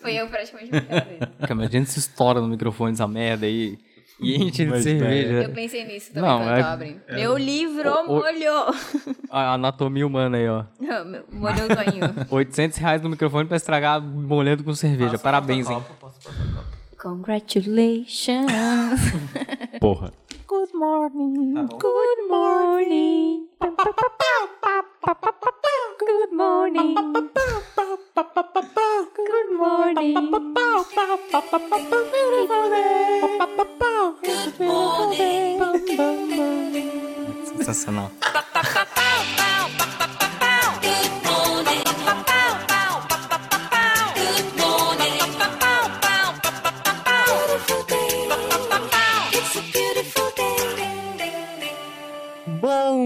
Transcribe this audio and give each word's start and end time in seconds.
Foi 0.00 0.14
eu 0.14 0.28
praticamente 0.28 0.70
cara 0.70 1.54
mas 1.56 1.68
a 1.68 1.72
gente 1.72 1.90
se 1.90 1.98
estoura 1.98 2.40
no 2.40 2.48
microfone 2.48 2.92
essa 2.92 3.08
merda 3.08 3.46
aí. 3.46 3.78
E 4.20 4.36
enche 4.36 4.64
de 4.64 4.70
Mas, 4.70 4.84
cerveja. 4.84 5.42
Eu 5.42 5.50
pensei 5.52 5.84
nisso 5.84 6.12
também 6.12 6.30
Não, 6.30 6.38
quando 6.38 6.50
é- 6.50 6.60
tava 6.62 6.72
abrindo. 6.74 7.00
Meu 7.10 7.36
livro 7.36 7.90
O- 7.90 8.02
o- 8.02 8.20
molhou. 8.20 8.66
A 9.28 9.54
anatomia 9.54 10.06
humana 10.06 10.36
aí, 10.36 10.48
ó. 10.48 10.64
Não, 10.78 11.24
molhou 11.32 11.66
o 11.66 11.74
zoinho. 11.74 12.14
800 12.30 12.78
reais 12.78 13.02
no 13.02 13.10
microfone 13.10 13.48
pra 13.48 13.56
estragar 13.56 14.00
molhando 14.00 14.62
com 14.62 14.72
cerveja. 14.74 15.18
Parabéns, 15.18 15.68
hein? 15.68 15.82
Congratulations. 17.02 18.46
Porra. 19.80 20.12
Good 20.46 20.72
morning. 20.74 21.54
Good 21.66 22.28
morning. 22.28 23.48
Good 26.06 26.32
morning. 26.32 26.94
Good 29.16 29.50
morning. 29.56 30.14
Sensacional. 37.56 38.10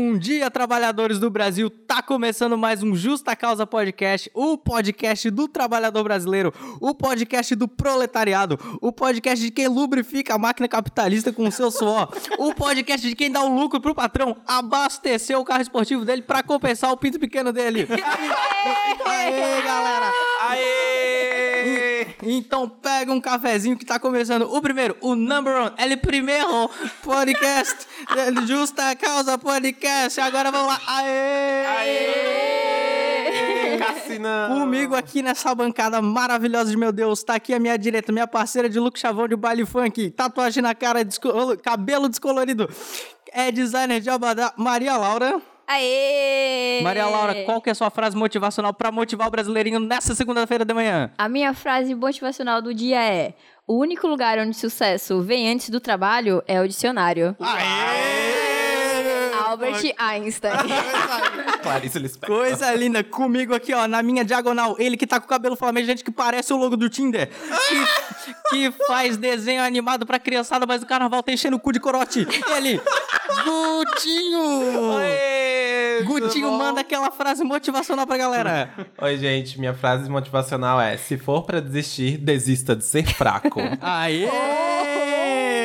Bom 0.08 0.16
dia, 0.16 0.50
trabalhadores 0.50 1.18
do 1.18 1.28
Brasil. 1.28 1.68
Tá 1.68 2.00
começando 2.00 2.56
mais 2.56 2.82
um 2.82 2.96
Justa 2.96 3.36
Causa 3.36 3.66
Podcast, 3.66 4.30
o 4.32 4.56
podcast 4.56 5.28
do 5.28 5.46
trabalhador 5.46 6.02
brasileiro, 6.02 6.50
o 6.80 6.94
podcast 6.94 7.54
do 7.54 7.68
proletariado, 7.68 8.58
o 8.80 8.90
podcast 8.90 9.44
de 9.44 9.50
quem 9.50 9.68
lubrifica 9.68 10.34
a 10.34 10.38
máquina 10.38 10.66
capitalista 10.66 11.30
com 11.30 11.46
o 11.46 11.52
seu 11.52 11.70
suor, 11.70 12.08
o 12.38 12.54
podcast 12.54 13.06
de 13.06 13.14
quem 13.14 13.30
dá 13.30 13.42
o 13.42 13.54
lucro 13.54 13.82
pro 13.82 13.94
patrão 13.94 14.38
abastecer 14.46 15.38
o 15.38 15.44
carro 15.44 15.60
esportivo 15.60 16.06
dele 16.06 16.22
pra 16.22 16.42
compensar 16.42 16.90
o 16.90 16.96
pinto 16.96 17.20
pequeno 17.20 17.52
dele. 17.52 17.86
Aê, 19.04 19.62
galera! 19.62 20.10
Aê! 20.48 20.97
Então 22.22 22.68
pega 22.68 23.12
um 23.12 23.20
cafezinho 23.20 23.76
que 23.76 23.84
tá 23.84 23.98
começando 23.98 24.42
o 24.42 24.60
primeiro, 24.60 24.96
o 25.00 25.14
number 25.14 25.54
one, 25.54 25.72
ele 25.78 25.96
primeiro 25.96 26.68
podcast, 27.02 27.86
Justa 28.46 28.94
Causa 28.96 29.38
Podcast. 29.38 30.20
Agora 30.20 30.50
vamos 30.50 30.68
lá. 30.68 30.80
Aê! 30.86 31.66
Aê! 31.66 33.78
Cassina. 33.78 34.48
Comigo 34.52 34.94
aqui 34.96 35.22
nessa 35.22 35.54
bancada 35.54 36.02
maravilhosa 36.02 36.70
de 36.70 36.76
meu 36.76 36.90
Deus, 36.92 37.22
tá 37.22 37.34
aqui 37.34 37.54
a 37.54 37.60
minha 37.60 37.76
direita, 37.78 38.10
minha 38.12 38.26
parceira 38.26 38.68
de 38.68 38.78
look 38.80 38.98
chavão 38.98 39.28
de 39.28 39.36
baile 39.36 39.64
funk, 39.64 40.10
tatuagem 40.10 40.62
na 40.62 40.74
cara, 40.74 41.04
desco- 41.04 41.56
cabelo 41.62 42.08
descolorido. 42.08 42.68
É 43.30 43.52
designer 43.52 44.00
de 44.00 44.10
Abadá, 44.10 44.52
Maria 44.56 44.96
Laura. 44.96 45.40
Aê! 45.70 46.80
Maria 46.82 47.06
Laura, 47.06 47.44
qual 47.44 47.60
que 47.60 47.68
é 47.68 47.72
a 47.72 47.74
sua 47.74 47.90
frase 47.90 48.16
motivacional 48.16 48.72
pra 48.72 48.90
motivar 48.90 49.28
o 49.28 49.30
brasileirinho 49.30 49.78
nessa 49.78 50.14
segunda-feira 50.14 50.64
de 50.64 50.72
manhã? 50.72 51.10
A 51.18 51.28
minha 51.28 51.52
frase 51.52 51.94
motivacional 51.94 52.62
do 52.62 52.72
dia 52.72 53.04
é: 53.04 53.34
O 53.66 53.76
único 53.78 54.06
lugar 54.06 54.38
onde 54.38 54.56
sucesso 54.56 55.20
vem 55.20 55.52
antes 55.52 55.68
do 55.68 55.78
trabalho 55.78 56.42
é 56.46 56.58
o 56.58 56.66
dicionário. 56.66 57.36
Albert 59.44 59.94
Einstein. 59.98 60.52
Clarice 61.62 61.98
Lispector. 61.98 62.36
Coisa 62.36 62.74
linda, 62.74 63.04
comigo 63.04 63.54
aqui, 63.54 63.74
ó, 63.74 63.86
na 63.86 64.02
minha 64.02 64.24
diagonal, 64.24 64.76
ele 64.78 64.96
que 64.96 65.06
tá 65.06 65.20
com 65.20 65.26
o 65.26 65.28
cabelo 65.28 65.56
flamejante 65.56 66.02
que 66.02 66.10
parece 66.10 66.52
o 66.52 66.56
logo 66.56 66.76
do 66.76 66.88
Tinder, 66.88 67.28
que, 67.28 68.34
que 68.50 68.70
faz 68.86 69.16
desenho 69.16 69.62
animado 69.62 70.06
pra 70.06 70.18
criançada, 70.18 70.66
mas 70.66 70.82
o 70.82 70.86
carnaval 70.86 71.22
tá 71.22 71.32
enchendo 71.32 71.56
o 71.56 71.60
cu 71.60 71.72
de 71.72 71.80
corote. 71.80 72.26
Ele, 72.56 72.80
Gutinho! 73.44 74.98
Gutinho 76.04 76.50
manda 76.52 76.80
aquela 76.80 77.10
frase 77.10 77.44
motivacional 77.44 78.06
pra 78.06 78.16
galera. 78.16 78.72
Oi, 79.00 79.16
gente. 79.18 79.58
Minha 79.58 79.74
frase 79.74 80.08
motivacional 80.10 80.80
é: 80.80 80.96
se 80.96 81.16
for 81.16 81.42
pra 81.42 81.60
desistir, 81.60 82.18
desista 82.18 82.74
de 82.74 82.84
ser 82.84 83.06
fraco. 83.06 83.60
Aê! 83.80 84.28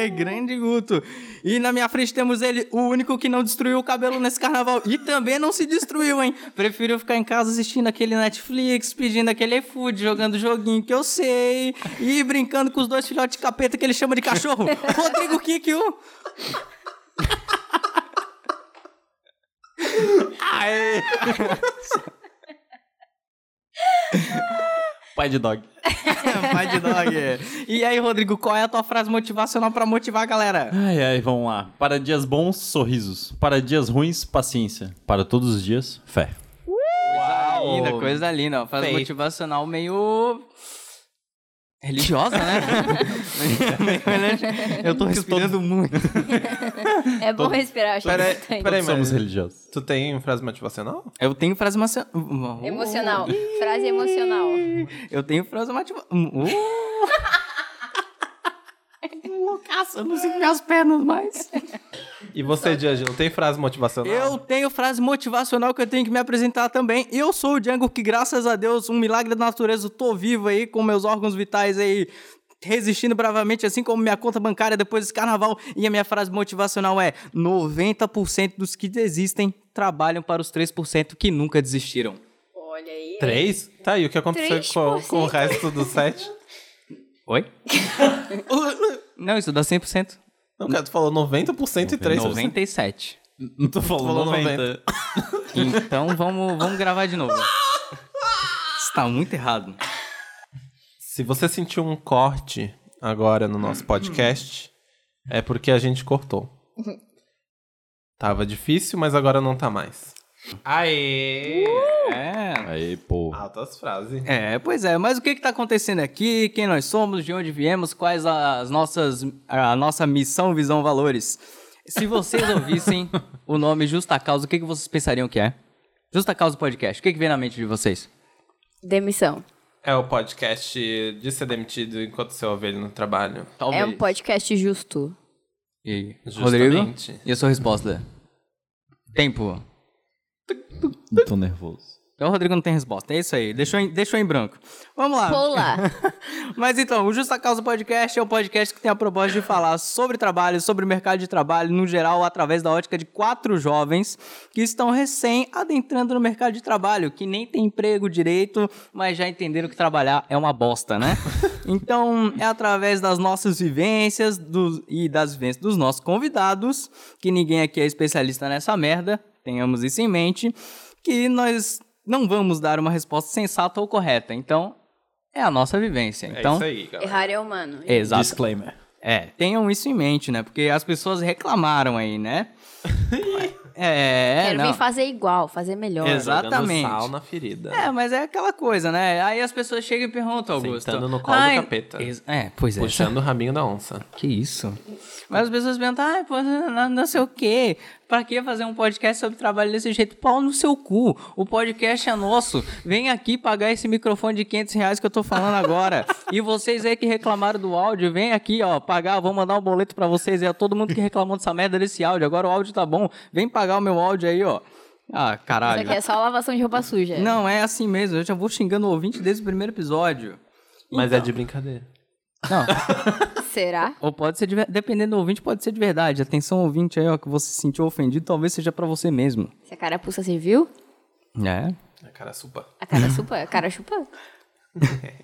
Grande 0.10 0.58
Guto. 0.58 1.02
E 1.44 1.60
na 1.60 1.72
minha 1.72 1.88
frente 1.88 2.14
temos 2.14 2.42
ele, 2.42 2.68
o 2.72 2.82
único 2.82 3.18
que 3.18 3.30
não 3.30 3.44
destruiu 3.44 3.80
o 3.80 3.84
cabelo 3.84 4.20
nesse 4.20 4.40
carnaval. 4.40 4.82
E 4.86 4.98
também 4.98 5.40
não 5.40 5.52
se 5.52 5.66
destruiu, 5.66 6.22
hein? 6.22 6.34
Preferiu 6.56 7.00
ficar 7.00 7.16
em 7.16 7.24
casa 7.24 7.52
assistindo 7.52 7.88
aquele 7.88 8.16
Netflix, 8.16 8.94
pedindo 8.94 9.30
aquele 9.30 9.58
iFood, 9.58 10.02
jogando 10.02 10.38
joguinho 10.38 10.84
que 10.84 10.94
eu 10.94 11.04
sei. 11.04 11.76
E 12.00 12.24
brincando 12.24 12.72
com 12.72 12.82
os 12.82 12.88
dois 12.88 13.08
filhotes 13.08 13.38
de 13.38 13.44
capeta 13.44 13.78
que 13.78 13.86
ele 13.86 13.94
chama 13.94 14.16
de 14.16 14.22
cachorro. 14.22 14.66
Rodrigo 14.96 15.40
Kikio. 15.40 15.82
Aê! 20.52 21.02
Pai 25.16 25.30
de 25.30 25.38
dog. 25.38 25.62
Pai 26.52 26.68
de 26.68 26.80
dog. 26.80 27.66
E 27.68 27.84
aí, 27.84 28.00
Rodrigo, 28.00 28.38
qual 28.38 28.56
é 28.56 28.64
a 28.64 28.68
tua 28.68 28.84
frase 28.84 29.10
motivacional 29.10 29.72
pra 29.72 29.86
motivar 29.86 30.24
a 30.24 30.26
galera? 30.26 30.72
Ai, 30.74 31.02
ai, 31.04 31.22
vamos 31.22 31.48
lá. 31.48 31.70
Para 31.78 32.00
dias 32.00 32.26
bons, 32.26 32.58
sorrisos. 32.58 33.32
Para 33.40 33.62
dias 33.62 33.90
ruins, 33.90 34.26
paciência. 34.26 34.94
Para 35.06 35.24
todos 35.24 35.56
os 35.56 35.64
dias, 35.64 36.02
fé. 36.06 36.30
Uau! 36.68 37.76
Linda, 37.78 37.92
coisa 37.92 38.32
linda. 38.32 38.66
Frase 38.66 38.92
motivacional 38.92 39.68
meio. 39.68 40.42
Religiosa, 41.84 42.38
né? 42.38 42.62
Eu 44.84 44.96
tô 44.96 45.06
respirando 45.06 45.60
muito. 45.60 45.94
É 47.22 47.34
bom 47.34 47.48
respirar, 47.48 47.98
acho 47.98 48.08
Peraí, 48.08 48.36
que 48.36 48.48
tem. 48.48 48.64
peraí, 48.64 48.82
Somos 48.82 49.00
mas 49.00 49.12
religiosos. 49.12 49.68
tu 49.72 49.82
tem 49.82 50.20
frase 50.22 50.42
motivacional? 50.44 51.04
Eu 51.20 51.36
tenho 51.36 51.56
frase 51.56 51.78
macia... 51.78 52.08
Emocional. 52.64 53.28
Frase 53.60 53.86
emocional. 53.88 54.48
Eu 55.12 55.24
tenho 55.24 55.44
frase 55.44 55.72
motivacional. 55.72 56.08
Uh. 56.12 56.48
Loucaça, 59.28 60.00
eu 60.00 60.06
não 60.06 60.18
sinto 60.18 60.38
minhas 60.38 60.62
pernas 60.62 61.04
mais. 61.04 61.52
E 62.34 62.42
você, 62.42 62.76
Diangelo, 62.76 63.14
tem 63.14 63.30
frase 63.30 63.60
motivacional? 63.60 64.12
Eu 64.14 64.38
tenho 64.38 64.70
frase 64.70 65.02
motivacional 65.02 65.74
que 65.74 65.82
eu 65.82 65.88
tenho 65.88 66.06
que 66.06 66.12
me 66.12 66.20
apresentar 66.20 66.70
também. 66.70 67.08
Eu 67.12 67.32
sou 67.34 67.56
o 67.56 67.60
Django 67.60 67.90
que, 67.90 68.02
graças 68.02 68.48
a 68.48 68.56
Deus, 68.56 68.90
um 68.90 68.98
milagre 68.98 69.36
da 69.36 69.46
natureza, 69.46 69.90
tô 69.90 70.16
vivo 70.16 70.48
aí 70.48 70.66
com 70.66 70.82
meus 70.82 71.06
órgãos 71.06 71.36
vitais 71.36 71.78
aí 71.78 72.08
resistindo 72.64 73.14
bravamente, 73.14 73.66
assim 73.66 73.84
como 73.84 74.02
minha 74.02 74.16
conta 74.16 74.40
bancária 74.40 74.78
depois 74.78 75.04
desse 75.04 75.14
carnaval. 75.14 75.60
E 75.76 75.86
a 75.86 75.90
minha 75.90 76.04
frase 76.04 76.32
motivacional 76.32 77.00
é: 77.00 77.14
90% 77.36 78.54
dos 78.58 78.76
que 78.76 78.88
desistem 78.88 79.54
trabalham 79.74 80.24
para 80.24 80.42
os 80.42 80.52
3% 80.52 81.16
que 81.16 81.30
nunca 81.30 81.62
desistiram. 81.62 82.16
Olha 82.56 82.92
aí. 82.92 83.18
Três? 83.20 83.70
Tá, 83.84 84.00
e 84.00 84.06
o 84.06 84.10
que 84.10 84.18
aconteceu 84.18 84.58
com, 84.74 84.98
3%? 84.98 85.08
com 85.08 85.24
o 85.24 85.26
resto 85.28 85.70
dos 85.70 85.88
sete? 85.90 86.32
Oi? 87.26 87.52
Não, 89.18 89.38
isso 89.38 89.52
dá 89.52 89.62
100%. 89.62 90.18
Não, 90.60 90.68
cara, 90.68 90.84
tu 90.84 90.92
falou 90.92 91.12
90% 91.12 91.94
e 91.94 91.98
3%. 91.98 92.24
97. 92.24 93.20
Não 93.58 93.70
tô 93.70 93.82
falando 93.82 94.08
Falou 94.08 94.26
90. 94.26 94.84
Então 95.56 96.16
vamos, 96.16 96.58
vamos 96.58 96.78
gravar 96.78 97.06
de 97.06 97.16
novo. 97.16 97.34
Está 98.78 99.08
muito 99.08 99.34
errado. 99.34 99.76
Se 101.00 101.24
você 101.24 101.48
sentiu 101.48 101.86
um 101.86 101.96
corte 101.96 102.74
agora 103.02 103.48
no 103.48 103.60
nosso 103.60 103.86
podcast, 103.86 104.72
é 105.30 105.42
porque 105.42 105.72
a 105.72 105.78
gente 105.78 106.04
cortou. 106.04 106.50
Tava 108.18 108.46
difícil, 108.46 108.98
mas 108.98 109.14
agora 109.14 109.42
não 109.42 109.56
tá 109.56 109.70
mais. 109.70 110.14
Aê! 110.64 111.64
É. 112.12 112.54
Aí, 112.68 112.98
pô. 112.98 113.34
Altas 113.34 113.80
frases. 113.80 114.24
É, 114.26 114.60
pois 114.60 114.84
é, 114.84 114.98
mas 114.98 115.18
o 115.18 115.22
que 115.22 115.36
que 115.36 115.42
tá 115.42 115.50
acontecendo 115.50 116.00
aqui? 116.00 116.50
Quem 116.50 116.68
nós 116.68 116.86
somos? 116.86 117.24
De 117.24 117.34
onde 117.34 117.52
viemos? 117.52 117.94
Quais 117.94 118.26
as 118.26 118.70
nossas 118.70 119.26
a 119.48 119.76
nossa 119.76 120.06
missão, 120.06 120.54
visão, 120.54 120.84
valores? 120.84 121.40
Se 121.88 122.06
vocês 122.06 122.48
ouvissem 122.50 123.10
o 123.48 123.58
nome 123.58 123.88
Justa 123.88 124.20
Causa, 124.20 124.46
o 124.46 124.48
que 124.48 124.60
que 124.60 124.66
vocês 124.66 124.88
pensariam 124.88 125.28
que 125.28 125.40
é? 125.40 125.54
Justa 126.14 126.36
Causa 126.36 126.58
Podcast. 126.58 127.00
O 127.00 127.04
que 127.04 127.14
que 127.14 127.20
vem 127.20 127.30
na 127.30 127.38
mente 127.38 127.56
de 127.56 127.66
vocês? 127.66 128.10
Demissão. 128.82 129.44
É 129.84 129.94
o 129.96 130.08
podcast 130.08 130.80
de 130.80 131.32
ser 131.32 131.46
demitido 131.46 132.02
enquanto 132.02 132.32
você 132.32 132.46
ouve 132.46 132.68
ele 132.68 132.80
no 132.80 132.90
trabalho. 132.90 133.46
Talvez. 133.58 133.82
É 133.82 133.86
um 133.86 133.98
podcast 133.98 134.56
justo. 134.56 135.16
E 135.84 135.92
aí, 135.92 136.16
Justamente. 136.26 137.12
Rodrigo? 137.12 137.22
E 137.26 137.32
a 137.32 137.36
sua 137.36 137.50
resposta? 137.50 138.02
Tempo. 139.14 139.62
Não 141.12 141.26
tô 141.26 141.36
nervoso. 141.36 141.94
Então 142.16 142.28
o 142.28 142.32
Rodrigo 142.32 142.54
não 142.54 142.62
tem 142.62 142.74
resposta. 142.74 143.12
É 143.14 143.20
isso 143.20 143.36
aí. 143.36 143.54
Deixou 143.56 143.80
em, 143.80 143.90
deixou 143.92 144.20
em 144.20 144.24
branco. 144.26 144.58
Vamos 144.96 145.18
lá. 145.18 145.30
Pula. 145.30 145.92
Mas 146.56 146.78
então, 146.78 147.08
o 147.08 147.14
Justa 147.14 147.40
Causa 147.40 147.62
Podcast 147.62 148.18
é 148.18 148.22
um 148.22 148.28
podcast 148.28 148.72
que 148.74 148.80
tem 148.80 148.90
a 148.92 148.96
proposta 148.96 149.32
de 149.34 149.42
falar 149.42 149.78
sobre 149.80 150.16
trabalho, 150.16 150.62
sobre 150.62 150.86
o 150.86 150.88
mercado 150.88 151.20
de 151.20 151.28
trabalho, 151.28 151.72
no 151.72 151.88
geral, 151.88 152.24
através 152.24 152.62
da 152.62 152.70
ótica 152.72 153.00
de 153.00 153.06
quatro 153.06 153.58
jovens 153.58 154.18
que 154.52 154.62
estão 154.62 154.92
recém 154.92 155.48
adentrando 155.52 156.14
no 156.14 156.20
mercado 156.20 156.54
de 156.54 156.62
trabalho, 156.62 157.10
que 157.10 157.26
nem 157.26 157.48
tem 157.48 157.66
emprego 157.66 158.08
direito, 158.08 158.70
mas 158.94 159.18
já 159.18 159.28
entenderam 159.28 159.68
que 159.68 159.76
trabalhar 159.76 160.24
é 160.30 160.38
uma 160.38 160.54
bosta, 160.54 161.00
né? 161.00 161.18
Então, 161.66 162.34
é 162.38 162.44
através 162.44 163.00
das 163.00 163.18
nossas 163.18 163.60
vivências 163.60 164.38
dos- 164.38 164.82
e 164.86 165.08
das 165.08 165.34
vivências 165.34 165.64
dos 165.64 165.78
nossos 165.78 166.02
convidados, 166.02 166.92
que 167.22 167.32
ninguém 167.32 167.62
aqui 167.62 167.80
é 167.80 167.86
especialista 167.86 168.50
nessa 168.50 168.76
merda, 168.76 169.18
tenhamos 169.44 169.84
isso 169.84 170.02
em 170.02 170.08
mente, 170.08 170.54
que 171.04 171.28
nós 171.30 171.80
não 172.06 172.28
vamos 172.28 172.60
dar 172.60 172.80
uma 172.80 172.92
resposta 172.92 173.32
sensata 173.32 173.80
ou 173.80 173.88
correta. 173.88 174.34
Então, 174.34 174.76
é 175.34 175.42
a 175.42 175.50
nossa 175.50 175.80
vivência. 175.80 176.28
Então, 176.28 176.54
é 176.54 176.56
isso 176.56 176.64
aí, 176.64 176.88
galera. 176.88 177.10
Errar 177.10 177.30
é 177.30 177.40
humano. 177.40 177.80
Exato. 177.86 178.22
Disclaimer. 178.22 178.76
É, 179.02 179.28
tenham 179.38 179.70
isso 179.70 179.90
em 179.90 179.94
mente, 179.94 180.32
né? 180.32 180.44
Porque 180.44 180.70
as 180.74 180.84
pessoas 180.84 181.20
reclamaram 181.22 181.98
aí, 181.98 182.18
né? 182.18 182.48
é, 183.76 184.44
Quero 184.46 184.60
não. 184.60 184.72
vir 184.72 184.78
fazer 184.78 185.04
igual, 185.06 185.50
fazer 185.50 185.76
melhor. 185.76 186.08
Exato. 186.08 186.48
Exatamente. 186.48 186.84
Jogando 186.84 187.00
sal 187.00 187.10
na 187.10 187.20
ferida. 187.20 187.74
É, 187.74 187.92
mas 187.92 188.14
é 188.14 188.24
aquela 188.24 188.54
coisa, 188.54 188.94
né? 188.94 189.22
Aí 189.22 189.42
as 189.42 189.52
pessoas 189.52 189.84
chegam 189.84 190.08
e 190.08 190.12
perguntam, 190.12 190.56
Augusto. 190.56 190.90
Sentando 190.90 191.10
no 191.10 191.20
colo 191.20 191.36
do 191.36 191.44
"Ai, 191.44 191.56
capeta." 191.56 191.98
É, 192.26 192.52
pois 192.56 192.78
é. 192.78 192.80
Puxando 192.80 193.18
o 193.18 193.20
rabinho 193.20 193.52
da 193.52 193.66
onça. 193.66 194.06
Que 194.16 194.28
isso? 194.28 194.74
Mas 195.30 195.44
as 195.44 195.50
pessoas 195.50 195.78
perguntam, 195.78 196.06
ah, 196.06 196.24
pô, 196.24 196.42
não, 196.42 196.90
não 196.90 197.06
sei 197.06 197.20
o 197.20 197.28
quê. 197.28 197.78
Pra 198.08 198.24
que 198.24 198.42
fazer 198.44 198.66
um 198.66 198.74
podcast 198.76 199.20
sobre 199.20 199.38
trabalho 199.38 199.72
desse 199.72 199.92
jeito? 199.94 200.18
Pau 200.18 200.42
no 200.42 200.54
seu 200.54 200.76
cu. 200.76 201.18
O 201.36 201.46
podcast 201.46 202.10
é 202.10 202.16
nosso. 202.16 202.64
Vem 202.86 203.10
aqui 203.10 203.38
pagar 203.38 203.72
esse 203.72 203.88
microfone 203.88 204.36
de 204.38 204.46
500 204.46 204.74
reais 204.76 205.00
que 205.00 205.06
eu 205.06 205.10
tô 205.10 205.24
falando 205.24 205.56
agora. 205.56 206.06
e 206.32 206.40
vocês 206.42 206.86
aí 206.86 206.96
que 206.96 207.06
reclamaram 207.06 207.60
do 207.60 207.74
áudio, 207.74 208.12
vem 208.12 208.32
aqui, 208.34 208.62
ó, 208.62 208.80
pagar. 208.80 209.20
Vou 209.20 209.34
mandar 209.34 209.58
um 209.58 209.62
boleto 209.62 209.96
pra 209.96 210.06
vocês. 210.08 210.44
É 210.44 210.52
todo 210.54 210.76
mundo 210.76 210.94
que 210.94 211.02
reclamou 211.02 211.38
dessa 211.38 211.54
merda 211.54 211.80
desse 211.80 212.04
áudio. 212.04 212.26
Agora 212.26 212.48
o 212.48 212.52
áudio 212.52 212.74
tá 212.74 212.86
bom. 212.86 213.10
Vem 213.32 213.48
pagar 213.50 213.78
o 213.78 213.82
meu 213.82 214.00
áudio 214.00 214.30
aí, 214.30 214.44
ó. 214.44 214.60
Ah, 215.12 215.34
Isso 215.36 215.46
caralho. 215.46 215.82
aqui 215.82 215.94
é 215.94 216.02
só 216.02 216.14
lavação 216.16 216.56
de 216.56 216.62
roupa 216.62 216.82
suja. 216.82 217.18
Não, 217.18 217.48
é 217.48 217.62
assim 217.62 217.88
mesmo. 217.88 218.18
Eu 218.18 218.24
já 218.24 218.34
vou 218.34 218.48
xingando 218.50 218.88
o 218.88 218.92
ouvinte 218.92 219.20
desde 219.20 219.42
o 219.42 219.46
primeiro 219.46 219.74
episódio. 219.74 220.40
Mas 220.92 221.12
é 221.12 221.20
de 221.20 221.32
brincadeira. 221.32 221.93
Não. 222.50 222.66
Será? 223.54 223.96
Ou 224.02 224.12
pode 224.12 224.38
ser, 224.40 224.48
de, 224.48 224.56
dependendo 224.68 225.16
do 225.16 225.20
ouvinte, 225.20 225.42
pode 225.42 225.64
ser 225.64 225.72
de 225.72 225.80
verdade. 225.80 226.22
Atenção, 226.22 226.60
ouvinte 226.64 227.00
aí, 227.00 227.08
ó, 227.08 227.18
que 227.18 227.30
você 227.30 227.48
se 227.48 227.62
sentiu 227.62 227.86
ofendido, 227.86 228.26
talvez 228.26 228.54
seja 228.54 228.72
pra 228.72 228.86
você 228.88 229.12
mesmo. 229.12 229.50
Se 229.64 229.74
a 229.74 229.78
carapuça 229.78 230.24
serviu, 230.24 230.68
É? 231.44 231.74
A 232.06 232.10
cara 232.10 232.34
supa. 232.34 232.66
a 232.80 232.86
cara 232.86 233.10
chupa, 233.10 233.38
a 233.38 233.48
cara 233.48 233.70
chupa. 233.70 234.08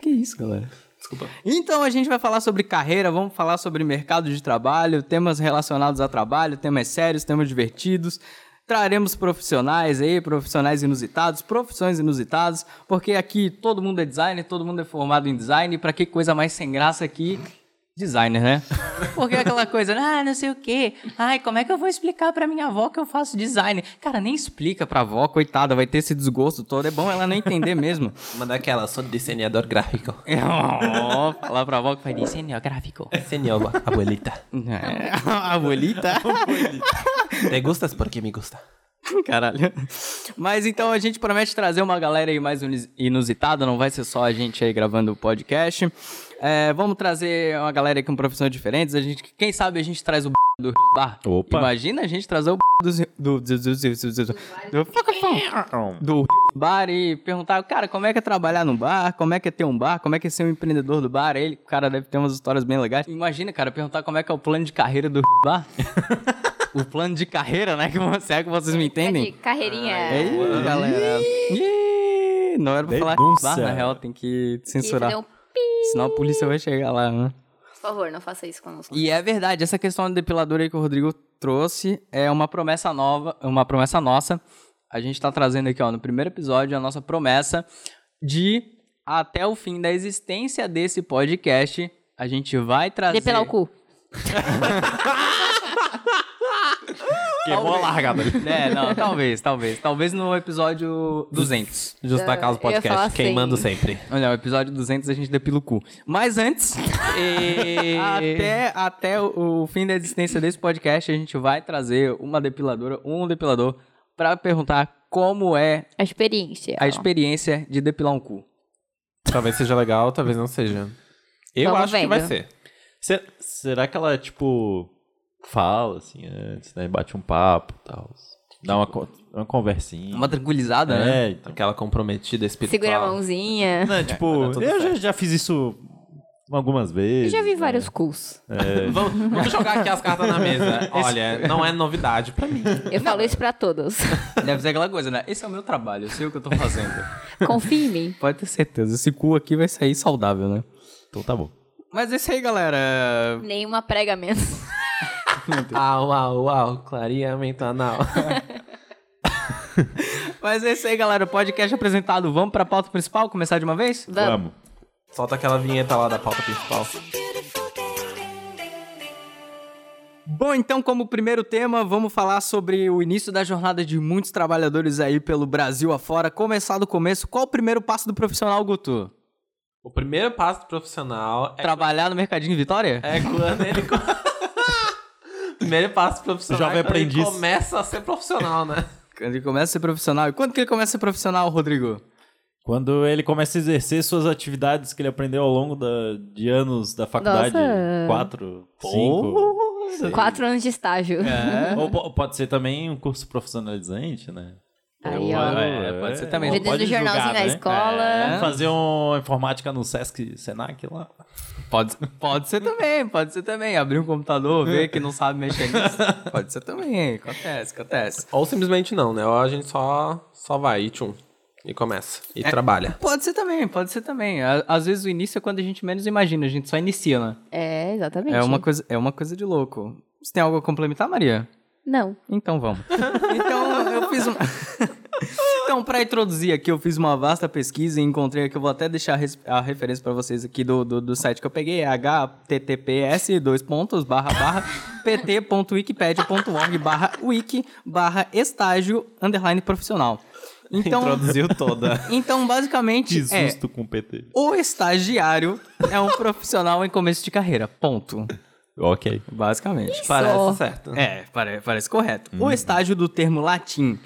Que 0.00 0.10
isso, 0.10 0.36
galera. 0.38 0.70
Desculpa. 0.96 1.28
Então 1.44 1.82
a 1.82 1.90
gente 1.90 2.08
vai 2.08 2.18
falar 2.20 2.40
sobre 2.40 2.62
carreira, 2.62 3.10
vamos 3.10 3.34
falar 3.34 3.58
sobre 3.58 3.82
mercado 3.82 4.32
de 4.32 4.40
trabalho, 4.42 5.02
temas 5.02 5.38
relacionados 5.40 6.00
a 6.00 6.08
trabalho, 6.08 6.56
temas 6.56 6.86
sérios, 6.88 7.24
temas 7.24 7.48
divertidos. 7.48 8.20
Traremos 8.68 9.16
profissionais 9.16 9.98
aí, 10.02 10.20
profissionais 10.20 10.82
inusitados, 10.82 11.40
profissões 11.40 11.98
inusitadas, 11.98 12.66
porque 12.86 13.12
aqui 13.14 13.48
todo 13.48 13.80
mundo 13.80 14.02
é 14.02 14.04
designer, 14.04 14.44
todo 14.44 14.62
mundo 14.62 14.82
é 14.82 14.84
formado 14.84 15.26
em 15.26 15.34
design, 15.34 15.74
e 15.74 15.78
pra 15.78 15.90
que 15.90 16.04
coisa 16.04 16.34
mais 16.34 16.52
sem 16.52 16.70
graça 16.70 17.02
aqui? 17.02 17.40
Designer, 17.96 18.40
né? 18.40 18.62
Porque 19.16 19.34
é 19.34 19.40
aquela 19.40 19.66
coisa, 19.66 19.92
ah, 19.98 20.22
não 20.22 20.32
sei 20.32 20.50
o 20.50 20.54
quê. 20.54 20.94
Ai, 21.18 21.40
como 21.40 21.58
é 21.58 21.64
que 21.64 21.72
eu 21.72 21.76
vou 21.76 21.88
explicar 21.88 22.32
pra 22.32 22.46
minha 22.46 22.66
avó 22.66 22.88
que 22.88 23.00
eu 23.00 23.04
faço 23.04 23.36
design? 23.36 23.82
Cara, 24.00 24.20
nem 24.20 24.34
explica 24.34 24.86
pra 24.86 25.00
avó, 25.00 25.26
coitada, 25.26 25.74
vai 25.74 25.84
ter 25.84 25.98
esse 25.98 26.14
desgosto 26.14 26.62
todo. 26.62 26.86
É 26.86 26.92
bom 26.92 27.10
ela 27.10 27.26
não 27.26 27.34
entender 27.34 27.74
mesmo. 27.74 28.12
Uma 28.36 28.46
daquela, 28.46 28.86
sou 28.86 29.02
desenhador 29.02 29.66
gráfico. 29.66 30.14
Oh, 30.30 31.32
falar 31.44 31.66
pra 31.66 31.78
avó 31.78 31.96
que 31.96 32.02
faz 32.02 32.14
desenho 32.14 32.60
gráfico. 32.60 33.10
Senhor, 33.26 33.72
abuelita. 33.84 34.32
É, 34.68 35.10
abuelita. 35.26 36.20
Te 37.48 37.60
gustas 37.60 37.94
porque 37.94 38.20
me 38.20 38.30
gusta. 38.30 38.58
Caralho. 39.26 39.72
Mas 40.36 40.66
então 40.66 40.90
a 40.90 40.98
gente 40.98 41.18
promete 41.18 41.54
trazer 41.54 41.82
uma 41.82 41.98
galera 41.98 42.30
aí 42.30 42.40
mais 42.40 42.60
inusitada, 42.96 43.66
não 43.66 43.78
vai 43.78 43.90
ser 43.90 44.04
só 44.04 44.24
a 44.24 44.32
gente 44.32 44.64
aí 44.64 44.72
gravando 44.72 45.12
o 45.12 45.16
podcast. 45.16 45.90
É, 46.40 46.72
vamos 46.72 46.96
trazer 46.96 47.58
uma 47.58 47.72
galera 47.72 47.98
aí 47.98 48.02
com 48.02 48.14
profissões 48.14 48.50
diferentes. 48.50 48.94
A 48.94 49.00
gente, 49.00 49.22
quem 49.36 49.52
sabe 49.52 49.80
a 49.80 49.82
gente 49.82 50.04
traz 50.04 50.24
o 50.24 50.30
b... 50.30 50.34
do 50.60 50.72
bar. 50.94 51.18
Opa. 51.26 51.58
Imagina 51.58 52.02
a 52.02 52.06
gente 52.06 52.28
trazer 52.28 52.50
o 52.50 52.56
b... 52.56 52.60
do, 52.82 52.92
do, 52.92 53.40
do, 53.40 53.40
do, 53.40 53.74
do, 53.74 54.84
do, 56.00 56.00
do 56.00 56.26
bar 56.54 56.88
e 56.88 57.16
perguntar, 57.16 57.60
cara, 57.64 57.88
como 57.88 58.06
é 58.06 58.12
que 58.12 58.20
é 58.20 58.22
trabalhar 58.22 58.64
no 58.64 58.76
bar? 58.76 59.12
Como 59.14 59.34
é 59.34 59.40
que 59.40 59.48
é 59.48 59.50
ter 59.50 59.64
um 59.64 59.76
bar? 59.76 59.98
Como 59.98 60.14
é 60.14 60.18
que 60.20 60.28
é 60.28 60.30
ser 60.30 60.44
um 60.44 60.50
empreendedor 60.50 61.00
do 61.00 61.08
bar? 61.08 61.36
Ele, 61.36 61.58
o 61.60 61.66
cara 61.66 61.90
deve 61.90 62.06
ter 62.06 62.18
umas 62.18 62.32
histórias 62.34 62.62
bem 62.62 62.78
legais. 62.78 63.06
Imagina, 63.08 63.52
cara, 63.52 63.72
perguntar 63.72 64.04
como 64.04 64.16
é 64.16 64.22
que 64.22 64.30
é 64.30 64.34
o 64.34 64.38
plano 64.38 64.64
de 64.64 64.72
carreira 64.72 65.08
do 65.08 65.22
bar. 65.44 65.66
o 66.74 66.84
plano 66.84 67.14
de 67.14 67.26
carreira, 67.26 67.76
né? 67.76 67.90
Que 67.90 67.98
você, 67.98 68.34
é 68.34 68.44
que 68.44 68.50
vocês 68.50 68.74
me 68.76 68.86
entendem? 68.86 69.24
De 69.24 69.32
carreirinha. 69.32 69.96
É 69.96 70.22
isso, 70.22 70.62
galera. 70.64 71.20
Não 72.58 72.76
era 72.76 72.86
pra 72.86 72.98
falar 72.98 73.16
Denúncia. 73.16 73.48
bar, 73.48 73.56
na 73.56 73.72
real, 73.72 73.94
tem 73.94 74.12
que 74.12 74.60
censurar. 74.64 75.18
um. 75.18 75.24
Senão 75.92 76.06
a 76.06 76.10
polícia 76.10 76.46
vai 76.46 76.58
chegar 76.58 76.90
lá, 76.92 77.10
né? 77.10 77.32
Por 77.74 77.80
favor, 77.80 78.10
não 78.10 78.20
faça 78.20 78.46
isso 78.46 78.62
conosco. 78.62 78.94
E 78.94 79.08
é 79.08 79.22
verdade, 79.22 79.62
essa 79.62 79.78
questão 79.78 80.08
do 80.08 80.14
depilador 80.14 80.60
aí 80.60 80.68
que 80.68 80.76
o 80.76 80.80
Rodrigo 80.80 81.12
trouxe 81.40 82.02
é 82.10 82.30
uma 82.30 82.48
promessa 82.48 82.92
nova, 82.92 83.36
uma 83.42 83.64
promessa 83.64 84.00
nossa. 84.00 84.40
A 84.92 85.00
gente 85.00 85.20
tá 85.20 85.30
trazendo 85.30 85.68
aqui, 85.68 85.82
ó, 85.82 85.92
no 85.92 86.00
primeiro 86.00 86.30
episódio, 86.30 86.76
a 86.76 86.80
nossa 86.80 87.00
promessa 87.00 87.64
de 88.22 88.62
até 89.06 89.46
o 89.46 89.54
fim 89.54 89.80
da 89.80 89.92
existência 89.92 90.68
desse 90.68 91.00
podcast, 91.00 91.90
a 92.18 92.26
gente 92.26 92.58
vai 92.58 92.90
trazer. 92.90 93.20
Depilar 93.20 93.42
o 93.42 93.46
cu. 93.46 93.68
Queimou 97.48 97.74
a 97.74 97.78
largada. 97.80 98.22
É, 98.46 98.72
não, 98.74 98.94
talvez, 98.94 99.40
talvez. 99.40 99.78
Talvez 99.78 100.12
no 100.12 100.34
episódio 100.36 101.28
200. 101.32 101.96
Justa 102.02 102.36
Causa 102.36 102.58
Eu 102.62 102.70
ia 102.70 102.80
falar 102.82 102.94
Podcast, 102.96 103.16
queimando 103.16 103.54
assim. 103.54 103.74
sempre. 103.74 103.98
Olha, 104.10 104.30
o 104.30 104.34
episódio 104.34 104.72
200 104.72 105.08
a 105.08 105.14
gente 105.14 105.30
depila 105.30 105.58
o 105.58 105.62
cu. 105.62 105.82
Mas 106.06 106.38
antes, 106.38 106.76
até, 108.16 108.72
até 108.74 109.20
o, 109.20 109.66
fim 109.66 109.86
da 109.86 109.94
existência 109.94 110.40
desse 110.40 110.58
podcast, 110.58 111.10
a 111.10 111.14
gente 111.14 111.36
vai 111.36 111.60
trazer 111.62 112.12
uma 112.20 112.40
depiladora, 112.40 113.00
um 113.04 113.26
depilador, 113.26 113.76
pra 114.16 114.36
perguntar 114.36 114.94
como 115.10 115.56
é 115.56 115.86
A 115.98 116.02
experiência. 116.02 116.76
a 116.78 116.88
experiência 116.88 117.66
de 117.70 117.80
depilar 117.80 118.12
um 118.12 118.20
cu. 118.20 118.44
Talvez 119.24 119.56
seja 119.56 119.74
legal, 119.74 120.10
talvez 120.12 120.36
não 120.36 120.46
seja. 120.46 120.88
Eu 121.54 121.70
Vamos 121.70 121.84
acho 121.84 121.92
que 121.94 121.98
vendo. 122.00 122.08
vai 122.08 122.20
ser. 122.20 122.48
Se- 123.00 123.22
será 123.40 123.86
que 123.86 123.96
ela, 123.96 124.16
tipo, 124.18 124.88
fala 125.44 125.98
assim 125.98 126.26
antes, 126.26 126.74
né? 126.74 126.88
Bate 126.88 127.16
um 127.16 127.20
papo 127.20 127.74
e 127.74 127.88
tal. 127.88 128.10
Dá 128.64 128.76
uma, 128.76 128.88
uma 129.32 129.46
conversinha. 129.46 130.16
Uma 130.16 130.28
tranquilizada, 130.28 130.98
né? 130.98 131.26
É, 131.26 131.30
então. 131.30 131.52
Aquela 131.52 131.72
comprometida 131.72 132.44
espiritual. 132.44 132.80
Segura 132.80 132.96
a 132.96 133.06
mãozinha. 133.06 133.86
Não, 133.86 134.02
tipo, 134.02 134.46
tá 134.48 134.52
tudo 134.52 134.62
eu 134.64 134.80
já, 134.80 134.94
já 134.96 135.12
fiz 135.12 135.30
isso 135.30 135.76
algumas 136.50 136.88
Eu 136.90 136.96
vezes. 136.96 137.32
já 137.32 137.42
vi 137.42 137.50
né? 137.50 137.56
vários 137.56 137.88
cus. 137.88 138.40
Vamos, 138.90 139.12
vamos 139.12 139.52
jogar 139.52 139.78
aqui 139.78 139.88
as 139.88 140.00
cartas 140.00 140.26
na 140.26 140.38
mesa. 140.38 140.88
Olha, 140.92 141.46
não 141.46 141.64
é 141.64 141.70
novidade 141.70 142.32
pra 142.32 142.48
mim. 142.48 142.64
Eu 142.90 143.00
falo 143.00 143.22
isso 143.22 143.36
pra 143.36 143.52
todos. 143.52 143.98
Deve 144.44 144.60
ser 144.60 144.68
aquela 144.68 144.88
coisa, 144.88 145.10
né? 145.10 145.24
Esse 145.28 145.44
é 145.44 145.48
o 145.48 145.50
meu 145.50 145.62
trabalho, 145.62 146.06
eu 146.06 146.10
sei 146.10 146.26
o 146.26 146.30
que 146.30 146.38
eu 146.38 146.40
tô 146.40 146.50
fazendo. 146.56 146.92
Confie 147.46 147.86
em 147.86 147.88
mim. 147.90 148.14
Pode 148.18 148.38
ter 148.38 148.46
certeza, 148.46 148.94
esse 148.94 149.12
cu 149.12 149.36
aqui 149.36 149.56
vai 149.56 149.68
sair 149.68 149.94
saudável, 149.94 150.48
né? 150.48 150.64
Então 151.08 151.22
tá 151.22 151.36
bom. 151.36 151.50
Mas 151.92 152.12
é 152.12 152.16
isso 152.16 152.30
aí, 152.32 152.40
galera. 152.40 153.38
Nenhuma 153.42 153.80
prega 153.80 154.16
menos. 154.16 154.42
Au, 155.74 156.12
au, 156.12 156.48
au, 156.48 156.78
clareamento 156.78 157.64
anal. 157.64 157.98
Mas 160.42 160.64
é 160.64 160.72
isso 160.72 160.86
aí, 160.86 160.96
galera. 160.96 161.24
O 161.24 161.28
podcast 161.28 161.74
apresentado. 161.74 162.32
Vamos 162.32 162.52
pra 162.52 162.64
pauta 162.64 162.90
principal? 162.90 163.28
Começar 163.28 163.58
de 163.58 163.64
uma 163.64 163.76
vez? 163.76 164.06
Vamos. 164.08 164.52
Solta 165.10 165.34
aquela 165.36 165.58
vinheta 165.58 165.96
lá 165.96 166.08
da 166.08 166.18
pauta 166.18 166.42
principal. 166.42 166.86
Bom, 170.26 170.54
então, 170.54 170.82
como 170.82 171.08
primeiro 171.08 171.42
tema, 171.42 171.82
vamos 171.82 172.12
falar 172.12 172.40
sobre 172.42 172.90
o 172.90 173.02
início 173.02 173.32
da 173.32 173.42
jornada 173.42 173.84
de 173.84 173.98
muitos 173.98 174.30
trabalhadores 174.30 175.00
aí 175.00 175.18
pelo 175.18 175.46
Brasil 175.46 175.92
afora. 175.92 176.30
Começar 176.30 176.78
do 176.78 176.86
começo, 176.86 177.26
qual 177.26 177.44
o 177.44 177.48
primeiro 177.48 177.80
passo 177.80 178.06
do 178.06 178.14
profissional, 178.14 178.62
Guto? 178.64 179.10
O 179.82 179.90
primeiro 179.90 180.30
passo 180.32 180.60
do 180.60 180.66
profissional 180.66 181.54
é, 181.56 181.62
Trabalhar 181.62 182.10
no 182.10 182.16
Mercadinho 182.16 182.56
Vitória? 182.56 183.00
é 183.02 183.20
quando 183.20 183.62
ele. 183.62 183.82
primeiro 185.58 185.90
passo 185.90 186.22
profissional 186.22 186.68
Jovem 186.68 186.78
é 186.80 186.82
quando 186.82 186.96
ele 186.96 187.04
aprendiz. 187.10 187.24
começa 187.34 187.80
a 187.80 187.84
ser 187.84 188.00
profissional, 188.02 188.64
né? 188.64 188.84
Quando 189.16 189.34
ele 189.34 189.40
começa 189.44 189.64
a 189.64 189.66
ser 189.72 189.80
profissional. 189.80 190.28
E 190.28 190.32
quando 190.32 190.52
que 190.52 190.60
ele 190.60 190.66
começa 190.68 190.90
a 190.90 190.92
ser 190.92 190.98
profissional, 190.98 191.48
Rodrigo? 191.48 192.00
Quando 192.64 193.06
ele 193.06 193.22
começa 193.22 193.56
a 193.56 193.60
exercer 193.60 194.04
suas 194.04 194.26
atividades 194.26 194.92
que 194.92 195.00
ele 195.02 195.08
aprendeu 195.08 195.42
ao 195.42 195.48
longo 195.50 195.74
da- 195.74 196.18
de 196.34 196.48
anos 196.50 196.94
da 196.94 197.06
faculdade. 197.06 197.54
Nossa. 197.54 198.06
Quatro, 198.06 198.68
cinco. 198.80 199.54
Quatro 200.12 200.46
anos 200.46 200.62
de 200.62 200.68
estágio. 200.68 201.20
É. 201.22 201.74
Ou 201.80 201.90
po- 201.90 202.10
pode 202.12 202.36
ser 202.36 202.46
também 202.46 202.90
um 202.90 202.96
curso 202.96 203.26
profissionalizante, 203.26 204.30
né? 204.30 204.52
Aí, 205.04 205.34
ó. 205.34 205.58
É, 205.58 206.00
pode 206.00 206.18
ser 206.18 206.26
também. 206.26 206.50
Vendendo 206.50 206.72
Pode 206.72 206.86
jornalzinho 206.86 207.24
julgar, 207.24 207.34
na 207.34 207.40
né? 207.40 207.46
escola. 207.46 208.02
É, 208.02 208.38
fazer 208.40 208.66
uma 208.68 209.18
informática 209.18 209.72
no 209.72 209.84
Sesc 209.84 210.36
Senac 210.36 210.86
lá. 210.90 211.08
Pode, 211.70 211.96
pode 212.18 212.48
ser 212.48 212.60
também, 212.60 213.06
pode 213.06 213.32
ser 213.32 213.42
também. 213.42 213.76
Abrir 213.76 213.98
um 213.98 214.04
computador, 214.04 214.66
ver 214.66 214.88
que 214.88 214.98
não 214.98 215.12
sabe 215.12 215.38
mexer 215.38 215.68
nisso. 215.68 215.98
Pode 216.32 216.50
ser 216.50 216.62
também, 216.62 217.16
acontece, 217.16 217.74
acontece. 217.74 218.26
Ou 218.32 218.46
simplesmente 218.46 218.94
não, 218.94 219.12
né? 219.12 219.26
Ou 219.26 219.38
a 219.38 219.48
gente 219.48 219.66
só, 219.66 220.30
só 220.32 220.56
vai 220.56 220.82
e 220.82 220.90
tchum. 220.90 221.12
E 221.64 221.74
começa. 221.74 222.22
E 222.34 222.42
trabalha. 222.42 222.96
Pode 222.98 223.22
ser 223.22 223.34
também, 223.34 223.68
pode 223.68 223.90
ser 223.90 224.00
também. 224.00 224.40
Às 224.42 224.86
vezes 224.86 225.04
o 225.04 225.08
início 225.10 225.36
é 225.36 225.40
quando 225.40 225.58
a 225.58 225.62
gente 225.62 225.84
menos 225.84 226.06
imagina, 226.06 226.46
a 226.46 226.48
gente 226.48 226.70
só 226.70 226.78
inicia, 226.78 227.20
né? 227.20 227.36
É, 227.50 227.94
exatamente. 227.94 228.34
É 228.34 228.42
uma 228.42 228.58
coisa, 228.58 228.84
é 228.88 228.96
uma 228.96 229.12
coisa 229.12 229.36
de 229.36 229.44
louco. 229.44 229.94
Você 230.22 230.32
tem 230.32 230.42
algo 230.42 230.56
a 230.56 230.62
complementar, 230.62 231.08
Maria? 231.08 231.46
Não. 231.88 232.14
Então 232.28 232.60
vamos. 232.60 232.80
Então 233.34 233.92
eu 233.92 234.08
fiz 234.10 234.26
um. 234.26 234.34
então, 235.64 235.82
para 235.82 236.02
introduzir 236.02 236.52
aqui, 236.52 236.70
eu 236.70 236.78
fiz 236.78 236.96
uma 236.96 237.16
vasta 237.16 237.48
pesquisa 237.48 238.00
e 238.00 238.04
encontrei 238.04 238.44
aqui, 238.44 238.56
eu 238.56 238.60
vou 238.60 238.70
até 238.70 238.88
deixar 238.88 239.18
a 239.46 239.60
referência 239.60 240.02
para 240.04 240.12
vocês 240.12 240.44
aqui 240.44 240.62
do, 240.62 240.84
do, 240.84 241.00
do 241.00 241.16
site 241.16 241.40
que 241.40 241.46
eu 241.46 241.50
peguei, 241.50 241.80
é 241.80 241.86
https 241.86 243.40
dois 243.40 243.62
pontos 243.62 244.04
barra 244.04 244.32
barra 244.32 244.64
pt.wikipedia.org 245.04 246.78
barra 246.78 247.12
wiki 247.22 247.64
barra 247.84 248.26
estágio 248.32 249.06
underline 249.22 249.60
profissional. 249.60 250.20
Então, 250.70 251.00
Introduziu 251.00 251.48
toda. 251.48 251.98
então 252.10 252.46
basicamente 252.46 253.14
Que 253.24 253.34
é 253.34 253.48
susto 253.48 253.70
com 253.70 253.80
o 253.82 253.88
PT. 253.88 254.26
o 254.34 254.54
estagiário 254.54 255.58
é 255.90 255.98
um 255.98 256.08
profissional 256.08 256.84
em 256.84 256.90
começo 256.90 257.24
de 257.24 257.30
carreira. 257.30 257.66
Ponto. 257.66 258.26
Ok. 258.78 259.22
Basicamente. 259.30 260.06
Parece 260.06 260.34
Só. 260.34 260.54
certo. 260.54 260.94
É, 260.94 261.24
pare- 261.32 261.60
parece 261.60 261.90
correto. 261.90 262.30
O 262.38 262.50
estágio 262.50 262.94
do 262.94 263.08
termo 263.08 263.40
latim 263.40 263.98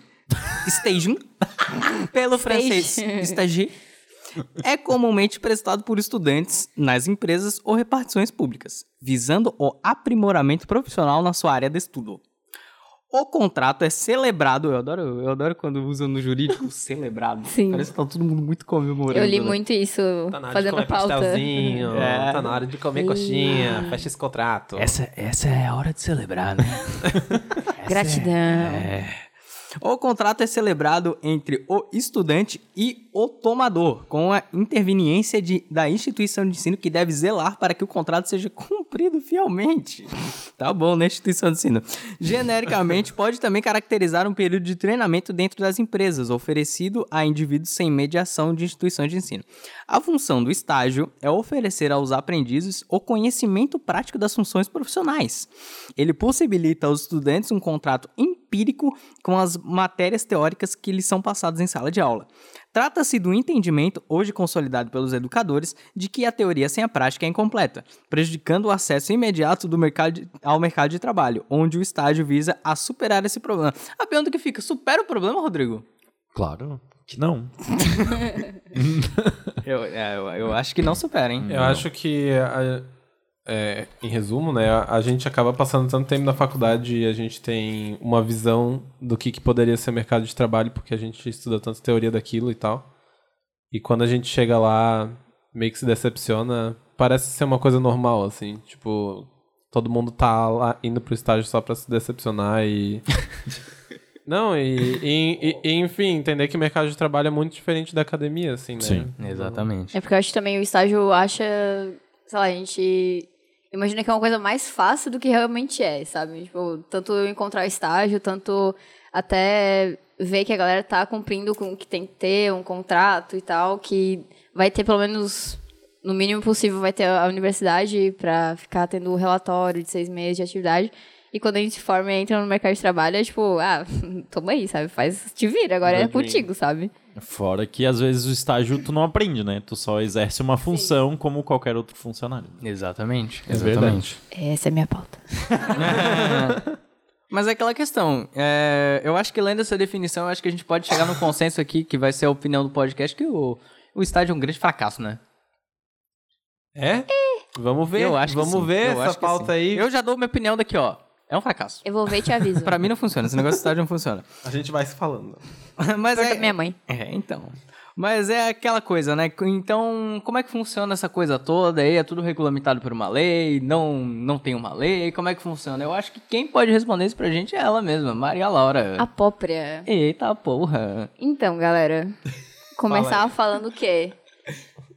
staging, 0.67 1.19
pelo 2.13 2.39
francês 2.39 2.97
stagiaire, 3.25 3.73
é 4.65 4.77
comumente 4.77 5.39
prestado 5.39 5.85
por 5.85 5.99
estudantes 5.99 6.69
nas 6.77 7.07
empresas 7.07 7.61
ou 7.65 7.75
repartições 7.75 8.31
públicas, 8.31 8.85
visando 9.01 9.55
o 9.59 9.79
aprimoramento 9.83 10.67
profissional 10.67 11.23
na 11.23 11.33
sua 11.33 11.53
área 11.53 11.69
de 11.69 11.79
estudo. 11.79 12.21
O 13.13 13.27
contrato 13.27 13.83
é 13.83 13.91
celebrado, 13.91 14.71
eu 14.73 14.79
adoro, 14.79 15.03
eu 15.21 15.31
adoro 15.31 15.55
quando 15.55 15.85
usam 15.85 16.09
no 16.09 16.19
jurídico 16.21 16.69
celebrado. 16.73 17.47
Sim. 17.47 17.71
Parece 17.71 17.91
que 17.91 17.97
tá 17.97 18.07
todo 18.07 18.25
mundo 18.25 18.41
muito 18.41 18.65
comemorando. 18.65 19.19
Eu 19.19 19.27
li 19.29 19.39
né? 19.39 19.45
muito 19.47 19.71
isso 19.71 20.01
Tá 20.31 20.41
na 20.41 20.49
hora 20.49 20.49
de 20.49 20.53
fazendo 20.55 20.71
comer 20.75 20.87
pauta. 20.87 21.09
pastelzinho, 21.09 21.97
É. 22.01 22.33
tá 22.33 22.41
na 22.41 22.51
hora 22.51 22.67
de 22.67 22.79
comer 22.79 23.05
coxinha, 23.05 23.87
fecha 23.91 24.09
esse 24.09 24.17
contrato. 24.17 24.79
Essa, 24.79 25.11
essa 25.15 25.47
é 25.49 25.67
a 25.67 25.75
hora 25.75 25.93
de 25.93 26.01
celebrar, 26.01 26.57
né? 26.57 26.65
Gratidão. 27.87 28.33
O 29.81 29.97
contrato 29.97 30.43
é 30.43 30.47
celebrado 30.47 31.17
entre 31.23 31.65
o 31.69 31.85
estudante 31.93 32.61
e 32.77 33.09
o 33.13 33.29
tomador, 33.29 34.05
com 34.07 34.33
a 34.33 34.43
interveniência 34.53 35.41
de, 35.41 35.65
da 35.71 35.89
instituição 35.89 36.45
de 36.45 36.51
ensino 36.51 36.77
que 36.77 36.89
deve 36.89 37.13
zelar 37.13 37.59
para 37.59 37.75
que 37.75 37.85
o 37.85 37.87
contrato 37.87 38.29
seja 38.29 38.49
cumprido 38.51 39.21
fielmente. 39.21 40.07
Tá 40.57 40.73
bom, 40.73 40.97
né, 40.97 41.07
instituição 41.07 41.51
de 41.51 41.59
ensino? 41.59 41.83
Genericamente, 42.21 43.13
pode 43.15 43.41
também 43.41 43.63
caracterizar 43.63 44.27
um 44.27 44.35
período 44.35 44.65
de 44.65 44.77
treinamento 44.77 45.33
dentro 45.33 45.61
das 45.61 45.79
empresas, 45.79 46.31
oferecido 46.31 47.07
a 47.11 47.25
indivíduos 47.25 47.71
sem 47.71 47.91
mediação 47.91 48.55
de 48.55 48.65
instituições 48.65 49.11
de 49.11 49.17
ensino. 49.19 49.45
A 49.87 50.01
função 50.01 50.43
do 50.43 50.51
estágio 50.51 51.13
é 51.21 51.31
oferecer 51.31 51.93
aos 51.93 52.13
aprendizes 52.13 52.85
o 52.89 53.01
conhecimento 53.01 53.79
prático 53.79 54.19
das 54.19 54.35
funções 54.35 54.69
profissionais. 54.69 55.49
Ele 55.97 56.13
possibilita 56.13 56.87
aos 56.87 57.03
estudantes 57.03 57.51
um 57.51 57.61
contrato 57.61 58.09
empírico 58.57 58.95
com 59.23 59.39
as 59.39 59.57
matérias 59.57 60.25
teóricas 60.25 60.75
que 60.75 60.93
lhes 60.93 61.07
são 61.07 61.23
passadas 61.23 61.59
em 61.61 61.67
sala 61.67 61.91
de 61.91 62.01
aula. 62.01 62.27
Trata-se 62.73 63.19
do 63.19 63.33
entendimento, 63.33 64.03
hoje 64.09 64.33
consolidado 64.33 64.91
pelos 64.91 65.13
educadores, 65.13 65.75
de 65.97 66.09
que 66.09 66.25
a 66.27 66.33
teoria 66.33 66.69
sem 66.69 66.85
a 66.85 66.89
prática 66.89 67.25
é 67.25 67.29
incompleta, 67.29 67.85
prejudicando 68.11 68.67
o 68.67 68.71
acesso 68.71 69.13
imediato 69.13 69.67
do 69.67 69.79
mercado 69.79 70.15
de- 70.21 70.29
ao 70.43 70.61
mercado 70.61 70.91
de 70.91 70.99
trabalho, 70.99 71.45
onde 71.49 71.79
o 71.79 71.83
estágio 71.83 72.25
visa 72.27 72.59
a 72.63 72.77
superar 72.77 73.25
esse 73.25 73.41
problema. 73.41 73.73
A 73.99 74.07
pergunta 74.07 74.31
que 74.31 74.39
fica, 74.39 74.61
supera 74.61 75.03
o 75.03 75.07
problema, 75.07 75.41
Rodrigo? 75.41 75.83
Claro 76.35 76.81
que 77.07 77.19
não. 77.19 77.51
Eu, 79.65 79.85
é, 79.85 80.17
eu, 80.17 80.29
eu 80.31 80.53
acho 80.53 80.75
que 80.75 80.83
não 80.83 80.95
supera, 80.95 81.33
hein? 81.33 81.47
Eu 81.51 81.63
acho 81.63 81.89
que, 81.91 82.31
a- 82.33 82.83
é, 83.47 83.87
em 84.03 84.09
resumo, 84.09 84.53
né, 84.53 84.71
a, 84.71 84.95
a 84.97 85.01
gente 85.01 85.27
acaba 85.27 85.53
passando 85.53 85.91
tanto 85.91 86.07
tempo 86.09 86.25
na 86.25 86.33
faculdade 86.33 86.97
e 86.97 87.07
a 87.07 87.13
gente 87.13 87.41
tem 87.41 87.99
uma 88.01 88.23
visão 88.23 88.83
do 89.01 89.17
que, 89.17 89.33
que 89.33 89.41
poderia 89.41 89.77
ser 89.77 89.91
mercado 89.91 90.25
de 90.25 90.35
trabalho, 90.35 90.71
porque 90.71 90.95
a 90.95 90.97
gente 90.99 91.29
estuda 91.29 91.59
tanto 91.59 91.83
teoria 91.83 92.11
daquilo 92.11 92.51
e 92.51 92.55
tal. 92.55 92.89
E 93.73 93.81
quando 93.81 94.03
a 94.03 94.07
gente 94.07 94.27
chega 94.29 94.59
lá, 94.59 95.11
meio 95.55 95.73
que 95.73 95.79
se 95.79 95.87
decepciona, 95.87 96.77
parece 96.97 97.33
ser 97.33 97.45
uma 97.45 97.59
coisa 97.59 97.81
normal, 97.81 98.23
assim, 98.25 98.59
tipo, 98.67 99.27
todo 99.73 99.91
mundo 99.91 100.13
tá 100.13 100.49
lá 100.49 100.79
indo 100.83 101.01
pro 101.01 101.15
estágio 101.15 101.45
só 101.45 101.61
pra 101.61 101.75
se 101.75 101.91
decepcionar 101.91 102.65
e. 102.65 103.03
Não, 104.25 104.57
e, 104.57 104.99
e- 105.03 105.57
e- 105.65 105.73
enfim, 105.81 106.15
entender 106.17 106.47
que 106.47 106.57
o 106.57 106.61
mercado 106.61 106.89
de 106.89 106.97
trabalho 106.97 107.27
é 107.27 107.31
muito 107.31 107.55
diferente 107.55 107.93
da 107.93 108.03
academia, 108.03 108.55
assim, 108.55 108.75
né? 108.75 108.81
Sim. 108.83 109.13
Exatamente. 109.27 109.97
É 109.97 110.01
porque 110.01 110.15
eu 110.15 110.19
acho 110.19 110.29
que 110.29 110.35
também 110.35 110.61
o 110.61 110.63
estágio 110.63 111.11
acha, 111.13 111.43
sei 112.27 112.39
lá, 112.39 112.45
a 112.45 112.51
gente 112.51 113.29
imagina 113.73 114.05
que 114.05 114.11
é 114.11 114.13
uma 114.13 114.21
coisa 114.21 114.39
mais 114.39 114.69
fácil 114.69 115.11
do 115.11 115.19
que 115.19 115.29
realmente 115.29 115.83
é, 115.83 116.05
sabe? 116.05 116.45
Tipo, 116.45 116.79
tanto 116.91 117.13
encontrar 117.27 117.67
estágio, 117.67 118.21
tanto 118.21 118.75
até 119.13 119.99
ver 120.19 120.45
que 120.45 120.53
a 120.53 120.57
galera 120.57 120.83
tá 120.83 121.05
cumprindo 121.07 121.55
com 121.55 121.73
o 121.73 121.77
que 121.77 121.87
tem 121.87 122.07
que 122.07 122.13
ter, 122.15 122.53
um 122.53 122.63
contrato 122.63 123.37
e 123.37 123.41
tal, 123.41 123.79
que 123.79 124.25
vai 124.55 124.71
ter 124.71 124.85
pelo 124.85 124.99
menos, 124.99 125.59
no 126.05 126.15
mínimo 126.15 126.43
possível, 126.43 126.81
vai 126.81 126.93
ter 126.93 127.07
a 127.07 127.27
universidade 127.27 128.15
pra 128.19 128.57
ficar 128.57 128.87
tendo 128.87 129.11
o 129.11 129.17
relatório 129.17 129.83
de 129.83 129.91
seis 129.91 130.09
meses 130.09 130.37
de 130.37 130.43
atividade. 130.43 130.93
E 131.33 131.41
quando 131.41 131.57
a 131.57 131.61
gente 131.61 131.81
forma 131.81 132.13
e 132.13 132.17
entra 132.17 132.39
no 132.41 132.47
mercado 132.47 132.75
de 132.75 132.81
trabalho, 132.81 133.17
é 133.17 133.25
tipo, 133.25 133.59
ah, 133.59 133.87
toma 134.31 134.53
aí, 134.53 134.69
sabe? 134.69 134.89
Faz, 134.89 135.33
te 135.35 135.47
vira, 135.47 135.77
agora 135.77 135.97
é 135.97 136.07
contigo, 136.09 136.53
sabe? 136.55 136.91
Fora 137.21 137.67
que 137.67 137.87
às 137.87 138.01
vezes 138.01 138.27
o 138.27 138.31
estágio 138.31 138.83
tu 138.83 138.93
não 138.93 139.03
aprende, 139.03 139.43
né? 139.43 139.63
Tu 139.65 139.75
só 139.77 140.01
exerce 140.01 140.43
uma 140.43 140.57
função 140.59 141.17
como 141.17 141.43
qualquer 141.43 141.75
outro 141.77 141.97
funcionário. 141.97 142.49
Exatamente. 142.63 143.43
É 143.49 143.55
verdade. 143.55 144.17
Essa 144.31 144.69
é 144.69 144.71
a 144.71 144.73
minha 144.73 144.87
pauta. 144.87 145.19
Mas 147.31 147.47
é 147.47 147.53
aquela 147.53 147.73
questão. 147.73 148.29
é, 148.35 149.01
eu 149.03 149.17
acho 149.17 149.33
que 149.33 149.41
lendo 149.41 149.61
essa 149.61 149.79
definição, 149.79 150.25
eu 150.25 150.29
acho 150.31 150.43
que 150.43 150.49
a 150.49 150.51
gente 150.51 150.67
pode 150.67 150.87
chegar 150.87 151.07
num 151.07 151.15
consenso 151.15 151.63
aqui, 151.63 151.83
que 151.83 151.97
vai 151.97 152.13
ser 152.13 152.27
a 152.27 152.31
opinião 152.31 152.63
do 152.63 152.69
podcast, 152.71 153.17
que 153.17 153.25
o, 153.25 153.59
o 153.95 154.03
estádio 154.03 154.33
é 154.33 154.37
um 154.37 154.41
grande 154.41 154.59
fracasso, 154.59 155.01
né? 155.01 155.19
É? 156.75 157.05
Vamos 157.59 157.89
ver. 157.89 158.03
Eu 158.03 158.17
acho 158.17 158.35
que 158.35 158.39
Vamos 158.43 158.61
sim. 158.61 158.67
ver 158.67 158.93
Eu 158.97 159.03
essa 159.03 159.19
pauta 159.19 159.47
sim. 159.47 159.53
aí. 159.53 159.77
Eu 159.77 159.91
já 159.91 160.01
dou 160.03 160.17
minha 160.17 160.27
opinião 160.27 160.57
daqui, 160.57 160.77
ó. 160.77 160.97
É 161.33 161.39
um 161.39 161.41
fracasso. 161.41 161.81
Eu 161.83 161.95
vou 161.95 162.07
ver 162.07 162.19
e 162.19 162.23
te 162.23 162.31
aviso. 162.31 162.61
Pra 162.63 162.79
mim 162.79 162.89
não 162.89 162.97
funciona, 162.97 163.25
esse 163.25 163.35
negócio 163.35 163.55
de 163.55 163.61
estádio 163.61 163.81
não 163.81 163.87
funciona. 163.87 164.23
A 164.45 164.51
gente 164.51 164.71
vai 164.71 164.85
se 164.85 164.95
falando. 164.95 165.39
Mas 165.97 166.19
é, 166.19 166.35
minha 166.35 166.53
mãe. 166.53 166.75
É, 166.87 167.11
então. 167.11 167.51
Mas 167.97 168.29
é 168.29 168.51
aquela 168.51 168.83
coisa, 168.83 169.17
né? 169.17 169.33
Então, 169.41 170.21
como 170.27 170.37
é 170.37 170.43
que 170.43 170.51
funciona 170.51 170.93
essa 170.93 171.09
coisa 171.09 171.39
toda 171.39 171.81
aí? 171.81 171.97
É 171.97 172.03
tudo 172.03 172.21
regulamentado 172.21 172.83
por 172.83 172.93
uma 172.93 173.09
lei? 173.09 173.61
Não, 173.61 174.05
não 174.05 174.39
tem 174.39 174.55
uma 174.55 174.75
lei? 174.75 175.11
Como 175.11 175.31
é 175.31 175.35
que 175.35 175.41
funciona? 175.41 175.83
Eu 175.83 175.95
acho 175.95 176.13
que 176.13 176.21
quem 176.21 176.47
pode 176.47 176.71
responder 176.71 177.07
isso 177.07 177.17
pra 177.17 177.31
gente 177.31 177.57
é 177.57 177.61
ela 177.61 177.81
mesma, 177.81 178.15
Maria 178.15 178.49
Laura. 178.49 178.97
A 178.99 179.07
própria. 179.07 179.83
Eita 179.87 180.35
porra. 180.35 181.11
Então, 181.19 181.57
galera. 181.57 182.13
Começar 182.77 183.27
falando 183.31 183.69
o 183.69 183.73
quê? 183.73 184.13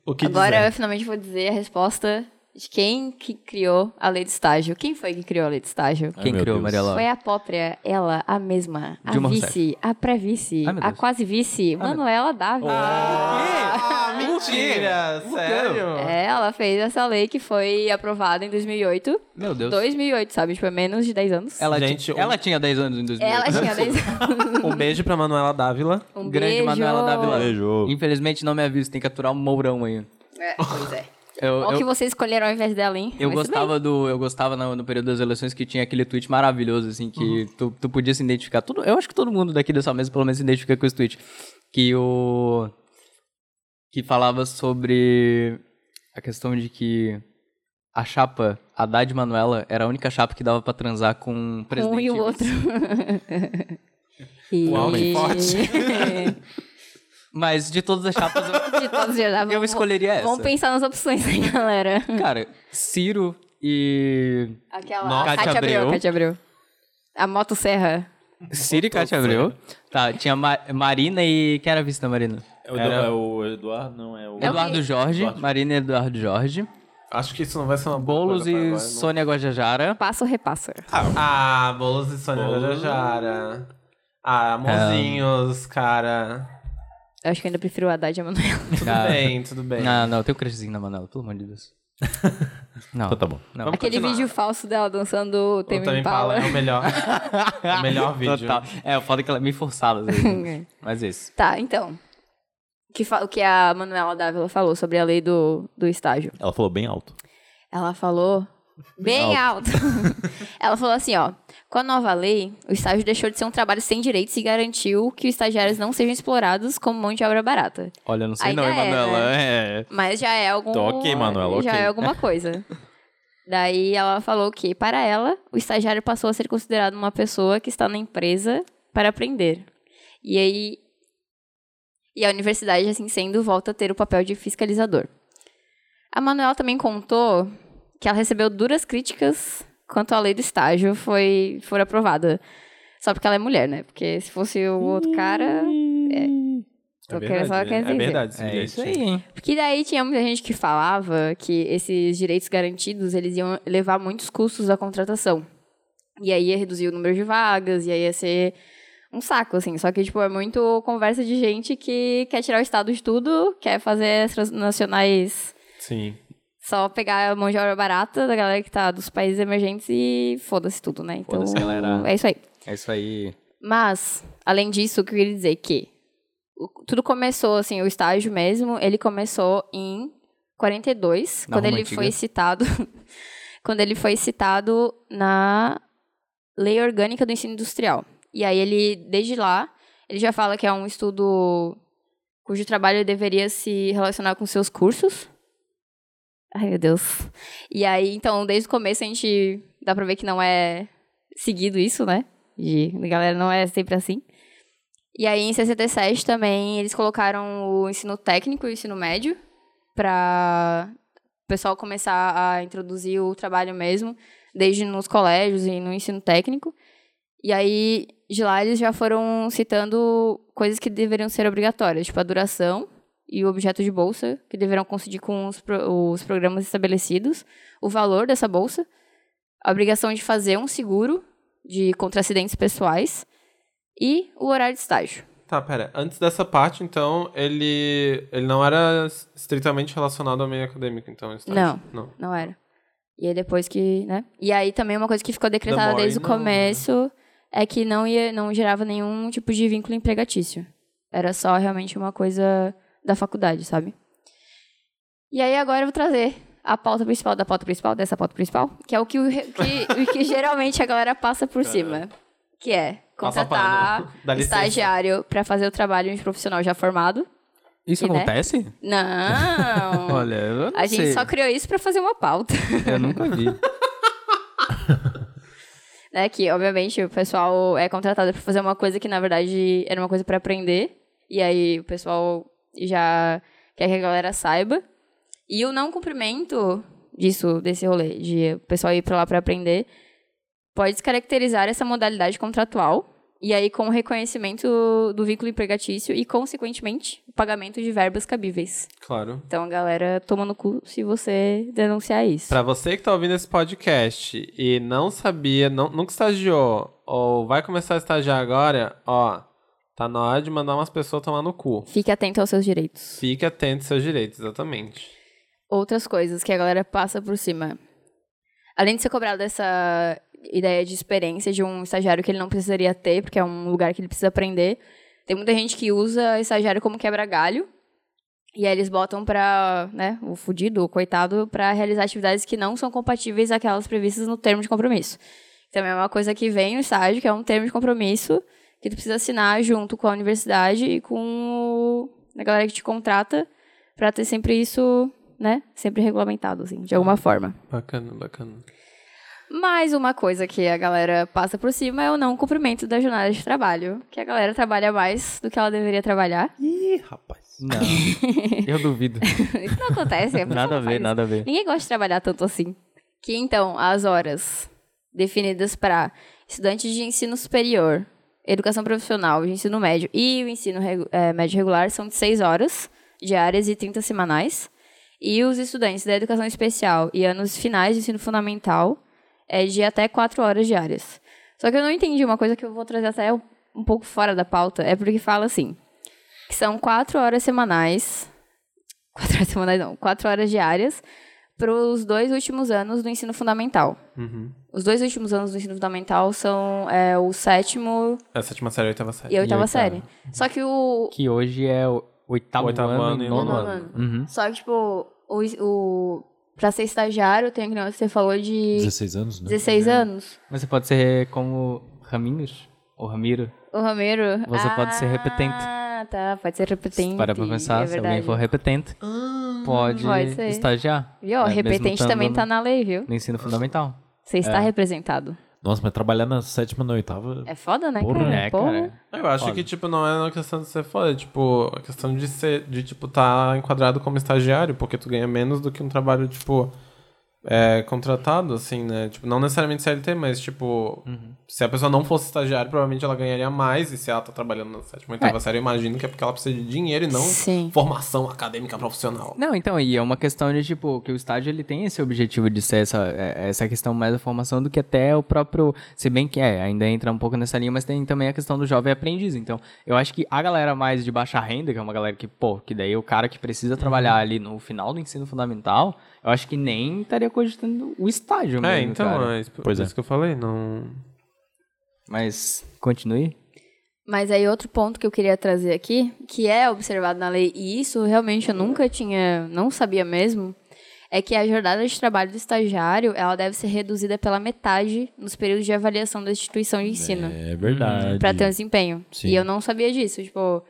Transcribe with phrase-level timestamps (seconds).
[0.05, 0.67] O que Agora dizer?
[0.67, 2.25] eu finalmente vou dizer a resposta
[2.55, 4.75] de quem que criou a lei de estágio.
[4.77, 6.13] Quem foi que criou a lei de estágio?
[6.13, 6.73] Quem meu criou Deus.
[6.73, 6.93] Laura?
[6.93, 11.75] Foi a própria, ela, a mesma, a Dilma vice, a pré-vice, Ai, a quase vice,
[11.75, 12.71] Manuela Dávila.
[12.73, 15.21] Ah, mentira!
[15.29, 15.97] Sério?
[16.07, 19.19] É, ela fez essa lei que foi aprovada em 2008.
[19.35, 19.71] Meu Deus.
[19.71, 20.53] 2008, sabe?
[20.53, 21.61] Tipo, é menos de 10 anos.
[21.61, 23.35] Ela, Gente, um- ela tinha 10 anos em 2008.
[23.49, 24.63] Ela tinha 10 anos.
[24.63, 26.01] Um beijo pra Manuela Dávila.
[26.15, 26.65] Um Grande beijo.
[26.65, 27.37] Manuela Dávila.
[27.39, 27.85] Beijo.
[27.89, 30.05] Infelizmente não me avisa, tem que aturar um mourão aí.
[30.39, 31.14] É, pois é.
[31.41, 33.13] Eu, Qual eu, que vocês escolheram ao invés dela, hein?
[33.19, 34.07] eu Mas gostava do.
[34.07, 37.75] Eu gostava no, no período das eleições que tinha aquele tweet maravilhoso, assim, que tu,
[37.79, 38.61] tu podia se identificar.
[38.61, 40.95] Tudo, eu acho que todo mundo daqui dessa mesa pelo menos se identifica com esse
[40.95, 41.19] tweet.
[41.73, 42.69] Que o.
[43.91, 45.59] Que falava sobre
[46.15, 47.21] a questão de que
[47.93, 51.63] a chapa Haddad e Manuela era a única chapa que dava pra transar com um
[51.63, 51.95] presidente.
[51.95, 52.45] Um e o outro.
[54.51, 54.69] E...
[54.69, 55.57] Uau, que forte.
[57.37, 60.23] Mas de todas as chapas, eu, De todos, já dá, eu vamos- escolheria essa.
[60.23, 61.99] Vamos pensar nas opções aí, galera.
[62.17, 64.51] Cara, Ciro e.
[64.71, 65.09] Aquela.
[65.09, 65.25] Nossa.
[65.25, 65.77] Cátia Cátia Abreu.
[65.81, 65.91] Abreu.
[65.93, 66.37] Cátia Abreu.
[67.17, 68.07] A Moto Serra.
[68.51, 69.53] Ciro e Cátia Abreu.
[69.91, 71.59] Tá, tinha Ma- Marina e.
[71.61, 72.37] Quem era a vice da Marina?
[72.63, 74.37] É o, Era- é o Eduardo, não é o.
[74.39, 74.81] É o Eduardo?
[74.81, 75.21] Jorge.
[75.23, 75.41] Eduardo.
[75.41, 76.65] Marina e Eduardo Jorge.
[77.11, 78.89] Acho que isso não vai ser uma boa Boulos coisa pra e agora, não.
[78.89, 79.95] Sônia Guajajara.
[79.95, 80.73] Passa ou repassa?
[80.91, 82.63] Ah, Boulos e Sônia Boulos.
[82.63, 83.67] Guajajara.
[84.23, 86.49] Ah, amorzinhos, cara.
[87.25, 88.59] Eu acho que ainda prefiro o Haddad e a Manuela.
[88.77, 89.07] Tudo Ah.
[89.07, 89.81] bem, tudo bem.
[89.81, 91.71] Não, não, eu tenho crushzinho na Manela, pelo amor de Deus.
[92.93, 93.05] Não.
[93.05, 93.39] Então tá bom.
[93.55, 93.65] Não.
[93.65, 94.11] Vamos Aquele continuar.
[94.11, 96.45] vídeo falso dela dançando o O Tame Tame Impala Impala.
[96.45, 96.83] é o melhor.
[97.63, 98.37] é o melhor vídeo.
[98.39, 98.63] Total.
[98.83, 100.01] É, o foda é que ela é meio forçada.
[100.01, 100.67] às vezes.
[100.81, 101.31] Mas esse.
[101.31, 101.97] Tá, então.
[102.89, 106.31] O que, fa- o que a Manuela Dávila falou sobre a lei do, do estágio.
[106.39, 107.13] Ela falou bem alto.
[107.71, 108.45] Ela falou
[108.99, 109.71] bem alto.
[110.59, 111.31] Ela falou assim, ó.
[111.75, 115.11] Com a nova lei, o estágio deixou de ser um trabalho sem direitos e garantiu
[115.11, 117.91] que os estagiários não sejam explorados como mão de obra barata.
[118.05, 119.35] Olha, não sei não, é, Emanuela.
[119.35, 119.85] É.
[119.89, 120.71] Mas já é algum.
[120.71, 121.81] Tô ok, Manuela, Já ok.
[121.81, 122.63] é alguma coisa.
[123.45, 127.67] Daí ela falou que, para ela, o estagiário passou a ser considerado uma pessoa que
[127.67, 128.63] está na empresa
[128.93, 129.65] para aprender.
[130.23, 130.77] E aí.
[132.15, 135.09] E a universidade, assim sendo, volta a ter o papel de fiscalizador.
[136.09, 137.51] A Manuela também contou
[137.99, 142.39] que ela recebeu duras críticas quanto à lei do estágio foi, for aprovada.
[142.99, 143.83] Só porque ela é mulher, né?
[143.83, 145.63] Porque se fosse o outro cara.
[146.11, 146.27] É
[147.07, 147.97] Tô querendo- só verdade, quer é dizer.
[147.97, 148.33] verdade.
[148.33, 149.23] esse É isso aí, hein?
[149.33, 154.29] Porque daí tinha muita gente que falava que esses direitos garantidos, eles iam levar muitos
[154.29, 155.45] custos à contratação.
[156.21, 158.53] E aí ia reduzir o número de vagas, e aí ia ser
[159.13, 159.77] um saco, assim.
[159.77, 163.55] Só que, tipo, é muito conversa de gente que quer tirar o Estado de tudo,
[163.61, 166.15] quer fazer as transnacionais Sim.
[166.67, 170.37] Só pegar a mão de obra barata da galera que tá dos países emergentes e
[170.41, 171.17] foda-se tudo, né?
[171.17, 172.01] Então, Foda-se, galera.
[172.05, 172.35] é isso aí.
[172.65, 173.33] É isso aí.
[173.61, 175.89] Mas, além disso, o que eu queria dizer é que
[176.57, 180.11] o- tudo começou, assim, o estágio mesmo, ele começou em
[180.57, 181.95] 42, Na quando ele Antiga.
[182.01, 182.65] foi citado
[183.63, 185.79] quando ele foi citado na
[186.57, 188.03] Lei Orgânica do Ensino Industrial.
[188.33, 189.69] E aí ele, desde lá,
[190.09, 191.77] ele já fala que é um estudo
[192.43, 195.27] cujo trabalho deveria se relacionar com seus cursos.
[196.57, 197.01] Ai, meu Deus.
[197.69, 200.87] E aí, então, desde o começo a gente dá pra ver que não é
[201.35, 202.23] seguido isso, né?
[202.57, 204.21] De, a galera não é sempre assim.
[205.19, 209.35] E aí, em 67 também, eles colocaram o ensino técnico e o ensino médio
[209.93, 210.89] para
[211.43, 214.15] o pessoal começar a introduzir o trabalho mesmo,
[214.53, 216.73] desde nos colégios e no ensino técnico.
[217.43, 222.23] E aí, de lá, eles já foram citando coisas que deveriam ser obrigatórias, tipo a
[222.23, 222.87] duração
[223.27, 227.45] e o objeto de bolsa, que deverão coincidir com os, pro- os programas estabelecidos,
[227.81, 228.85] o valor dessa bolsa,
[229.63, 231.23] a obrigação de fazer um seguro
[231.63, 233.25] de contra acidentes pessoais
[233.99, 235.23] e o horário de estágio.
[235.47, 235.91] Tá, pera.
[235.93, 241.79] Antes dessa parte, então, ele, ele não era estritamente relacionado ao meio acadêmico, então, estágio?
[241.93, 242.11] Não.
[242.19, 242.55] Não era.
[243.17, 244.25] E aí depois que, né?
[244.41, 246.35] E aí também uma coisa que ficou decretada Boy, desde o não, né?
[246.37, 247.11] começo
[247.51, 250.65] é que não ia, não gerava nenhum tipo de vínculo empregatício.
[251.11, 253.93] Era só realmente uma coisa da faculdade, sabe?
[255.31, 258.71] E aí agora eu vou trazer a pauta principal da pauta principal, dessa pauta principal,
[258.87, 262.09] que é o que, o que, o que geralmente a galera passa por cima.
[262.59, 267.27] Que é contratar estagiário para fazer o trabalho de profissional já formado.
[267.85, 268.15] Isso E, né?
[268.17, 268.65] acontece?
[268.81, 270.07] Não!
[270.15, 271.13] Olha, eu não a gente sei.
[271.13, 272.55] só criou isso para fazer uma pauta.
[272.87, 273.45] Eu nunca vi.
[276.11, 280.01] né, que obviamente o pessoal é contratado para fazer uma coisa que na verdade era
[280.01, 280.97] uma coisa para aprender
[281.29, 283.41] e aí o pessoal já
[283.75, 284.81] quer que a galera saiba.
[285.49, 286.83] E o não cumprimento
[287.17, 289.85] disso desse rolê de o pessoal ir para lá para aprender
[290.73, 297.23] pode descaracterizar essa modalidade contratual e aí com o reconhecimento do vínculo empregatício e consequentemente
[297.27, 298.87] o pagamento de verbas cabíveis.
[298.99, 299.41] Claro.
[299.45, 302.49] então a galera toma no cu se você denunciar isso.
[302.49, 307.61] Pra você que tá ouvindo esse podcast e não sabia, não, nunca estagiou, ou vai
[307.61, 309.41] começar a estagiar agora, ó,
[309.95, 311.83] tá na hora de mandar umas pessoas tomar no cu.
[311.87, 315.09] fique atento aos seus direitos Fique atento aos seus direitos, exatamente.
[315.69, 317.77] outras coisas que a galera passa por cima.
[318.77, 320.19] Além de ser cobrado essa
[320.51, 323.93] ideia de experiência de um estagiário que ele não precisaria ter, porque é um lugar
[323.93, 324.77] que ele precisa aprender,
[325.25, 327.67] tem muita gente que usa estagiário como quebra-galho.
[328.53, 332.77] E aí eles botam pra, né, o fudido, o coitado, pra realizar atividades que não
[332.77, 335.17] são compatíveis àquelas previstas no termo de compromisso.
[335.73, 338.41] Também é uma coisa que vem no estágio, que é um termo de compromisso
[338.85, 342.83] que tu precisa assinar junto com a universidade e com o- a galera que te
[342.83, 343.47] contrata
[343.95, 347.55] pra ter sempre isso, né, sempre regulamentado, assim, de alguma forma.
[347.71, 348.51] Bacana, bacana.
[349.49, 353.31] Mas uma coisa que a galera passa por cima é o não cumprimento da jornada
[353.31, 354.01] de trabalho.
[354.11, 356.53] Que a galera trabalha mais do que ela deveria trabalhar.
[356.59, 357.41] Ih, rapaz.
[357.59, 357.79] Não,
[358.67, 359.19] eu duvido.
[359.23, 360.31] Isso não acontece.
[360.31, 361.43] pessoa Nada a ver, nada a ver.
[361.45, 362.75] Ninguém gosta de trabalhar tanto assim.
[363.21, 364.69] Que então, as horas
[365.13, 366.11] definidas para
[366.47, 368.05] estudantes de ensino superior,
[368.47, 370.79] educação profissional, de ensino médio e o ensino
[371.11, 372.89] eh, médio regular são de 6 horas
[373.21, 374.69] diárias e 30 semanais.
[375.21, 378.97] E os estudantes da educação especial e anos finais de ensino fundamental
[379.47, 381.21] é de até 4 horas diárias.
[381.57, 383.41] Só que eu não entendi uma coisa que eu vou trazer até um
[383.75, 385.75] um pouco fora da pauta, é porque fala assim,
[386.47, 388.31] que são 4 horas semanais,
[389.13, 391.03] 4 horas semanais não, 4 horas diárias
[391.57, 393.97] para os dois últimos anos do ensino fundamental.
[394.17, 394.51] Uhum.
[394.73, 398.87] Os dois últimos anos do ensino fundamental são é, o sétimo É a sétima série,
[398.87, 399.33] a oitava série.
[399.33, 399.67] e a oitava oitava.
[399.67, 400.03] série.
[400.33, 401.09] Só que o.
[401.13, 403.69] Que hoje é o oitavo, Oitavo ano, ano e e nono nono ano.
[403.69, 403.91] ano.
[404.19, 404.27] Uhum.
[404.27, 406.23] Só que, tipo, o, o.
[406.57, 409.49] Pra ser estagiário, tem que você falou de 16 anos, né?
[409.49, 410.39] 16 anos.
[410.49, 413.51] Mas você pode ser como Raminhos ou Ramiro.
[413.73, 414.23] O Ramiro.
[414.47, 415.53] Você pode ser repetente.
[415.53, 416.39] Ah, tá.
[416.41, 417.17] Pode ser repetente.
[417.17, 419.05] Para pra pensar, é se alguém for repetente, pode,
[419.65, 420.47] Pode ser.
[420.49, 421.17] estagiar.
[421.21, 421.39] Viu?
[421.39, 423.05] É, mesmo repetente também no- tá na lei, viu?
[423.07, 423.95] No ensino fundamental.
[424.23, 425.35] Você está representado.
[425.61, 427.43] Nossa, mas trabalhar na sétima, na oitava...
[427.47, 428.35] É foda, né, Porra, cara?
[428.35, 428.91] É, cara.
[429.13, 432.15] Eu acho que, tipo, não é uma questão de ser foda, é, tipo, a questão
[432.15, 435.89] de ser, de, tipo, tá enquadrado como estagiário, porque tu ganha menos do que um
[435.89, 436.71] trabalho, tipo,
[437.45, 439.09] é, contratado, assim, né?
[439.09, 441.03] Tipo, não necessariamente CLT, mas, tipo,
[441.47, 444.71] se a pessoa não fosse estagiário, provavelmente ela ganharia mais, e se ela tá trabalhando
[444.71, 447.07] na sétima ou oitava série, eu imagino que é porque ela precisa de dinheiro e
[447.07, 447.69] não Sim.
[447.71, 449.35] formação acadêmica profissional.
[449.37, 452.49] Não, então, e é uma questão de, tipo, que o estágio ele tem esse objetivo
[452.49, 455.73] de ser essa, é- essa questão mais da formação do que até o próprio.
[455.95, 458.57] Se bem que é, ainda entra um pouco nessa linha, mas tem também a questão
[458.57, 459.35] do jovem aprendiz.
[459.35, 462.27] Então, eu acho que a galera mais de baixa renda, que é uma galera que,
[462.27, 465.95] pô, que daí o cara que precisa trabalhar ali no final do ensino fundamental,
[466.25, 468.91] eu acho que nem estaria cogitando o estágio É, mesmo.
[468.91, 469.37] então, cara.
[469.37, 469.85] é isso, Pois por é.
[469.85, 470.83] isso que eu falei, não...
[472.09, 473.35] Mas, continue.
[474.07, 477.79] Mas aí outro ponto que eu queria trazer aqui, que é observado na lei, e
[477.79, 480.55] isso realmente eu nunca tinha, não sabia mesmo,
[481.09, 485.35] é que a jornada de trabalho do estagiário, ela deve ser reduzida pela metade nos
[485.35, 488.19] períodos de avaliação da instituição de ensino, É verdade.
[488.19, 489.05] para ter um desempenho.
[489.11, 489.29] Sim.
[489.29, 490.63] E eu não sabia disso, tipo,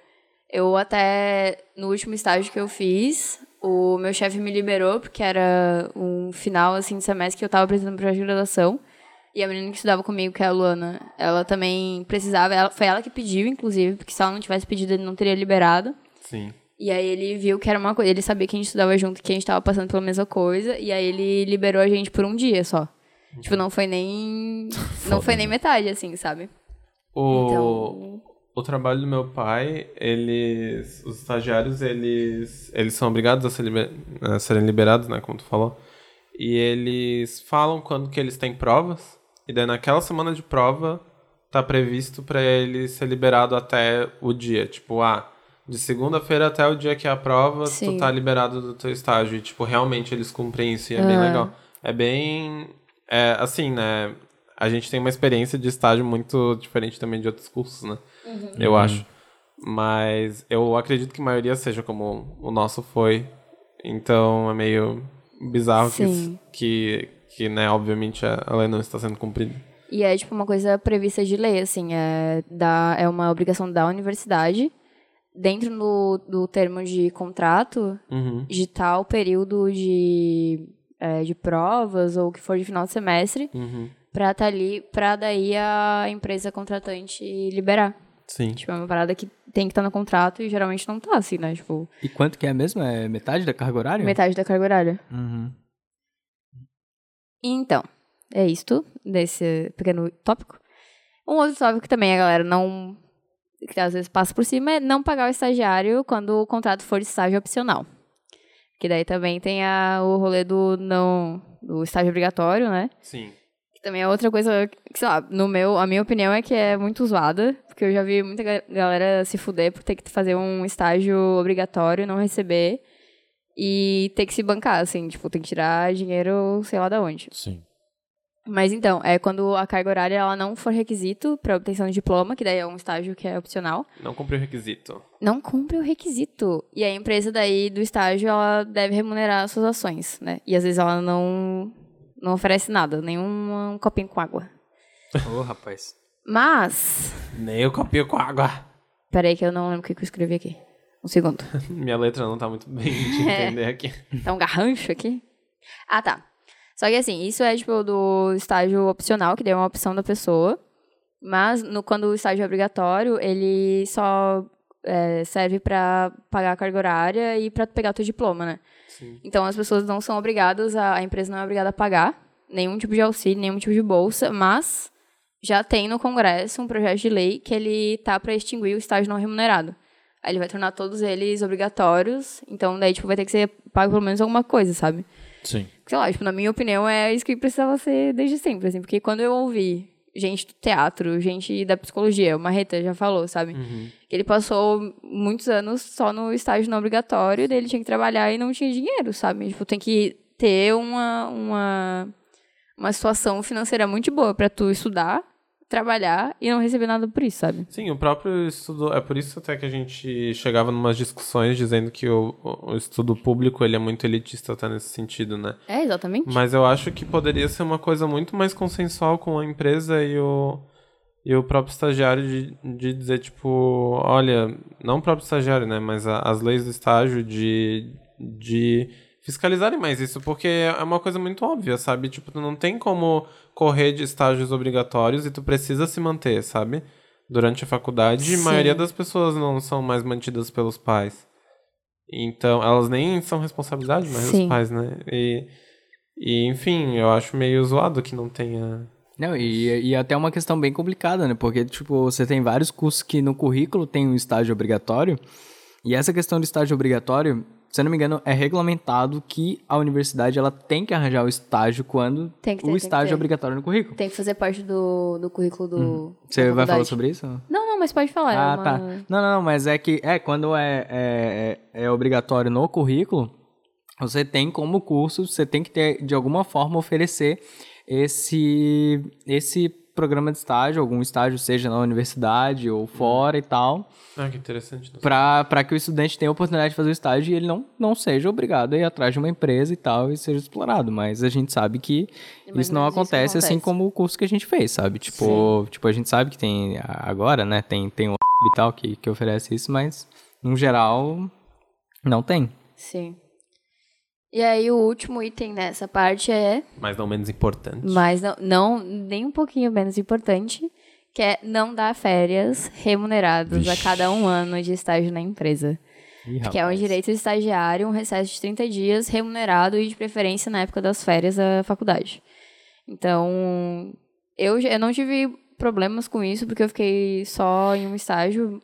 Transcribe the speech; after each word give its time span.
eu 0.50 0.78
até 0.78 1.58
no 1.76 1.90
último 1.90 2.14
estágio 2.14 2.52
que 2.54 2.60
eu 2.60 2.70
fiz, 2.70 3.40
o 3.66 3.98
meu 3.98 4.14
chefe 4.14 4.38
me 4.38 4.52
liberou 4.52 5.00
porque 5.00 5.24
era 5.24 5.90
um 5.96 6.32
final 6.32 6.76
assim 6.76 6.98
de 6.98 7.04
semestre 7.04 7.40
que 7.40 7.46
eu 7.46 7.50
tava 7.50 7.64
apresentando 7.66 7.96
projeto 7.98 8.16
de 8.16 8.22
graduação. 8.26 8.80
E 9.34 9.44
a 9.44 9.48
menina 9.48 9.70
que 9.70 9.76
estudava 9.76 10.02
comigo, 10.02 10.34
que 10.34 10.42
é 10.44 10.46
a 10.46 10.52
Luana, 10.52 11.02
ela 11.18 11.44
também 11.44 12.06
precisava, 12.06 12.54
ela, 12.54 12.70
foi 12.70 12.88
ela 12.88 13.02
que 13.02 13.10
pediu, 13.10 13.46
inclusive, 13.48 13.98
porque 13.98 14.14
se 14.14 14.22
ela 14.22 14.32
não 14.32 14.40
tivesse 14.40 14.66
pedido, 14.66 14.94
ele 14.94 15.04
não 15.04 15.14
teria 15.14 15.36
liberado. 15.36 15.94
Sim. 16.22 16.54
E 16.80 16.90
aí 16.90 17.06
ele 17.06 17.38
viu 17.38 17.60
que 17.60 17.70
era 17.70 17.78
uma 17.78 17.94
coisa, 17.94 18.12
ele 18.12 18.22
sabia 18.22 18.48
que 18.48 18.56
a 18.56 18.60
gente 18.60 18.68
estudava 18.68 18.98
junto, 18.98 19.22
que 19.22 19.32
a 19.32 19.36
gente 19.36 19.46
tava 19.46 19.62
passando 19.62 19.90
pela 19.90 20.02
mesma 20.02 20.26
coisa, 20.26 20.78
e 20.78 20.90
aí 20.92 21.06
ele 21.06 21.44
liberou 21.46 21.82
a 21.82 21.88
gente 21.88 22.10
por 22.12 22.24
um 22.24 22.34
dia 22.36 22.64
só. 22.64 22.88
Tipo, 23.42 23.58
não 23.58 23.70
foi 23.70 23.88
nem. 23.88 24.70
não 25.10 25.22
foi 25.22 25.36
nem 25.36 25.48
metade, 25.48 25.90
assim, 25.90 26.16
sabe? 26.16 26.50
O, 27.14 27.48
Então- 27.50 28.22
o 28.56 28.64
trabalho 28.64 29.02
do 29.02 29.08
meu 29.08 29.26
pai, 29.26 29.88
eles. 29.98 31.04
Os 31.06 31.18
estagiários, 31.20 31.82
eles. 31.82 32.72
Eles 32.74 32.94
são 32.94 33.08
obrigados 33.10 33.46
a, 33.46 33.50
ser 33.50 33.64
liber- 33.64 33.92
a 34.22 34.40
serem 34.40 34.66
liberados, 34.66 35.08
né? 35.08 35.20
Como 35.22 35.38
tu 35.38 35.44
falou. 35.44 35.80
E 36.38 36.56
eles 36.58 37.42
falam 37.42 37.82
quando 37.82 38.10
que 38.10 38.20
eles 38.20 38.38
têm 38.38 38.54
provas. 38.54 39.20
E 39.48 39.54
daí 39.54 39.66
naquela 39.66 40.02
semana 40.02 40.34
de 40.34 40.42
prova 40.42 41.00
tá 41.52 41.62
previsto 41.62 42.24
pra 42.24 42.42
ele 42.42 42.88
ser 42.88 43.06
liberado 43.08 43.56
até 43.56 44.10
o 44.20 44.34
dia. 44.34 44.66
Tipo, 44.66 45.02
ah, 45.02 45.32
de 45.68 45.78
segunda-feira 45.78 46.48
até 46.48 46.66
o 46.68 46.76
dia 46.76 46.96
que 46.96 47.08
é 47.08 47.12
a 47.12 47.16
prova, 47.16 47.66
Sim. 47.68 47.94
tu 47.94 47.98
tá 48.00 48.10
liberado 48.12 48.62
do 48.62 48.74
teu 48.74 48.92
estágio. 48.92 49.38
E, 49.38 49.42
tipo, 49.42 49.64
realmente 49.64 50.14
eles 50.14 50.32
cumprem 50.32 50.74
isso 50.74 50.92
e 50.94 50.96
é 50.96 51.02
bem 51.06 51.16
Ah. 51.16 51.22
legal. 51.22 51.50
É 51.84 51.94
bem. 51.94 52.70
É, 53.10 53.36
assim, 53.40 53.72
né? 53.72 54.14
A 54.58 54.70
gente 54.70 54.90
tem 54.90 55.00
uma 55.00 55.10
experiência 55.10 55.58
de 55.60 55.68
estágio 55.68 56.06
muito 56.06 56.56
diferente 56.56 57.00
também 57.00 57.20
de 57.20 57.28
outros 57.28 57.48
cursos, 57.48 57.84
né? 57.84 57.98
Eu 58.58 58.76
acho. 58.76 59.06
Mas 59.58 60.46
eu 60.50 60.76
acredito 60.76 61.14
que 61.14 61.22
a 61.22 61.26
maioria 61.26 61.56
seja 61.56 61.82
como 61.84 62.38
o 62.42 62.52
nosso 62.52 62.82
foi. 62.82 63.26
Então 63.84 64.50
é 64.50 64.54
meio 64.54 65.04
bizarro 65.52 65.90
que, 65.92 66.08
Sim. 66.08 66.40
que, 66.52 67.10
que, 67.36 67.50
né, 67.50 67.70
obviamente 67.70 68.26
a 68.26 68.42
a 68.46 68.56
lei 68.56 68.68
não 68.68 68.80
está 68.80 68.98
sendo 69.00 69.18
cumprida. 69.18 69.54
E 69.92 70.04
é, 70.04 70.18
tipo, 70.18 70.34
uma 70.34 70.46
coisa 70.46 70.78
prevista 70.78 71.24
de 71.24 71.38
lei, 71.38 71.60
assim, 71.60 71.94
é, 71.94 72.44
da, 72.50 72.96
é 72.98 73.08
uma 73.08 73.30
obrigação 73.30 73.72
da 73.72 73.86
universidade, 73.86 74.72
dentro 75.34 75.70
do, 75.78 76.18
do 76.28 76.48
termo 76.48 76.84
de 76.84 77.12
contrato, 77.12 77.98
Uhum. 78.10 78.46
de 78.46 78.66
tal 78.68 79.06
período 79.06 79.72
de, 79.72 80.68
é, 81.00 81.24
de 81.24 81.36
provas 81.36 82.18
ou 82.18 82.30
o 82.30 82.32
que 82.32 82.42
for 82.42 82.58
de 82.58 82.66
final 82.66 82.86
de 82.86 82.92
semestre, 82.92 83.50
Uhum. 83.54 83.90
Pra 84.16 84.34
tá 84.34 84.46
ali, 84.46 84.82
pra 84.94 85.18
daí 85.18 85.56
a 85.58 86.06
empresa 86.10 86.50
contratante 86.52 87.24
liberar. 87.52 87.94
Sim. 88.26 88.54
Tipo, 88.54 88.72
é 88.72 88.76
uma 88.76 88.88
parada 88.88 89.14
que 89.14 89.30
tem 89.54 89.68
que 89.68 89.72
estar 89.72 89.82
no 89.84 89.92
contrato 89.92 90.42
e 90.42 90.48
geralmente 90.50 90.88
não 90.88 91.00
tá, 91.00 91.18
assim, 91.18 91.38
né? 91.38 91.54
Tipo, 91.54 91.88
E 92.02 92.08
quanto 92.08 92.40
que 92.40 92.48
é 92.48 92.54
mesmo? 92.54 92.82
É 92.82 93.08
metade 93.10 93.46
da 93.46 93.54
carga 93.54 93.78
horária? 93.78 94.06
metade 94.06 94.34
da 94.34 94.44
carga 94.46 94.64
horária. 94.64 95.00
Uhum. 95.12 95.52
Então, 97.44 97.84
é 98.34 98.48
isto 98.48 98.86
desse 99.06 99.72
pequeno 99.78 100.10
tópico. 100.24 100.58
Um 101.28 101.34
outro 101.36 101.58
tópico 101.58 101.82
que 101.82 101.90
também 101.90 102.14
a 102.16 102.18
galera 102.18 102.44
não. 102.44 102.98
que 103.72 103.80
às 103.80 103.94
vezes 103.94 104.08
passa 104.08 104.34
por 104.34 104.46
cima 104.46 104.72
é 104.74 104.80
não 104.80 105.04
pagar 105.04 105.28
o 105.28 105.32
estagiário 105.32 106.04
quando 106.04 106.42
o 106.42 106.48
contrato 106.48 106.84
for 106.84 107.00
de 107.00 107.06
estágio 107.06 107.38
opcional. 107.38 107.86
Que 108.80 108.90
daí 108.90 109.06
também 109.06 109.40
tem 109.40 109.64
a, 109.64 110.02
o 110.04 110.18
rolê 110.18 110.44
do 110.44 110.78
não. 110.78 111.42
do 111.62 111.84
estágio 111.84 112.10
obrigatório, 112.10 112.70
né? 112.70 112.90
Sim. 113.02 113.32
Também 113.86 114.02
é 114.02 114.08
outra 114.08 114.32
coisa 114.32 114.68
que, 114.92 114.98
sei 114.98 115.08
lá, 115.08 115.22
no 115.30 115.48
meu, 115.48 115.78
a 115.78 115.86
minha 115.86 116.02
opinião 116.02 116.34
é 116.34 116.42
que 116.42 116.56
é 116.56 116.76
muito 116.76 117.06
zoada, 117.06 117.56
porque 117.68 117.86
eu 117.86 117.94
já 117.94 118.02
vi 118.02 118.24
muita 118.24 118.42
ga- 118.42 118.64
galera 118.68 119.24
se 119.26 119.38
fuder 119.38 119.72
por 119.72 119.84
ter 119.84 119.96
que 119.96 120.10
fazer 120.10 120.34
um 120.34 120.66
estágio 120.66 121.16
obrigatório, 121.40 122.08
não 122.08 122.18
receber, 122.18 122.82
e 123.56 124.12
ter 124.16 124.26
que 124.26 124.34
se 124.34 124.42
bancar, 124.42 124.80
assim, 124.82 125.08
tipo, 125.08 125.30
tem 125.30 125.40
que 125.40 125.48
tirar 125.50 125.94
dinheiro 125.94 126.62
sei 126.64 126.80
lá 126.80 126.90
da 126.90 127.00
onde. 127.00 127.30
Sim. 127.32 127.62
Mas 128.48 128.72
então, 128.74 129.02
é 129.04 129.20
quando 129.20 129.56
a 129.56 129.68
carga 129.68 129.90
horária 129.92 130.16
ela 130.16 130.36
não 130.36 130.56
for 130.56 130.74
requisito 130.74 131.38
para 131.42 131.56
obtenção 131.56 131.86
de 131.86 131.94
diploma, 131.94 132.36
que 132.36 132.44
daí 132.44 132.58
é 132.58 132.66
um 132.66 132.76
estágio 132.76 133.16
que 133.16 133.28
é 133.28 133.38
opcional, 133.38 133.86
Não 134.02 134.16
cumpri 134.16 134.36
o 134.36 134.40
requisito. 134.40 135.00
não 135.22 135.40
cumpre 135.40 135.78
o 135.78 135.82
requisito. 135.82 136.64
E 136.76 136.84
a 136.84 136.90
empresa 136.92 137.32
daí 137.32 137.70
do 137.70 137.82
estágio, 137.82 138.30
ela 138.30 138.64
deve 138.64 138.96
remunerar 138.96 139.44
as 139.44 139.52
suas 139.52 139.66
ações, 139.66 140.20
né? 140.22 140.42
E 140.46 140.56
às 140.56 140.64
vezes 140.64 140.80
ela 140.80 141.02
não, 141.02 141.72
não 142.22 142.34
oferece 142.34 142.72
nada, 142.72 143.02
nenhum 143.02 143.74
um 143.74 143.78
copinho 143.80 144.08
com 144.08 144.20
água. 144.20 144.50
Ô, 145.36 145.42
rapaz. 145.42 145.96
Mas, 146.26 147.14
Nem 147.38 147.62
eu 147.62 147.72
copio 147.72 148.08
com 148.08 148.18
água. 148.18 148.50
peraí 149.12 149.36
que 149.38 149.46
eu 149.46 149.52
não 149.52 149.66
lembro 149.70 149.82
o 149.82 149.84
que 149.84 149.94
que 149.96 150.02
eu 150.02 150.06
escrevi 150.06 150.36
aqui. 150.36 150.58
Um 151.04 151.08
segundo. 151.08 151.44
Minha 151.70 151.98
letra 151.98 152.26
não 152.26 152.38
tá 152.38 152.50
muito 152.50 152.68
bem 152.70 152.86
de 152.92 153.22
É. 153.30 153.46
entender 153.46 153.66
aqui. 153.66 153.94
Tá 154.24 154.34
um 154.34 154.38
garrancho 154.38 154.92
aqui? 154.92 155.22
Ah, 155.88 156.02
tá. 156.02 156.26
Só 156.76 156.88
que 156.88 156.96
assim, 156.96 157.26
isso 157.26 157.44
é 157.44 157.56
tipo 157.56 157.84
do 157.84 158.34
estágio 158.34 158.88
opcional, 158.88 159.36
que 159.36 159.44
daí 159.44 159.54
é 159.54 159.56
uma 159.56 159.68
opção 159.68 159.94
da 159.96 160.04
pessoa. 160.04 160.60
Mas 161.22 161.64
no, 161.64 161.82
quando 161.82 162.06
o 162.06 162.14
estágio 162.14 162.44
é 162.44 162.46
obrigatório, 162.46 163.20
ele 163.22 163.86
só 163.88 164.44
é, 164.86 165.24
serve 165.26 165.60
pra 165.60 166.12
pagar 166.30 166.52
a 166.52 166.56
carga 166.56 166.78
horária 166.78 167.40
e 167.40 167.50
pra 167.50 167.66
pegar 167.68 167.94
teu 167.94 168.06
diploma, 168.06 168.46
né? 168.46 168.60
Então 169.24 169.44
as 169.44 169.56
pessoas 169.56 169.86
não 169.86 170.00
são 170.00 170.18
obrigadas, 170.18 170.76
a, 170.76 170.96
a 170.96 171.04
empresa 171.04 171.32
não 171.32 171.40
é 171.40 171.44
obrigada 171.44 171.70
a 171.70 171.74
pagar 171.74 172.24
nenhum 172.50 172.78
tipo 172.78 172.94
de 172.94 173.02
auxílio, 173.02 173.42
nenhum 173.42 173.58
tipo 173.58 173.74
de 173.74 173.82
bolsa, 173.82 174.32
mas 174.32 174.92
já 175.42 175.64
tem 175.64 175.88
no 175.88 176.00
Congresso 176.00 176.62
um 176.62 176.68
projeto 176.68 177.00
de 177.00 177.10
lei 177.10 177.40
que 177.40 177.54
ele 177.54 177.98
tá 178.00 178.20
para 178.20 178.34
extinguir 178.34 178.76
o 178.76 178.78
estágio 178.78 179.10
não 179.10 179.20
remunerado. 179.20 179.76
Aí 180.24 180.32
ele 180.32 180.40
vai 180.40 180.48
tornar 180.48 180.72
todos 180.72 181.02
eles 181.02 181.42
obrigatórios, 181.42 182.42
então 182.48 182.80
daí 182.80 182.94
tipo 182.94 183.08
vai 183.08 183.16
ter 183.16 183.26
que 183.26 183.32
ser 183.32 183.50
pago 183.74 183.92
pelo 183.92 184.02
menos 184.02 184.22
alguma 184.22 184.44
coisa, 184.44 184.74
sabe? 184.74 185.06
Sim. 185.44 185.68
Sei 185.86 185.98
lá, 185.98 186.12
tipo, 186.12 186.24
na 186.24 186.32
minha 186.32 186.50
opinião 186.50 186.90
é 186.90 187.14
isso 187.14 187.24
que 187.24 187.36
precisava 187.36 187.78
ser 187.78 188.14
desde 188.14 188.40
sempre, 188.40 188.68
assim, 188.68 188.82
porque 188.82 189.00
quando 189.00 189.20
eu 189.20 189.32
ouvi 189.32 189.88
gente 190.16 190.48
do 190.48 190.54
teatro, 190.62 191.20
gente 191.20 191.66
da 191.66 191.76
psicologia, 191.76 192.36
o 192.36 192.40
Marreta 192.40 192.82
já 192.82 192.94
falou, 192.94 193.28
sabe? 193.28 193.54
Que 194.08 194.16
ele 194.16 194.24
passou 194.24 194.94
muitos 195.04 195.50
anos 195.50 195.82
só 195.82 196.14
no 196.14 196.32
estágio 196.34 196.70
não 196.70 196.78
obrigatório, 196.78 197.48
daí 197.48 197.58
ele 197.58 197.68
tinha 197.68 197.80
que 197.80 197.86
trabalhar 197.86 198.32
e 198.32 198.38
não 198.38 198.52
tinha 198.52 198.72
dinheiro, 198.72 199.12
sabe? 199.14 199.50
Tipo, 199.50 199.66
tem 199.66 199.80
que 199.80 200.16
ter 200.38 200.74
uma, 200.74 201.28
uma, 201.28 202.08
uma 202.78 202.94
situação 202.94 203.42
financeira 203.44 203.86
muito 203.88 204.12
boa 204.12 204.34
pra 204.34 204.50
tu 204.50 204.70
estudar, 204.72 205.22
trabalhar 205.68 206.36
e 206.40 206.50
não 206.50 206.60
receber 206.62 206.88
nada 206.88 207.08
por 207.08 207.24
isso, 207.24 207.40
sabe? 207.40 207.66
Sim, 207.70 207.90
o 207.90 207.98
próprio 207.98 208.48
estudo. 208.48 208.94
É 208.94 209.02
por 209.02 209.18
isso 209.18 209.40
até 209.40 209.58
que 209.58 209.66
a 209.66 209.70
gente 209.70 210.34
chegava 210.34 210.72
em 210.72 210.76
umas 210.76 210.96
discussões 210.98 211.58
dizendo 211.58 211.90
que 211.92 212.08
o, 212.08 212.36
o 212.64 212.76
estudo 212.76 213.16
público 213.16 213.64
ele 213.66 213.76
é 213.76 213.80
muito 213.80 214.06
elitista 214.06 214.54
até 214.54 214.70
nesse 214.70 214.90
sentido, 214.90 215.38
né? 215.38 215.56
É, 215.68 215.84
exatamente. 215.84 216.32
Mas 216.34 216.54
eu 216.54 216.66
acho 216.66 216.92
que 216.92 217.04
poderia 217.04 217.48
ser 217.48 217.64
uma 217.64 217.80
coisa 217.80 218.08
muito 218.08 218.36
mais 218.36 218.54
consensual 218.54 219.18
com 219.18 219.40
a 219.40 219.46
empresa 219.46 220.04
e 220.04 220.18
o, 220.20 220.60
e 221.26 221.36
o 221.36 221.44
próprio 221.44 221.72
estagiário 221.72 222.24
de, 222.28 222.78
de 222.78 222.94
dizer, 222.94 223.20
tipo, 223.20 223.50
olha, 224.04 224.56
não 224.84 224.98
o 225.00 225.02
próprio 225.02 225.24
estagiário, 225.24 225.66
né? 225.66 225.80
Mas 225.80 226.06
a- 226.06 226.20
as 226.20 226.42
leis 226.42 226.64
do 226.66 226.70
estágio 226.72 227.24
de, 227.24 227.92
de 228.20 228.90
fiscalizarem 229.26 229.80
mais 229.80 230.00
isso, 230.00 230.22
porque 230.22 230.48
é 230.48 230.84
uma 230.84 231.00
coisa 231.00 231.18
muito 231.18 231.44
óbvia, 231.44 231.78
sabe? 231.78 232.10
Tipo, 232.10 232.32
tu 232.32 232.40
não 232.40 232.56
tem 232.56 232.78
como 232.78 233.26
correr 233.56 233.92
de 233.92 234.04
estágios 234.04 234.52
obrigatórios 234.52 235.26
e 235.26 235.32
tu 235.32 235.42
precisa 235.42 235.88
se 235.88 236.00
manter, 236.00 236.44
sabe? 236.44 236.84
Durante 237.28 237.64
a 237.64 237.68
faculdade, 237.68 238.36
a 238.36 238.38
maioria 238.38 238.76
das 238.76 238.92
pessoas 238.92 239.36
não 239.36 239.60
são 239.60 239.82
mais 239.82 240.04
mantidas 240.04 240.52
pelos 240.52 240.78
pais. 240.78 241.28
Então, 242.14 242.62
elas 242.62 242.88
nem 242.88 243.20
são 243.20 243.40
responsabilidade 243.40 244.08
mais 244.10 244.26
Sim. 244.26 244.42
dos 244.42 244.48
pais, 244.48 244.70
né? 244.70 245.00
E, 245.12 245.48
e, 246.16 246.48
enfim, 246.48 246.96
eu 246.96 247.10
acho 247.10 247.36
meio 247.36 247.66
zoado 247.66 248.04
que 248.04 248.16
não 248.16 248.30
tenha. 248.30 248.88
Não, 249.18 249.36
e, 249.36 249.88
e 249.88 249.96
até 249.96 250.16
uma 250.16 250.30
questão 250.30 250.60
bem 250.60 250.72
complicada, 250.72 251.28
né? 251.28 251.34
Porque, 251.34 251.66
tipo, 251.66 252.04
você 252.04 252.28
tem 252.28 252.44
vários 252.44 252.70
cursos 252.70 253.02
que 253.02 253.24
no 253.24 253.34
currículo 253.34 253.88
tem 253.88 254.08
um 254.08 254.14
estágio 254.14 254.54
obrigatório, 254.54 255.18
e 255.84 255.96
essa 255.96 256.14
questão 256.14 256.40
do 256.40 256.44
estágio 256.44 256.76
obrigatório, 256.76 257.44
se 257.76 257.82
eu 257.82 257.84
não 257.84 257.92
me 257.92 257.98
engano, 257.98 258.22
é 258.24 258.32
regulamentado 258.32 259.22
que 259.28 259.62
a 259.68 259.76
universidade 259.76 260.40
ela 260.40 260.50
tem 260.50 260.86
que 260.86 260.94
arranjar 260.94 261.26
o 261.26 261.28
estágio 261.28 261.84
quando 261.84 262.30
ter, 262.42 262.58
o 262.64 262.74
estágio 262.74 263.12
é 263.12 263.16
obrigatório 263.16 263.54
no 263.54 263.62
currículo. 263.62 263.98
Tem 263.98 264.10
que 264.10 264.16
fazer 264.16 264.34
parte 264.36 264.64
do, 264.64 265.18
do 265.20 265.30
currículo 265.30 265.68
do. 265.68 265.78
Uhum. 265.78 266.16
Você 266.30 266.52
vai 266.54 266.66
falar 266.66 266.86
sobre 266.86 267.10
isso? 267.10 267.26
Não, 267.50 267.66
não, 267.66 267.78
mas 267.78 267.92
pode 267.92 268.14
falar. 268.14 268.34
é 268.34 268.38
Ah, 268.38 268.54
uma- 268.56 268.64
tá. 268.64 268.78
Não, 269.10 269.22
não, 269.22 269.32
não, 269.34 269.42
mas 269.42 269.68
é 269.68 269.78
que 269.78 270.00
é 270.04 270.18
quando 270.18 270.56
é, 270.56 270.88
é, 270.90 271.60
é, 271.74 271.84
é 271.84 271.92
obrigatório 271.92 272.50
no 272.50 272.66
currículo, 272.70 273.30
você 274.00 274.24
tem 274.24 274.50
como 274.50 274.80
curso, 274.80 275.28
você 275.28 275.46
tem 275.46 275.62
que 275.62 275.70
ter, 275.70 276.02
de 276.02 276.16
alguma 276.16 276.46
forma, 276.46 276.78
oferecer 276.78 277.42
esse, 277.86 279.04
esse 279.28 279.70
programa 279.96 280.32
de 280.32 280.38
estágio, 280.38 280.82
algum 280.82 281.02
estágio, 281.02 281.40
seja 281.40 281.70
na 281.70 281.80
universidade 281.80 282.70
ou 282.70 282.86
fora 282.86 283.38
e 283.38 283.42
tal, 283.42 283.90
Ah, 284.18 284.28
que 284.30 284.38
interessante. 284.38 284.92
para 285.00 285.64
que 285.64 285.74
o 285.74 285.78
estudante 285.78 286.20
tenha 286.20 286.30
a 286.30 286.32
oportunidade 286.34 286.72
de 286.72 286.76
fazer 286.76 286.90
o 286.90 286.92
estágio 286.92 287.32
e 287.32 287.36
ele 287.36 287.48
não, 287.48 287.66
não 287.80 287.96
seja 287.96 288.30
obrigado 288.30 288.74
a 288.74 288.78
ir 288.78 288.84
atrás 288.84 289.14
de 289.14 289.20
uma 289.20 289.30
empresa 289.30 289.72
e 289.74 289.78
tal 289.78 290.12
e 290.12 290.18
seja 290.18 290.40
explorado. 290.40 290.92
Mas 290.92 291.24
a 291.24 291.30
gente 291.30 291.52
sabe 291.54 291.80
que 291.80 292.08
Mais 292.48 292.68
isso 292.68 292.74
não 292.74 292.82
menos 292.82 292.94
isso 292.94 293.00
acontece, 293.02 293.38
assim 293.38 293.48
acontece. 293.56 293.64
como 293.64 293.86
o 293.88 293.92
curso 293.92 294.18
que 294.18 294.26
a 294.26 294.28
gente 294.30 294.46
fez, 294.46 294.72
sabe? 294.72 295.00
Tipo, 295.00 295.66
tipo 295.72 295.88
a 295.88 295.92
gente 295.92 296.10
sabe 296.10 296.30
que 296.32 296.38
tem 296.38 296.78
agora, 296.84 297.46
né? 297.46 297.62
Tem, 297.62 297.90
tem 297.90 298.10
o 298.10 298.16
e 298.16 298.52
tal 298.56 298.72
que, 298.74 298.96
que 298.98 299.10
oferece 299.10 299.56
isso, 299.56 299.72
mas 299.72 300.08
no 300.44 300.56
geral 300.58 301.32
não 302.04 302.22
tem. 302.22 302.52
Sim. 302.76 303.16
E 304.36 304.44
aí, 304.44 304.70
o 304.70 304.76
último 304.76 305.24
item 305.24 305.54
nessa 305.54 305.88
parte 305.88 306.30
é, 306.30 306.62
Mas 306.78 306.98
não 306.98 307.08
menos 307.08 307.30
importante. 307.30 307.80
mas 307.86 308.22
não, 308.22 308.36
não 308.38 308.80
nem 308.80 309.26
um 309.26 309.32
pouquinho 309.32 309.72
menos 309.72 309.98
importante, 309.98 310.70
que 311.14 311.22
é 311.22 311.40
não 311.42 311.74
dar 311.74 311.96
férias 311.96 312.70
remuneradas 312.76 313.66
a 313.66 313.78
cada 313.82 314.12
um 314.12 314.28
ano 314.28 314.62
de 314.62 314.74
estágio 314.74 315.10
na 315.10 315.22
empresa. 315.22 315.80
Que 316.52 316.58
é 316.58 316.68
um 316.68 316.76
direito 316.76 317.10
estagiário, 317.10 317.88
um 317.88 317.92
recesso 317.92 318.34
de 318.34 318.42
30 318.42 318.68
dias 318.68 319.08
remunerado 319.08 319.78
e 319.78 319.88
de 319.88 319.96
preferência 319.96 320.52
na 320.52 320.64
época 320.64 320.82
das 320.82 321.02
férias 321.02 321.38
da 321.38 321.64
faculdade. 321.64 322.22
Então, 322.86 323.94
eu, 324.38 324.60
eu 324.60 324.80
não 324.80 324.92
tive 324.92 325.34
problemas 325.58 326.10
com 326.10 326.22
isso, 326.22 326.46
porque 326.46 326.64
eu 326.64 326.68
fiquei 326.68 327.24
só 327.24 327.74
em 327.74 327.88
um 327.88 327.96
estágio. 327.96 328.62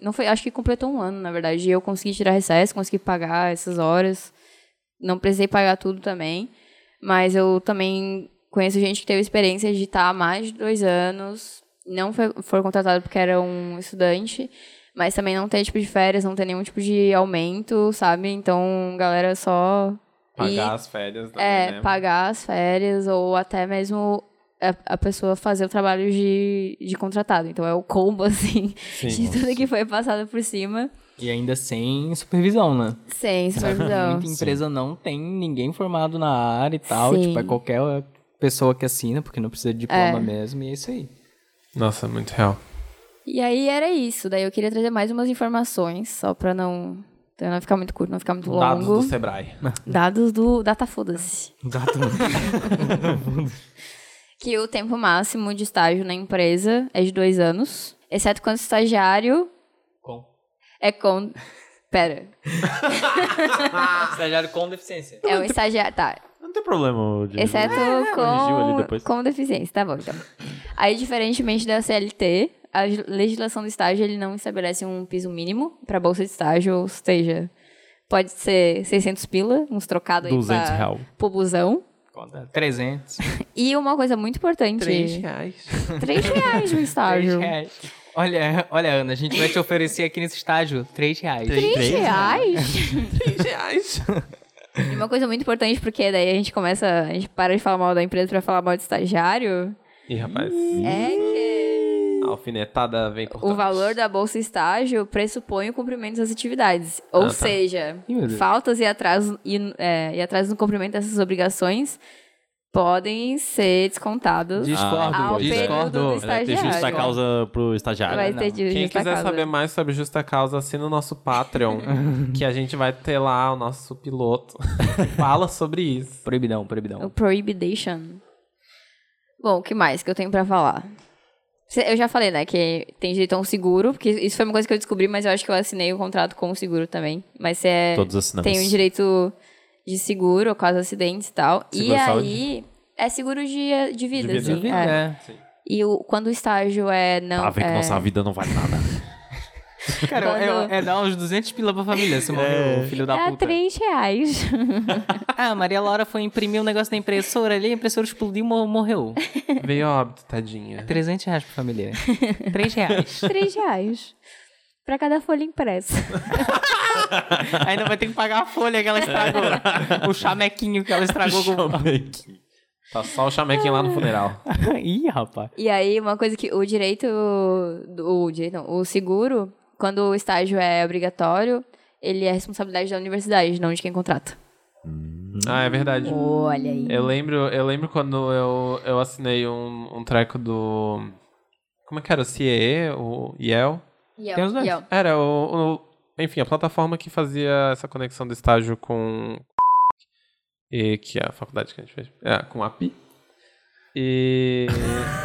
Não 0.00 0.12
foi, 0.12 0.28
acho 0.28 0.44
que 0.44 0.50
completou 0.52 0.92
um 0.92 1.00
ano, 1.00 1.18
na 1.18 1.32
verdade. 1.32 1.68
E 1.68 1.72
eu 1.72 1.80
consegui 1.80 2.14
tirar 2.14 2.30
recesso, 2.30 2.72
consegui 2.72 3.00
pagar 3.00 3.52
essas 3.52 3.78
horas. 3.78 4.32
Não 5.02 5.18
precisei 5.18 5.48
pagar 5.48 5.76
tudo 5.76 6.00
também. 6.00 6.48
Mas 7.00 7.34
eu 7.34 7.60
também 7.60 8.30
conheço 8.50 8.78
gente 8.78 9.00
que 9.00 9.06
teve 9.06 9.20
experiência 9.20 9.72
de 9.72 9.82
estar 9.82 10.08
há 10.08 10.12
mais 10.12 10.46
de 10.46 10.52
dois 10.52 10.82
anos, 10.82 11.62
não 11.86 12.12
foi, 12.12 12.32
foi 12.42 12.62
contratado 12.62 13.02
porque 13.02 13.18
era 13.18 13.40
um 13.40 13.78
estudante, 13.78 14.50
mas 14.94 15.14
também 15.14 15.34
não 15.34 15.48
ter 15.48 15.64
tipo 15.64 15.80
de 15.80 15.86
férias, 15.86 16.22
não 16.24 16.34
ter 16.34 16.44
nenhum 16.44 16.62
tipo 16.62 16.80
de 16.80 17.12
aumento, 17.12 17.92
sabe? 17.92 18.28
Então, 18.28 18.94
galera 18.98 19.34
só. 19.34 19.94
Pagar 20.36 20.52
ir- 20.52 20.74
as 20.74 20.86
férias 20.86 21.32
também, 21.32 21.46
é, 21.46 21.72
né? 21.72 21.80
pagar 21.80 22.30
as 22.30 22.44
férias 22.44 23.06
ou 23.06 23.34
até 23.34 23.66
mesmo 23.66 24.22
a, 24.60 24.94
a 24.94 24.98
pessoa 24.98 25.34
fazer 25.34 25.64
o 25.64 25.68
trabalho 25.68 26.10
de, 26.10 26.78
de 26.80 26.94
contratado. 26.96 27.48
Então 27.48 27.66
é 27.66 27.74
o 27.74 27.82
combo, 27.82 28.22
assim, 28.24 28.74
Sim. 28.76 29.08
de 29.08 29.30
tudo 29.30 29.56
que 29.56 29.66
foi 29.66 29.84
passado 29.84 30.26
por 30.28 30.42
cima, 30.42 30.90
E 31.18 31.30
ainda 31.30 31.54
sem 31.54 32.14
supervisão, 32.14 32.74
né? 32.76 32.96
sem 33.14 33.50
supervisão. 33.50 34.12
Muita 34.20 34.26
empresa 34.26 34.68
não 34.68 34.96
tem 34.96 35.18
ninguém 35.20 35.72
formado 35.72 36.18
na 36.18 36.30
área 36.30 36.76
e 36.76 36.80
tal. 36.80 37.14
Sim. 37.14 37.20
Tipo, 37.28 37.38
é 37.38 37.42
qualquer 37.44 37.80
pessoa 38.40 38.74
que 38.74 38.84
assina, 38.84 39.22
porque 39.22 39.38
não 39.40 39.48
precisa 39.50 39.72
de 39.72 39.80
diploma 39.80 40.18
É. 40.18 40.20
mesmo, 40.20 40.62
e 40.62 40.68
é 40.68 40.72
isso 40.72 40.90
aí. 40.90 41.08
Nossa, 41.76 42.08
muito 42.08 42.30
real. 42.30 42.58
E 43.26 43.40
aí 43.40 43.68
era 43.68 43.88
isso. 43.90 44.28
Daí 44.28 44.42
eu 44.42 44.50
queria 44.50 44.70
trazer 44.70 44.90
mais 44.90 45.10
umas 45.12 45.28
informações, 45.28 46.08
só 46.08 46.34
pra 46.34 46.52
não, 46.52 47.04
pra 47.36 47.50
não 47.50 47.60
ficar 47.60 47.76
muito 47.76 47.94
curto, 47.94 48.10
não 48.10 48.18
ficar 48.18 48.34
muito 48.34 48.50
longo. 48.50 48.60
Dados 48.66 48.86
do 48.86 49.02
Sebrae. 49.02 49.54
Dados 49.86 50.32
do 50.32 50.62
Data 50.62 50.86
Foda-se. 50.88 51.52
que 54.40 54.58
o 54.58 54.66
tempo 54.66 54.96
máximo 54.98 55.54
de 55.54 55.62
estágio 55.62 56.04
na 56.04 56.14
empresa 56.14 56.88
é 56.92 57.02
de 57.02 57.12
dois 57.12 57.38
anos, 57.38 57.96
exceto 58.10 58.42
quando 58.42 58.56
o 58.56 58.60
estagiário. 58.60 59.48
É 60.82 60.90
com. 60.92 61.30
Pera. 61.90 62.24
Estagiário 64.12 64.48
com 64.48 64.68
deficiência. 64.68 65.20
É 65.22 65.38
um 65.38 65.44
estagiário. 65.44 65.94
Tá. 65.94 66.16
Não 66.40 66.52
tem 66.52 66.62
problema. 66.62 67.28
De... 67.28 67.40
Exceto 67.40 67.74
corrigiu 68.14 68.56
ali 68.56 68.84
com, 68.88 69.00
com 69.00 69.22
deficiência. 69.22 69.72
Tá 69.72 69.84
bom, 69.84 69.94
então. 69.94 70.14
Aí, 70.76 70.96
diferentemente 70.96 71.66
da 71.66 71.80
CLT, 71.80 72.50
a 72.72 72.82
legislação 73.06 73.62
do 73.62 73.68
estágio 73.68 74.04
ele 74.04 74.16
não 74.16 74.34
estabelece 74.34 74.84
um 74.84 75.04
piso 75.04 75.30
mínimo 75.30 75.78
para 75.86 76.00
bolsa 76.00 76.24
de 76.24 76.30
estágio, 76.30 76.78
ou 76.78 76.88
seja, 76.88 77.50
pode 78.08 78.32
ser 78.32 78.84
600 78.86 79.24
pila, 79.26 79.66
uns 79.70 79.86
trocados 79.86 80.30
aí 80.30 80.36
200 80.36 80.64
pra, 80.66 80.76
real. 80.76 81.00
pro 81.16 81.30
busão. 81.30 81.82
300. 82.52 83.18
E 83.54 83.76
uma 83.76 83.96
coisa 83.96 84.16
muito 84.16 84.36
importante. 84.36 84.84
reais. 84.84 85.54
3 86.00 86.24
reais 86.24 86.72
no 86.72 86.80
estágio. 86.80 87.38
reais. 87.38 88.01
Olha, 88.14 88.66
olha, 88.70 88.92
Ana, 88.92 89.12
a 89.12 89.16
gente 89.16 89.38
vai 89.38 89.48
te 89.48 89.58
oferecer 89.58 90.04
aqui 90.04 90.20
nesse 90.20 90.36
estágio 90.36 90.86
3 90.94 91.20
reais. 91.20 91.48
3 91.48 91.88
reais? 91.90 92.60
Três 93.18 93.40
reais. 93.40 94.02
E 94.92 94.96
uma 94.96 95.08
coisa 95.08 95.26
muito 95.26 95.40
importante, 95.42 95.80
porque 95.80 96.10
daí 96.12 96.30
a 96.30 96.34
gente 96.34 96.52
começa, 96.52 96.86
a 97.02 97.12
gente 97.14 97.28
para 97.28 97.54
de 97.56 97.62
falar 97.62 97.78
mal 97.78 97.94
da 97.94 98.02
empresa 98.02 98.28
pra 98.28 98.40
falar 98.42 98.62
mal 98.62 98.76
de 98.76 98.82
estagiário, 98.82 99.74
Ih, 100.08 100.16
rapaz. 100.16 100.52
é 100.52 101.08
que 101.08 102.20
A 102.24 102.30
alfinetada 102.30 103.10
vem 103.10 103.26
por 103.28 103.38
o 103.38 103.40
trás. 103.40 103.56
valor 103.56 103.94
da 103.94 104.08
bolsa 104.08 104.38
estágio 104.38 105.04
pressupõe 105.06 105.70
o 105.70 105.72
cumprimento 105.74 106.16
das 106.16 106.30
atividades. 106.30 107.00
Ou 107.12 107.22
Ah, 107.22 107.26
tá. 107.26 107.32
seja, 107.32 107.96
Ih, 108.08 108.28
faltas 108.30 108.78
e 108.80 108.84
atrasos, 108.84 109.36
e, 109.44 109.74
é, 109.78 110.12
e 110.16 110.22
atrasos 110.22 110.50
no 110.50 110.56
cumprimento 110.56 110.92
dessas 110.92 111.18
obrigações 111.18 111.98
podem 112.72 113.36
ser 113.38 113.90
descontados. 113.90 114.66
Discordo, 114.66 115.14
ao 115.14 115.36
período 115.36 115.58
discordo. 115.58 115.90
do 115.90 116.20
Vai 116.20 116.44
ter 116.44 116.52
estagiário. 116.52 116.72
justa 116.72 116.92
causa 116.92 117.48
pro 117.52 117.74
estagiário. 117.74 118.16
Vai 118.16 118.32
ter 118.32 118.50
de 118.50 118.70
Quem 118.72 118.82
justa 118.84 118.98
quiser 119.00 119.14
causa. 119.14 119.28
saber 119.28 119.44
mais 119.44 119.70
sobre 119.72 119.92
Justa 119.92 120.22
Causa, 120.24 120.58
assina 120.58 120.86
o 120.86 120.88
nosso 120.90 121.14
Patreon, 121.14 121.78
que 122.34 122.44
a 122.44 122.52
gente 122.52 122.74
vai 122.74 122.92
ter 122.92 123.18
lá 123.18 123.52
o 123.52 123.56
nosso 123.56 123.94
piloto 123.94 124.56
que 124.96 125.04
fala 125.16 125.48
sobre 125.48 125.82
isso. 125.82 126.22
Proibidão, 126.24 126.62
O 126.62 126.66
proibidão. 126.66 127.10
Prohibition. 127.10 128.00
Bom, 129.42 129.58
o 129.58 129.62
que 129.62 129.74
mais 129.74 130.02
que 130.02 130.10
eu 130.10 130.14
tenho 130.14 130.30
pra 130.30 130.44
falar? 130.44 130.84
Eu 131.86 131.96
já 131.96 132.06
falei, 132.06 132.30
né, 132.30 132.44
que 132.44 132.86
tem 133.00 133.12
direito 133.12 133.32
a 133.32 133.38
um 133.38 133.44
seguro, 133.44 133.92
porque 133.92 134.10
isso 134.10 134.36
foi 134.36 134.44
uma 134.44 134.52
coisa 134.52 134.68
que 134.68 134.74
eu 134.74 134.78
descobri, 134.78 135.08
mas 135.08 135.24
eu 135.24 135.30
acho 135.32 135.42
que 135.44 135.50
eu 135.50 135.54
assinei 135.54 135.92
o 135.92 135.96
contrato 135.98 136.36
com 136.36 136.50
o 136.50 136.54
seguro 136.54 136.86
também. 136.86 137.24
Mas 137.40 137.58
você 137.58 137.68
é, 137.68 137.96
Todos 137.96 138.14
assinamos. 138.14 138.50
tem 138.50 138.64
o 138.64 138.68
direito 138.68 139.32
de 139.86 139.98
seguro, 139.98 140.54
caso 140.54 140.78
acidentes 140.78 141.28
e 141.28 141.32
tal. 141.32 141.64
e 141.72 141.78
Seguro 141.78 141.98
saúde? 141.98 142.26
aí, 142.28 142.64
é 142.96 143.08
seguro 143.08 143.44
de, 143.46 143.92
de 143.96 144.08
vida, 144.08 144.28
vida. 144.28 144.38
assim. 144.38 144.54
De 144.54 144.60
vida, 144.60 144.76
é. 144.84 144.88
é. 144.88 145.16
E 145.68 145.84
o, 145.84 145.98
quando 145.98 146.26
o 146.26 146.30
estágio 146.30 146.88
é 146.90 147.20
não... 147.20 147.50
Ver 147.52 147.62
que 147.64 147.66
é, 147.70 147.74
nossa 147.74 147.98
vida 148.00 148.22
não 148.22 148.32
vale 148.32 148.52
nada. 148.52 148.76
Cara, 150.08 150.26
Quando- 150.30 150.72
é, 150.72 150.78
é 150.78 150.82
dar 150.82 151.00
uns 151.00 151.16
200 151.16 151.50
pila 151.52 151.74
pra 151.74 151.84
família 151.84 152.20
se 152.20 152.30
morrer 152.30 152.84
o 152.84 152.88
filho 152.88 153.04
da 153.04 153.16
É 153.18 153.30
puta. 153.30 153.46
3 153.46 153.76
reais. 153.76 154.44
Ah, 155.36 155.48
a 155.50 155.54
Maria 155.56 155.80
Laura 155.80 156.04
foi 156.04 156.22
imprimir 156.22 156.60
um 156.60 156.64
negócio 156.64 156.92
na 156.92 156.98
impressora 156.98 157.54
ali, 157.56 157.66
a 157.68 157.72
impressora 157.72 158.06
explodiu 158.06 158.44
e 158.44 158.46
mor- 158.46 158.68
morreu. 158.68 159.12
Veio 159.64 159.88
óbito, 159.88 160.24
tadinha. 160.26 160.84
300 160.84 161.24
reais 161.24 161.42
pra 161.42 161.54
família. 161.54 161.90
3 162.52 162.74
reais. 162.74 163.20
3 163.20 163.54
reais. 163.56 164.14
Pra 164.84 164.98
cada 164.98 165.20
folha 165.20 165.44
impressa. 165.44 165.94
Ainda 167.66 167.84
vai 167.84 167.96
ter 167.96 168.06
que 168.08 168.14
pagar 168.14 168.42
a 168.42 168.46
folha 168.46 168.82
que 168.82 168.88
ela 168.88 168.98
estragou. 168.98 169.42
o 170.08 170.14
chamequinho 170.14 170.84
que 170.84 170.92
ela 170.92 171.04
estragou 171.04 171.42
com... 171.44 171.52
Tá 172.92 173.02
só 173.02 173.26
o 173.26 173.30
chamequinho 173.30 173.72
lá 173.72 173.82
no 173.82 173.94
funeral. 173.94 174.42
Ih, 174.82 175.08
rapaz. 175.08 175.50
E 175.56 175.70
aí, 175.70 175.98
uma 175.98 176.14
coisa 176.14 176.36
que 176.36 176.52
o 176.52 176.62
direito, 176.66 177.06
do- 177.88 178.24
o 178.24 178.30
direito 178.30 178.52
não, 178.52 178.70
o 178.70 178.84
seguro, 178.84 179.50
quando 179.78 180.00
o 180.10 180.14
estágio 180.14 180.58
é 180.58 180.84
obrigatório, 180.84 181.64
ele 182.02 182.26
é 182.26 182.32
responsabilidade 182.32 182.90
da 182.90 182.98
universidade, 182.98 183.58
não 183.58 183.72
de 183.72 183.80
quem 183.80 183.92
contrata. 183.94 184.36
Ah, 185.48 185.62
é 185.62 185.70
verdade. 185.70 186.12
Olha 186.12 186.70
aí. 186.70 186.86
Eu 186.90 187.02
lembro, 187.06 187.34
eu 187.48 187.64
lembro 187.64 187.88
quando 187.88 188.30
eu, 188.30 188.80
eu 188.84 189.00
assinei 189.00 189.46
um, 189.48 189.88
um 189.96 190.04
treco 190.04 190.36
do. 190.38 191.00
Como 191.86 191.98
é 191.98 192.02
que 192.02 192.12
era? 192.12 192.20
O 192.20 192.24
CIE, 192.26 192.90
o 192.98 193.34
IEL? 193.38 193.80
Tem 194.34 194.44
os 194.44 194.52
dois. 194.52 194.68
Era 194.90 195.16
o, 195.18 195.74
o- 195.74 195.80
Enfim, 196.18 196.40
a 196.40 196.46
plataforma 196.46 196.96
que 196.98 197.10
fazia 197.10 197.70
essa 197.72 197.86
conexão 197.88 198.26
do 198.26 198.32
estágio 198.32 198.76
com. 198.76 199.38
E 200.70 200.96
que 200.98 201.18
é 201.18 201.22
a 201.28 201.32
faculdade 201.32 201.74
que 201.74 201.80
a 201.80 201.84
gente 201.84 201.94
fez. 201.94 202.08
É, 202.22 202.38
com 202.44 202.62
a 202.62 202.66
API. 202.66 202.94
E. 203.94 204.66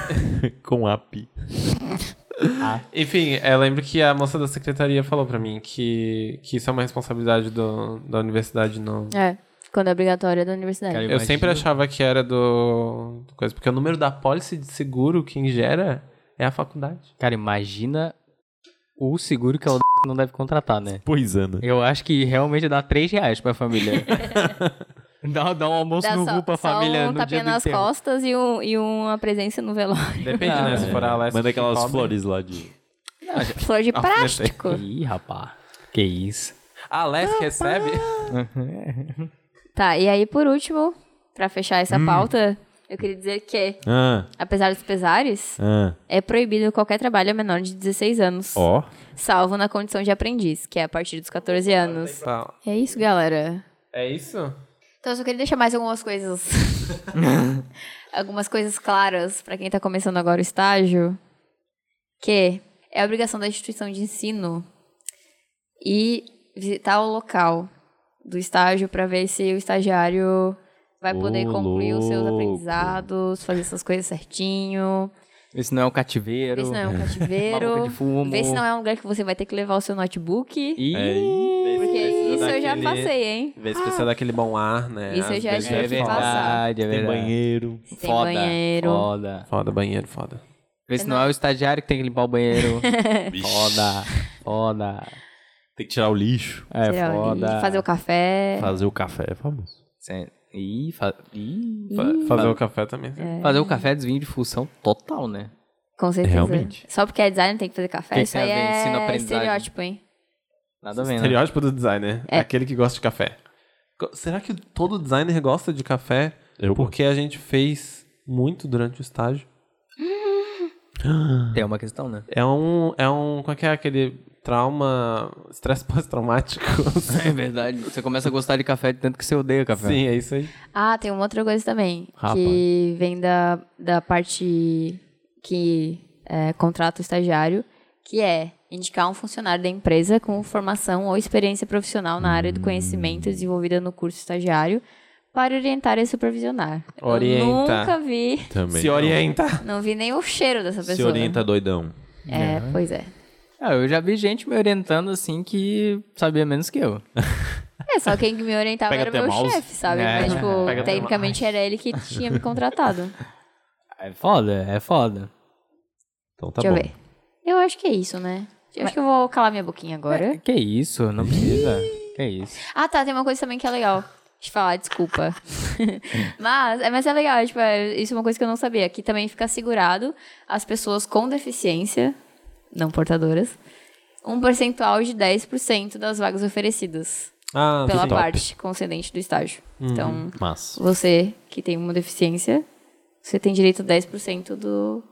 Com 0.64 0.86
API. 0.88 1.28
Enfim, 2.94 3.40
eu 3.44 3.58
lembro 3.60 3.82
que 3.82 4.02
a 4.02 4.14
moça 4.14 4.38
da 4.38 4.48
secretaria 4.48 5.04
falou 5.04 5.26
pra 5.26 5.40
mim 5.40 5.60
que, 5.60 6.40
que 6.44 6.58
isso 6.58 6.70
é 6.70 6.74
uma 6.74 6.82
responsabilidade 6.84 7.50
do, 7.50 8.00
da 8.02 8.20
universidade, 8.20 8.80
não. 8.80 9.08
É, 9.16 9.38
quando 9.74 9.88
é 9.88 9.92
obrigatório 9.92 10.42
é 10.42 10.46
da 10.46 10.54
universidade. 10.54 10.94
Cara, 10.94 11.06
Eu 11.06 11.20
sempre 11.20 11.50
achava 11.50 11.88
que 11.88 12.04
era 12.04 12.24
do, 12.24 13.24
do 13.28 13.34
coisa, 13.36 13.54
porque 13.56 13.68
o 13.70 13.72
número 13.72 13.98
da 13.98 14.12
pólice 14.12 14.56
de 14.58 14.68
seguro 14.68 15.24
quem 15.24 15.48
gera 15.48 16.04
é 16.38 16.46
a 16.46 16.52
faculdade. 16.52 17.16
Cara, 17.18 17.34
imagina 17.34 18.14
o 19.00 19.18
seguro 19.18 19.60
que 19.60 19.68
ela 19.68 19.80
não 20.06 20.16
deve 20.16 20.32
contratar, 20.32 20.82
né? 20.82 21.00
Pois 21.06 21.36
é, 21.36 21.48
né? 21.48 21.60
Eu 21.62 21.82
acho 21.84 22.04
que 22.04 22.24
realmente 22.26 22.68
dá 22.68 22.82
3 22.82 23.12
reais 23.12 23.40
pra 23.40 23.54
família. 23.54 24.04
dá, 25.24 25.54
dá 25.54 25.70
um 25.70 25.74
almoço 25.74 26.08
Dá 26.08 26.16
no 26.16 26.26
só, 26.26 26.32
RU 26.36 26.44
pra 26.44 26.58
só 26.58 26.70
família 26.74 27.02
um 27.04 27.06
no 27.08 27.14
dia 27.14 27.20
tapinha 27.20 27.44
do 27.44 27.50
nas 27.50 27.64
costas 27.64 28.24
e, 28.24 28.36
um, 28.36 28.62
e 28.62 28.78
uma 28.78 29.18
presença 29.18 29.62
no 29.62 29.74
velório. 29.74 30.24
Depende, 30.24 30.52
Ah, 30.54 30.70
né? 30.70 30.78
Se 30.78 30.90
for 30.92 31.04
a 31.04 31.12
Alessia 31.12 31.38
Manda 31.40 31.54
que 31.54 31.60
aquelas 31.60 31.78
cobre. 31.80 31.92
flores 31.92 32.24
lá 32.24 32.42
de. 32.42 32.72
Flor 33.58 33.84
de 33.84 33.92
Alfinetei. 33.94 34.02
plástico. 34.02 34.70
Ih, 34.80 35.04
rapaz. 35.04 35.50
Que 35.94 36.02
isso. 36.02 36.54
A 36.90 37.02
Alessia 37.02 37.40
recebe? 37.40 37.92
Tá, 39.76 39.98
e 39.98 40.08
aí 40.10 40.26
por 40.26 40.48
último, 40.48 40.94
pra 41.36 41.50
fechar 41.50 41.78
essa 41.82 42.00
pauta, 42.00 42.58
eu 42.89 42.97
queria 42.97 43.15
dizer 43.15 43.39
que, 43.41 43.78
Ah, 43.86 44.26
apesar 44.38 44.73
dos 44.73 44.84
pesares, 44.84 45.58
ah. 45.60 45.93
é 46.08 46.21
proibido 46.21 46.71
qualquer 46.71 46.97
trabalho 46.97 47.32
a 47.32 47.34
menor 47.34 47.62
de 47.62 47.73
16 47.76 48.19
anos. 48.19 48.56
Ó. 48.56 48.84
Salvo 49.15 49.58
na 49.58 49.67
condição 49.67 50.02
de 50.04 50.12
aprendiz, 50.12 50.65
que 50.65 50.80
é 50.80 50.84
a 50.84 50.89
partir 50.89 51.19
dos 51.19 51.30
14 51.30 51.71
anos. 51.73 52.19
Tá. 52.19 52.54
É 52.65 52.76
isso, 52.76 52.97
galera. 52.97 53.63
É 53.91 54.08
isso? 54.10 54.38
Então 55.00 55.13
eu 55.13 55.17
só 55.17 55.23
queria 55.23 55.38
deixar 55.38 55.56
mais 55.56 55.73
algumas 55.73 56.04
coisas. 56.04 56.47
algumas 58.12 58.47
coisas 58.47 58.78
claras 58.80 59.41
pra 59.41 59.58
quem 59.58 59.69
tá 59.69 59.80
começando 59.80 60.17
agora 60.17 60.39
o 60.39 60.41
estágio. 60.41 61.17
Que 62.21 62.62
é 62.91 63.02
a 63.02 63.06
obrigação 63.06 63.39
da 63.39 63.47
instituição 63.47 63.91
de 63.91 64.02
ensino 64.02 64.65
e 65.86 66.26
visitar 66.56 67.00
o 67.02 67.12
local 67.12 67.69
do 68.26 68.38
estágio 68.38 68.89
pra 68.89 69.06
ver 69.06 69.28
se 69.28 69.54
o 69.54 69.58
estagiário 69.58 70.56
vai 71.02 71.14
poder 71.14 71.46
concluir 71.46 71.94
os 71.94 72.06
seus 72.06 72.22
louco. 72.24 72.36
aprendizados, 72.36 73.44
fazer 73.44 73.62
essas 73.62 73.84
coisas 73.84 74.06
certinho. 74.06 75.10
Vê 75.54 75.64
se 75.64 75.74
não 75.74 75.84
é 75.84 75.86
um 75.86 75.92
cativeiro. 75.92 76.56
Ver 76.62 76.66
se 76.66 76.72
não 76.72 76.80
é 76.80 76.88
um 76.88 76.98
cativeiro. 77.00 77.84
de 77.84 77.90
fumo. 77.90 78.30
ver 78.30 78.44
se 78.44 78.54
não 78.54 78.64
é 78.66 78.74
um 78.74 78.78
lugar 78.78 78.98
que 78.98 79.04
você 79.08 79.24
vai 79.24 79.34
ter 79.34 79.46
que 79.46 79.56
levar 79.56 79.76
o 79.78 79.82
seu 79.82 79.96
notebook. 79.96 80.60
Ih, 80.60 80.94
Porque 81.78 81.98
isso 82.36 82.44
eu 82.44 82.62
já 82.62 82.76
daquele- 82.76 82.84
passei, 82.84 83.24
hein? 83.24 83.54
Vê 83.58 83.74
se 83.74 83.82
precisa 83.82 84.06
daquele 84.06 84.32
bom 84.32 84.58
ar, 84.58 84.90
né? 84.90 85.18
Isso 85.18 85.32
eu 85.34 85.40
já 85.40 85.58
tive 85.60 85.76
é 85.76 85.88
verdade, 85.88 86.82
é 86.82 86.86
Tem 86.88 87.00
verdade. 87.00 87.20
banheiro. 87.22 87.80
Tem 87.90 88.10
Foda, 88.10 88.34
banheiro. 88.34 88.90
Foda. 88.90 89.46
Foda, 89.50 89.72
banheiro, 89.72 90.08
foda. 90.08 90.42
Vê 90.90 90.98
se 90.98 91.08
não 91.08 91.18
é 91.22 91.28
o 91.28 91.30
estagiário 91.30 91.82
que 91.82 91.88
tem 91.88 91.98
que 91.98 92.04
limpar 92.04 92.24
o 92.24 92.28
banheiro. 92.28 92.82
Foda. 93.42 94.04
Foda. 94.44 95.08
Tem 95.76 95.86
que 95.88 95.94
tirar 95.94 96.10
o 96.10 96.16
lixo. 96.16 96.66
É 96.74 96.90
Tirar 96.92 97.12
o 97.16 97.24
foda. 97.24 97.46
lixo, 97.48 97.62
Fazer 97.62 97.78
o 97.80 97.84
café. 97.84 98.58
Fazer 98.62 98.86
o 98.86 98.92
café 98.92 99.26
é 99.32 99.36
famoso. 99.36 99.74
Cê- 100.00 100.30
Ih, 100.54 100.92
fa... 100.92 101.14
Ih, 101.34 101.90
Fazer 102.28 102.48
o 102.48 102.56
café 102.56 102.86
também. 102.86 103.14
É. 103.18 103.42
Fazer 103.42 103.60
o 103.60 103.66
café 103.66 103.92
é 103.92 103.96
desvio 103.96 104.20
de 104.20 104.26
função 104.26 104.68
total, 104.82 105.28
né? 105.28 105.52
Com 105.98 106.12
certeza. 106.12 106.36
Realmente. 106.36 106.86
Só 106.88 107.06
porque 107.06 107.22
é 107.22 107.30
designer 107.30 107.58
tem 107.58 107.70
que 107.70 107.76
fazer 107.76 107.88
café? 107.88 108.16
Que 108.16 108.22
Isso 108.22 108.38
aí 108.38 108.50
é 108.50 109.16
estereótipo, 109.16 109.82
hein? 109.82 110.02
Nada 110.82 111.02
a 111.02 111.04
ver, 111.04 111.10
né? 111.12 111.16
Estereótipo 111.16 111.62
do 111.62 111.72
designer. 111.72 112.24
É. 112.28 112.40
Aquele 112.40 112.66
que 112.66 112.76
gosta 112.76 112.96
de 112.96 113.02
café. 113.02 113.38
Será 114.14 114.40
que 114.40 114.54
todo 114.54 115.00
designer 115.00 115.40
gosta 115.42 115.74
de 115.74 115.84
café? 115.84 116.34
Eu 116.60 116.76
Porque 116.76 117.04
a 117.04 117.16
gente 117.16 117.38
fez 117.38 118.06
muito 118.28 118.68
durante 118.68 119.00
o 119.00 119.02
estágio. 119.02 119.48
Tem 121.54 121.63
uma 121.63 121.80
questão, 121.80 122.10
né? 122.10 122.24
É 122.28 122.43
um. 122.46 122.93
É 122.98 123.10
um. 123.10 123.41
Como 123.43 123.54
é 123.54 123.56
que 123.56 123.65
é 123.65 123.72
aquele 123.72 124.20
trauma. 124.43 125.32
Estresse 125.52 125.84
pós-traumático? 125.86 126.63
É 127.26 127.32
verdade. 127.32 127.80
Você 127.80 128.02
começa 128.02 128.30
a 128.30 128.32
gostar 128.32 128.58
de 128.58 128.63
café 128.63 128.93
de 128.93 129.00
tanto 129.00 129.17
que 129.17 129.26
você 129.26 129.36
odeia 129.36 129.65
café. 129.65 129.88
Sim, 129.88 130.08
é 130.08 130.15
isso 130.15 130.36
aí. 130.36 130.48
Ah, 130.74 130.98
tem 130.98 131.12
uma 131.12 131.22
outra 131.22 131.43
coisa 131.43 131.63
também. 131.63 132.08
Rapaz. 132.15 132.39
Que 132.39 132.96
vem 132.98 133.20
da, 133.20 133.60
da 133.78 134.02
parte 134.02 135.00
que 135.41 136.00
é, 136.26 136.54
contrata 136.54 137.00
o 137.00 137.04
estagiário, 137.04 137.63
que 138.04 138.22
é 138.22 138.52
indicar 138.70 139.10
um 139.10 139.13
funcionário 139.13 139.63
da 139.63 139.70
empresa 139.70 140.20
com 140.20 140.41
formação 140.43 141.08
ou 141.08 141.17
experiência 141.17 141.65
profissional 141.65 142.20
na 142.20 142.32
área 142.32 142.52
do 142.52 142.60
conhecimento 142.60 143.24
desenvolvida 143.26 143.80
no 143.80 143.91
curso 143.91 144.17
estagiário 144.17 144.82
para 145.38 145.54
orientar 145.56 146.00
e 146.00 146.08
supervisionar. 146.08 146.84
Orienta. 147.00 147.45
Eu 147.45 147.54
nunca 147.54 148.00
vi, 148.00 148.38
Também. 148.50 148.82
Se 148.82 148.89
orienta. 148.89 149.62
não 149.63 149.84
vi 149.84 149.93
nem 149.93 150.12
o 150.12 150.19
cheiro 150.19 150.63
dessa 150.63 150.82
Se 150.82 150.89
pessoa. 150.89 151.10
orienta 151.10 151.43
doidão. 151.43 151.93
É, 152.28 152.60
pois 152.71 152.91
é. 152.91 153.04
Ah, 153.62 153.76
eu 153.76 153.88
já 153.88 154.00
vi 154.00 154.15
gente 154.17 154.50
me 154.50 154.58
orientando 154.58 155.12
assim 155.12 155.43
que 155.43 156.04
sabia 156.15 156.43
menos 156.43 156.71
que 156.71 156.80
eu. 156.80 157.00
É, 157.88 158.00
só 158.00 158.17
quem 158.17 158.34
me 158.34 158.56
orientava 158.56 158.89
Pega 158.89 159.04
era 159.04 159.12
meu 159.12 159.28
mouse. 159.28 159.52
chefe, 159.52 159.76
sabe? 159.76 160.02
É, 160.02 160.21
Mas, 160.21 160.34
tipo, 160.34 160.65
pega 160.65 160.84
tecnicamente 160.84 161.45
era 161.45 161.58
ele 161.60 161.78
que 161.78 161.93
tinha 161.93 162.32
me 162.32 162.39
contratado. 162.39 163.08
É 164.00 164.12
foda, 164.13 164.65
é 164.67 164.80
foda. 164.80 165.30
Então 166.34 166.50
tá 166.52 166.63
Deixa 166.63 166.73
bom. 166.73 166.80
eu 166.80 166.84
ver. 166.84 166.91
Eu 167.45 167.58
acho 167.60 167.78
que 167.78 167.86
é 167.86 167.91
isso, 167.91 168.19
né? 168.19 168.47
Eu 168.76 168.86
acho 168.86 168.93
que 168.93 169.00
eu 169.00 169.04
vou 169.04 169.30
calar 169.30 169.52
minha 169.52 169.63
boquinha 169.63 169.95
agora. 169.95 170.36
Que 170.39 170.54
isso, 170.54 171.12
não 171.12 171.26
precisa. 171.28 171.80
que 172.15 172.23
isso. 172.23 172.58
Ah, 172.73 172.88
tá, 172.88 173.06
tem 173.06 173.13
uma 173.13 173.23
coisa 173.23 173.39
também 173.39 173.60
que 173.60 173.67
é 173.67 173.69
legal. 173.69 174.04
Deixa 174.39 174.50
eu 174.50 174.54
falar, 174.54 174.76
desculpa. 174.78 175.36
mas, 176.39 176.82
é, 176.82 176.89
mas 176.89 177.06
é 177.06 177.13
legal, 177.13 177.45
tipo, 177.45 177.60
é, 177.60 177.95
isso 177.95 178.13
é 178.13 178.17
uma 178.17 178.23
coisa 178.23 178.38
que 178.38 178.43
eu 178.43 178.47
não 178.47 178.56
sabia. 178.56 178.88
Que 178.89 179.02
também 179.02 179.28
fica 179.28 179.45
assegurado 179.45 180.13
as 180.47 180.63
pessoas 180.63 181.06
com 181.06 181.28
deficiência, 181.28 182.13
não 182.73 182.91
portadoras, 182.91 183.58
um 184.26 184.39
percentual 184.39 185.02
de 185.04 185.13
10% 185.15 185.97
das 185.97 186.19
vagas 186.19 186.43
oferecidas 186.43 187.32
Ah, 187.54 187.86
pela 187.88 188.04
sim. 188.04 188.10
parte 188.10 188.56
concedente 188.58 189.12
do 189.12 189.17
estágio. 189.19 189.62
Então, 189.82 190.30
Mas. 190.39 190.78
você 190.80 191.34
que 191.50 191.62
tem 191.62 191.76
uma 191.78 191.93
deficiência, 191.93 192.63
você 193.21 193.39
tem 193.39 193.54
direito 193.54 193.82
a 193.82 193.86
10% 193.86 194.56
do, 194.56 195.04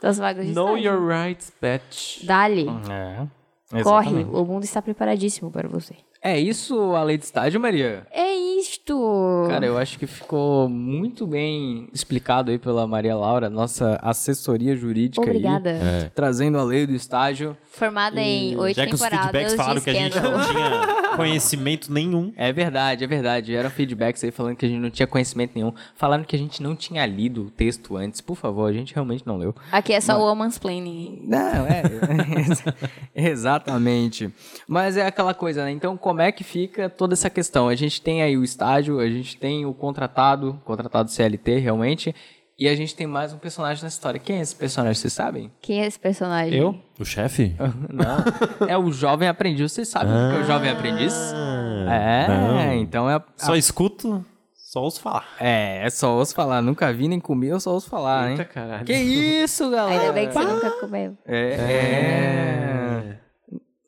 das 0.00 0.18
vagas 0.18 0.46
de 0.46 0.52
Know 0.52 0.76
estágio. 0.76 0.92
your 0.92 1.08
rights, 1.08 1.52
bitch. 1.60 2.24
Dali. 2.24 2.66
É. 2.88 3.82
Corre, 3.82 4.24
o 4.24 4.44
mundo 4.44 4.64
está 4.64 4.80
preparadíssimo 4.82 5.50
para 5.50 5.68
você. 5.68 5.94
É 6.22 6.38
isso 6.38 6.94
a 6.94 7.02
lei 7.02 7.16
de 7.16 7.24
estágio, 7.24 7.58
Maria? 7.58 8.06
É 8.10 8.34
isto! 8.34 9.46
Cara, 9.48 9.64
eu 9.64 9.78
acho 9.78 9.98
que 9.98 10.06
ficou 10.06 10.68
muito 10.68 11.26
bem 11.26 11.88
explicado 11.94 12.50
aí 12.50 12.58
pela 12.58 12.86
Maria 12.86 13.16
Laura, 13.16 13.48
nossa 13.48 13.98
assessoria 14.02 14.76
jurídica 14.76 15.22
Obrigada. 15.22 15.70
aí, 15.70 16.10
trazendo 16.14 16.58
a 16.58 16.62
lei 16.62 16.86
do 16.86 16.92
estágio. 16.92 17.56
Formada 17.70 18.20
em 18.20 18.54
oito 18.58 18.76
Já 18.76 18.86
que 18.86 18.94
os 18.94 19.00
temporadas 19.00 19.30
feedbacks 19.30 19.54
falaram 19.54 19.80
que 19.80 19.90
a 19.90 19.94
gente 19.94 20.20
não 20.20 20.46
tinha 20.46 21.00
conhecimento 21.16 21.92
nenhum. 21.92 22.32
É 22.36 22.52
verdade, 22.52 23.04
é 23.04 23.06
verdade. 23.06 23.54
Eram 23.54 23.70
feedbacks 23.70 24.22
aí 24.22 24.30
falando 24.30 24.56
que 24.56 24.66
a 24.66 24.68
gente 24.68 24.80
não 24.80 24.90
tinha 24.90 25.06
conhecimento 25.06 25.52
nenhum. 25.54 25.72
Falaram 25.94 26.24
que 26.24 26.36
a 26.36 26.38
gente 26.38 26.62
não 26.62 26.76
tinha 26.76 27.06
lido 27.06 27.46
o 27.46 27.50
texto 27.50 27.96
antes. 27.96 28.20
Por 28.20 28.36
favor, 28.36 28.68
a 28.68 28.72
gente 28.72 28.94
realmente 28.94 29.26
não 29.26 29.38
leu. 29.38 29.54
Aqui 29.72 29.94
é 29.94 30.00
só 30.00 30.18
o 30.18 30.26
woman's 30.26 30.58
planning. 30.58 31.22
Não, 31.24 31.66
é. 31.66 31.82
exatamente. 33.14 34.30
Mas 34.68 34.96
é 34.96 35.06
aquela 35.06 35.32
coisa, 35.32 35.64
né? 35.64 35.70
Então, 35.70 35.96
como 36.10 36.22
é 36.22 36.32
que 36.32 36.42
fica 36.42 36.90
toda 36.90 37.14
essa 37.14 37.30
questão? 37.30 37.68
A 37.68 37.74
gente 37.76 38.02
tem 38.02 38.20
aí 38.20 38.36
o 38.36 38.42
estágio, 38.42 38.98
a 38.98 39.08
gente 39.08 39.36
tem 39.36 39.64
o 39.64 39.72
contratado, 39.72 40.60
contratado 40.64 41.08
CLT, 41.08 41.58
realmente. 41.60 42.12
E 42.58 42.68
a 42.68 42.74
gente 42.74 42.96
tem 42.96 43.06
mais 43.06 43.32
um 43.32 43.38
personagem 43.38 43.84
nessa 43.84 43.94
história. 43.94 44.18
Quem 44.18 44.38
é 44.38 44.40
esse 44.40 44.56
personagem, 44.56 44.94
vocês 45.00 45.12
sabem? 45.12 45.52
Quem 45.62 45.80
é 45.80 45.86
esse 45.86 46.00
personagem? 46.00 46.58
Eu? 46.58 46.76
O 46.98 47.04
chefe? 47.04 47.54
Não. 47.88 48.68
É 48.68 48.76
o 48.76 48.90
jovem 48.90 49.28
aprendiz. 49.28 49.70
Vocês 49.70 49.86
sabem 49.86 50.12
o 50.12 50.30
que 50.32 50.36
é 50.38 50.40
o 50.40 50.44
jovem 50.44 50.68
aprendiz? 50.70 51.14
É, 51.88 52.26
não. 52.28 52.72
então 52.74 53.08
é. 53.08 53.14
a- 53.14 53.24
Só 53.36 53.54
escuto, 53.54 54.24
só 54.52 54.82
ouço 54.82 55.00
falar. 55.00 55.26
É, 55.38 55.86
é 55.86 55.90
só 55.90 56.16
ouço 56.18 56.34
falar. 56.34 56.60
Nunca 56.60 56.92
vi 56.92 57.06
nem 57.06 57.20
comi, 57.20 57.46
eu 57.46 57.60
só 57.60 57.72
ouço 57.72 57.88
falar, 57.88 58.26
hein? 58.26 58.32
Eita, 58.32 58.44
caralho. 58.44 58.84
Que 58.84 58.94
isso, 58.94 59.70
galera? 59.70 60.00
Ainda 60.00 60.12
bem 60.12 60.26
que 60.26 60.34
você 60.34 60.44
nunca 60.44 60.70
comeu. 60.72 61.16
É. 61.24 61.52
é. 61.54 63.18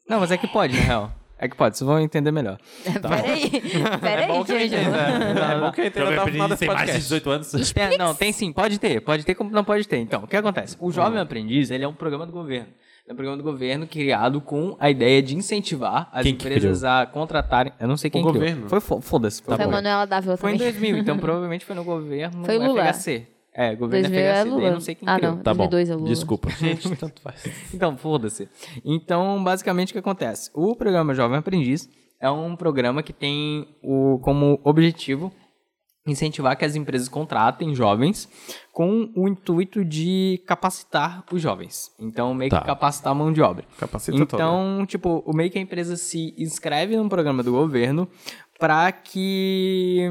Não, 0.09 0.21
mas 0.21 0.31
é 0.31 0.39
que 0.39 0.47
pode, 0.47 0.77
na 0.77 0.83
real. 0.83 1.22
É 1.45 1.49
que 1.49 1.57
pode, 1.57 1.77
vocês 1.77 1.85
vão 1.87 1.99
entender 1.99 2.31
melhor. 2.31 2.57
Peraí, 2.85 3.51
peraí, 4.01 4.29
bom 4.29 4.45
que 4.45 4.53
eu 4.53 4.61
Jojo. 4.61 4.75
entenda. 4.77 4.97
É 4.99 5.61
bom 5.61 5.73
que 5.73 5.81
eu 5.81 5.87
entenda 5.87 6.09
até 6.11 6.23
o 6.23 6.27
final 6.29 6.49
desse 6.49 6.61
tem 6.61 6.69
mais 6.69 6.81
de 6.81 6.87
podcast. 6.87 7.01
18 7.03 7.31
anos. 7.31 7.73
É, 7.77 7.99
não, 7.99 8.15
tem 8.15 8.33
sim, 8.33 8.53
pode 8.53 8.79
ter. 8.79 9.01
Pode 9.01 9.25
ter 9.25 9.35
como 9.35 9.51
não 9.51 9.65
pode 9.65 9.89
ter. 9.89 9.97
Então, 9.99 10.23
o 10.23 10.27
que 10.29 10.37
acontece? 10.37 10.77
O 10.79 10.93
Jovem 10.93 11.19
Aprendiz, 11.21 11.73
ele 11.73 11.83
é 11.83 11.89
um 11.89 11.93
programa 11.95 12.25
do 12.27 12.33
governo. 12.33 12.69
É 13.09 13.13
um 13.13 13.17
programa 13.17 13.37
do 13.37 13.43
governo 13.43 13.89
criado 13.89 14.41
com 14.41 14.77
a 14.79 14.89
ideia 14.89 15.21
de 15.21 15.35
incentivar 15.37 16.09
as 16.13 16.23
Quem 16.23 16.37
que 16.37 16.47
empresas 16.47 16.85
a 16.85 17.05
contratarem... 17.07 17.73
Eu 17.81 17.89
não 17.89 17.97
sei 17.97 18.09
quem 18.09 18.21
O 18.23 18.25
criou. 18.29 18.39
governo? 18.41 18.69
Foi, 18.69 18.81
fo- 18.81 19.01
foda-se. 19.01 19.43
Foi 19.43 19.55
a 19.55 19.67
Manuela 19.67 20.07
Dávila 20.07 20.37
Foi 20.37 20.53
em 20.53 20.59
também. 20.59 20.73
2000, 20.73 20.99
então 20.99 21.19
provavelmente 21.19 21.65
foi 21.65 21.75
no 21.75 21.83
governo 21.83 22.45
Foi 22.45 22.57
Lula. 22.57 22.85
FHC. 22.93 23.27
É, 23.55 23.75
governo 23.77 24.09
2000 24.09 24.21
é 24.21 24.33
FHC, 24.41 24.49
Lula. 24.51 24.71
não 24.71 24.81
sei 24.81 24.95
quem 24.95 25.09
Ah, 25.09 25.17
criou. 25.17 25.35
não. 25.37 25.43
Tá 25.43 25.53
bom, 25.53 25.69
2002 25.69 25.91
é 25.91 25.95
Lula. 25.95 26.09
desculpa. 26.09 26.51
Gente, 26.57 26.97
tanto 26.97 27.21
faz. 27.21 27.45
Então, 27.75 27.97
foda-se. 27.99 28.49
Então, 28.85 29.43
basicamente, 29.45 29.91
o 29.91 29.93
que 29.93 29.99
acontece? 29.99 30.51
O 30.55 30.75
programa 30.75 31.13
Jovem 31.15 31.39
Aprendiz 31.39 31.89
é 32.21 32.31
um 32.31 32.57
programa 32.57 33.03
que 33.03 33.13
tem 33.13 33.67
o, 33.83 34.19
como 34.23 34.59
objetivo 34.65 35.31
incentivar 36.07 36.57
que 36.57 36.65
as 36.65 36.75
empresas 36.75 37.09
contratem 37.09 37.75
jovens 37.77 38.29
com 38.73 39.09
o 39.15 39.29
intuito 39.29 39.85
de 39.85 40.43
capacitar 40.49 41.25
os 41.31 41.41
jovens. 41.41 41.93
Então, 42.01 42.35
meio 42.35 42.51
Tá. 42.51 42.61
que 42.61 42.67
capacitar 42.67 43.13
a 43.13 43.15
mão 43.15 43.33
de 43.33 43.41
obra. 43.41 43.65
Capacita 43.79 44.17
todo. 44.27 44.35
Então, 44.41 44.85
tipo, 44.87 45.23
o 45.25 45.33
meio 45.33 45.49
que 45.51 45.59
a 45.59 45.63
empresa 45.63 45.97
se 45.97 46.35
inscreve 46.37 46.97
num 46.97 47.09
programa 47.09 47.43
do 47.43 47.53
governo 47.53 48.09
para 48.59 48.91
que 48.91 50.11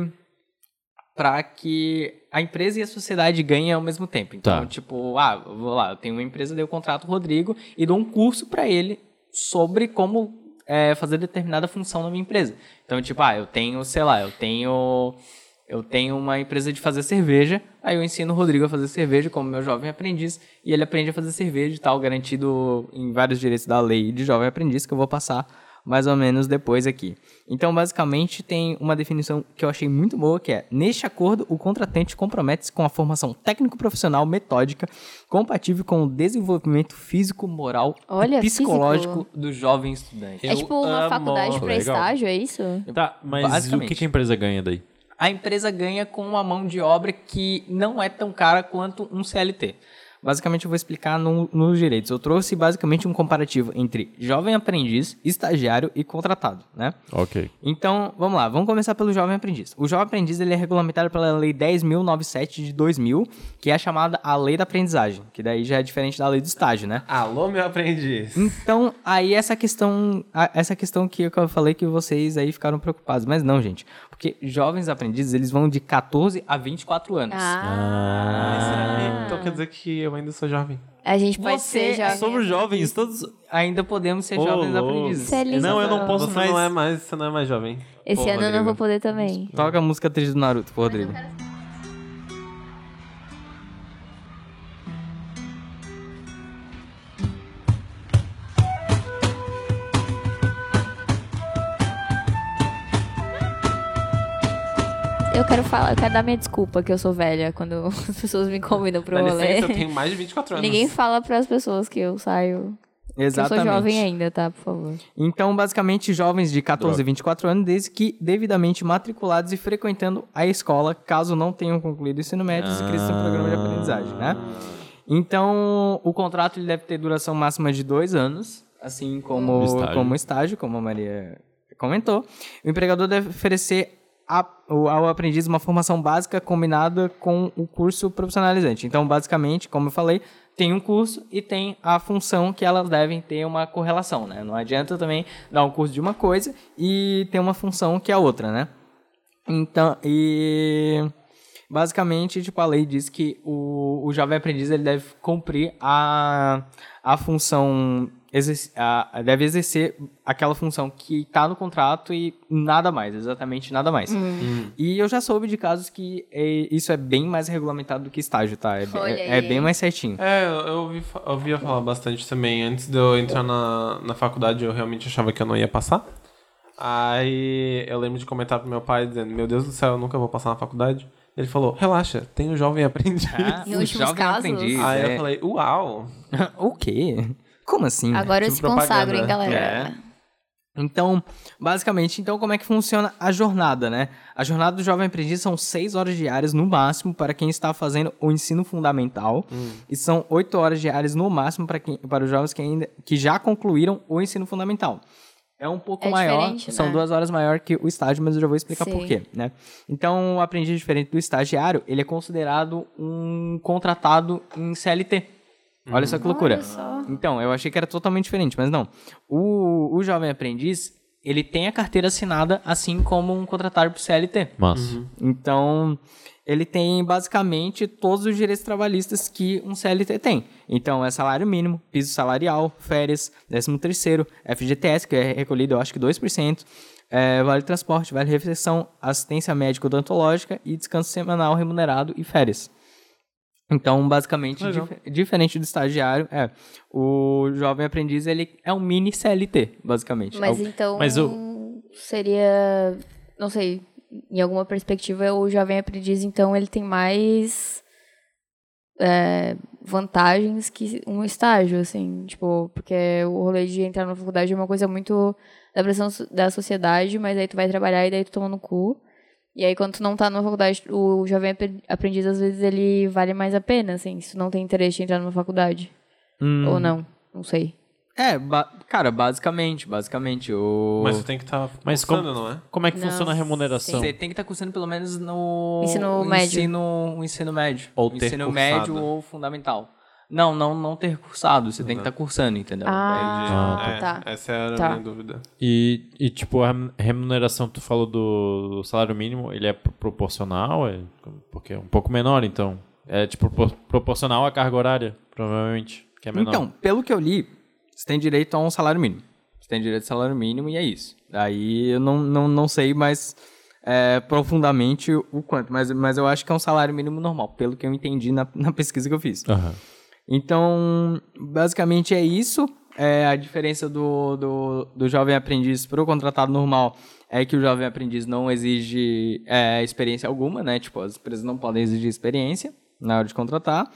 para 1.15 1.41
que 1.43 2.13
a 2.31 2.41
empresa 2.41 2.79
e 2.79 2.83
a 2.83 2.87
sociedade 2.87 3.43
ganhem 3.43 3.73
ao 3.73 3.81
mesmo 3.81 4.07
tempo. 4.07 4.35
Então, 4.35 4.61
Tá. 4.61 4.65
tipo, 4.65 5.17
ah, 5.17 5.35
vou 5.37 5.73
lá, 5.75 5.91
eu 5.91 5.95
tenho 5.97 6.15
uma 6.15 6.23
empresa, 6.23 6.59
eu 6.59 6.67
contrato 6.67 7.03
o 7.03 7.07
Rodrigo 7.07 7.55
e 7.77 7.85
dou 7.85 7.97
um 7.97 8.05
curso 8.05 8.47
para 8.47 8.67
ele 8.67 8.99
sobre 9.31 9.87
como 9.87 10.33
é, 10.65 10.95
fazer 10.95 11.17
determinada 11.17 11.67
função 11.67 12.03
na 12.03 12.09
minha 12.09 12.21
empresa. 12.21 12.55
Então, 12.85 13.01
tipo, 13.01 13.21
ah, 13.21 13.35
eu 13.35 13.45
tenho, 13.45 13.83
sei 13.83 14.03
lá, 14.03 14.21
eu 14.21 14.31
tenho 14.31 15.13
eu 15.67 15.81
tenho 15.81 16.17
uma 16.17 16.37
empresa 16.37 16.73
de 16.73 16.81
fazer 16.81 17.01
cerveja, 17.01 17.61
aí 17.81 17.95
eu 17.95 18.03
ensino 18.03 18.33
o 18.33 18.35
Rodrigo 18.35 18.65
a 18.65 18.69
fazer 18.69 18.89
cerveja 18.89 19.29
como 19.29 19.49
meu 19.49 19.63
jovem 19.63 19.89
aprendiz, 19.89 20.37
e 20.65 20.73
ele 20.73 20.83
aprende 20.83 21.11
a 21.11 21.13
fazer 21.13 21.31
cerveja 21.31 21.77
e 21.77 21.79
tal, 21.79 21.97
garantido 21.97 22.89
em 22.91 23.13
vários 23.13 23.39
direitos 23.39 23.65
da 23.65 23.79
lei 23.79 24.11
de 24.11 24.25
jovem 24.25 24.49
aprendiz, 24.49 24.85
que 24.85 24.91
eu 24.93 24.97
vou 24.97 25.07
passar 25.07 25.47
mais 25.85 26.07
ou 26.07 26.15
menos 26.15 26.47
depois 26.47 26.85
aqui. 26.87 27.15
Então, 27.47 27.73
basicamente, 27.73 28.43
tem 28.43 28.77
uma 28.79 28.95
definição 28.95 29.43
que 29.55 29.65
eu 29.65 29.69
achei 29.69 29.89
muito 29.89 30.17
boa, 30.17 30.39
que 30.39 30.51
é, 30.51 30.65
neste 30.71 31.05
acordo, 31.05 31.45
o 31.49 31.57
contratante 31.57 32.15
compromete-se 32.15 32.71
com 32.71 32.83
a 32.83 32.89
formação 32.89 33.33
técnico-profissional 33.33 34.25
metódica 34.25 34.87
compatível 35.27 35.83
com 35.83 36.03
o 36.03 36.09
desenvolvimento 36.09 36.95
físico, 36.95 37.47
moral 37.47 37.95
Olha, 38.07 38.37
e 38.37 38.41
psicológico 38.41 39.25
físico. 39.25 39.37
do 39.37 39.51
jovem 39.51 39.93
estudante. 39.93 40.47
É 40.47 40.55
tipo 40.55 40.73
uma 40.73 41.01
amo. 41.01 41.09
faculdade 41.09 41.59
Legal. 41.59 41.77
estágio, 41.77 42.27
é 42.27 42.35
isso? 42.35 42.63
Tá, 42.93 43.17
mas 43.23 43.71
o 43.71 43.79
que 43.79 44.03
a 44.03 44.07
empresa 44.07 44.35
ganha 44.35 44.61
daí? 44.61 44.81
a 45.21 45.29
empresa 45.29 45.69
ganha 45.69 46.03
com 46.03 46.25
uma 46.27 46.43
mão 46.43 46.65
de 46.65 46.81
obra 46.81 47.11
que 47.11 47.63
não 47.69 48.01
é 48.01 48.09
tão 48.09 48.33
cara 48.33 48.63
quanto 48.63 49.07
um 49.11 49.23
CLT. 49.23 49.75
Basicamente, 50.23 50.65
eu 50.65 50.69
vou 50.69 50.75
explicar 50.75 51.17
no- 51.17 51.49
nos 51.51 51.79
direitos. 51.79 52.11
Eu 52.11 52.19
trouxe 52.19 52.55
basicamente 52.55 53.07
um 53.07 53.13
comparativo 53.13 53.71
entre 53.73 54.13
jovem 54.19 54.53
aprendiz, 54.53 55.17
estagiário 55.25 55.89
e 55.95 56.03
contratado, 56.03 56.63
né? 56.75 56.93
Ok. 57.11 57.49
Então, 57.63 58.13
vamos 58.19 58.37
lá, 58.37 58.47
vamos 58.47 58.67
começar 58.67 58.93
pelo 58.93 59.11
jovem 59.11 59.35
aprendiz. 59.35 59.73
O 59.75 59.87
jovem 59.87 60.05
aprendiz 60.05 60.39
ele 60.39 60.53
é 60.53 60.55
regulamentado 60.55 61.09
pela 61.09 61.31
Lei 61.35 61.51
10.097 61.53 62.63
de 62.65 62.71
2000, 62.71 63.27
que 63.59 63.71
é 63.71 63.73
a 63.73 63.77
chamada 63.79 64.19
a 64.23 64.35
Lei 64.35 64.55
da 64.57 64.63
Aprendizagem, 64.63 65.23
que 65.33 65.41
daí 65.41 65.63
já 65.63 65.79
é 65.79 65.83
diferente 65.83 66.19
da 66.19 66.27
Lei 66.27 66.39
do 66.39 66.45
Estágio, 66.45 66.87
né? 66.87 67.01
Alô, 67.07 67.47
meu 67.49 67.65
aprendiz. 67.65 68.37
Então, 68.37 68.93
aí 69.03 69.33
essa 69.33 69.55
questão, 69.55 70.23
essa 70.53 70.75
questão 70.75 71.07
que 71.07 71.23
eu 71.23 71.47
falei 71.47 71.73
que 71.73 71.87
vocês 71.87 72.37
aí 72.37 72.51
ficaram 72.51 72.77
preocupados, 72.77 73.25
mas 73.25 73.41
não, 73.41 73.59
gente, 73.59 73.87
porque 74.21 74.37
jovens 74.43 74.87
aprendizes, 74.87 75.33
eles 75.33 75.49
vão 75.49 75.67
de 75.67 75.79
14 75.79 76.43
a 76.47 76.55
24 76.55 77.15
anos. 77.15 77.35
Ah. 77.35 79.23
Então 79.25 79.41
quer 79.41 79.49
dizer 79.49 79.65
que 79.65 79.97
eu 79.99 80.13
ainda 80.13 80.31
sou 80.31 80.47
jovem. 80.47 80.79
A 81.03 81.17
gente 81.17 81.39
pode 81.39 81.59
Você 81.59 81.79
ser 81.79 81.79
é 81.79 81.93
jovem. 81.95 82.17
Somos 82.17 82.45
jovens, 82.45 82.91
todos. 82.91 83.25
Ainda 83.51 83.83
podemos 83.83 84.25
ser 84.25 84.37
Ô, 84.37 84.43
jovens 84.43 84.71
louco. 84.75 84.89
aprendizes. 84.89 85.27
Feliz 85.27 85.63
Não, 85.63 85.81
eu 85.81 85.87
não 85.89 86.05
posso 86.05 86.27
Você 86.27 86.35
mais. 86.35 86.51
não 86.51 86.59
é 86.59 86.69
mais, 86.69 87.01
você 87.01 87.15
não 87.15 87.25
é 87.25 87.29
mais 87.31 87.47
jovem. 87.47 87.79
Esse 88.05 88.21
Pô, 88.23 88.29
ano 88.29 88.33
eu 88.33 88.35
não 88.37 88.45
Rodrigo. 88.49 88.65
vou 88.65 88.75
poder 88.75 88.99
também. 88.99 89.49
Toca 89.55 89.79
a 89.79 89.81
música 89.81 90.07
triste 90.07 90.33
do 90.33 90.39
Naruto, 90.39 90.71
pro 90.71 90.83
Rodrigo. 90.83 91.11
Eu 105.41 105.47
quero 105.47 105.63
falar, 105.63 105.93
eu 105.93 105.95
quero 105.95 106.13
dar 106.13 106.21
minha 106.21 106.37
desculpa 106.37 106.83
que 106.83 106.93
eu 106.93 106.99
sou 106.99 107.13
velha 107.13 107.51
quando 107.51 107.87
as 108.07 108.21
pessoas 108.21 108.47
me 108.47 108.59
convidam 108.59 109.01
pro 109.01 109.15
Dá 109.15 109.23
rolê. 109.23 109.47
licença, 109.47 109.71
eu 109.71 109.75
tenho 109.75 109.91
mais 109.91 110.11
de 110.11 110.15
24 110.15 110.53
anos. 110.55 110.61
Ninguém 110.61 110.87
fala 110.87 111.19
pras 111.19 111.47
pessoas 111.47 111.89
que 111.89 111.99
eu 111.99 112.15
saio. 112.19 112.77
Que 113.15 113.23
eu 113.23 113.31
sou 113.31 113.43
Exatamente. 113.43 113.65
jovem 113.65 114.01
ainda, 114.03 114.29
tá? 114.29 114.51
Por 114.51 114.61
favor. 114.61 114.93
Então, 115.17 115.55
basicamente, 115.55 116.13
jovens 116.13 116.51
de 116.51 116.61
14 116.61 117.01
a 117.01 117.03
24 117.03 117.49
anos, 117.49 117.65
desde 117.65 117.89
que 117.89 118.15
devidamente 118.21 118.85
matriculados 118.85 119.51
e 119.51 119.57
frequentando 119.57 120.25
a 120.31 120.45
escola, 120.45 120.93
caso 120.93 121.35
não 121.35 121.51
tenham 121.51 121.81
concluído 121.81 122.19
o 122.19 122.21
ensino 122.21 122.45
médio, 122.45 122.69
inscritos 122.69 123.09
no 123.09 123.21
programa 123.23 123.49
de 123.49 123.55
aprendizagem, 123.55 124.13
né? 124.17 124.37
Então, 125.07 125.99
o 126.03 126.13
contrato 126.13 126.59
ele 126.59 126.67
deve 126.67 126.83
ter 126.83 126.99
duração 126.99 127.33
máxima 127.33 127.73
de 127.73 127.83
dois 127.83 128.13
anos, 128.13 128.63
assim 128.79 129.19
como 129.19 129.63
Estágio. 129.63 129.95
como 129.95 130.15
estágio, 130.15 130.57
como 130.57 130.77
a 130.77 130.81
Maria 130.81 131.41
comentou. 131.79 132.23
O 132.63 132.69
empregador 132.69 133.07
deve 133.07 133.29
oferecer 133.29 134.00
a- 134.39 134.47
ao 134.69 135.07
aprendiz 135.07 135.45
uma 135.47 135.59
formação 135.59 136.01
básica 136.01 136.39
combinada 136.39 137.09
com 137.19 137.51
o 137.55 137.67
curso 137.67 138.09
profissionalizante. 138.09 138.87
Então, 138.87 139.05
basicamente, 139.05 139.67
como 139.67 139.87
eu 139.87 139.91
falei, 139.91 140.21
tem 140.55 140.71
um 140.73 140.79
curso 140.79 141.25
e 141.31 141.41
tem 141.41 141.75
a 141.83 141.99
função 141.99 142.53
que 142.53 142.63
elas 142.63 142.87
devem 142.87 143.21
ter 143.21 143.45
uma 143.45 143.67
correlação, 143.67 144.27
né? 144.27 144.43
Não 144.43 144.55
adianta 144.55 144.97
também 144.97 145.25
dar 145.51 145.65
um 145.65 145.69
curso 145.71 145.93
de 145.93 145.99
uma 145.99 146.13
coisa 146.13 146.53
e 146.77 147.27
ter 147.31 147.39
uma 147.39 147.53
função 147.53 147.99
que 147.99 148.11
é 148.11 148.17
outra, 148.17 148.51
né? 148.51 148.67
Então, 149.47 149.97
e 150.03 151.03
basicamente, 151.69 152.41
tipo, 152.41 152.59
a 152.61 152.65
lei 152.65 152.85
diz 152.85 153.09
que 153.09 153.39
o, 153.43 154.05
o 154.05 154.13
jovem 154.13 154.37
aprendiz 154.37 154.69
ele 154.69 154.83
deve 154.83 155.05
cumprir 155.21 155.73
a, 155.81 156.63
a 157.03 157.17
função, 157.17 158.09
exerc- 158.33 158.71
a- 158.77 159.21
deve 159.23 159.43
exercer 159.43 159.95
aquela 160.25 160.55
função 160.55 160.89
que 160.89 161.21
está 161.21 161.47
no 161.47 161.55
contrato 161.55 162.13
e 162.13 162.33
nada 162.49 162.91
mais, 162.91 163.13
exatamente 163.15 163.73
nada 163.73 163.91
mais. 163.91 164.13
E 164.77 164.97
eu 164.97 165.07
já 165.07 165.19
soube 165.21 165.47
de 165.47 165.57
casos 165.57 165.89
que 165.89 166.25
é, 166.31 166.67
isso 166.71 166.91
é 166.91 166.97
bem 166.97 167.25
mais 167.25 167.47
regulamentado 167.47 168.05
do 168.05 168.09
que 168.09 168.19
estágio, 168.19 168.55
tá? 168.57 168.77
É, 168.79 168.83
é- 169.05 169.37
é 169.37 169.41
bem 169.41 169.59
mais 169.59 169.77
certinho. 169.77 170.15
É, 170.19 170.45
eu 170.47 170.83
ouvi, 170.83 171.03
ouvia 171.25 171.57
falar 171.57 171.81
bastante 171.81 172.27
também. 172.27 172.63
Antes 172.63 172.87
de 172.87 172.97
eu 172.97 173.17
entrar 173.17 173.43
na, 173.43 173.99
na 174.05 174.13
faculdade, 174.13 174.63
eu 174.63 174.71
realmente 174.71 175.07
achava 175.07 175.31
que 175.31 175.41
eu 175.41 175.45
não 175.45 175.57
ia 175.57 175.67
passar. 175.67 176.05
Aí 176.77 177.85
eu 177.87 177.99
lembro 177.99 178.17
de 178.17 178.25
comentar 178.25 178.59
pro 178.59 178.69
meu 178.69 178.81
pai, 178.81 179.05
dizendo: 179.05 179.33
Meu 179.33 179.45
Deus 179.47 179.65
do 179.65 179.71
céu, 179.71 179.91
eu 179.93 179.97
nunca 179.97 180.17
vou 180.17 180.27
passar 180.29 180.49
na 180.49 180.55
faculdade. 180.55 181.07
Ele 181.37 181.47
falou: 181.47 181.73
Relaxa, 181.73 182.27
tem 182.33 182.49
o 182.49 182.57
jovem 182.57 182.83
aprendiz. 182.83 183.25
Ah, 183.33 183.63
Em 183.67 183.75
últimos 183.77 183.89
jovem 184.07 184.15
casos. 184.15 184.37
aprendiz, 184.39 184.79
Aí 184.79 185.01
é. 185.01 185.13
eu 185.13 185.17
falei: 185.17 185.39
Uau! 185.43 186.07
o 186.57 186.71
quê? 186.75 187.27
Como 187.65 187.85
assim? 187.85 188.13
Agora 188.15 188.45
eu 188.45 188.53
Tipo 188.53 188.67
se 188.69 188.75
consagro, 188.75 189.15
hein, 189.15 189.25
propaganda. 189.25 189.49
galera? 189.55 189.93
Então, 190.77 191.21
basicamente, 191.59 192.21
então 192.21 192.39
como 192.39 192.53
é 192.53 192.57
que 192.57 192.65
funciona 192.65 193.13
a 193.19 193.29
jornada, 193.29 193.89
né? 193.89 194.07
A 194.33 194.41
jornada 194.41 194.77
do 194.77 194.83
jovem 194.83 195.05
aprendiz 195.07 195.41
são 195.41 195.57
seis 195.57 195.95
horas 195.95 196.15
diárias 196.15 196.53
no 196.53 196.65
máximo 196.65 197.13
para 197.13 197.33
quem 197.33 197.49
está 197.49 197.73
fazendo 197.73 198.13
o 198.21 198.31
ensino 198.31 198.63
fundamental 198.63 199.45
e 199.89 199.97
são 199.97 200.25
oito 200.29 200.57
horas 200.57 200.79
diárias 200.79 201.13
no 201.13 201.29
máximo 201.29 201.67
para, 201.67 201.77
quem, 201.77 201.97
para 201.97 202.23
os 202.23 202.29
jovens 202.29 202.53
que 202.53 202.61
ainda 202.61 202.89
que 203.03 203.17
já 203.17 203.37
concluíram 203.37 204.01
o 204.07 204.21
ensino 204.21 204.45
fundamental. 204.45 205.01
É 205.59 205.67
um 205.67 205.77
pouco 205.77 206.07
É 206.07 206.09
maior, 206.09 206.39
diferente, 206.39 206.71
são 206.73 206.85
né? 206.87 206.91
duas 206.93 207.11
horas 207.11 207.29
maior 207.29 207.59
que 207.59 207.75
o 207.75 207.87
estágio, 207.87 208.23
mas 208.23 208.33
eu 208.35 208.41
já 208.41 208.47
vou 208.47 208.55
explicar 208.55 208.85
Sim. 208.85 208.91
por 208.93 209.05
quê, 209.05 209.23
né? 209.31 209.51
Então, 209.87 210.37
o 210.37 210.41
aprendiz 210.41 210.79
diferente 210.79 211.11
do 211.11 211.19
estagiário, 211.19 211.83
ele 211.85 212.01
é 212.01 212.03
considerado 212.03 212.87
um 212.97 213.59
contratado 213.61 214.41
em 214.57 214.73
CLT. 214.73 215.23
Olha 215.89 216.05
só 216.05 216.19
que 216.19 216.27
loucura. 216.27 216.55
Olha 216.55 216.63
só. 216.63 217.01
Então, 217.09 217.41
eu 217.41 217.51
achei 217.51 217.71
que 217.71 217.77
era 217.77 217.87
totalmente 217.87 218.25
diferente, 218.25 218.57
mas 218.57 218.69
não. 218.69 218.87
O, 219.27 219.95
o 219.95 220.03
jovem 220.03 220.29
aprendiz, 220.29 220.93
ele 221.23 221.43
tem 221.43 221.67
a 221.67 221.71
carteira 221.71 222.07
assinada 222.07 222.61
assim 222.63 223.01
como 223.01 223.33
um 223.33 223.45
contratado 223.45 223.91
por 223.91 223.99
CLT. 223.99 224.49
Massa. 224.57 225.03
Então, 225.19 225.97
ele 226.45 226.65
tem 226.65 227.03
basicamente 227.03 227.87
todos 227.87 228.25
os 228.25 228.35
direitos 228.35 228.63
trabalhistas 228.63 229.27
que 229.27 229.61
um 229.65 229.75
CLT 229.75 230.19
tem. 230.19 230.45
Então, 230.67 231.03
é 231.03 231.11
salário 231.11 231.45
mínimo, 231.47 231.81
piso 231.91 232.13
salarial, 232.13 232.73
férias, 232.77 233.31
13 233.47 233.77
terceiro, 233.77 234.27
FGTS, 234.45 235.07
que 235.07 235.15
é 235.15 235.33
recolhido, 235.33 235.75
eu 235.75 235.79
acho 235.79 235.93
que 235.93 235.99
2%, 235.99 236.65
é, 237.09 237.43
vale 237.43 237.61
transporte, 237.61 238.13
vale 238.13 238.29
refeição, 238.29 238.87
assistência 239.01 239.53
médico-odontológica 239.53 240.61
e 240.63 240.77
descanso 240.77 241.09
semanal 241.09 241.55
remunerado 241.55 242.13
e 242.17 242.23
férias. 242.23 242.71
Então, 243.71 244.07
basicamente, 244.07 244.63
dif- 244.71 245.11
diferente 245.11 245.57
do 245.57 245.63
estagiário, 245.63 246.27
é, 246.31 246.49
o 246.91 247.49
jovem 247.53 247.85
aprendiz, 247.85 248.27
ele 248.27 248.59
é 248.65 248.73
um 248.73 248.79
mini 248.79 249.13
CLT, 249.13 249.77
basicamente. 249.83 250.37
Mas 250.39 250.59
É 250.59 250.63
o- 250.63 250.67
então 250.67 250.97
Mas 250.99 251.17
o- 251.17 251.81
seria, 251.93 252.97
não 253.39 253.49
sei, 253.49 253.81
em 254.29 254.41
alguma 254.41 254.65
perspectiva 254.65 255.31
o 255.33 255.49
jovem 255.49 255.79
aprendiz 255.79 256.21
então 256.23 256.53
ele 256.55 256.67
tem 256.67 256.83
mais 256.83 257.81
é, 258.99 259.55
vantagens 259.81 260.69
que 260.69 261.01
um 261.07 261.23
estágio, 261.23 261.79
assim, 261.79 262.25
tipo, 262.27 262.69
porque 262.75 263.23
o 263.25 263.41
rolê 263.43 263.65
de 263.65 263.81
entrar 263.81 264.05
na 264.05 264.15
faculdade 264.15 264.53
é 264.53 264.55
uma 264.55 264.67
coisa 264.67 264.87
muito 264.87 265.35
da 265.73 265.81
pressão 265.83 266.07
da 266.29 266.51
sociedade, 266.51 267.17
mas 267.17 267.35
aí 267.37 267.47
tu 267.47 267.55
vai 267.55 267.67
trabalhar 267.67 268.05
e 268.05 268.11
daí 268.11 268.23
tu 268.23 268.31
toma 268.31 268.47
no 268.49 268.59
cu. 268.59 269.01
E 269.55 269.65
aí 269.65 269.75
quando 269.75 269.93
tu 269.95 270.03
não 270.03 270.15
tá 270.15 270.29
na 270.29 270.41
faculdade, 270.41 270.81
o 270.89 271.25
jovem 271.27 271.51
apre- 271.51 271.83
aprendiz 271.87 272.25
às 272.25 272.39
vezes 272.39 272.61
ele 272.61 273.07
vale 273.09 273.33
mais 273.33 273.53
a 273.53 273.59
pena, 273.61 273.93
assim, 273.93 274.19
se 274.21 274.31
tu 274.31 274.37
não 274.37 274.49
tem 274.49 274.63
interesse 274.63 274.97
de 274.97 275.03
entrar 275.03 275.19
numa 275.19 275.31
faculdade. 275.31 275.91
Hum, 276.41 276.65
Ou 276.67 276.79
não, 276.79 277.05
não 277.33 277.43
sei. 277.43 277.75
É, 278.17 278.37
ba- 278.37 278.69
cara, 278.87 279.09
basicamente, 279.09 279.87
basicamente, 279.87 280.53
o... 280.53 281.01
Mas 281.03 281.17
você 281.17 281.23
tem 281.23 281.37
que 281.37 281.43
estar 281.45 281.69
Mas 281.83 282.03
cursando, 282.03 282.33
não 282.33 282.51
é? 282.51 282.61
Como 282.69 282.85
é 282.87 282.91
que 282.91 282.99
Não, 282.99 283.09
funciona 283.09 283.31
a 283.31 283.33
remuneração? 283.33 283.99
Você 283.99 284.13
tem 284.13 284.29
que 284.29 284.33
estar 284.33 284.43
cursando 284.43 284.71
pelo 284.71 284.85
menos 284.85 285.17
no 285.17 285.81
Ensino 285.83 286.25
médio. 286.25 286.59
Ensino, 286.59 287.15
o 287.17 287.23
ensino 287.23 287.53
médio. 287.53 287.89
Ou 287.95 288.09
ter 288.11 288.25
ensino 288.27 288.45
cursado. 288.45 288.93
médio 288.93 288.97
ou 288.97 289.21
fundamental. 289.21 289.89
Não, 290.31 290.55
não, 290.55 290.73
não 290.73 290.95
ter 290.95 291.17
cursado. 291.17 291.71
Você 291.71 291.83
tem 291.83 291.95
que 291.97 291.99
estar 292.01 292.11
cursando, 292.13 292.57
entendeu? 292.57 292.87
Ah, 292.89 293.75
É, 293.85 293.97
tá. 293.99 294.21
Essa 294.25 294.51
era 294.53 294.75
Tá. 294.77 294.85
a 294.85 294.89
minha 294.91 295.03
dúvida. 295.03 295.41
E, 295.59 296.09
e, 296.17 296.29
tipo, 296.29 296.63
a 296.63 296.73
remuneração, 296.97 297.67
tu 297.67 297.81
falou 297.81 298.05
do, 298.05 298.69
do 298.75 298.83
salário 298.85 299.13
mínimo, 299.13 299.51
ele 299.51 299.67
é 299.67 299.73
pro- 299.73 299.91
proporcional? 299.91 300.87
É, 300.87 301.01
porque 301.51 301.73
é 301.73 301.77
um 301.77 301.85
pouco 301.87 302.09
menor, 302.11 302.43
então. 302.45 302.79
É, 303.05 303.27
tipo, 303.27 303.49
pro- 303.49 303.69
proporcional 303.89 304.45
à 304.45 304.51
carga 304.51 304.75
horária, 304.77 305.17
provavelmente, 305.35 306.07
que 306.21 306.29
é 306.29 306.31
menor. 306.31 306.49
Então, 306.49 306.73
pelo 306.81 307.03
que 307.03 307.11
eu 307.11 307.19
li, 307.19 307.45
você 307.93 308.05
tem 308.05 308.17
direito 308.17 308.55
a 308.55 308.59
um 308.59 308.69
salário 308.69 309.01
mínimo. 309.01 309.21
Você 309.59 309.67
tem 309.67 309.81
direito 309.81 310.03
a 310.03 310.05
salário 310.05 310.35
mínimo 310.35 310.69
e 310.69 310.77
é 310.77 310.81
isso. 310.83 311.17
Aí 311.33 311.89
eu 311.89 311.99
não, 311.99 312.17
não, 312.19 312.47
não 312.47 312.67
sei 312.69 312.93
mais 312.93 313.35
é, 313.83 314.21
profundamente 314.21 315.11
o 315.13 315.43
quanto, 315.43 315.73
mas, 315.73 315.91
mas 315.91 316.17
eu 316.17 316.25
acho 316.25 316.45
que 316.45 316.51
é 316.51 316.55
um 316.55 316.59
salário 316.59 316.93
mínimo 316.93 317.19
normal, 317.19 317.49
pelo 317.49 317.75
que 317.75 317.85
eu 317.85 317.93
entendi 317.93 318.31
na, 318.31 318.47
na 318.55 318.71
pesquisa 318.71 319.09
que 319.09 319.15
eu 319.15 319.19
fiz. 319.19 319.43
Aham. 319.49 319.73
Então, 320.27 321.21
basicamente 321.37 322.13
é 322.13 322.21
isso. 322.21 322.67
É, 322.97 323.25
a 323.25 323.35
diferença 323.35 323.87
do, 323.87 324.35
do, 324.35 324.85
do 324.95 325.09
jovem 325.09 325.35
aprendiz 325.35 325.85
para 325.85 326.01
o 326.01 326.05
contratado 326.05 326.51
normal 326.51 326.97
é 327.29 327.45
que 327.45 327.55
o 327.55 327.61
jovem 327.61 327.85
aprendiz 327.85 328.25
não 328.25 328.51
exige 328.51 329.41
é, 329.47 329.81
experiência 329.81 330.27
alguma, 330.27 330.61
né? 330.61 330.79
Tipo, 330.79 330.99
as 330.99 331.15
empresas 331.15 331.43
não 331.43 331.57
podem 331.57 331.81
exigir 331.81 332.09
experiência 332.09 332.73
na 332.99 333.17
hora 333.17 333.27
de 333.27 333.33
contratar. 333.33 333.89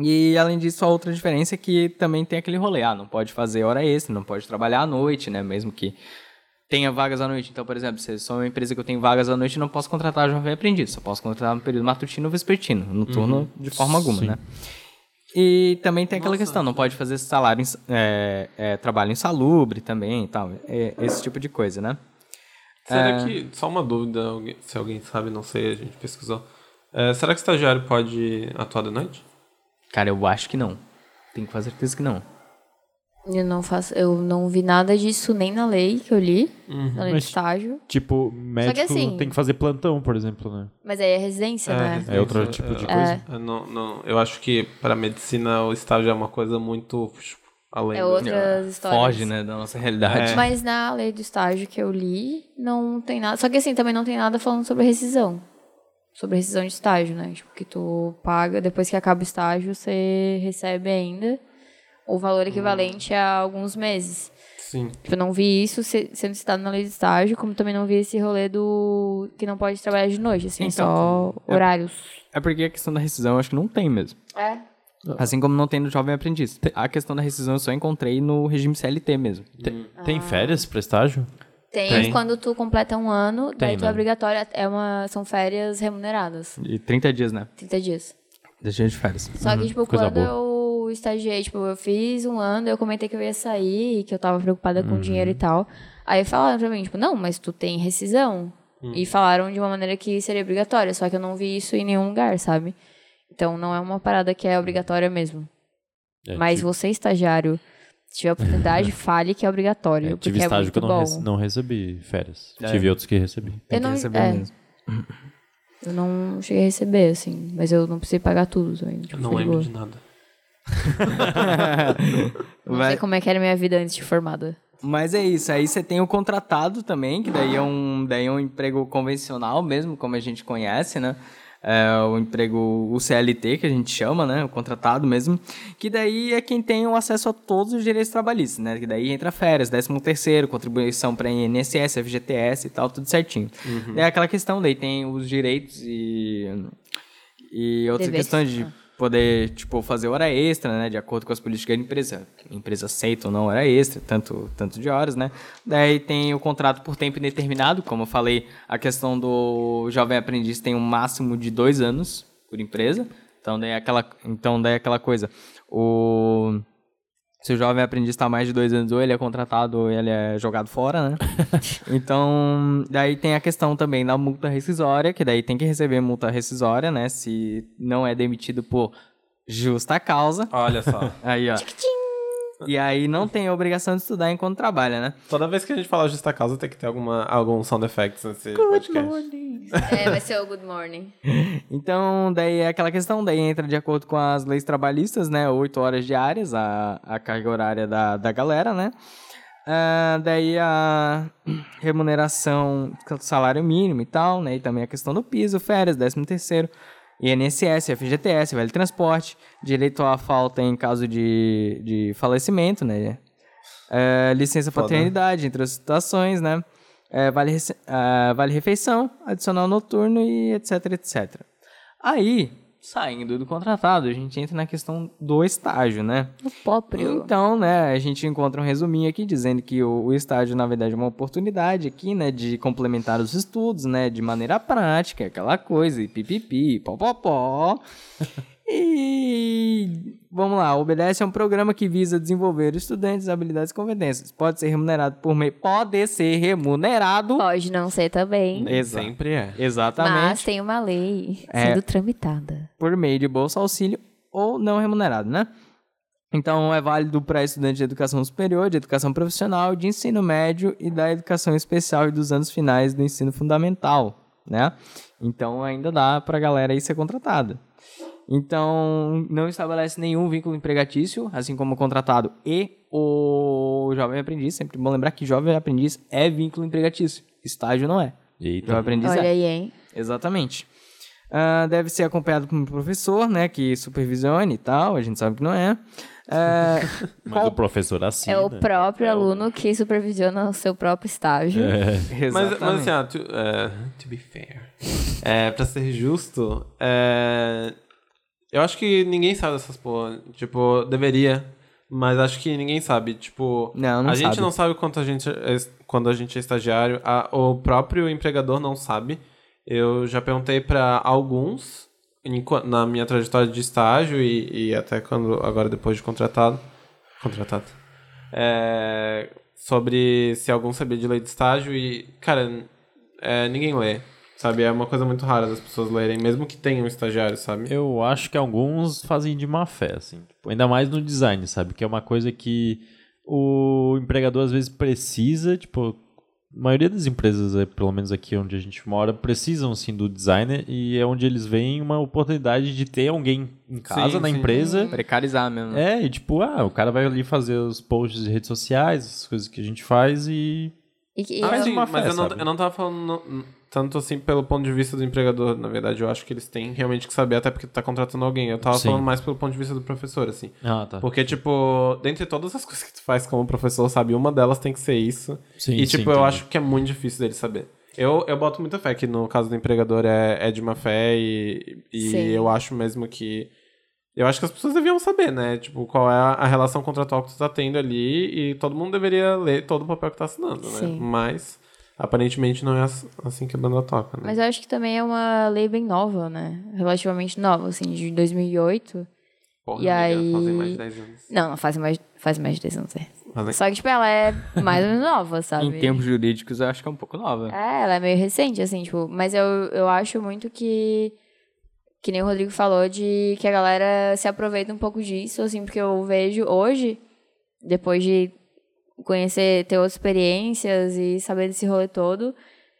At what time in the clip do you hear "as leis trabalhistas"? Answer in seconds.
194.16-195.28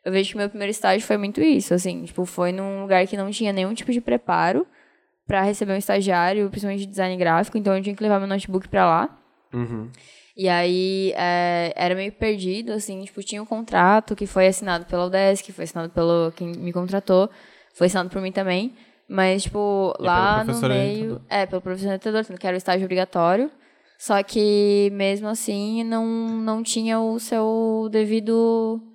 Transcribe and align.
eu 0.04 0.12
vejo 0.12 0.30
que 0.30 0.36
meu 0.36 0.48
primeiro 0.48 0.70
estágio 0.70 1.06
foi 1.06 1.16
muito 1.16 1.40
isso, 1.40 1.74
assim, 1.74 2.04
tipo, 2.04 2.24
foi 2.24 2.52
num 2.52 2.82
lugar 2.82 3.06
que 3.06 3.16
não 3.16 3.30
tinha 3.30 3.52
nenhum 3.52 3.74
tipo 3.74 3.90
de 3.90 4.00
preparo 4.00 4.66
pra 5.26 5.42
receber 5.42 5.72
um 5.72 5.76
estagiário, 5.78 6.48
principalmente 6.50 6.80
de 6.80 6.86
design 6.86 7.16
gráfico, 7.16 7.56
então 7.56 7.76
eu 7.76 7.82
tinha 7.82 7.96
que 7.96 8.02
levar 8.02 8.18
meu 8.18 8.28
notebook 8.28 8.68
pra 8.68 8.84
lá. 8.86 9.18
Uhum. 9.52 9.88
E 10.36 10.48
aí 10.48 11.12
é, 11.16 11.72
era 11.76 11.94
meio 11.94 12.12
perdido, 12.12 12.72
assim, 12.72 13.02
tipo, 13.04 13.22
tinha 13.22 13.42
um 13.42 13.46
contrato 13.46 14.14
que 14.16 14.26
foi 14.26 14.46
assinado 14.46 14.84
pela 14.84 15.06
UDESC, 15.06 15.44
que 15.44 15.52
foi 15.52 15.64
assinado 15.64 15.90
pelo 15.90 16.32
quem 16.32 16.48
me 16.48 16.72
contratou, 16.72 17.30
foi 17.74 17.86
assinado 17.86 18.10
por 18.10 18.20
mim 18.20 18.32
também. 18.32 18.74
Mas, 19.08 19.44
tipo, 19.44 19.94
E 19.98 20.02
lá 20.02 20.42
no 20.44 20.52
meio. 20.60 20.70
orientador. 20.70 21.20
É, 21.28 21.46
pelo 21.46 21.62
professor 21.62 21.86
orientador, 21.88 22.24
que 22.24 22.46
era 22.46 22.56
o 22.56 22.58
estágio 22.58 22.84
obrigatório. 22.84 23.50
Só 23.98 24.22
que 24.22 24.90
mesmo 24.92 25.28
assim 25.28 25.84
não, 25.84 26.06
não 26.06 26.62
tinha 26.62 27.00
o 27.00 27.18
seu 27.18 27.88
devido. 27.90 28.93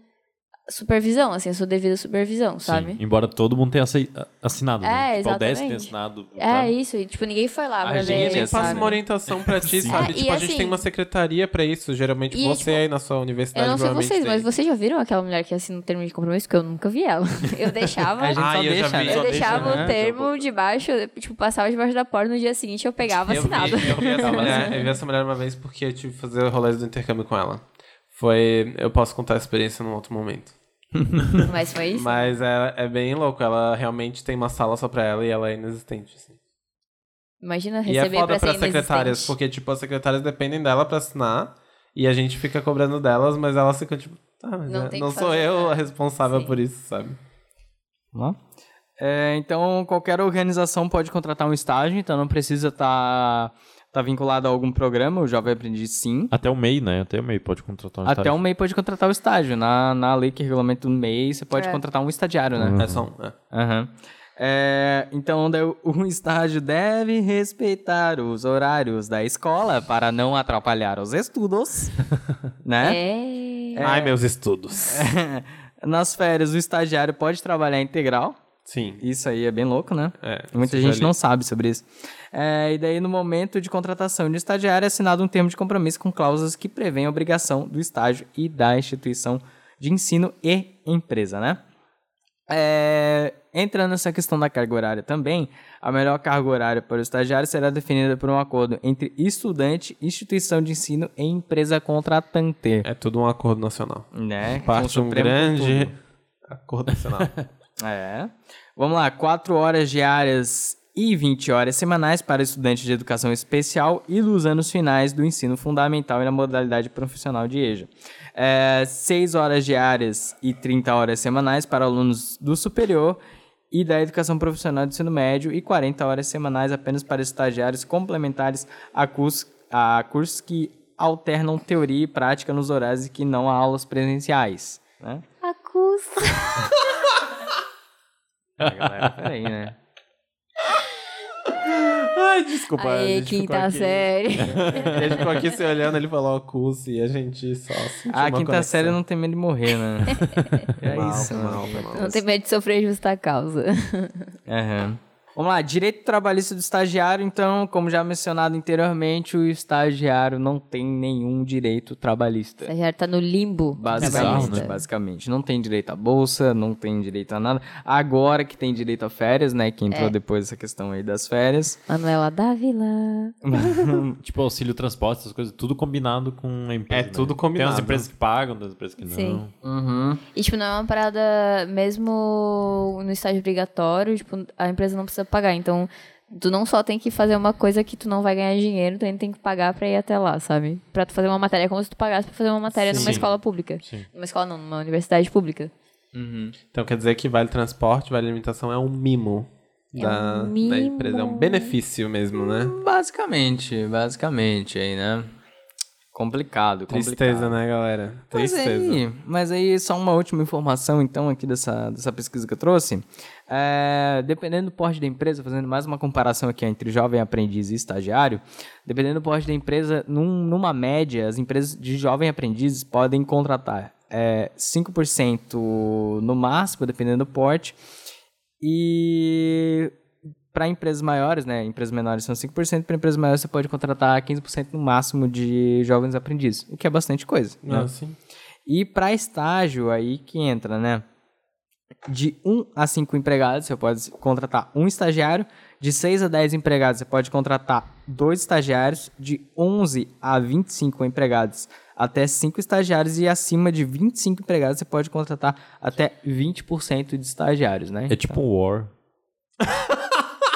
Supervisão, 0.72 1.32
assim, 1.34 1.50
a 1.50 1.54
sua 1.54 1.66
devida 1.68 1.96
supervisão, 1.98 2.60
sabe? 2.60 2.92
Sim, 2.94 2.98
embora 3.00 3.28
todo 3.28 3.56
mundo 3.56 3.72
tenha 3.72 3.84
assi- 3.84 4.10
assinado. 4.42 4.84
né? 4.84 5.16
É, 5.16 5.18
tipo, 5.18 5.30
a 5.30 5.38
tenha 5.38 5.52
exatamente. 5.52 5.76
assinado. 5.78 6.28
É 6.36 6.46
sabe? 6.46 6.70
isso, 6.82 6.98
e, 6.98 7.06
tipo, 7.06 7.26
ninguém 7.26 7.48
foi 7.48 7.68
lá 7.68 7.82
pra 7.82 7.90
A 7.90 7.94
ver, 7.94 8.04
gente 8.04 8.38
Ele 8.38 8.48
passa 8.48 8.74
uma 8.74 8.86
orientação 8.86 9.42
pra 9.44 9.60
ti, 9.60 9.82
sabe? 9.84 10.12
É, 10.12 10.14
tipo, 10.14 10.26
e 10.28 10.30
a 10.30 10.34
gente 10.38 10.46
assim- 10.50 10.58
tem 10.58 10.66
uma 10.68 10.78
secretaria 10.78 11.48
pra 11.48 11.64
isso. 11.64 11.94
Geralmente 11.94 12.38
E, 12.38 12.44
você 12.48 12.60
tipo, 12.66 12.72
aí 12.78 12.88
na 12.88 13.00
sua 13.00 13.20
universidade 13.20 13.66
Eu 13.66 13.72
não 13.72 13.78
sei 13.78 13.90
vocês, 13.90 14.20
tem. 14.22 14.30
mas 14.32 14.42
vocês 14.42 14.68
já 14.68 14.76
viram 14.76 15.00
aquela 15.00 15.22
mulher 15.22 15.44
que 15.44 15.54
assina 15.54 15.80
o 15.80 15.82
termo 15.82 16.06
de 16.06 16.14
compromisso? 16.14 16.48
Que 16.48 16.56
eu 16.56 16.64
nunca 16.64 16.90
vi 16.90 17.04
ela. 17.04 17.26
Eu 17.58 17.72
deixava... 17.72 18.22
A 18.28 18.34
gente 18.34 18.40
Ah, 18.44 18.54
só 18.54 18.64
eu 18.64 18.64
já 18.64 18.70
deixa, 18.72 18.98
vi. 19.00 19.06
né? 19.06 19.14
Só 19.14 19.20
Eu 19.20 19.24
deixava 19.24 19.76
né? 19.76 19.84
o 19.84 19.88
termo 19.88 20.38
debaixo, 20.38 20.92
tipo, 21.20 21.36
passava 21.36 21.70
debaixo 21.70 21.94
da 21.94 22.06
porta 22.06 22.30
no 22.32 22.38
dia 22.40 22.54
seguinte 22.54 22.86
eu 22.86 22.94
pegava 22.94 23.34
Eu 23.34 23.40
assinado. 23.40 23.76
vi, 23.78 23.90
eu, 23.90 23.96
vi 23.98 24.08
essa 24.08 24.32
mulher, 24.32 24.74
eu 24.74 24.84
vi 24.84 24.90
essa 24.90 25.06
mulher 25.06 25.24
uma 25.24 25.36
vez 25.36 25.56
porque 25.56 25.86
eu 25.86 25.94
tive 25.94 26.14
que 26.14 26.20
fazer 26.20 26.44
o 26.44 26.50
rolê 26.50 26.72
do 26.74 26.86
intercâmbio 26.86 27.24
com 27.26 27.36
ela. 27.38 27.60
Foi. 28.12 28.74
Eu 28.78 28.90
posso 28.92 29.16
contar 29.16 29.36
a 29.36 29.38
experiência 29.38 29.84
num 29.84 29.94
outro 29.94 30.14
momento. 30.14 30.52
Mas 31.52 31.72
foi 31.74 31.88
isso. 31.90 32.04
Mas 32.04 32.42
é, 32.42 32.74
é 32.78 32.88
bem 32.88 33.14
louco. 33.16 33.42
Ela 33.44 33.76
realmente 33.76 34.24
tem 34.24 34.36
uma 34.36 34.50
sala 34.50 34.76
só 34.78 34.88
pra 34.88 35.04
ela 35.04 35.26
e 35.26 35.30
ela 35.30 35.50
é 35.50 35.54
inexistente. 35.54 36.16
assim. 36.16 36.34
Imagina 37.42 37.78
E 37.78 37.96
é 37.96 38.02
receber 38.02 38.18
foda 38.20 38.40
pra 38.40 38.54
secretárias, 38.54 39.26
porque, 39.26 39.48
tipo, 39.48 39.72
as 39.72 39.80
secretárias 39.80 40.22
dependem 40.22 40.62
dela 40.62 40.86
pra 40.86 40.98
assinar 40.98 41.56
e 41.96 42.06
a 42.06 42.14
gente 42.14 42.38
fica 42.38 42.62
cobrando 42.62 43.00
delas, 43.00 43.38
mas 43.38 43.56
elas 43.56 43.80
ficam 43.80 43.98
tipo, 43.98 44.16
tá, 44.40 44.50
mas 44.58 44.70
Não 44.72 44.88
é- 44.88 45.00
não 45.00 45.12
sou 45.12 45.34
eu 45.34 45.62
nada. 45.62 45.72
a 45.72 45.76
responsável 45.76 46.42
Sim. 46.42 46.46
por 46.46 46.60
isso, 46.60 46.88
sabe? 46.88 47.10
Vamos 48.12 48.36
lá? 48.36 48.42
É, 49.02 49.36
então, 49.38 49.86
qualquer 49.86 50.20
organização 50.20 50.90
pode 50.90 51.10
contratar 51.10 51.48
um 51.48 51.54
estágio, 51.54 51.98
então 51.98 52.18
não 52.18 52.28
precisa 52.28 52.68
estar 52.68 53.50
tá 53.50 53.56
vinculado 54.04 54.48
a 54.48 54.52
algum 54.52 54.72
programa, 54.72 55.22
o 55.22 55.28
Jovem 55.28 55.54
Aprendiz 55.54 55.92
sim. 55.92 56.28
Até 56.32 56.50
o 56.50 56.56
MEI, 56.56 56.80
né? 56.80 57.02
Até 57.02 57.20
o 57.20 57.24
MEI 57.24 57.40
pode 57.40 57.64
contratar 57.64 58.04
um 58.06 58.08
Até 58.08 58.22
estágio. 58.22 58.34
um 58.34 58.40
MEI 58.40 58.54
pode 58.56 58.76
contratar 58.76 59.10
o 59.10 59.12
estágio. 59.12 59.58
Na, 59.58 59.94
na 59.96 60.14
lei 60.16 60.30
que 60.32 60.44
regulamenta 60.44 60.88
o 60.88 60.92
MEI, 60.92 61.34
você 61.34 61.44
pode 61.46 61.68
É. 61.68 61.72
contratar 61.72 62.02
um 62.02 62.08
estagiário, 62.10 62.58
né? 62.60 62.84
É 62.84 62.88
só 62.88 63.04
um. 63.04 63.26
é. 63.26 63.34
Aham. 63.52 63.90
É, 64.42 65.08
então, 65.12 65.50
o- 65.84 65.90
o 66.00 66.06
estágio 66.08 66.62
deve 66.62 67.20
respeitar 67.20 68.22
os 68.22 68.46
horários 68.46 69.10
da 69.10 69.22
escola 69.24 69.82
para 69.82 70.12
não 70.14 70.34
atrapalhar 70.36 70.98
os 70.98 71.12
estudos, 71.14 71.90
né? 72.66 72.96
É... 73.76 73.84
Ai, 73.84 74.02
meus 74.02 74.22
estudos. 74.24 74.98
Nas 75.84 76.16
férias, 76.16 76.54
o 76.54 76.58
estagiário 76.58 77.14
pode 77.14 77.42
trabalhar 77.44 77.82
integral. 77.82 78.34
Sim. 78.70 78.96
Isso 79.02 79.28
aí 79.28 79.46
é 79.46 79.52
bem 79.52 79.66
louco, 79.66 79.96
né? 79.96 80.14
É, 80.22 80.46
Muita 80.54 80.80
gente 80.80 81.02
não 81.02 81.12
sabe 81.12 81.44
sobre 81.44 81.70
isso. 81.70 81.84
É, 82.32 82.72
e 82.72 82.78
daí, 82.78 83.00
no 83.00 83.10
momento 83.10 83.60
de 83.60 83.68
contratação 83.68 84.30
de 84.30 84.38
estagiário, 84.38 84.86
é 84.86 84.88
assinado 84.88 85.24
um 85.24 85.28
termo 85.28 85.50
de 85.50 85.58
compromisso 85.58 86.00
com 86.00 86.12
cláusulas 86.12 86.56
que 86.56 86.70
prevêem 86.70 87.08
a 87.08 87.10
obrigação 87.10 87.68
do 87.68 87.80
estágio 87.80 88.28
e 88.38 88.48
da 88.48 88.78
instituição 88.78 89.42
de 89.80 89.92
ensino 89.92 90.32
e 90.44 90.76
empresa, 90.86 91.40
né? 91.40 91.58
É, 92.48 93.34
entrando 93.52 93.90
nessa 93.90 94.14
questão 94.14 94.38
da 94.38 94.52
carga 94.52 94.76
horária 94.76 95.02
também, 95.02 95.50
a 95.82 95.92
melhor 95.92 96.20
carga 96.20 96.48
horária 96.48 96.82
para 96.82 96.98
o 96.98 97.02
estagiário 97.02 97.48
será 97.48 97.72
definida 97.72 98.18
por 98.18 98.30
um 98.30 98.38
acordo 98.38 98.80
entre 98.84 99.12
estudante, 99.18 99.98
instituição 100.00 100.62
de 100.62 100.74
ensino 100.74 101.10
e 101.18 101.24
empresa 101.24 101.82
contratante. 101.82 102.84
É 102.86 102.94
tudo 102.94 103.20
um 103.20 103.26
acordo 103.26 103.62
nacional. 103.62 104.08
Né? 104.14 104.60
Parte 104.60 105.00
um 105.00 105.10
grande 105.10 105.90
acordo 106.48 106.90
nacional. 106.90 107.22
É. 107.84 108.30
Vamos 108.76 108.96
lá, 108.98 109.10
4 109.12 109.56
horas 109.56 109.90
diárias 109.90 110.78
e 110.96 111.16
20 111.16 111.52
horas 111.52 111.76
semanais 111.76 112.22
para 112.22 112.44
estudantes 112.44 112.84
de 112.84 112.92
educação 112.92 113.32
especial 113.32 114.04
e 114.08 114.22
dos 114.22 114.46
anos 114.46 114.70
finais 114.70 115.14
do 115.14 115.24
ensino 115.24 115.56
fundamental 115.56 116.22
e 116.22 116.26
na 116.26 116.32
modalidade 116.32 116.90
profissional 116.90 117.48
de 117.48 117.60
EJA. 117.60 117.88
É, 118.34 118.84
6 118.86 119.36
horas 119.36 119.66
diárias 119.66 120.36
e 120.42 120.54
30 120.54 120.94
horas 120.94 121.20
semanais 121.20 121.66
para 121.66 121.86
alunos 121.86 122.38
do 122.42 122.56
superior 122.56 123.18
e 123.72 123.86
da 123.86 124.02
educação 124.02 124.38
profissional 124.38 124.86
do 124.86 124.90
ensino 124.90 125.12
médio 125.12 125.54
e 125.54 125.62
40 125.62 126.06
horas 126.06 126.28
semanais 126.28 126.72
apenas 126.72 127.04
para 127.04 127.22
estagiários 127.22 127.86
complementares 127.86 128.68
a 128.94 129.08
cursos, 129.08 129.50
a 129.72 130.04
que 130.46 130.72
alternam 130.98 131.58
teoria 131.58 132.04
e 132.04 132.08
prática 132.08 132.52
nos 132.52 132.70
horários 132.70 133.06
e 133.06 133.10
que 133.10 133.24
não 133.24 133.50
há 133.50 133.54
aulas 133.54 133.86
presenciais. 133.86 134.82
Né? 135.00 135.22
Acusa. 135.42 136.70
A 138.60 138.70
galera, 138.70 139.10
peraí, 139.12 139.44
né? 139.44 139.76
Ai, 142.22 142.44
desculpa. 142.44 142.92
Aí, 142.92 143.22
quinta 143.22 143.58
aqui- 143.66 143.78
série. 143.78 144.38
A 144.40 145.02
gente 145.02 145.18
ficou 145.18 145.32
aqui 145.32 145.52
se 145.52 145.64
olhando, 145.64 145.98
ele 145.98 146.08
falou 146.08 146.38
o 146.38 146.42
curso 146.42 146.90
e 146.90 147.02
a 147.02 147.08
gente 147.08 147.56
só 147.56 147.74
sentiu 147.74 148.12
Ah, 148.14 148.26
quinta 148.26 148.46
conexão. 148.46 148.64
série 148.64 148.92
não 148.92 149.04
tem 149.04 149.18
medo 149.18 149.32
de 149.32 149.38
morrer, 149.38 149.76
né? 149.78 150.00
é 150.82 150.96
Mal, 150.96 151.10
isso, 151.12 151.34
mal, 151.34 151.68
mal. 151.68 151.96
Não 152.02 152.10
tem 152.10 152.22
medo 152.22 152.44
de 152.44 152.50
sofrer 152.50 152.82
justa 152.82 153.16
causa. 153.18 153.66
Aham. 154.48 154.98
Vamos 155.40 155.54
lá, 155.54 155.62
direito 155.62 156.04
trabalhista 156.04 156.54
do 156.54 156.60
estagiário, 156.60 157.26
então, 157.26 157.66
como 157.66 157.90
já 157.90 158.04
mencionado 158.04 158.58
anteriormente, 158.58 159.38
o 159.38 159.48
estagiário 159.48 160.38
não 160.38 160.60
tem 160.60 160.86
nenhum 160.86 161.46
direito 161.46 161.96
trabalhista. 161.96 162.66
Você 162.66 162.76
já 162.76 162.92
tá 162.92 163.08
no 163.08 163.22
limbo. 163.22 163.74
Basicamente, 163.74 164.22
trabalhista. 164.34 164.66
basicamente. 164.68 165.30
Não 165.30 165.42
tem 165.42 165.62
direito 165.62 165.92
à 165.92 165.96
bolsa, 165.96 166.54
não 166.54 166.74
tem 166.74 167.00
direito 167.00 167.32
a 167.32 167.40
nada. 167.40 167.62
Agora 167.86 168.44
que 168.44 168.58
tem 168.58 168.74
direito 168.74 169.06
a 169.06 169.10
férias, 169.10 169.54
né? 169.54 169.72
Que 169.72 169.86
entrou 169.86 170.08
É. 170.08 170.10
depois 170.10 170.44
essa 170.44 170.58
questão 170.58 170.92
aí 170.92 171.02
das 171.02 171.26
férias. 171.26 171.80
Manuela 171.88 172.30
Dávila. 172.30 172.84
Tipo, 174.22 174.42
auxílio 174.42 174.74
transporte, 174.74 175.20
essas 175.20 175.32
coisas, 175.32 175.54
tudo 175.56 175.74
combinado 175.74 176.34
com 176.34 176.68
a 176.70 176.76
empresa. 176.76 177.02
É 177.02 177.06
né? 177.06 177.12
tudo 177.14 177.30
Tem 177.30 177.38
combinado. 177.38 177.72
umas 177.72 177.80
empresas 177.80 178.10
que 178.10 178.16
pagam, 178.16 178.56
tem 178.58 178.64
umas 178.66 178.74
empresas 178.74 178.94
que 178.94 179.06
não. 179.06 179.12
Sim. 179.16 179.48
Uhum. 179.64 180.18
E, 180.36 180.42
tipo, 180.42 180.58
não 180.58 180.66
é 180.66 180.72
uma 180.80 180.86
parada, 180.86 181.66
mesmo 181.70 183.00
no 183.06 183.12
estágio 183.14 183.40
obrigatório, 183.40 184.18
tipo, 184.18 184.46
a 184.58 184.68
empresa 184.68 184.98
não 184.98 185.06
precisa 185.06 185.29
pagar. 185.30 185.54
Então, 185.54 185.88
tu 186.40 186.52
não 186.52 186.66
só 186.66 186.84
tem 186.84 187.00
que 187.00 187.10
fazer 187.10 187.36
uma 187.36 187.54
coisa 187.54 187.84
que 187.84 187.96
tu 187.98 188.10
não 188.10 188.22
vai 188.22 188.36
ganhar 188.36 188.56
dinheiro, 188.60 188.98
tu 189.00 189.06
ainda 189.06 189.18
tem 189.18 189.32
que 189.32 189.40
pagar 189.40 189.74
pra 189.74 189.88
ir 189.88 189.96
até 189.96 190.18
lá, 190.18 190.40
sabe? 190.40 190.80
Pra 190.92 191.06
tu 191.06 191.14
fazer 191.14 191.28
uma 191.28 191.40
matéria, 191.40 191.66
é 191.66 191.70
como 191.70 191.84
se 191.84 191.90
tu 191.90 191.98
pagasse 191.98 192.28
pra 192.28 192.36
fazer 192.38 192.50
uma 192.50 192.60
matéria 192.60 192.94
numa 192.94 193.06
Sim. 193.06 193.12
escola 193.12 193.40
pública. 193.40 193.80
Sim. 193.82 194.06
Numa 194.14 194.26
escola 194.26 194.46
não, 194.46 194.58
numa 194.58 194.80
universidade 194.80 195.30
pública. 195.32 195.72
Então 196.72 196.84
quer 196.86 196.98
dizer 196.98 197.14
que 197.16 197.30
vale 197.30 197.50
transporte, 197.50 198.12
vale 198.12 198.26
alimentação 198.28 198.72
é 198.72 198.78
um 198.78 198.90
mimo, 198.90 199.48
É 199.96 200.02
da, 200.02 200.44
um 200.44 200.70
da 200.70 200.80
empresa. 200.80 201.20
É 201.20 201.24
um 201.24 201.38
benefício 201.38 202.10
mesmo, 202.10 202.46
né? 202.46 202.66
Basicamente, 202.84 203.86
basicamente 203.86 204.80
aí, 204.80 204.96
né? 204.96 205.24
Complicado, 206.12 206.86
complicado. 206.86 207.06
Tristeza, 207.06 207.50
né, 207.50 207.68
galera? 207.68 208.14
Mas 208.34 208.52
Tristeza. 208.52 208.92
aí, 208.92 209.14
mas 209.26 209.52
aí, 209.52 209.80
só 209.80 209.98
uma 209.98 210.12
última 210.12 210.44
informação, 210.44 211.02
então, 211.02 211.30
aqui 211.30 211.48
dessa, 211.48 211.92
dessa 211.92 212.12
pesquisa 212.12 212.46
que 212.46 212.54
eu 212.54 212.58
trouxe. 212.58 213.02
É, 213.52 214.22
dependendo 214.28 214.70
do 214.70 214.72
porte 214.76 215.00
da 215.02 215.08
empresa, 215.08 215.44
fazendo 215.44 215.68
mais 215.68 215.86
uma 215.86 215.98
comparação 215.98 216.50
aqui 216.50 216.64
entre 216.66 216.92
jovem 216.92 217.20
aprendiz 217.20 217.72
e 217.72 217.76
estagiário, 217.76 218.40
dependendo 218.86 219.20
do 219.20 219.24
porte 219.24 219.48
da 219.48 219.54
empresa, 219.54 220.06
num- 220.08 220.44
numa 220.44 220.72
média, 220.72 221.28
as 221.28 221.38
empresas 221.40 221.76
de 221.76 221.98
jovem 221.98 222.30
aprendizes 222.30 222.84
podem 222.84 223.24
contratar 223.24 223.94
é, 224.12 224.52
5% 224.56 226.20
no 226.22 226.36
máximo, 226.36 226.86
dependendo 226.86 227.26
do 227.26 227.32
porte, 227.32 227.74
e 228.62 229.92
para 230.54 230.68
empresas 230.68 231.02
maiores, 231.02 231.46
né? 231.46 231.64
Empresas 231.64 231.92
menores 231.92 232.24
são 232.26 232.36
5%, 232.36 232.84
para 232.86 232.96
empresas 232.96 233.18
maiores 233.18 233.42
você 233.42 233.48
pode 233.48 233.68
contratar 233.70 234.22
15% 234.22 234.74
no 234.74 234.80
máximo 234.80 235.28
de 235.28 235.84
jovens 235.84 236.16
aprendizes, 236.16 236.68
o 236.70 236.76
que 236.78 236.88
é 236.88 236.90
bastante 236.90 237.26
coisa. 237.26 237.58
né? 237.64 237.80
Ah, 237.80 237.88
sim. 237.88 238.16
E 238.68 238.84
para 238.86 239.14
estágio, 239.14 239.90
aí 239.90 240.18
que 240.18 240.40
entra, 240.40 240.78
né? 240.78 241.04
De 242.08 242.36
1 242.46 242.66
a 242.76 242.88
5 242.88 243.18
empregados, 243.18 243.68
você 243.68 243.76
pode 243.76 244.12
contratar 244.12 244.72
um 244.76 244.88
estagiário. 244.88 245.46
De 245.80 245.92
6 245.92 246.24
a 246.24 246.28
10 246.28 246.54
empregados, 246.54 247.00
você 247.00 247.06
pode 247.06 247.30
contratar 247.32 247.94
dois 248.08 248.40
estagiários. 248.42 249.12
De 249.20 249.42
11 249.58 250.08
a 250.22 250.40
25 250.40 251.04
empregados, 251.04 251.68
até 251.96 252.26
5 252.28 252.60
estagiários. 252.60 253.18
E 253.20 253.28
acima 253.28 253.72
de 253.72 253.84
25 253.84 254.42
empregados, 254.42 254.78
você 254.78 254.86
pode 254.86 255.10
contratar 255.10 255.56
até 255.82 256.14
20% 256.26 257.18
de 257.18 257.26
estagiários, 257.26 257.90
né? 257.90 258.08
É 258.10 258.16
tipo 258.16 258.40
um 258.40 258.56
War. 258.56 258.88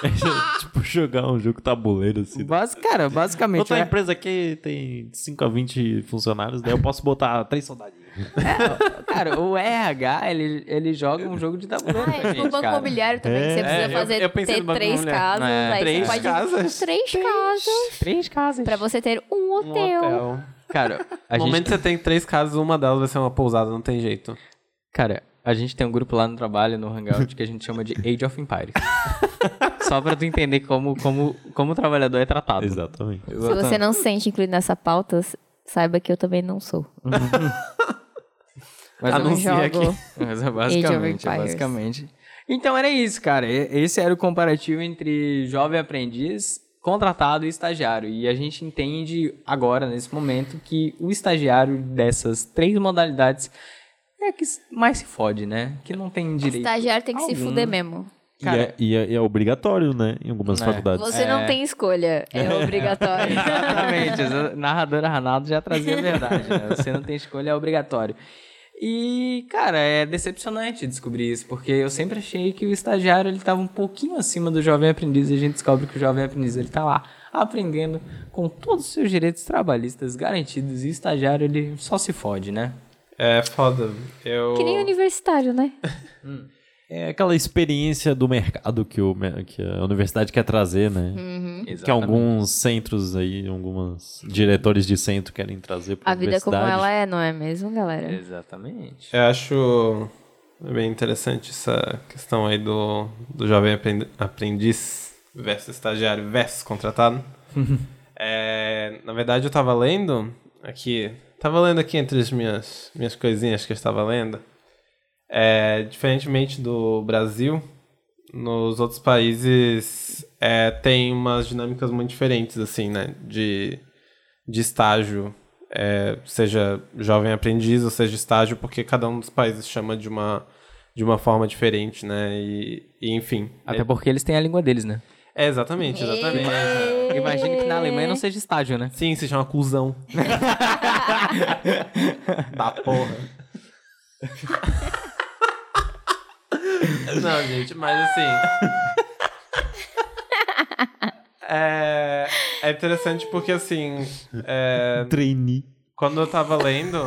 é 0.04 0.60
tipo 0.60 0.82
jogar 0.82 1.30
um 1.32 1.40
jogo 1.40 1.62
tabuleiro 1.62 2.22
assim. 2.22 2.44
Bas- 2.44 2.76
cara, 2.76 3.10
basicamente... 3.10 3.60
Outra 3.60 3.80
é- 3.80 3.82
empresa 3.82 4.12
aqui 4.12 4.60
tem 4.62 5.10
5 5.12 5.44
a 5.44 5.50
20 5.50 6.04
funcionários, 6.04 6.62
daí 6.62 6.74
eu 6.74 6.82
posso 6.82 7.04
botar 7.04 7.44
três 7.46 7.66
soldadinhos. 8.14 9.06
Cara, 9.08 9.40
o 9.40 9.58
RH, 9.58 10.32
ele, 10.32 10.64
ele 10.68 10.94
joga 10.94 11.28
um 11.28 11.38
jogo 11.38 11.58
de 11.58 11.68
tabuleiro 11.68 12.04
Ah, 12.08 12.12
é 12.12 12.14
tipo 12.16 12.28
gente, 12.28 12.40
o 12.40 12.44
banco 12.50 12.62
cara. 12.62 12.74
imobiliário 12.78 13.20
também, 13.20 13.42
que 13.42 13.54
você 13.54 13.60
É, 13.60 13.64
precisa 13.64 13.86
eu- 13.86 13.92
fazer, 14.00 14.22
eu 14.24 14.30
pensei 14.30 14.56
ter 14.64 14.74
três 14.74 15.06
casas. 15.06 15.48
É. 15.50 15.72
aí 15.74 15.80
Três 15.80 16.00
você 16.00 16.12
pode... 16.12 16.24
casas? 16.24 16.80
Três 16.80 17.12
casas. 17.12 18.00
Três 18.00 18.28
casas. 18.30 18.66
Pra 18.66 18.76
você 18.76 19.02
ter 19.02 19.24
um 19.32 19.36
Um 19.36 19.54
hotel. 19.58 20.04
hotel. 20.04 20.40
Cara, 20.70 21.06
a 21.30 21.38
No 21.38 21.46
momento 21.46 21.66
que 21.66 21.70
você 21.70 21.78
tem 21.78 21.98
três 21.98 22.26
casas, 22.26 22.56
uma 22.56 22.78
delas 22.78 22.98
vai 23.00 23.08
ser 23.08 23.20
uma 23.20 23.30
pousada, 23.30 23.70
não 23.70 23.82
tem 23.82 24.00
jeito. 24.00 24.36
Cara, 24.92 25.22
a 25.46 25.54
gente 25.54 25.76
tem 25.76 25.86
um 25.86 25.92
grupo 25.92 26.16
lá 26.16 26.28
no 26.28 26.36
trabalho, 26.36 26.78
no 26.80 26.88
Hangout, 26.88 27.36
que 27.36 27.44
a 27.44 27.46
gente 27.46 27.64
chama 27.66 27.84
de 27.84 27.94
Age 28.00 28.26
of 28.26 28.40
Empires. 28.42 28.74
Só 29.82 30.02
pra 30.02 30.16
tu 30.16 30.26
entender 30.26 30.62
como, 30.62 30.96
como, 31.02 31.36
como 31.54 31.74
o 31.74 31.76
trabalhador 31.76 32.18
é 32.20 32.26
tratado. 32.26 32.66
Exatamente. 32.66 33.22
Se 33.30 33.36
você 33.36 33.78
não 33.78 33.94
se 33.94 34.02
sente 34.02 34.30
incluído 34.30 34.50
nessa 34.52 34.76
pauta, 34.76 35.22
saiba 35.66 36.00
que 36.00 36.12
eu 36.12 36.18
também 36.18 36.42
não 36.42 36.60
sou. 36.60 36.86
não 39.12 39.18
anuncia 39.28 39.52
jogo 39.52 39.64
aqui. 39.66 39.98
Mas 40.18 40.42
é 40.44 40.50
basicamente, 40.52 41.28
é 41.28 41.38
basicamente. 41.38 42.10
Então 42.48 42.78
era 42.78 42.90
isso, 42.90 43.22
cara. 43.22 43.46
Esse 43.50 44.02
era 44.02 44.14
o 44.14 44.18
comparativo 44.18 44.82
entre 44.82 45.46
jovem 45.48 45.80
aprendiz, 45.80 46.60
contratado 46.82 47.46
e 47.46 47.50
estagiário. 47.50 48.10
E 48.10 48.28
a 48.28 48.34
gente 48.34 48.66
entende 48.66 49.34
agora, 49.46 49.88
nesse 49.88 50.14
momento, 50.14 50.60
que 50.64 50.94
o 51.00 51.10
estagiário 51.10 51.78
dessas 51.78 52.44
três 52.44 52.78
modalidades 52.78 53.50
é 54.22 54.32
que 54.32 54.44
mais 54.72 54.98
se 55.00 55.06
fode, 55.06 55.46
né? 55.46 55.74
Que 55.86 55.96
não 55.96 56.10
tem 56.10 56.36
direito. 56.36 56.58
Estagiário 56.66 57.06
tem 57.06 57.16
que 57.16 57.24
se 57.24 57.32
algum. 57.32 57.46
fuder 57.50 57.68
mesmo. 57.68 58.06
E 58.42 58.48
é, 58.50 58.74
e 58.78 58.96
é- 58.96 59.06
e 59.12 59.16
é 59.16 59.22
obrigatório, 59.22 59.94
né? 59.94 60.18
Em 60.24 60.30
algumas 60.32 60.62
É. 60.62 60.66
faculdades. 60.66 61.00
Você 61.06 61.26
não 61.26 61.46
tem 61.46 61.62
escolha, 61.64 62.26
é 62.34 62.44
obrigatório. 62.62 63.32
Exatamente. 63.32 64.22
A 64.22 64.56
narradora 64.56 65.08
Arnaldo 65.08 65.48
já 65.48 65.62
trazia 65.62 65.98
a 65.98 66.02
verdade, 66.02 66.50
né? 66.50 66.68
Você 66.76 66.92
não 66.92 67.02
tem 67.02 67.16
escolha, 67.16 67.52
é 67.52 67.56
obrigatório. 67.56 68.16
E, 68.76 69.46
cara, 69.50 69.78
é 69.78 70.06
decepcionante 70.06 70.88
descobrir 70.88 71.32
isso, 71.32 71.46
porque 71.46 71.72
eu 71.72 71.90
sempre 71.90 72.20
achei 72.20 72.52
que 72.52 72.66
o 72.66 72.72
estagiário 72.72 73.30
ele 73.30 73.40
tava 73.40 73.62
um 73.62 73.68
pouquinho 73.68 74.18
acima 74.18 74.50
do 74.52 74.62
jovem 74.62 74.90
aprendiz 74.90 75.30
e 75.30 75.36
a 75.36 75.38
gente 75.38 75.54
descobre 75.54 75.88
que 75.88 75.96
o 75.96 76.00
jovem 76.00 76.24
aprendiz 76.24 76.58
ele 76.58 76.68
tá 76.68 76.84
lá 76.84 77.04
aprendendo 77.32 78.02
com 78.32 78.50
todos 78.50 78.86
os 78.86 78.94
seus 78.94 79.10
direitos 79.10 79.44
trabalhistas 79.44 80.16
garantidos 80.16 80.84
e 80.84 80.88
o 80.88 80.92
estagiário 80.92 81.46
ele 81.46 81.76
só 81.78 81.98
se 81.98 82.12
fode, 82.12 82.52
né? 82.52 82.74
É 83.18 83.42
foda. 83.44 83.92
Eu... 84.26 84.56
que 84.56 84.64
nem 84.64 84.80
universitário, 84.80 85.54
né? 85.54 85.72
É 86.96 87.10
aquela 87.10 87.36
experiência 87.36 88.14
do 88.14 88.30
mercado 88.30 88.86
que, 88.86 89.02
o, 89.02 89.16
que 89.48 89.64
a 89.64 89.84
universidade 89.84 90.32
quer 90.32 90.44
trazer, 90.44 90.92
né? 90.92 91.16
Uhum. 91.18 91.66
Que 91.84 91.90
alguns 91.90 92.52
centros 92.52 93.16
aí, 93.16 93.48
alguns 93.48 94.22
diretores 94.24 94.86
de 94.86 94.96
centro 94.96 95.34
querem 95.34 95.60
trazer 95.60 95.96
para 95.96 96.12
A 96.12 96.14
vida 96.14 96.40
como 96.40 96.56
ela 96.56 96.88
é, 96.88 97.08
não 97.08 97.20
é 97.20 97.34
mesmo, 97.34 97.72
galera? 97.72 98.14
Exatamente. 98.14 99.10
Eu 99.12 99.22
acho 99.22 100.08
bem 100.62 100.92
interessante 100.92 101.50
essa 101.50 102.00
questão 102.10 102.46
aí 102.46 102.60
do, 102.60 103.08
do 103.34 103.48
jovem 103.48 103.74
aprend- 103.74 104.08
aprendiz 104.20 105.16
versus 105.34 105.70
estagiário 105.76 106.30
versus 106.30 106.62
contratado. 106.62 107.24
É, 108.16 109.00
na 109.04 109.12
verdade, 109.12 109.46
eu 109.46 109.50
tava 109.50 109.74
lendo 109.74 110.32
aqui, 110.62 111.12
tava 111.40 111.60
lendo 111.60 111.80
aqui 111.80 111.98
entre 111.98 112.20
as 112.20 112.32
minhas, 112.32 112.92
minhas 112.96 113.16
coisinhas 113.16 113.66
que 113.66 113.74
eu 113.74 113.76
estava 113.76 114.04
lendo. 114.04 114.40
É, 115.30 115.84
diferentemente 115.84 116.62
do 116.62 117.02
Brasil, 117.04 117.62
nos 118.34 118.80
outros 118.80 119.00
países 119.00 120.26
é, 120.42 120.72
tem 120.72 121.14
umas 121.14 121.48
dinâmicas 121.48 121.92
muito 121.92 122.10
diferentes, 122.10 122.58
assim, 122.58 122.90
né? 122.90 123.14
De, 123.22 123.80
de 124.48 124.60
estágio, 124.60 125.34
é, 125.72 126.18
seja 126.26 126.82
jovem 126.98 127.32
aprendiz 127.32 127.84
ou 127.84 127.92
seja 127.92 128.16
estágio, 128.16 128.58
porque 128.58 128.84
cada 128.84 129.08
um 129.08 129.20
dos 129.20 129.30
países 129.30 129.68
chama 129.68 129.96
de 129.96 130.10
uma, 130.10 130.46
de 130.96 131.04
uma 131.04 131.20
forma 131.20 131.48
diferente, 131.48 132.06
né? 132.06 132.34
E, 132.34 132.82
e, 133.00 133.16
enfim. 133.16 133.52
Até 133.66 133.84
porque 133.84 134.10
eles 134.10 134.24
têm 134.24 134.36
a 134.36 134.42
língua 134.42 134.62
deles, 134.62 134.84
né? 134.84 135.02
É, 135.36 135.48
exatamente, 135.48 136.04
exatamente. 136.04 136.50
Imagine 137.16 137.58
que 137.58 137.66
na 137.66 137.78
Alemanha 137.78 138.08
não 138.08 138.16
seja 138.16 138.38
estágio, 138.38 138.78
né? 138.78 138.92
Sim, 138.94 139.16
se 139.16 139.28
chama 139.28 139.46
cuzão. 139.46 139.96
da 142.56 142.72
porra. 142.72 143.18
Não, 147.22 147.44
gente, 147.48 147.76
mas 147.76 148.10
assim. 148.10 148.22
É, 151.56 152.28
é 152.64 152.72
interessante 152.72 153.28
porque 153.28 153.52
assim. 153.52 154.08
É, 154.46 155.06
Trainee. 155.10 155.64
quando 155.96 156.20
eu 156.20 156.28
tava 156.28 156.56
lendo. 156.56 156.98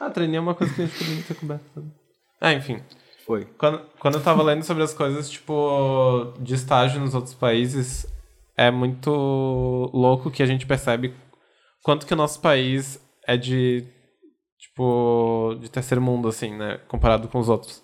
Ah, 0.00 0.10
treinei 0.10 0.38
é 0.38 0.40
uma 0.40 0.54
coisa 0.54 0.72
que 0.72 0.82
a 0.82 0.86
gente 0.86 0.96
poderia 0.98 1.22
ter 1.24 1.34
também. 1.34 1.60
Ah, 2.40 2.52
enfim. 2.52 2.82
Foi. 3.26 3.44
Quando, 3.58 3.82
quando 3.98 4.14
eu 4.14 4.22
tava 4.22 4.42
lendo 4.42 4.62
sobre 4.62 4.82
as 4.82 4.94
coisas, 4.94 5.28
tipo, 5.28 6.32
de 6.40 6.54
estágio 6.54 7.00
nos 7.00 7.14
outros 7.14 7.34
países, 7.34 8.06
é 8.56 8.70
muito 8.70 9.10
louco 9.92 10.30
que 10.30 10.42
a 10.42 10.46
gente 10.46 10.66
percebe 10.66 11.14
quanto 11.82 12.06
que 12.06 12.14
o 12.14 12.16
nosso 12.16 12.40
país 12.40 12.98
é 13.26 13.36
de, 13.36 13.84
tipo, 14.58 15.56
de 15.60 15.68
terceiro 15.68 16.00
mundo, 16.00 16.28
assim, 16.28 16.56
né? 16.56 16.78
Comparado 16.88 17.28
com 17.28 17.38
os 17.38 17.48
outros. 17.48 17.82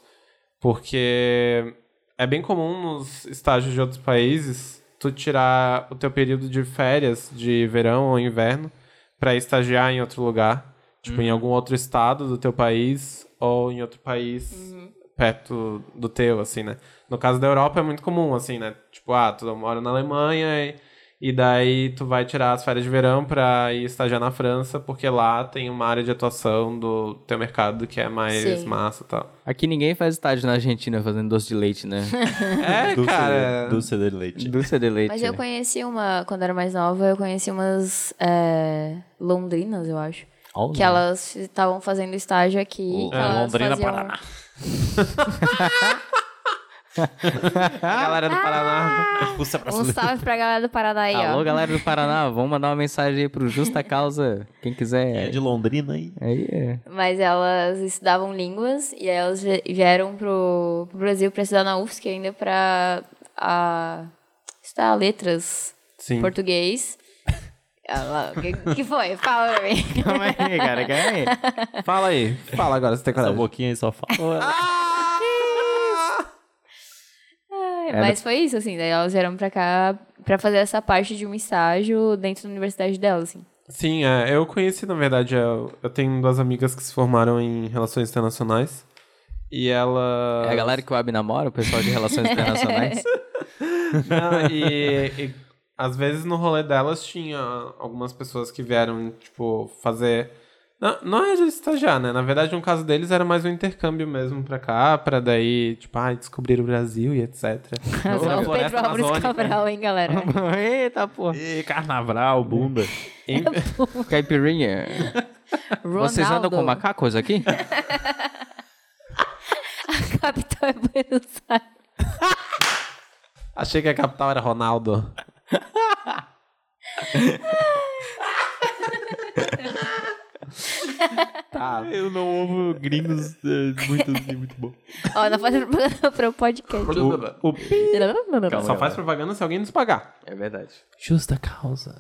Porque 0.65 1.75
é 2.17 2.27
bem 2.27 2.41
comum 2.41 2.81
nos 2.81 3.27
estágios 3.27 3.75
de 3.75 3.79
outros 3.79 3.99
países 3.99 4.83
tu 4.99 5.13
tirar 5.13 5.87
o 5.91 5.95
teu 5.95 6.11
período 6.11 6.49
de 6.49 6.65
férias 6.65 7.31
de 7.31 7.67
verão 7.67 8.05
ou 8.05 8.19
inverno 8.19 8.73
pra 9.21 9.35
estagiar 9.35 9.93
em 9.93 10.01
outro 10.01 10.23
lugar. 10.23 10.75
Tipo, 11.03 11.21
em 11.21 11.29
algum 11.29 11.49
outro 11.49 11.75
estado 11.75 12.27
do 12.27 12.39
teu 12.39 12.51
país 12.51 13.29
ou 13.39 13.71
em 13.71 13.83
outro 13.83 14.01
país 14.01 14.75
perto 15.15 15.85
do 15.95 16.09
teu, 16.09 16.41
assim, 16.41 16.63
né? 16.63 16.79
No 17.11 17.19
caso 17.19 17.39
da 17.39 17.47
Europa 17.47 17.81
é 17.81 17.83
muito 17.83 18.03
comum, 18.03 18.35
assim, 18.35 18.59
né? 18.59 18.75
Tipo, 18.91 19.13
ah, 19.13 19.33
tu 19.33 19.45
mora 19.55 19.83
na 19.83 19.91
Alemanha 19.91 20.65
e, 20.65 20.77
e 21.21 21.33
daí 21.33 21.91
tu 21.91 22.05
vai 22.05 22.25
tirar 22.25 22.53
as 22.53 22.65
férias 22.65 22.85
de 22.85 22.91
verão 22.91 23.25
pra 23.25 23.73
ir 23.73 23.85
estagiar 23.85 24.21
na 24.21 24.31
França, 24.31 24.79
porque 24.79 25.09
lá 25.09 25.43
tem 25.45 25.71
uma 25.71 25.87
área 25.87 26.03
de 26.03 26.11
atuação 26.11 26.79
do 26.79 27.15
teu 27.27 27.39
mercado 27.39 27.87
que 27.87 28.01
é 28.01 28.09
mais 28.09 28.35
Sim. 28.61 28.67
massa 28.67 29.05
e 29.05 29.07
tal. 29.07 29.33
Aqui 29.47 29.67
ninguém 29.67 29.95
faz 29.95 30.15
estágio 30.15 30.47
na 30.47 30.55
Argentina 30.55 31.03
fazendo 31.03 31.29
doce 31.29 31.49
de 31.49 31.55
leite, 31.55 31.87
né? 31.87 32.03
É, 32.63 32.95
Do 32.95 33.07
cara. 33.07 33.63
CD, 33.63 33.75
do 33.75 33.83
CD 33.83 34.11
de 34.11 34.17
leite. 34.17 34.49
Doce 34.49 34.79
de 34.79 34.91
leite. 34.91 35.09
Mas 35.09 35.23
eu 35.23 35.35
conheci 35.35 35.83
uma, 35.85 36.25
quando 36.27 36.43
era 36.43 36.53
mais 36.53 36.75
nova, 36.75 37.07
eu 37.07 37.17
conheci 37.17 37.51
umas 37.51 38.13
é, 38.19 38.97
londrinas, 39.21 39.89
eu 39.89 39.97
acho. 39.99 40.27
Que 40.75 40.83
elas 40.85 41.35
estavam 41.35 41.81
fazendo 41.81 42.15
estágio 42.15 42.61
aqui. 42.61 43.09
que 43.11 43.17
É, 43.17 43.19
elas 43.21 43.53
Londrina, 43.53 43.71
faziam- 43.71 43.91
Paraná. 43.91 44.19
Galera 47.83 48.29
do 48.29 48.37
Paraná. 48.37 49.07
Pra 49.63 49.75
Um 49.75 49.85
salve 49.85 50.19
pra 50.23 50.37
galera 50.37 50.61
do 50.63 50.69
Paraná 50.69 51.03
aí, 51.03 51.15
Alô, 51.15 51.41
ó. 51.41 51.45
galera 51.45 51.73
do 51.73 51.81
Paraná, 51.81 52.29
vamos 52.31 52.51
mandar 52.51 52.69
uma 52.69 52.77
mensagem 52.77 53.23
aí 53.23 53.29
pro 53.29 53.49
Justa 53.49 53.83
Causa. 53.83 54.47
Quem 54.63 54.73
É 54.73 54.75
quiser. 54.75 55.31
de 55.31 55.39
Londrina 55.39 55.95
aí. 55.95 56.13
Aí 56.21 56.47
é. 56.51 56.79
Mas 56.89 57.19
elas 57.19 57.79
estudavam 57.81 58.33
línguas 58.35 58.93
e 58.93 59.09
aí 59.11 59.17
elas 59.17 59.43
vi- 59.43 59.63
vieram 59.67 60.15
pro, 60.17 60.87
pro 60.91 60.99
Brasil 60.99 61.31
pra 61.33 61.43
estudar 61.43 61.65
na 61.65 61.77
UFSC 61.79 62.09
ainda 62.09 62.33
pra 62.33 63.03
a, 63.37 64.05
estudar 64.63 64.95
letras 64.95 65.75
Sim. 65.99 66.21
português. 66.21 66.97
O 68.37 68.41
que, 68.41 68.53
que 68.77 68.85
foi? 68.85 69.15
Fala 69.17 69.53
pra 69.55 69.63
mim. 69.69 69.85
Calma 70.03 70.25
aí, 70.25 70.59
cara, 70.59 70.87
calma 70.87 71.11
aí. 71.11 71.25
Fala 71.85 72.07
aí. 72.09 72.35
Fala 72.57 72.77
agora, 72.77 72.97
você 72.97 73.03
tem 73.05 73.13
Essa 73.13 73.21
coragem. 73.21 73.37
boquinha 73.37 73.69
aí 73.71 73.77
só 73.77 73.93
fala. 73.93 74.41
É, 77.89 78.01
Mas 78.01 78.23
foi 78.23 78.37
isso, 78.37 78.57
assim. 78.57 78.77
Daí 78.77 78.89
elas 78.89 79.13
vieram 79.13 79.37
pra 79.37 79.51
cá 79.51 79.99
pra 80.25 80.39
fazer 80.39 80.59
essa 80.59 80.81
parte 80.81 81.17
de 81.17 81.27
um 81.27 81.35
estágio 81.35 82.17
dentro 82.17 82.45
da 82.45 82.49
universidade 82.51 82.99
delas, 82.99 83.25
assim. 83.25 83.45
Sim, 83.69 84.05
é, 84.05 84.35
eu 84.35 84.45
conheci, 84.45 84.85
na 84.85 84.95
verdade, 84.95 85.35
eu, 85.35 85.73
eu 85.83 85.89
tenho 85.89 86.21
duas 86.21 86.39
amigas 86.39 86.75
que 86.75 86.83
se 86.83 86.93
formaram 86.93 87.41
em 87.41 87.67
Relações 87.69 88.11
Internacionais. 88.11 88.85
E 89.51 89.69
ela. 89.69 90.45
É 90.47 90.53
a 90.53 90.55
galera 90.55 90.83
que 90.83 90.93
o 90.93 90.97
Ab 90.97 91.11
namora, 91.13 91.49
o 91.49 91.53
pessoal 91.53 91.81
de 91.83 91.91
Relações 91.91 92.29
Internacionais. 92.31 93.03
Não, 94.09 94.47
e, 94.51 95.07
e 95.17 95.35
às 95.79 95.97
vezes 95.97 96.25
no 96.25 96.37
rolê 96.37 96.63
delas 96.63 97.05
tinha 97.05 97.39
algumas 97.79 98.13
pessoas 98.13 98.51
que 98.51 98.63
vieram, 98.63 99.13
tipo, 99.13 99.71
fazer. 99.83 100.31
Não, 100.85 100.99
não 101.03 101.25
é 101.25 101.35
de 101.35 101.45
estagiar, 101.45 101.99
né? 101.99 102.13
Na 102.13 102.21
verdade, 102.21 102.53
no 102.53 102.61
caso 102.61 102.85
deles 102.85 103.11
era 103.11 103.25
mais 103.25 103.43
um 103.43 103.49
intercâmbio 103.49 104.07
mesmo 104.07 104.45
pra 104.45 104.59
cá, 104.59 104.99
pra 104.99 105.19
daí, 105.19 105.77
tipo, 105.77 105.99
ah, 105.99 106.13
descobrir 106.13 106.61
o 106.61 106.65
Brasil 106.65 107.15
e 107.15 107.23
etc. 107.23 107.43
O 108.05 108.21
Pedro 108.21 108.31
Álvares 108.31 108.75
amazônica. 108.75 109.21
Cabral, 109.23 109.67
hein, 109.67 109.81
galera? 109.81 110.13
Eita, 110.61 111.09
porra. 111.09 111.35
Ê, 111.39 111.63
carnaval, 111.63 112.45
bunda. 112.45 112.83
Em- 113.27 113.43
Caipirinha. 114.11 114.85
Vocês 115.83 116.31
andam 116.31 116.51
com 116.51 116.63
macacos 116.63 117.17
aqui? 117.17 117.43
A 119.89 120.19
capital 120.19 120.69
é 120.69 120.73
Buenos 120.75 121.27
Aires. 121.49 121.67
Achei 123.57 123.81
que 123.81 123.89
a 123.89 123.95
capital 123.95 124.33
era 124.33 124.41
Ronaldo. 124.41 125.11
Tá. 131.51 131.87
Eu 131.93 132.11
não 132.11 132.27
ouvo 132.27 132.75
gringos 132.79 133.35
é, 133.45 133.87
muito 133.89 134.11
assim, 134.11 134.37
muito 134.37 134.55
bom. 134.59 134.73
Ó, 135.15 135.31
não 135.31 135.39
faz 135.39 135.57
propaganda 135.57 136.11
pro 136.11 136.33
podcast. 136.33 136.99
O, 137.43 137.49
o... 137.49 138.63
Só 138.63 138.77
faz 138.77 138.95
propaganda 138.95 139.35
se 139.35 139.43
alguém 139.43 139.59
nos 139.59 139.71
pagar. 139.71 140.17
É 140.27 140.35
verdade. 140.35 140.75
Justa 140.99 141.37
causa. 141.37 141.95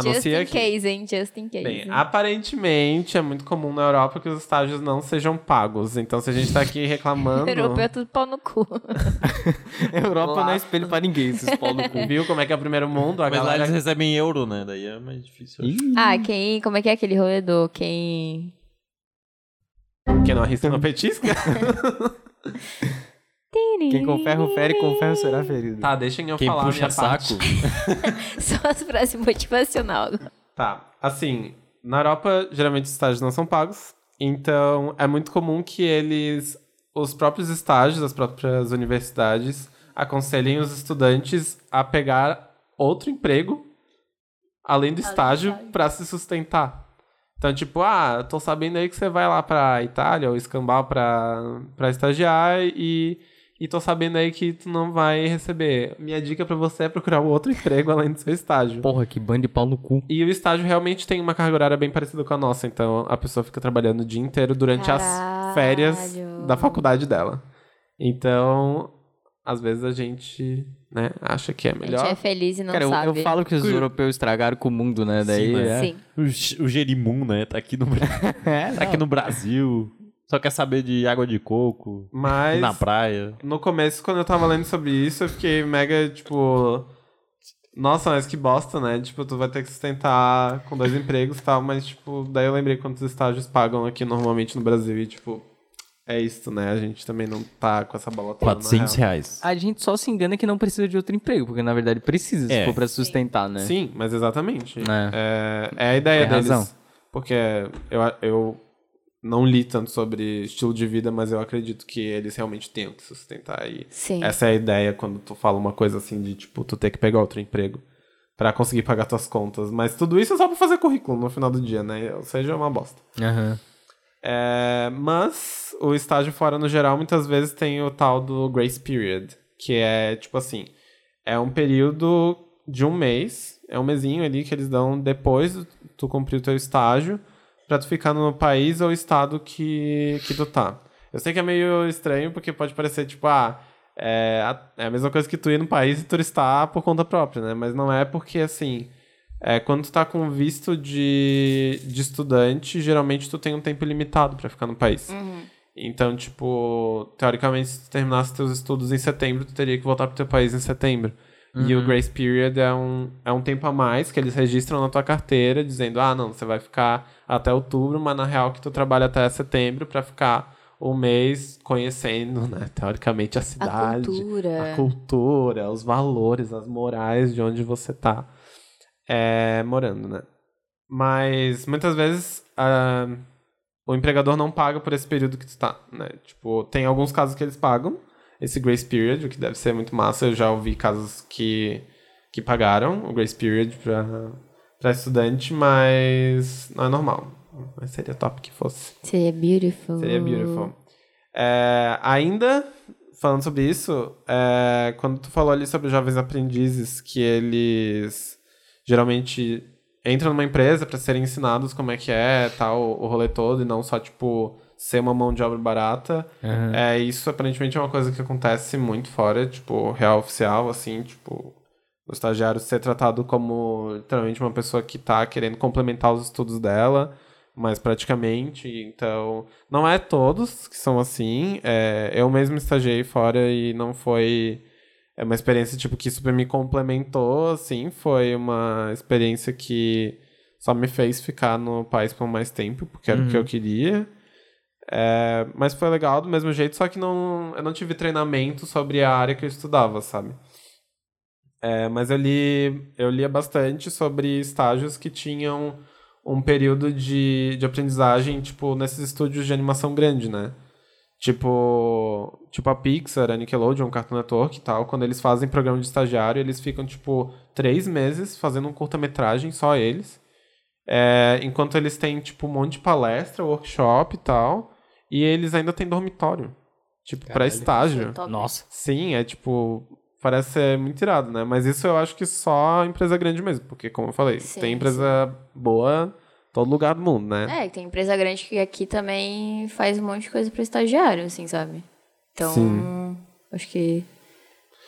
Just 0.00 0.08
Anuncia 0.08 0.38
in 0.38 0.42
aqui. 0.42 0.52
case, 0.52 0.88
hein? 0.88 1.06
Just 1.08 1.36
in 1.36 1.48
case. 1.48 1.64
Bem, 1.64 1.86
aparentemente 1.90 3.16
é 3.16 3.20
muito 3.20 3.44
comum 3.44 3.72
na 3.72 3.82
Europa 3.82 4.20
que 4.20 4.28
os 4.28 4.38
estágios 4.40 4.80
não 4.80 5.00
sejam 5.00 5.36
pagos. 5.36 5.96
Então, 5.96 6.20
se 6.20 6.30
a 6.30 6.32
gente 6.32 6.52
tá 6.52 6.60
aqui 6.60 6.84
reclamando. 6.86 7.48
Europeu 7.48 7.84
é 7.84 7.88
tudo 7.88 8.06
pau 8.06 8.26
no 8.26 8.38
cu. 8.38 8.66
Europa 9.92 10.44
não 10.44 10.50
é 10.50 10.56
espelho 10.56 10.88
pra 10.88 11.00
ninguém, 11.00 11.28
esses 11.30 11.54
pau 11.56 11.74
no 11.74 11.88
cu. 11.88 12.06
Viu 12.06 12.24
como 12.26 12.40
é 12.40 12.46
que 12.46 12.52
é 12.52 12.56
o 12.56 12.58
primeiro 12.58 12.88
mundo? 12.88 13.22
A 13.22 13.30
Mas 13.30 13.38
lá 13.38 13.44
galera 13.44 13.64
eles 13.64 13.74
recebem 13.74 14.14
euro, 14.16 14.46
né? 14.46 14.64
Daí 14.66 14.86
é 14.86 14.98
mais 14.98 15.24
difícil. 15.24 15.64
ah, 15.96 16.16
quem... 16.18 16.60
Como 16.60 16.76
é 16.76 16.82
que 16.82 16.88
é 16.88 16.92
aquele 16.92 17.16
rolê 17.18 17.40
do 17.40 17.68
quem... 17.68 18.52
Quem 20.24 20.34
não 20.34 20.42
arrisca 20.42 20.68
não 20.70 20.80
petisca. 20.80 21.28
Quem 23.52 24.04
com 24.04 24.18
ferro 24.22 24.48
fere, 24.54 24.74
com 24.74 24.94
ferro 24.96 25.16
será 25.16 25.42
ferido. 25.42 25.80
tá, 25.80 25.96
deixem 25.96 26.28
eu 26.28 26.36
Quem 26.36 26.48
falar 26.48 26.62
a 26.62 26.64
puxa 26.66 26.78
minha 26.78 26.90
saco. 26.90 27.24
Só 28.38 28.68
as 28.68 28.82
frases 28.82 29.14
motivacional. 29.18 30.10
Tá, 30.54 30.90
assim, 31.00 31.54
na 31.82 32.00
Europa, 32.00 32.48
geralmente 32.52 32.84
os 32.84 32.90
estágios 32.90 33.20
não 33.20 33.30
são 33.30 33.46
pagos. 33.46 33.94
Então, 34.20 34.94
é 34.98 35.06
muito 35.06 35.30
comum 35.30 35.62
que 35.62 35.82
eles, 35.82 36.58
os 36.94 37.14
próprios 37.14 37.48
estágios, 37.48 38.02
as 38.02 38.12
próprias 38.12 38.72
universidades, 38.72 39.70
aconselhem 39.94 40.58
os 40.58 40.76
estudantes 40.76 41.58
a 41.70 41.82
pegar 41.82 42.50
outro 42.76 43.08
emprego 43.10 43.64
além 44.68 44.92
do 44.92 45.00
estágio 45.00 45.52
estágio. 45.52 45.72
para 45.72 45.88
se 45.88 46.04
sustentar. 46.04 46.86
Então, 47.38 47.54
tipo, 47.54 47.80
ah, 47.80 48.22
tô 48.28 48.38
sabendo 48.38 48.76
aí 48.76 48.88
que 48.88 48.96
você 48.96 49.08
vai 49.08 49.26
lá 49.26 49.42
pra 49.42 49.82
Itália 49.82 50.28
ou 50.28 50.36
escambau 50.36 50.84
pra, 50.84 51.60
pra 51.76 51.88
estagiar 51.88 52.60
e, 52.60 53.18
e 53.60 53.66
tô 53.66 53.80
sabendo 53.80 54.16
aí 54.18 54.30
que 54.30 54.52
tu 54.52 54.68
não 54.68 54.92
vai 54.92 55.26
receber. 55.26 55.96
Minha 55.98 56.20
dica 56.22 56.44
pra 56.46 56.54
você 56.56 56.84
é 56.84 56.88
procurar 56.88 57.20
um 57.20 57.26
outro 57.26 57.50
emprego 57.52 57.90
além 57.90 58.12
do 58.12 58.18
seu 58.20 58.32
estágio. 58.32 58.80
Porra, 58.80 59.04
que 59.06 59.18
bando 59.18 59.42
de 59.42 59.48
pau 59.48 59.66
no 59.66 59.76
cu. 59.76 60.02
E 60.08 60.22
o 60.24 60.28
estágio 60.28 60.64
realmente 60.66 61.06
tem 61.06 61.20
uma 61.20 61.34
carga 61.34 61.54
horária 61.54 61.76
bem 61.76 61.90
parecida 61.90 62.22
com 62.24 62.34
a 62.34 62.38
nossa, 62.38 62.66
então 62.66 63.04
a 63.08 63.16
pessoa 63.16 63.42
fica 63.44 63.60
trabalhando 63.60 64.00
o 64.02 64.04
dia 64.06 64.20
inteiro 64.20 64.54
durante 64.54 64.90
as 64.90 65.02
Caralho. 65.02 65.54
férias 65.54 66.16
da 66.46 66.56
faculdade 66.56 67.06
dela. 67.06 67.42
Então, 67.98 68.90
às 69.44 69.60
vezes 69.60 69.82
a 69.82 69.90
gente, 69.90 70.64
né, 70.92 71.10
acha 71.20 71.52
que 71.52 71.66
é 71.68 71.72
A 71.72 71.74
gente 71.74 71.82
melhor. 71.82 72.06
é 72.06 72.14
feliz 72.14 72.58
e 72.58 72.64
não 72.64 72.72
Cara, 72.72 72.84
eu, 72.84 72.88
sabe. 72.90 73.06
eu 73.08 73.22
falo 73.24 73.44
que 73.44 73.54
os 73.54 73.64
europeus 73.64 74.10
estragaram 74.10 74.56
com 74.56 74.68
o 74.68 74.72
mundo, 74.72 75.04
né? 75.04 75.24
Daí, 75.24 75.52
mas- 75.52 75.66
é. 75.66 75.80
Sim. 75.80 75.96
O, 76.16 76.64
o 76.64 76.68
Jerimum, 76.68 77.24
né? 77.24 77.44
Tá 77.44 77.58
aqui 77.58 77.76
no, 77.76 77.86
É, 78.46 78.72
tá 78.72 78.84
aqui 78.84 78.96
no 78.96 79.06
Brasil. 79.06 79.90
Só 80.30 80.38
quer 80.38 80.50
saber 80.50 80.82
de 80.82 81.06
água 81.06 81.26
de 81.26 81.38
coco. 81.38 82.08
Mas 82.12 82.60
na 82.60 82.74
praia. 82.74 83.34
no 83.42 83.58
começo, 83.58 84.02
quando 84.02 84.18
eu 84.18 84.24
tava 84.24 84.46
lendo 84.46 84.64
sobre 84.64 84.90
isso, 84.90 85.24
eu 85.24 85.28
fiquei 85.28 85.64
mega, 85.64 86.08
tipo. 86.10 86.84
Nossa, 87.76 88.10
mas 88.10 88.26
que 88.26 88.36
bosta, 88.36 88.80
né? 88.80 88.98
Tipo, 89.00 89.24
tu 89.24 89.36
vai 89.36 89.48
ter 89.48 89.62
que 89.62 89.68
sustentar 89.70 90.64
com 90.64 90.76
dois 90.76 90.92
empregos 90.92 91.38
e 91.38 91.42
tal, 91.42 91.62
mas, 91.62 91.86
tipo, 91.86 92.24
daí 92.28 92.46
eu 92.46 92.52
lembrei 92.52 92.76
quantos 92.76 93.02
estágios 93.02 93.46
pagam 93.46 93.86
aqui 93.86 94.04
normalmente 94.04 94.56
no 94.58 94.64
Brasil 94.64 94.98
e, 94.98 95.06
tipo, 95.06 95.40
é 96.04 96.20
isso, 96.20 96.50
né? 96.50 96.72
A 96.72 96.76
gente 96.76 97.06
também 97.06 97.28
não 97.28 97.40
tá 97.60 97.84
com 97.84 97.96
essa 97.96 98.10
bola 98.10 98.34
toda. 98.34 98.46
na 98.46 98.56
400 98.56 98.94
real. 98.96 99.10
reais. 99.10 99.40
A 99.44 99.54
gente 99.54 99.80
só 99.80 99.96
se 99.96 100.10
engana 100.10 100.36
que 100.36 100.44
não 100.46 100.58
precisa 100.58 100.88
de 100.88 100.96
outro 100.96 101.14
emprego, 101.14 101.46
porque 101.46 101.62
na 101.62 101.72
verdade 101.72 102.00
precisa, 102.00 102.48
se 102.48 102.52
É. 102.52 102.64
for 102.64 102.74
pra 102.74 102.88
sustentar, 102.88 103.48
né? 103.48 103.60
Sim, 103.60 103.92
mas 103.94 104.12
exatamente. 104.12 104.80
É. 104.80 105.10
É, 105.12 105.70
é 105.76 105.90
a 105.90 105.96
ideia 105.96 106.20
Tem 106.22 106.30
deles. 106.30 106.48
razão. 106.48 106.68
Porque 107.12 107.34
eu, 107.90 108.00
eu 108.22 108.60
não 109.22 109.44
li 109.44 109.64
tanto 109.64 109.90
sobre 109.90 110.42
estilo 110.42 110.72
de 110.72 110.86
vida, 110.86 111.10
mas 111.10 111.32
eu 111.32 111.40
acredito 111.40 111.84
que 111.86 112.00
eles 112.00 112.36
realmente 112.36 112.70
tenham 112.70 112.92
que 112.92 113.02
sustentar. 113.02 113.68
E 113.68 113.86
Sim. 113.90 114.22
essa 114.22 114.46
é 114.46 114.50
a 114.50 114.54
ideia 114.54 114.92
quando 114.92 115.18
tu 115.18 115.34
fala 115.34 115.58
uma 115.58 115.72
coisa 115.72 115.98
assim 115.98 116.22
de, 116.22 116.34
tipo, 116.34 116.64
tu 116.64 116.76
ter 116.76 116.90
que 116.90 116.98
pegar 116.98 117.20
outro 117.20 117.40
emprego 117.40 117.82
pra 118.36 118.52
conseguir 118.52 118.82
pagar 118.82 119.06
tuas 119.06 119.26
contas. 119.26 119.70
Mas 119.70 119.96
tudo 119.96 120.18
isso 120.20 120.34
é 120.34 120.36
só 120.36 120.46
pra 120.46 120.56
fazer 120.56 120.78
currículo 120.78 121.18
no 121.18 121.28
final 121.28 121.50
do 121.50 121.60
dia, 121.60 121.82
né? 121.82 122.14
Ou 122.14 122.22
seja, 122.22 122.52
é 122.52 122.54
uma 122.54 122.70
bosta. 122.70 123.02
Aham. 123.20 123.58
É, 124.22 124.90
mas 124.92 125.74
o 125.80 125.94
estágio 125.94 126.32
fora, 126.32 126.58
no 126.58 126.68
geral, 126.68 126.96
muitas 126.96 127.26
vezes 127.26 127.52
tem 127.52 127.82
o 127.82 127.90
tal 127.90 128.20
do 128.20 128.48
grace 128.48 128.78
period, 128.78 129.36
que 129.58 129.74
é 129.74 130.16
tipo 130.16 130.36
assim, 130.36 130.66
é 131.24 131.38
um 131.38 131.50
período 131.50 132.36
de 132.66 132.84
um 132.84 132.92
mês, 132.92 133.60
é 133.68 133.78
um 133.78 133.84
mesinho 133.84 134.24
ali 134.24 134.44
que 134.44 134.54
eles 134.54 134.68
dão 134.68 134.98
depois 134.98 135.54
de 135.54 135.66
tu 135.96 136.08
cumprir 136.08 136.36
o 136.36 136.42
teu 136.42 136.54
estágio, 136.54 137.20
pra 137.68 137.78
tu 137.78 137.86
ficar 137.86 138.14
no 138.14 138.32
país 138.32 138.80
ou 138.80 138.90
estado 138.90 139.38
que, 139.38 140.20
que 140.26 140.34
tu 140.34 140.46
tá. 140.46 140.80
Eu 141.12 141.20
sei 141.20 141.32
que 141.32 141.38
é 141.38 141.42
meio 141.42 141.86
estranho, 141.88 142.32
porque 142.32 142.52
pode 142.52 142.74
parecer 142.74 143.06
tipo, 143.06 143.26
ah, 143.26 143.60
é 143.96 144.42
a, 144.44 144.82
é 144.82 144.86
a 144.86 144.90
mesma 144.90 145.10
coisa 145.10 145.28
que 145.28 145.36
tu 145.36 145.50
ir 145.50 145.58
no 145.58 145.66
país 145.66 146.00
e 146.00 146.04
turistar 146.04 146.68
por 146.68 146.82
conta 146.82 147.04
própria, 147.04 147.42
né? 147.42 147.54
Mas 147.54 147.74
não 147.74 147.92
é 147.92 148.04
porque, 148.04 148.38
assim, 148.40 148.88
é, 149.40 149.60
quando 149.60 149.84
tu 149.84 149.92
tá 149.92 150.04
com 150.04 150.30
visto 150.30 150.76
de, 150.76 151.80
de 151.84 152.00
estudante, 152.00 152.80
geralmente 152.80 153.28
tu 153.30 153.38
tem 153.38 153.54
um 153.54 153.60
tempo 153.60 153.84
limitado 153.84 154.36
pra 154.36 154.48
ficar 154.48 154.66
no 154.66 154.74
país. 154.74 155.08
Então, 155.76 156.16
tipo, 156.16 157.12
teoricamente, 157.16 157.68
se 157.68 157.84
tu 157.86 157.90
terminasse 157.90 158.34
teus 158.34 158.50
estudos 158.50 158.90
em 158.90 158.98
setembro, 158.98 159.44
tu 159.44 159.54
teria 159.54 159.78
que 159.78 159.84
voltar 159.84 160.06
pro 160.08 160.16
teu 160.16 160.26
país 160.26 160.52
em 160.54 160.58
setembro. 160.58 161.12
E 161.66 161.74
o 161.74 161.84
Grace 161.84 162.10
Period 162.10 162.58
é 162.58 162.72
um, 162.72 163.10
é 163.24 163.32
um 163.32 163.40
tempo 163.40 163.66
a 163.66 163.72
mais 163.72 164.12
que 164.12 164.20
eles 164.20 164.34
registram 164.34 164.80
na 164.80 164.88
tua 164.88 165.02
carteira, 165.02 165.64
dizendo, 165.64 166.00
ah, 166.00 166.14
não, 166.14 166.32
você 166.32 166.44
vai 166.44 166.60
ficar 166.60 167.08
até 167.26 167.52
outubro, 167.52 167.98
mas 167.98 168.16
na 168.16 168.24
real 168.24 168.52
que 168.52 168.60
tu 168.60 168.70
trabalha 168.70 169.06
até 169.06 169.28
setembro 169.28 169.86
pra 169.86 170.02
ficar 170.02 170.54
um 170.80 170.94
mês 170.94 171.58
conhecendo, 171.64 172.46
né, 172.46 172.68
teoricamente, 172.74 173.36
a 173.38 173.40
A 173.40 173.44
cidade 173.44 174.06
cultura. 174.06 174.72
a 174.72 174.76
cultura, 174.76 175.70
os 175.70 175.82
valores, 175.82 176.52
as 176.52 176.66
morais 176.68 177.34
de 177.34 177.42
onde 177.42 177.62
você 177.64 177.92
tá 177.92 178.28
é, 179.08 179.62
morando, 179.64 180.06
né? 180.08 180.22
Mas 180.88 181.66
muitas 181.66 181.94
vezes 181.94 182.44
ah, 182.56 183.06
o 183.86 183.94
empregador 183.94 184.36
não 184.36 184.50
paga 184.50 184.80
por 184.80 184.92
esse 184.92 185.06
período 185.06 185.36
que 185.36 185.46
tu 185.46 185.56
tá, 185.58 185.80
né? 185.92 186.08
Tipo, 186.24 186.64
tem 186.64 186.84
alguns 186.86 187.10
casos 187.10 187.34
que 187.34 187.42
eles 187.42 187.56
pagam 187.56 187.98
esse 188.40 188.60
grace 188.60 188.84
period, 188.84 189.24
o 189.24 189.28
que 189.28 189.38
deve 189.38 189.56
ser 189.56 189.72
muito 189.72 189.94
massa. 189.94 190.26
Eu 190.26 190.34
já 190.34 190.50
ouvi 190.50 190.74
casos 190.74 191.20
que, 191.28 191.82
que 192.32 192.40
pagaram 192.40 193.08
o 193.08 193.12
grace 193.12 193.34
period 193.34 193.74
pra 194.80 194.90
estudante, 194.90 195.52
mas 195.52 196.70
não 196.74 196.84
é 196.84 196.88
normal. 196.88 197.32
Mas 197.76 197.90
seria 197.90 198.14
top 198.14 198.40
que 198.40 198.52
fosse. 198.52 198.94
Seria 199.02 199.32
beautiful. 199.32 199.98
Seria 199.98 200.20
beautiful. 200.20 200.72
É, 201.34 201.98
ainda, 202.02 202.64
falando 203.20 203.42
sobre 203.42 203.62
isso, 203.62 204.16
é, 204.28 204.94
quando 204.98 205.20
tu 205.20 205.30
falou 205.30 205.52
ali 205.52 205.66
sobre 205.66 205.88
jovens 205.88 206.16
aprendizes, 206.16 207.00
que 207.00 207.20
eles 207.20 208.38
geralmente 208.86 209.62
entram 210.04 210.30
numa 210.30 210.44
empresa 210.44 210.86
para 210.86 210.98
serem 210.98 211.22
ensinados 211.22 211.74
como 211.74 211.90
é 211.90 211.96
que 211.96 212.10
é, 212.10 212.48
tal, 212.56 212.80
o 213.00 213.06
rolê 213.06 213.28
todo, 213.28 213.62
e 213.62 213.64
não 213.64 213.82
só, 213.82 213.98
tipo, 213.98 214.58
ser 214.78 215.00
uma 215.00 215.12
mão 215.12 215.34
de 215.34 215.42
obra 215.42 215.58
barata. 215.58 216.24
É, 216.72 216.98
isso 216.98 217.28
aparentemente 217.28 217.76
é 217.76 217.80
uma 217.80 217.90
coisa 217.90 218.12
que 218.12 218.22
acontece 218.22 218.78
muito 218.78 219.08
fora, 219.08 219.44
tipo, 219.44 219.90
real 219.90 220.20
oficial, 220.20 220.68
assim, 220.70 221.02
tipo, 221.02 221.52
o 222.06 222.12
estagiário 222.12 222.60
ser 222.60 222.78
tratado 222.78 223.24
como 223.24 223.94
literalmente 223.96 224.40
uma 224.40 224.52
pessoa 224.52 224.82
que 224.82 224.96
tá 224.96 225.26
querendo 225.26 225.56
complementar 225.58 226.14
os 226.14 226.22
estudos 226.24 226.60
dela, 226.60 227.18
mas 227.56 227.78
praticamente, 227.78 228.68
então, 228.68 229.46
não 229.68 229.86
é 229.86 229.98
todos 229.98 230.68
que 230.68 230.76
são 230.76 231.00
assim, 231.00 231.60
é, 231.64 232.12
eu 232.14 232.30
mesmo 232.30 232.56
estagiei 232.56 233.02
fora 233.02 233.50
e 233.50 233.74
não 233.74 233.92
foi 233.92 234.62
é 235.16 235.24
uma 235.24 235.34
experiência, 235.34 235.76
tipo, 235.76 235.96
que 235.96 236.08
super 236.12 236.32
me 236.32 236.46
complementou, 236.46 237.50
assim, 237.50 237.90
foi 237.90 238.36
uma 238.36 238.90
experiência 238.92 239.52
que 239.52 240.16
só 240.60 240.72
me 240.72 240.86
fez 240.86 241.20
ficar 241.20 241.58
no 241.58 241.84
país 241.84 242.12
por 242.12 242.28
mais 242.28 242.52
tempo, 242.52 242.86
porque 242.86 243.10
era 243.10 243.20
o 243.20 243.28
que 243.28 243.36
eu 243.36 243.44
queria, 243.44 244.08
é, 244.90 245.46
mas 245.54 245.74
foi 245.74 245.88
legal 245.90 246.20
do 246.20 246.28
mesmo 246.28 246.52
jeito, 246.52 246.76
só 246.76 246.88
que 246.88 246.98
não, 246.98 247.54
eu 247.56 247.62
não 247.62 247.72
tive 247.72 247.94
treinamento 247.94 248.66
sobre 248.66 249.02
a 249.02 249.14
área 249.14 249.34
que 249.34 249.44
eu 249.44 249.48
estudava, 249.48 250.00
sabe? 250.00 250.34
É, 251.60 251.88
mas 251.88 252.10
eu 252.10 252.16
li, 252.16 252.92
eu 252.96 253.10
lia 253.10 253.28
bastante 253.28 253.90
sobre 253.90 254.38
estágios 254.40 254.96
que 254.96 255.10
tinham 255.10 255.78
um 256.24 256.40
período 256.40 256.92
de, 256.92 257.56
de 257.58 257.66
aprendizagem, 257.66 258.40
tipo, 258.40 258.74
nesses 258.74 258.98
estúdios 259.00 259.46
de 259.46 259.52
animação 259.52 259.94
grande, 259.94 260.28
né? 260.30 260.54
Tipo, 261.18 262.38
tipo 262.50 262.70
a 262.70 262.76
Pixar, 262.76 263.30
a 263.30 263.36
Nickelodeon, 263.36 263.90
Cartoon 263.90 264.16
Network 264.16 264.58
e 264.58 264.60
tal, 264.60 264.86
quando 264.86 265.02
eles 265.04 265.20
fazem 265.20 265.48
programa 265.48 265.80
de 265.80 265.86
estagiário, 265.86 266.40
eles 266.40 266.60
ficam, 266.60 266.86
tipo, 266.86 267.34
três 267.54 267.88
meses 267.88 268.36
fazendo 268.38 268.68
um 268.68 268.72
curta-metragem, 268.72 269.50
só 269.50 269.76
eles. 269.76 270.20
É, 270.86 271.40
enquanto 271.42 271.76
eles 271.76 271.96
têm, 271.98 272.20
tipo, 272.20 272.46
um 272.46 272.52
monte 272.52 272.72
de 272.72 272.78
palestra, 272.80 273.44
workshop 273.44 274.16
e 274.16 274.18
tal. 274.18 274.77
E 275.10 275.22
eles 275.22 275.54
ainda 275.54 275.72
têm 275.72 275.86
dormitório. 275.86 276.54
Tipo, 277.04 277.26
pra 277.26 277.46
estágio. 277.46 278.12
Top. 278.12 278.30
Nossa. 278.30 278.64
Sim, 278.68 279.14
é 279.14 279.24
tipo. 279.24 279.86
Parece 280.20 280.50
ser 280.50 280.78
muito 280.78 281.00
irado, 281.00 281.30
né? 281.30 281.44
Mas 281.44 281.64
isso 281.64 281.86
eu 281.86 281.96
acho 281.96 282.16
que 282.16 282.26
só 282.26 282.84
empresa 282.84 283.16
grande 283.16 283.40
mesmo. 283.40 283.64
Porque, 283.66 283.88
como 283.88 284.08
eu 284.08 284.12
falei, 284.12 284.40
Sim, 284.40 284.60
tem 284.60 284.72
empresa 284.74 285.34
boa 285.54 286.12
em 286.50 286.52
todo 286.52 286.68
lugar 286.68 286.94
do 286.94 287.00
mundo, 287.00 287.28
né? 287.28 287.64
É, 287.64 287.68
tem 287.68 287.84
empresa 287.84 288.16
grande 288.16 288.44
que 288.44 288.58
aqui 288.58 288.84
também 288.84 289.68
faz 289.68 289.98
um 289.98 290.04
monte 290.04 290.22
de 290.22 290.30
coisa 290.30 290.50
para 290.50 290.62
estagiário, 290.62 291.24
assim, 291.24 291.46
sabe? 291.46 291.84
Então, 292.32 292.52
Sim. 292.52 293.16
acho 293.52 293.68
que 293.68 294.04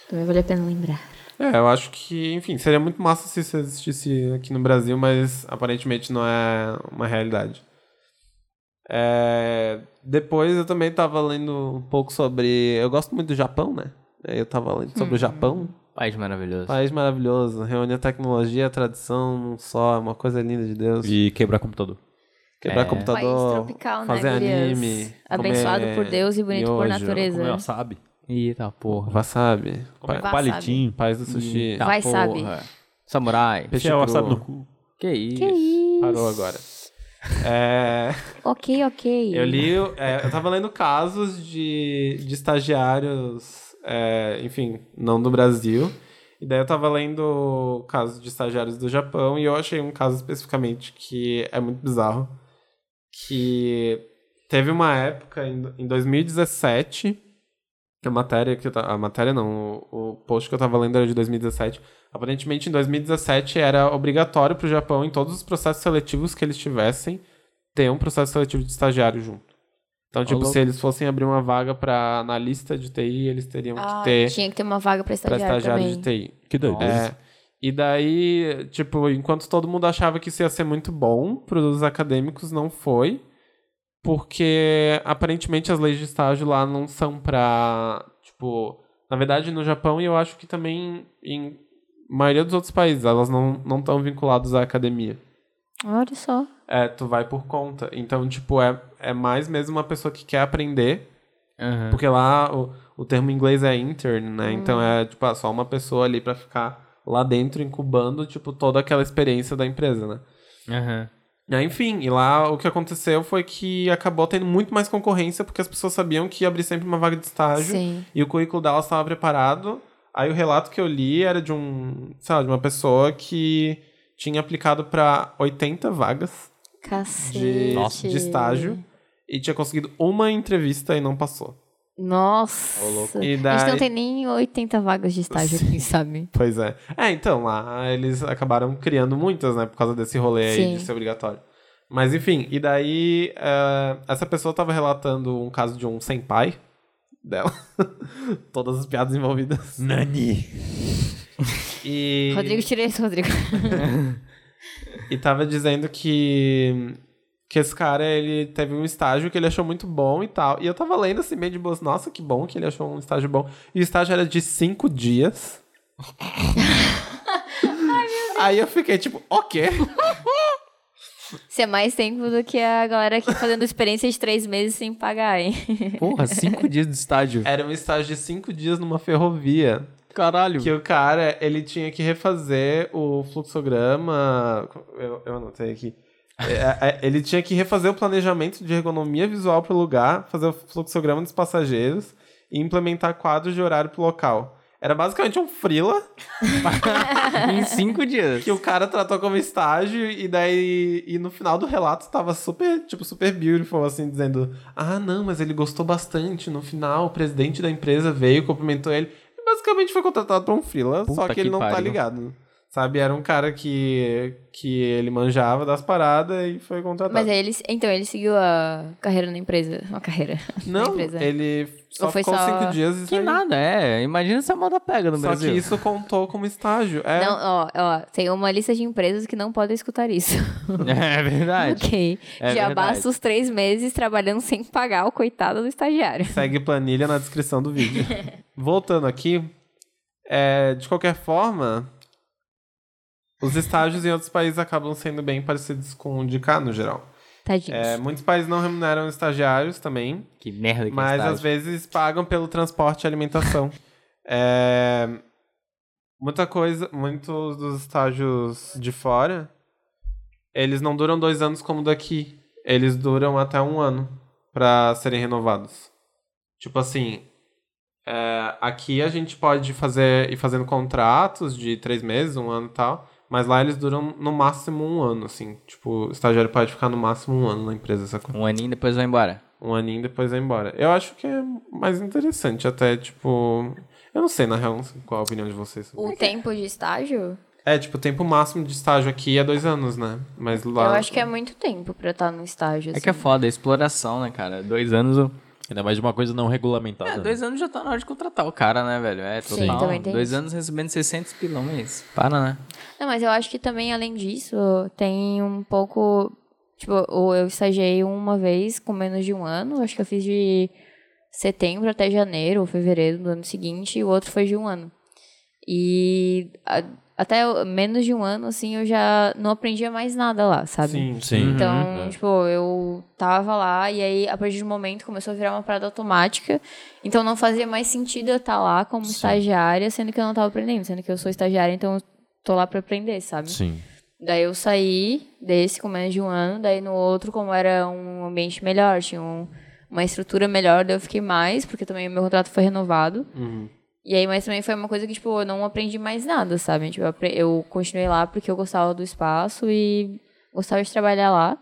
também 0.08 0.26
vale 0.26 0.40
a 0.40 0.42
pena 0.42 0.66
lembrar. 0.66 1.00
É, 1.38 1.56
eu 1.56 1.66
acho 1.68 1.90
que, 1.90 2.34
enfim, 2.34 2.58
seria 2.58 2.78
muito 2.78 3.00
massa 3.00 3.26
se 3.26 3.40
isso 3.40 3.56
existisse 3.56 4.30
aqui 4.34 4.52
no 4.52 4.60
Brasil, 4.60 4.98
mas 4.98 5.46
aparentemente 5.48 6.12
não 6.12 6.26
é 6.26 6.76
uma 6.92 7.06
realidade. 7.06 7.62
É, 8.92 9.78
depois 10.02 10.56
eu 10.56 10.64
também 10.64 10.90
tava 10.90 11.20
lendo 11.22 11.76
um 11.76 11.80
pouco 11.82 12.12
sobre. 12.12 12.48
Eu 12.76 12.90
gosto 12.90 13.14
muito 13.14 13.28
do 13.28 13.34
Japão, 13.36 13.72
né? 13.72 13.84
Eu 14.26 14.44
tava 14.44 14.76
lendo 14.76 14.98
sobre 14.98 15.14
o 15.14 15.18
Japão. 15.18 15.68
País 15.94 16.16
maravilhoso. 16.16 16.66
País 16.66 16.90
maravilhoso, 16.90 17.62
reúne 17.62 17.92
a 17.94 17.98
tecnologia 17.98 18.62
e 18.62 18.66
a 18.66 18.70
tradição 18.70 19.38
num 19.38 19.58
só, 19.58 19.94
é 19.94 19.98
uma 19.98 20.14
coisa 20.14 20.42
linda 20.42 20.64
de 20.66 20.74
Deus. 20.74 21.06
E 21.06 21.30
quebrar 21.30 21.58
computador. 21.58 21.96
Quebrar 22.60 22.82
É. 22.82 22.84
País 22.84 22.90
computador, 22.98 23.54
tropical, 23.54 24.04
fazer 24.06 24.40
né, 24.40 24.64
anime. 24.64 25.14
Abençoado 25.28 25.80
comer 25.84 25.94
por 25.96 26.04
Deus 26.06 26.36
e 26.36 26.42
bonito 26.42 26.66
por 26.66 26.86
miojo, 26.86 27.00
natureza. 27.00 27.38
Comer 27.38 27.50
wasabi. 27.50 27.98
Eita 28.28 28.70
porra. 28.72 29.10
Wasabi. 29.12 29.86
Pa- 30.04 30.20
palitinho. 30.20 30.92
Paz 30.92 31.18
do 31.18 31.24
sushi. 31.24 31.58
Eita 31.58 31.84
Vai, 31.84 32.02
porra. 32.02 32.12
sabe. 32.26 32.46
Samurai. 33.06 33.66
Peixe 33.68 33.88
cru. 33.88 33.98
wasabi 33.98 34.30
no 34.30 34.36
cu. 34.40 34.66
Que 34.98 35.10
isso? 35.12 35.36
Que 35.36 35.46
isso? 35.46 36.00
Parou 36.00 36.28
agora. 36.28 36.56
É, 37.44 38.14
Ok, 38.42 38.84
ok. 38.84 39.38
eu 39.38 39.44
li, 39.44 39.74
é, 39.96 40.24
eu 40.24 40.30
tava 40.30 40.48
lendo 40.48 40.70
casos 40.70 41.44
de, 41.46 42.16
de 42.26 42.34
estagiários, 42.34 43.74
é, 43.84 44.40
enfim, 44.42 44.80
não 44.96 45.20
do 45.20 45.30
Brasil. 45.30 45.90
E 46.40 46.46
daí 46.46 46.58
eu 46.58 46.66
tava 46.66 46.88
lendo 46.88 47.84
casos 47.88 48.20
de 48.22 48.28
estagiários 48.28 48.78
do 48.78 48.88
Japão 48.88 49.38
e 49.38 49.44
eu 49.44 49.54
achei 49.54 49.80
um 49.80 49.90
caso 49.90 50.16
especificamente 50.16 50.94
que 50.94 51.46
é 51.52 51.60
muito 51.60 51.82
bizarro. 51.82 52.26
Que 53.28 54.00
teve 54.48 54.70
uma 54.70 54.96
época 54.96 55.46
em, 55.46 55.62
em 55.78 55.86
2017, 55.86 57.18
que 58.02 58.08
a 58.08 58.10
matéria 58.10 58.56
que 58.56 58.66
eu 58.66 58.72
ta- 58.72 58.86
a 58.92 58.96
matéria 58.98 59.32
não, 59.32 59.84
o, 59.90 60.10
o 60.12 60.16
post 60.16 60.48
que 60.48 60.54
eu 60.54 60.58
tava 60.58 60.78
lendo 60.78 60.96
era 60.96 61.06
de 61.06 61.14
2017. 61.14 61.80
Aparentemente 62.12 62.68
em 62.68 62.72
2017 62.72 63.58
era 63.58 63.92
obrigatório 63.94 64.56
pro 64.56 64.66
Japão 64.68 65.04
em 65.04 65.10
todos 65.10 65.34
os 65.34 65.42
processos 65.42 65.82
seletivos 65.82 66.34
que 66.34 66.44
eles 66.44 66.56
tivessem 66.56 67.20
ter 67.74 67.90
um 67.90 67.98
processo 67.98 68.32
seletivo 68.32 68.62
de 68.64 68.70
estagiário 68.70 69.20
junto. 69.20 69.50
Então, 70.08 70.24
tipo, 70.24 70.40
louco. 70.40 70.52
se 70.52 70.58
eles 70.58 70.80
fossem 70.80 71.06
abrir 71.06 71.24
uma 71.24 71.40
vaga 71.40 71.72
para 71.72 72.18
analista 72.18 72.76
de 72.76 72.90
TI, 72.90 73.28
eles 73.28 73.46
teriam 73.46 73.76
Ah, 73.78 73.98
que 73.98 74.04
ter 74.04 74.30
tinha 74.30 74.48
que 74.50 74.56
ter 74.56 74.64
uma 74.64 74.80
vaga 74.80 75.04
pra 75.04 75.08
para 75.16 75.36
estagiário, 75.36 75.58
estagiário 75.58 75.84
também. 75.84 76.00
de 76.00 76.28
TI. 76.28 76.48
Que 76.48 76.58
doido. 76.58 76.82
É, 76.82 77.14
e 77.62 77.70
daí, 77.70 78.66
tipo, 78.72 79.08
enquanto 79.08 79.48
todo 79.48 79.68
mundo 79.68 79.86
achava 79.86 80.18
que 80.18 80.28
isso 80.30 80.42
ia 80.42 80.48
ser 80.48 80.64
muito 80.64 80.90
bom 80.90 81.36
pros 81.36 81.82
acadêmicos, 81.84 82.50
não 82.50 82.68
foi. 82.68 83.22
Porque 84.02 85.00
aparentemente 85.04 85.70
as 85.70 85.78
leis 85.78 85.98
de 85.98 86.04
estágio 86.04 86.46
lá 86.46 86.66
não 86.66 86.88
são 86.88 87.18
pra. 87.18 88.04
Tipo, 88.22 88.82
na 89.10 89.16
verdade 89.16 89.50
no 89.50 89.62
Japão 89.62 90.00
e 90.00 90.04
eu 90.04 90.16
acho 90.16 90.36
que 90.36 90.46
também 90.46 91.06
em 91.22 91.58
maioria 92.08 92.44
dos 92.44 92.54
outros 92.54 92.70
países, 92.70 93.04
elas 93.04 93.28
não 93.28 93.60
não 93.64 93.78
estão 93.78 94.02
vinculadas 94.02 94.54
à 94.54 94.62
academia. 94.62 95.18
Olha 95.84 96.14
só. 96.14 96.46
É, 96.66 96.88
tu 96.88 97.06
vai 97.06 97.26
por 97.26 97.46
conta. 97.46 97.90
Então, 97.92 98.28
tipo, 98.28 98.60
é, 98.60 98.80
é 98.98 99.12
mais 99.12 99.48
mesmo 99.48 99.76
uma 99.76 99.84
pessoa 99.84 100.12
que 100.12 100.24
quer 100.24 100.40
aprender 100.40 101.08
Aham. 101.60 101.90
porque 101.90 102.08
lá 102.08 102.54
o, 102.54 102.72
o 102.96 103.04
termo 103.04 103.30
em 103.30 103.34
inglês 103.34 103.62
é 103.62 103.76
intern, 103.76 104.30
né? 104.30 104.52
Então 104.52 104.80
é 104.80 105.04
tipo 105.04 105.24
ah, 105.26 105.34
só 105.34 105.50
uma 105.50 105.64
pessoa 105.64 106.06
ali 106.06 106.20
pra 106.20 106.34
ficar 106.34 107.00
lá 107.06 107.22
dentro 107.22 107.62
incubando 107.62 108.26
tipo 108.26 108.52
toda 108.52 108.80
aquela 108.80 109.02
experiência 109.02 109.56
da 109.56 109.66
empresa, 109.66 110.06
né? 110.06 110.20
Aham. 110.68 111.10
É, 111.50 111.62
enfim, 111.62 111.98
e 112.00 112.08
lá 112.08 112.48
o 112.48 112.56
que 112.56 112.68
aconteceu 112.68 113.24
foi 113.24 113.42
que 113.42 113.90
acabou 113.90 114.24
tendo 114.26 114.46
muito 114.46 114.72
mais 114.72 114.88
concorrência 114.88 115.44
porque 115.44 115.60
as 115.60 115.66
pessoas 115.66 115.92
sabiam 115.92 116.28
que 116.28 116.44
ia 116.44 116.48
abrir 116.48 116.62
sempre 116.62 116.86
uma 116.86 116.96
vaga 116.96 117.16
de 117.16 117.26
estágio 117.26 117.72
Sim. 117.72 118.04
e 118.14 118.22
o 118.22 118.26
currículo 118.26 118.62
delas 118.62 118.84
estava 118.84 119.04
preparado. 119.04 119.80
Aí 120.14 120.30
o 120.30 120.34
relato 120.34 120.70
que 120.70 120.80
eu 120.80 120.86
li 120.86 121.24
era 121.24 121.42
de 121.42 121.52
um, 121.52 122.12
sei 122.20 122.36
lá, 122.36 122.42
de 122.42 122.48
uma 122.48 122.58
pessoa 122.58 123.12
que 123.12 123.78
tinha 124.16 124.38
aplicado 124.38 124.84
pra 124.84 125.34
80 125.38 125.90
vagas 125.90 126.50
Cacete. 126.82 127.38
de, 127.38 128.08
de 128.08 128.16
estágio 128.16 128.84
e 129.28 129.40
tinha 129.40 129.54
conseguido 129.54 129.90
uma 129.98 130.30
entrevista 130.30 130.96
e 130.96 131.00
não 131.00 131.16
passou. 131.16 131.59
Nossa. 132.00 133.18
E 133.22 133.34
A 133.34 133.36
gente 133.36 133.42
daí- 133.42 133.70
não 133.70 133.76
tem 133.78 133.90
nem 133.90 134.26
80 134.26 134.80
vagas 134.80 135.12
de 135.12 135.20
estágio 135.20 135.58
aqui, 135.60 135.78
sabe? 135.80 136.28
Pois 136.32 136.56
é. 136.58 136.74
É, 136.96 137.10
então, 137.10 137.44
lá 137.44 137.90
eles 137.92 138.22
acabaram 138.22 138.74
criando 138.74 139.16
muitas, 139.16 139.54
né? 139.54 139.66
Por 139.66 139.76
causa 139.76 139.94
desse 139.94 140.16
rolê 140.18 140.46
aí 140.50 140.56
Sim. 140.56 140.76
de 140.76 140.82
ser 140.82 140.92
obrigatório. 140.92 141.38
Mas 141.88 142.14
enfim, 142.14 142.46
e 142.50 142.58
daí 142.60 143.32
eh, 143.36 143.96
essa 144.08 144.24
pessoa 144.24 144.54
tava 144.54 144.72
relatando 144.72 145.36
um 145.42 145.50
caso 145.50 145.76
de 145.76 145.86
um 145.86 146.00
senpai 146.00 146.54
dela. 147.22 147.52
Todas 148.52 148.78
as 148.78 148.86
piadas 148.86 149.14
envolvidas. 149.14 149.78
Nani. 149.78 150.46
E, 151.84 152.32
Rodrigo, 152.36 152.62
tira 152.62 152.82
isso, 152.82 153.02
Rodrigo. 153.02 153.28
e 155.10 155.18
tava 155.18 155.44
dizendo 155.46 155.88
que 155.88 156.94
que 157.50 157.58
esse 157.58 157.74
cara, 157.74 158.04
ele 158.04 158.46
teve 158.46 158.72
um 158.72 158.84
estágio 158.84 159.28
que 159.28 159.36
ele 159.36 159.48
achou 159.48 159.64
muito 159.64 159.84
bom 159.84 160.22
e 160.22 160.28
tal. 160.28 160.62
E 160.62 160.68
eu 160.68 160.72
tava 160.72 160.96
lendo 160.96 161.18
assim, 161.18 161.34
meio 161.34 161.50
de 161.50 161.58
boas. 161.58 161.80
Nossa, 161.80 162.08
que 162.08 162.22
bom 162.22 162.46
que 162.46 162.56
ele 162.56 162.66
achou 162.66 162.94
um 162.94 163.00
estágio 163.00 163.28
bom. 163.28 163.50
E 163.74 163.80
o 163.80 163.82
estágio 163.82 164.12
era 164.12 164.24
de 164.24 164.40
cinco 164.40 164.88
dias. 164.88 165.60
Aí 168.38 168.56
eu 168.56 168.68
fiquei 168.68 168.96
tipo, 168.98 169.20
ok. 169.28 169.68
Isso 171.48 171.60
é 171.60 171.66
mais 171.66 171.92
tempo 171.92 172.30
do 172.30 172.44
que 172.44 172.60
a 172.60 172.86
galera 172.86 173.16
aqui 173.16 173.34
fazendo 173.34 173.64
experiência 173.64 174.08
de 174.08 174.16
três 174.16 174.46
meses 174.46 174.76
sem 174.76 174.94
pagar, 174.94 175.40
hein? 175.40 175.52
Porra, 175.98 176.28
cinco 176.28 176.68
dias 176.68 176.86
de 176.86 176.94
estágio. 176.94 177.42
Era 177.44 177.66
um 177.66 177.72
estágio 177.72 178.14
de 178.14 178.22
cinco 178.22 178.52
dias 178.52 178.78
numa 178.78 179.00
ferrovia. 179.00 179.88
Caralho. 180.14 180.60
Que 180.60 180.70
o 180.70 180.80
cara, 180.80 181.36
ele 181.40 181.62
tinha 181.62 181.90
que 181.90 182.00
refazer 182.00 182.90
o 182.92 183.24
fluxograma. 183.24 184.68
Eu, 184.96 185.20
eu 185.26 185.36
anotei 185.36 185.72
aqui. 185.72 185.96
É, 186.48 186.88
é, 186.88 186.98
ele 187.02 187.20
tinha 187.22 187.42
que 187.42 187.54
refazer 187.54 187.90
o 187.90 187.94
planejamento 187.94 188.64
de 188.64 188.72
ergonomia 188.72 189.26
visual 189.26 189.62
para 189.62 189.74
o 189.74 189.78
lugar, 189.78 190.26
fazer 190.30 190.46
o 190.46 190.52
fluxograma 190.52 191.22
dos 191.22 191.32
passageiros 191.32 192.14
e 192.50 192.58
implementar 192.58 193.14
quadros 193.14 193.54
de 193.54 193.62
horário 193.62 193.90
pro 193.90 194.02
local. 194.02 194.56
Era 194.82 194.94
basicamente 194.94 195.38
um 195.38 195.46
freela 195.46 196.02
em 197.52 197.62
cinco 197.64 198.06
dias. 198.06 198.42
que 198.42 198.50
o 198.50 198.58
cara 198.58 198.86
tratou 198.86 199.18
como 199.18 199.36
estágio 199.36 200.10
e 200.10 200.26
daí 200.26 201.04
e 201.06 201.18
no 201.18 201.30
final 201.30 201.58
do 201.58 201.66
relato 201.66 202.08
tava 202.10 202.32
super, 202.32 202.80
tipo, 202.86 203.04
super 203.04 203.30
beautiful, 203.30 203.84
assim, 203.84 204.08
dizendo 204.08 204.56
ah, 204.74 204.98
não, 204.98 205.22
mas 205.24 205.38
ele 205.38 205.52
gostou 205.52 205.84
bastante. 205.84 206.48
No 206.48 206.62
final, 206.62 207.06
o 207.06 207.10
presidente 207.10 207.60
da 207.60 207.68
empresa 207.68 208.10
veio, 208.10 208.46
cumprimentou 208.46 208.90
ele 208.90 209.12
e 209.38 209.44
basicamente 209.44 209.92
foi 209.92 210.02
contratado 210.02 210.46
pra 210.46 210.54
um 210.54 210.62
freela, 210.62 211.04
só 211.04 211.22
Puta 211.22 211.34
que 211.34 211.40
ele 211.40 211.50
que 211.50 211.52
não 211.52 211.58
tá 211.60 211.70
pariu. 211.70 211.84
ligado. 211.84 212.34
Sabe, 212.72 213.00
era 213.00 213.12
um 213.12 213.20
cara 213.20 213.50
que, 213.50 214.32
que 214.52 214.80
ele 214.80 215.10
manjava 215.10 215.66
das 215.66 215.82
paradas 215.82 216.46
e 216.54 216.60
foi 216.60 216.80
contratado. 216.80 217.12
Mas 217.18 217.28
aí 217.28 217.36
ele, 217.36 217.56
então, 217.68 217.90
ele 217.90 218.04
seguiu 218.04 218.36
a 218.36 218.84
carreira 219.00 219.28
na 219.28 219.36
empresa. 219.38 219.82
Uma 219.88 220.00
carreira. 220.00 220.38
na 220.64 220.84
não, 220.84 220.92
empresa. 220.92 221.20
ele 221.20 221.66
só 221.90 222.06
Ou 222.06 222.12
foi 222.12 222.22
ficou 222.22 222.38
só- 222.38 222.46
cinco 222.60 222.72
dias 222.72 222.96
e 222.96 223.00
Que 223.06 223.16
saiu. 223.16 223.24
nada, 223.24 223.56
é. 223.56 224.00
Imagina 224.04 224.40
se 224.40 224.52
a 224.52 224.54
moda 224.54 224.78
pega 224.78 225.10
no 225.10 225.16
Só 225.16 225.26
Brasil. 225.26 225.50
que 225.50 225.58
isso 225.58 225.76
contou 225.78 226.28
como 226.28 226.46
estágio. 226.46 227.02
É, 227.04 227.24
Não, 227.24 227.36
ó, 227.40 227.68
ó, 227.74 228.00
tem 228.12 228.30
uma 228.30 228.52
lista 228.52 228.72
de 228.72 228.84
empresas 228.84 229.26
que 229.26 229.34
não 229.34 229.50
podem 229.52 229.74
escutar 229.74 230.08
isso. 230.08 230.36
É 230.86 231.22
verdade. 231.24 231.84
ok. 231.84 232.18
É 232.38 232.54
Já 232.54 232.68
verdade. 232.68 232.74
basta 232.74 233.08
os 233.08 233.18
três 233.18 233.50
meses 233.50 233.92
trabalhando 233.92 234.40
sem 234.40 234.62
pagar 234.62 235.06
o 235.06 235.10
coitado 235.12 235.60
do 235.62 235.66
estagiário. 235.66 236.24
Segue 236.32 236.60
planilha 236.60 237.08
na 237.08 237.18
descrição 237.18 237.60
do 237.60 237.72
vídeo. 237.72 238.06
Voltando 238.56 239.08
aqui, 239.08 239.42
é, 240.24 240.74
de 240.76 240.88
qualquer 240.88 241.16
forma, 241.16 241.90
os 243.40 243.56
estágios 243.56 244.04
em 244.04 244.10
outros 244.12 244.28
países 244.28 244.58
acabam 244.58 244.94
sendo 244.94 245.22
bem 245.22 245.40
parecidos 245.42 245.94
com 245.94 246.20
o 246.20 246.26
de 246.26 246.38
cá, 246.38 246.60
no 246.60 246.72
geral. 246.72 247.06
Tadinhos. 247.44 247.86
É, 247.86 247.96
muitos 247.96 248.22
países 248.22 248.48
não 248.48 248.60
remuneram 248.60 249.08
estagiários 249.08 249.78
também, 249.78 250.26
Que 250.38 250.52
merda 250.52 250.84
que 250.84 250.90
é 250.90 250.94
mas 250.94 251.12
estágio. 251.14 251.32
às 251.34 251.40
vezes 251.40 251.86
pagam 251.86 252.24
pelo 252.24 252.46
transporte 252.48 253.04
e 253.04 253.06
alimentação. 253.06 253.70
É, 254.32 255.08
muita 256.20 256.46
coisa, 256.46 256.88
muitos 256.92 257.56
dos 257.56 257.80
estágios 257.80 258.72
de 258.76 258.92
fora, 258.92 259.50
eles 260.54 260.80
não 260.80 260.94
duram 260.94 261.18
dois 261.18 261.42
anos 261.42 261.62
como 261.62 261.82
daqui. 261.82 262.38
Eles 262.64 262.96
duram 262.96 263.38
até 263.38 263.60
um 263.60 263.80
ano 263.80 264.08
para 264.52 264.94
serem 264.96 265.18
renovados. 265.20 265.90
Tipo 266.60 266.78
assim, 266.78 267.22
é, 268.06 268.54
aqui 268.60 269.00
a 269.02 269.08
gente 269.08 269.36
pode 269.36 269.72
fazer 269.72 270.30
ir 270.30 270.36
fazendo 270.36 270.64
contratos 270.66 271.56
de 271.56 271.76
três 271.76 272.02
meses, 272.02 272.36
um 272.36 272.50
ano 272.50 272.66
e 272.66 272.70
tal, 272.74 273.09
mas 273.30 273.46
lá 273.46 273.60
eles 273.62 273.76
duram 273.76 274.12
no 274.18 274.32
máximo 274.32 274.84
um 274.84 275.00
ano, 275.02 275.24
assim. 275.26 275.56
Tipo, 275.66 276.08
o 276.08 276.10
estagiário 276.10 276.50
pode 276.50 276.72
ficar 276.72 276.88
no 276.90 276.96
máximo 276.96 277.36
um 277.36 277.46
ano 277.46 277.64
na 277.66 277.72
empresa, 277.74 278.06
sacou? 278.06 278.36
Um 278.38 278.44
aninho 278.44 278.68
depois 278.68 278.96
vai 278.96 279.04
embora. 279.06 279.40
um 279.62 279.74
aninho 279.74 280.00
e 280.00 280.02
depois 280.02 280.30
vai 280.30 280.40
embora. 280.40 280.74
Eu 280.76 280.90
acho 280.90 281.14
que 281.14 281.26
é 281.26 281.42
mais 281.72 282.00
interessante, 282.00 282.66
até, 282.68 282.96
tipo. 282.96 283.72
Eu 284.12 284.20
não 284.22 284.28
sei, 284.28 284.46
na 284.46 284.56
real, 284.56 284.82
sei 284.82 285.00
qual 285.06 285.20
a 285.20 285.22
opinião 285.22 285.46
de 285.46 285.54
vocês. 285.54 285.90
O 285.94 286.12
tempo 286.16 286.52
de 286.52 286.64
estágio, 286.64 287.38
É, 287.64 287.78
tipo, 287.78 287.96
o 287.96 288.00
tempo 288.00 288.24
máximo 288.24 288.64
de 288.64 288.72
estágio 288.72 289.08
aqui 289.10 289.38
é 289.38 289.44
dois 289.44 289.64
anos, 289.66 289.96
né? 289.96 290.18
Mas 290.36 290.64
lá. 290.64 290.86
eu 290.86 290.90
acho 290.92 291.12
que 291.12 291.20
é 291.20 291.24
muito 291.26 291.54
tempo 291.54 291.92
pra 291.94 292.10
estar 292.10 292.32
no 292.32 292.42
estágio. 292.42 292.88
É 292.90 292.92
assim. 292.92 293.00
que 293.02 293.10
é 293.10 293.12
foda, 293.12 293.46
é 293.46 293.48
exploração, 293.48 294.20
né, 294.22 294.30
cara? 294.30 294.62
Dois 294.62 294.92
anos. 294.92 295.16
eu- 295.18 295.30
Ainda 295.70 295.84
mais 295.84 295.96
de 295.96 296.00
uma 296.00 296.12
coisa 296.12 296.34
não 296.34 296.48
regulamentada. 296.48 297.10
É, 297.12 297.16
né? 297.16 297.22
dois 297.22 297.40
anos 297.42 297.60
já 297.60 297.68
tá 297.68 297.84
na 297.84 297.90
hora 297.90 297.98
de 297.98 298.04
contratar 298.04 298.44
o 298.44 298.50
cara, 298.50 298.84
né, 298.84 299.00
velho? 299.00 299.20
É 299.20 299.40
Sim, 299.40 299.60
total. 299.60 299.78
também 299.78 300.02
tem 300.02 300.12
Dois 300.12 300.30
isso. 300.30 300.38
anos 300.38 300.52
recebendo 300.52 300.88
600 300.88 301.32
pilões. 301.34 302.04
Para, 302.12 302.42
né? 302.42 302.58
Não, 302.98 303.06
mas 303.06 303.22
eu 303.22 303.30
acho 303.30 303.48
que 303.48 303.58
também, 303.58 303.92
além 303.92 304.14
disso, 304.14 304.56
tem 304.96 305.40
um 305.40 305.62
pouco. 305.62 306.36
Tipo, 306.76 307.04
ou 307.08 307.36
eu 307.36 307.46
estagiei 307.46 308.02
uma 308.02 308.36
vez 308.36 308.80
com 308.80 308.92
menos 308.92 309.24
de 309.24 309.32
um 309.32 309.44
ano. 309.44 309.80
Acho 309.80 309.94
que 309.94 310.00
eu 310.00 310.06
fiz 310.06 310.24
de 310.24 310.68
setembro 311.30 311.88
até 311.88 312.10
janeiro 312.10 312.60
ou 312.60 312.66
fevereiro 312.66 313.18
do 313.18 313.28
ano 313.28 313.44
seguinte, 313.44 313.98
e 313.98 314.04
o 314.04 314.08
outro 314.08 314.30
foi 314.32 314.46
de 314.46 314.56
um 314.56 314.66
ano. 314.66 314.90
E 315.68 316.50
até 317.20 317.64
menos 317.64 318.04
de 318.04 318.14
um 318.14 318.22
ano, 318.22 318.46
assim, 318.46 318.76
eu 318.76 318.86
já 318.86 319.34
não 319.36 319.50
aprendia 319.50 319.90
mais 319.90 320.16
nada 320.16 320.46
lá, 320.46 320.64
sabe? 320.66 320.92
Sim. 320.92 321.20
Sim. 321.20 321.50
Então, 321.50 321.74
Uhum. 322.04 322.08
tipo, 322.08 322.26
eu 322.46 323.04
tava 323.18 323.54
lá 323.56 323.90
e 323.90 324.00
aí, 324.02 324.28
a 324.28 324.36
partir 324.38 324.56
de 324.56 324.64
um 324.64 324.68
momento, 324.68 325.04
começou 325.04 325.32
a 325.32 325.36
virar 325.36 325.52
uma 325.52 325.62
parada 325.62 325.86
automática. 325.86 326.60
Então, 327.04 327.22
não 327.22 327.36
fazia 327.36 327.66
mais 327.66 327.86
sentido 327.86 328.30
eu 328.30 328.36
estar 328.36 328.58
lá 328.58 328.84
como 328.84 329.04
estagiária, 329.04 329.90
sendo 329.90 330.12
que 330.12 330.20
eu 330.20 330.24
não 330.24 330.32
tava 330.34 330.48
aprendendo. 330.48 330.84
Sendo 330.84 331.02
que 331.02 331.10
eu 331.12 331.18
sou 331.18 331.30
estagiária, 331.30 331.72
então 331.74 331.94
eu 331.94 332.02
tô 332.42 332.54
lá 332.54 332.66
pra 332.66 332.78
aprender, 332.80 333.20
sabe? 333.20 333.50
Sim. 333.50 333.80
Daí 334.18 334.42
eu 334.42 334.54
saí 334.54 335.28
desse 335.40 335.80
com 335.80 335.88
menos 335.88 336.12
de 336.12 336.20
um 336.20 336.26
ano, 336.28 336.58
daí 336.60 336.80
no 336.80 336.92
outro, 336.92 337.30
como 337.32 337.52
era 337.52 337.88
um 337.88 338.26
ambiente 338.26 338.62
melhor, 338.64 339.00
tinha 339.00 339.20
um- 339.20 339.46
uma 339.90 340.04
estrutura 340.04 340.46
melhor, 340.46 340.84
daí 340.84 340.96
eu 340.96 341.00
fiquei 341.00 341.20
mais, 341.20 341.64
porque 341.64 341.84
também 341.86 342.06
o 342.06 342.10
meu 342.10 342.22
contrato 342.22 342.48
foi 342.50 342.62
renovado. 342.62 343.26
E 344.04 344.14
aí, 344.14 344.26
mas 344.26 344.44
também 344.44 344.62
foi 344.62 344.74
uma 344.74 344.88
coisa 344.88 345.06
que, 345.06 345.12
tipo, 345.12 345.40
eu 345.40 345.46
não 345.46 345.64
aprendi 345.64 345.98
mais 345.98 346.24
nada, 346.24 346.56
sabe? 346.56 346.90
Tipo, 346.90 347.04
eu, 347.26 347.64
continuei 347.68 348.08
lá 348.08 348.26
porque 348.26 348.50
eu 348.50 348.56
gostava 348.56 348.94
do 348.94 349.02
espaço 349.02 349.70
e 349.70 350.20
gostava 350.54 350.82
de 350.82 350.90
trabalhar 350.90 351.30
lá. 351.30 351.58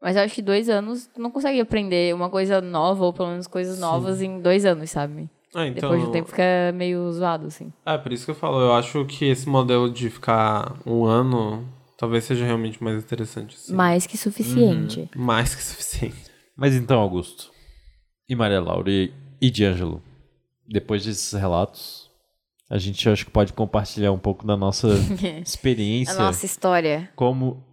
Mas 0.00 0.16
eu 0.16 0.22
acho 0.22 0.34
que 0.34 0.42
dois 0.42 0.68
anos 0.68 1.06
tu 1.08 1.20
não 1.20 1.30
consegue 1.30 1.60
aprender 1.60 2.14
uma 2.14 2.30
coisa 2.30 2.60
nova, 2.60 3.04
ou 3.04 3.12
pelo 3.12 3.30
menos 3.30 3.46
coisas 3.46 3.78
novas, 3.78 4.22
em 4.22 4.40
dois 4.40 4.64
anos, 4.64 4.90
sabe? 4.90 5.28
Ah, 5.54 5.66
então, 5.66 5.82
Depois 5.82 6.02
de 6.02 6.08
um 6.08 6.12
tempo 6.12 6.28
fica 6.28 6.72
meio 6.74 7.10
zoado, 7.12 7.46
assim. 7.46 7.72
É, 7.84 7.98
por 7.98 8.12
isso 8.12 8.24
que 8.24 8.30
eu 8.30 8.34
falo, 8.34 8.60
eu 8.60 8.72
acho 8.74 9.04
que 9.06 9.24
esse 9.24 9.48
modelo 9.48 9.90
de 9.90 10.08
ficar 10.08 10.76
um 10.86 11.04
ano 11.04 11.66
talvez 11.98 12.24
seja 12.24 12.44
realmente 12.44 12.82
mais 12.82 13.02
interessante. 13.02 13.56
Assim. 13.56 13.74
Mais 13.74 14.06
que 14.06 14.16
suficiente. 14.16 15.10
Mais 15.16 15.54
que 15.54 15.62
suficiente. 15.62 16.30
Mas 16.56 16.74
então, 16.74 17.00
Augusto, 17.00 17.50
e 18.28 18.36
Maria 18.36 18.60
Laura 18.60 18.90
e, 18.90 19.12
e 19.40 19.50
D'Angelo, 19.50 20.02
depois 20.68 21.04
desses 21.04 21.32
relatos, 21.32 22.10
a 22.70 22.76
gente 22.78 23.08
acho 23.08 23.24
que 23.24 23.30
pode 23.30 23.52
compartilhar 23.52 24.12
um 24.12 24.18
pouco 24.18 24.46
da 24.46 24.56
nossa 24.56 24.88
A 25.36 25.40
experiência 25.40 26.14
nossa 26.14 26.44
história. 26.46 27.10
como 27.16 27.64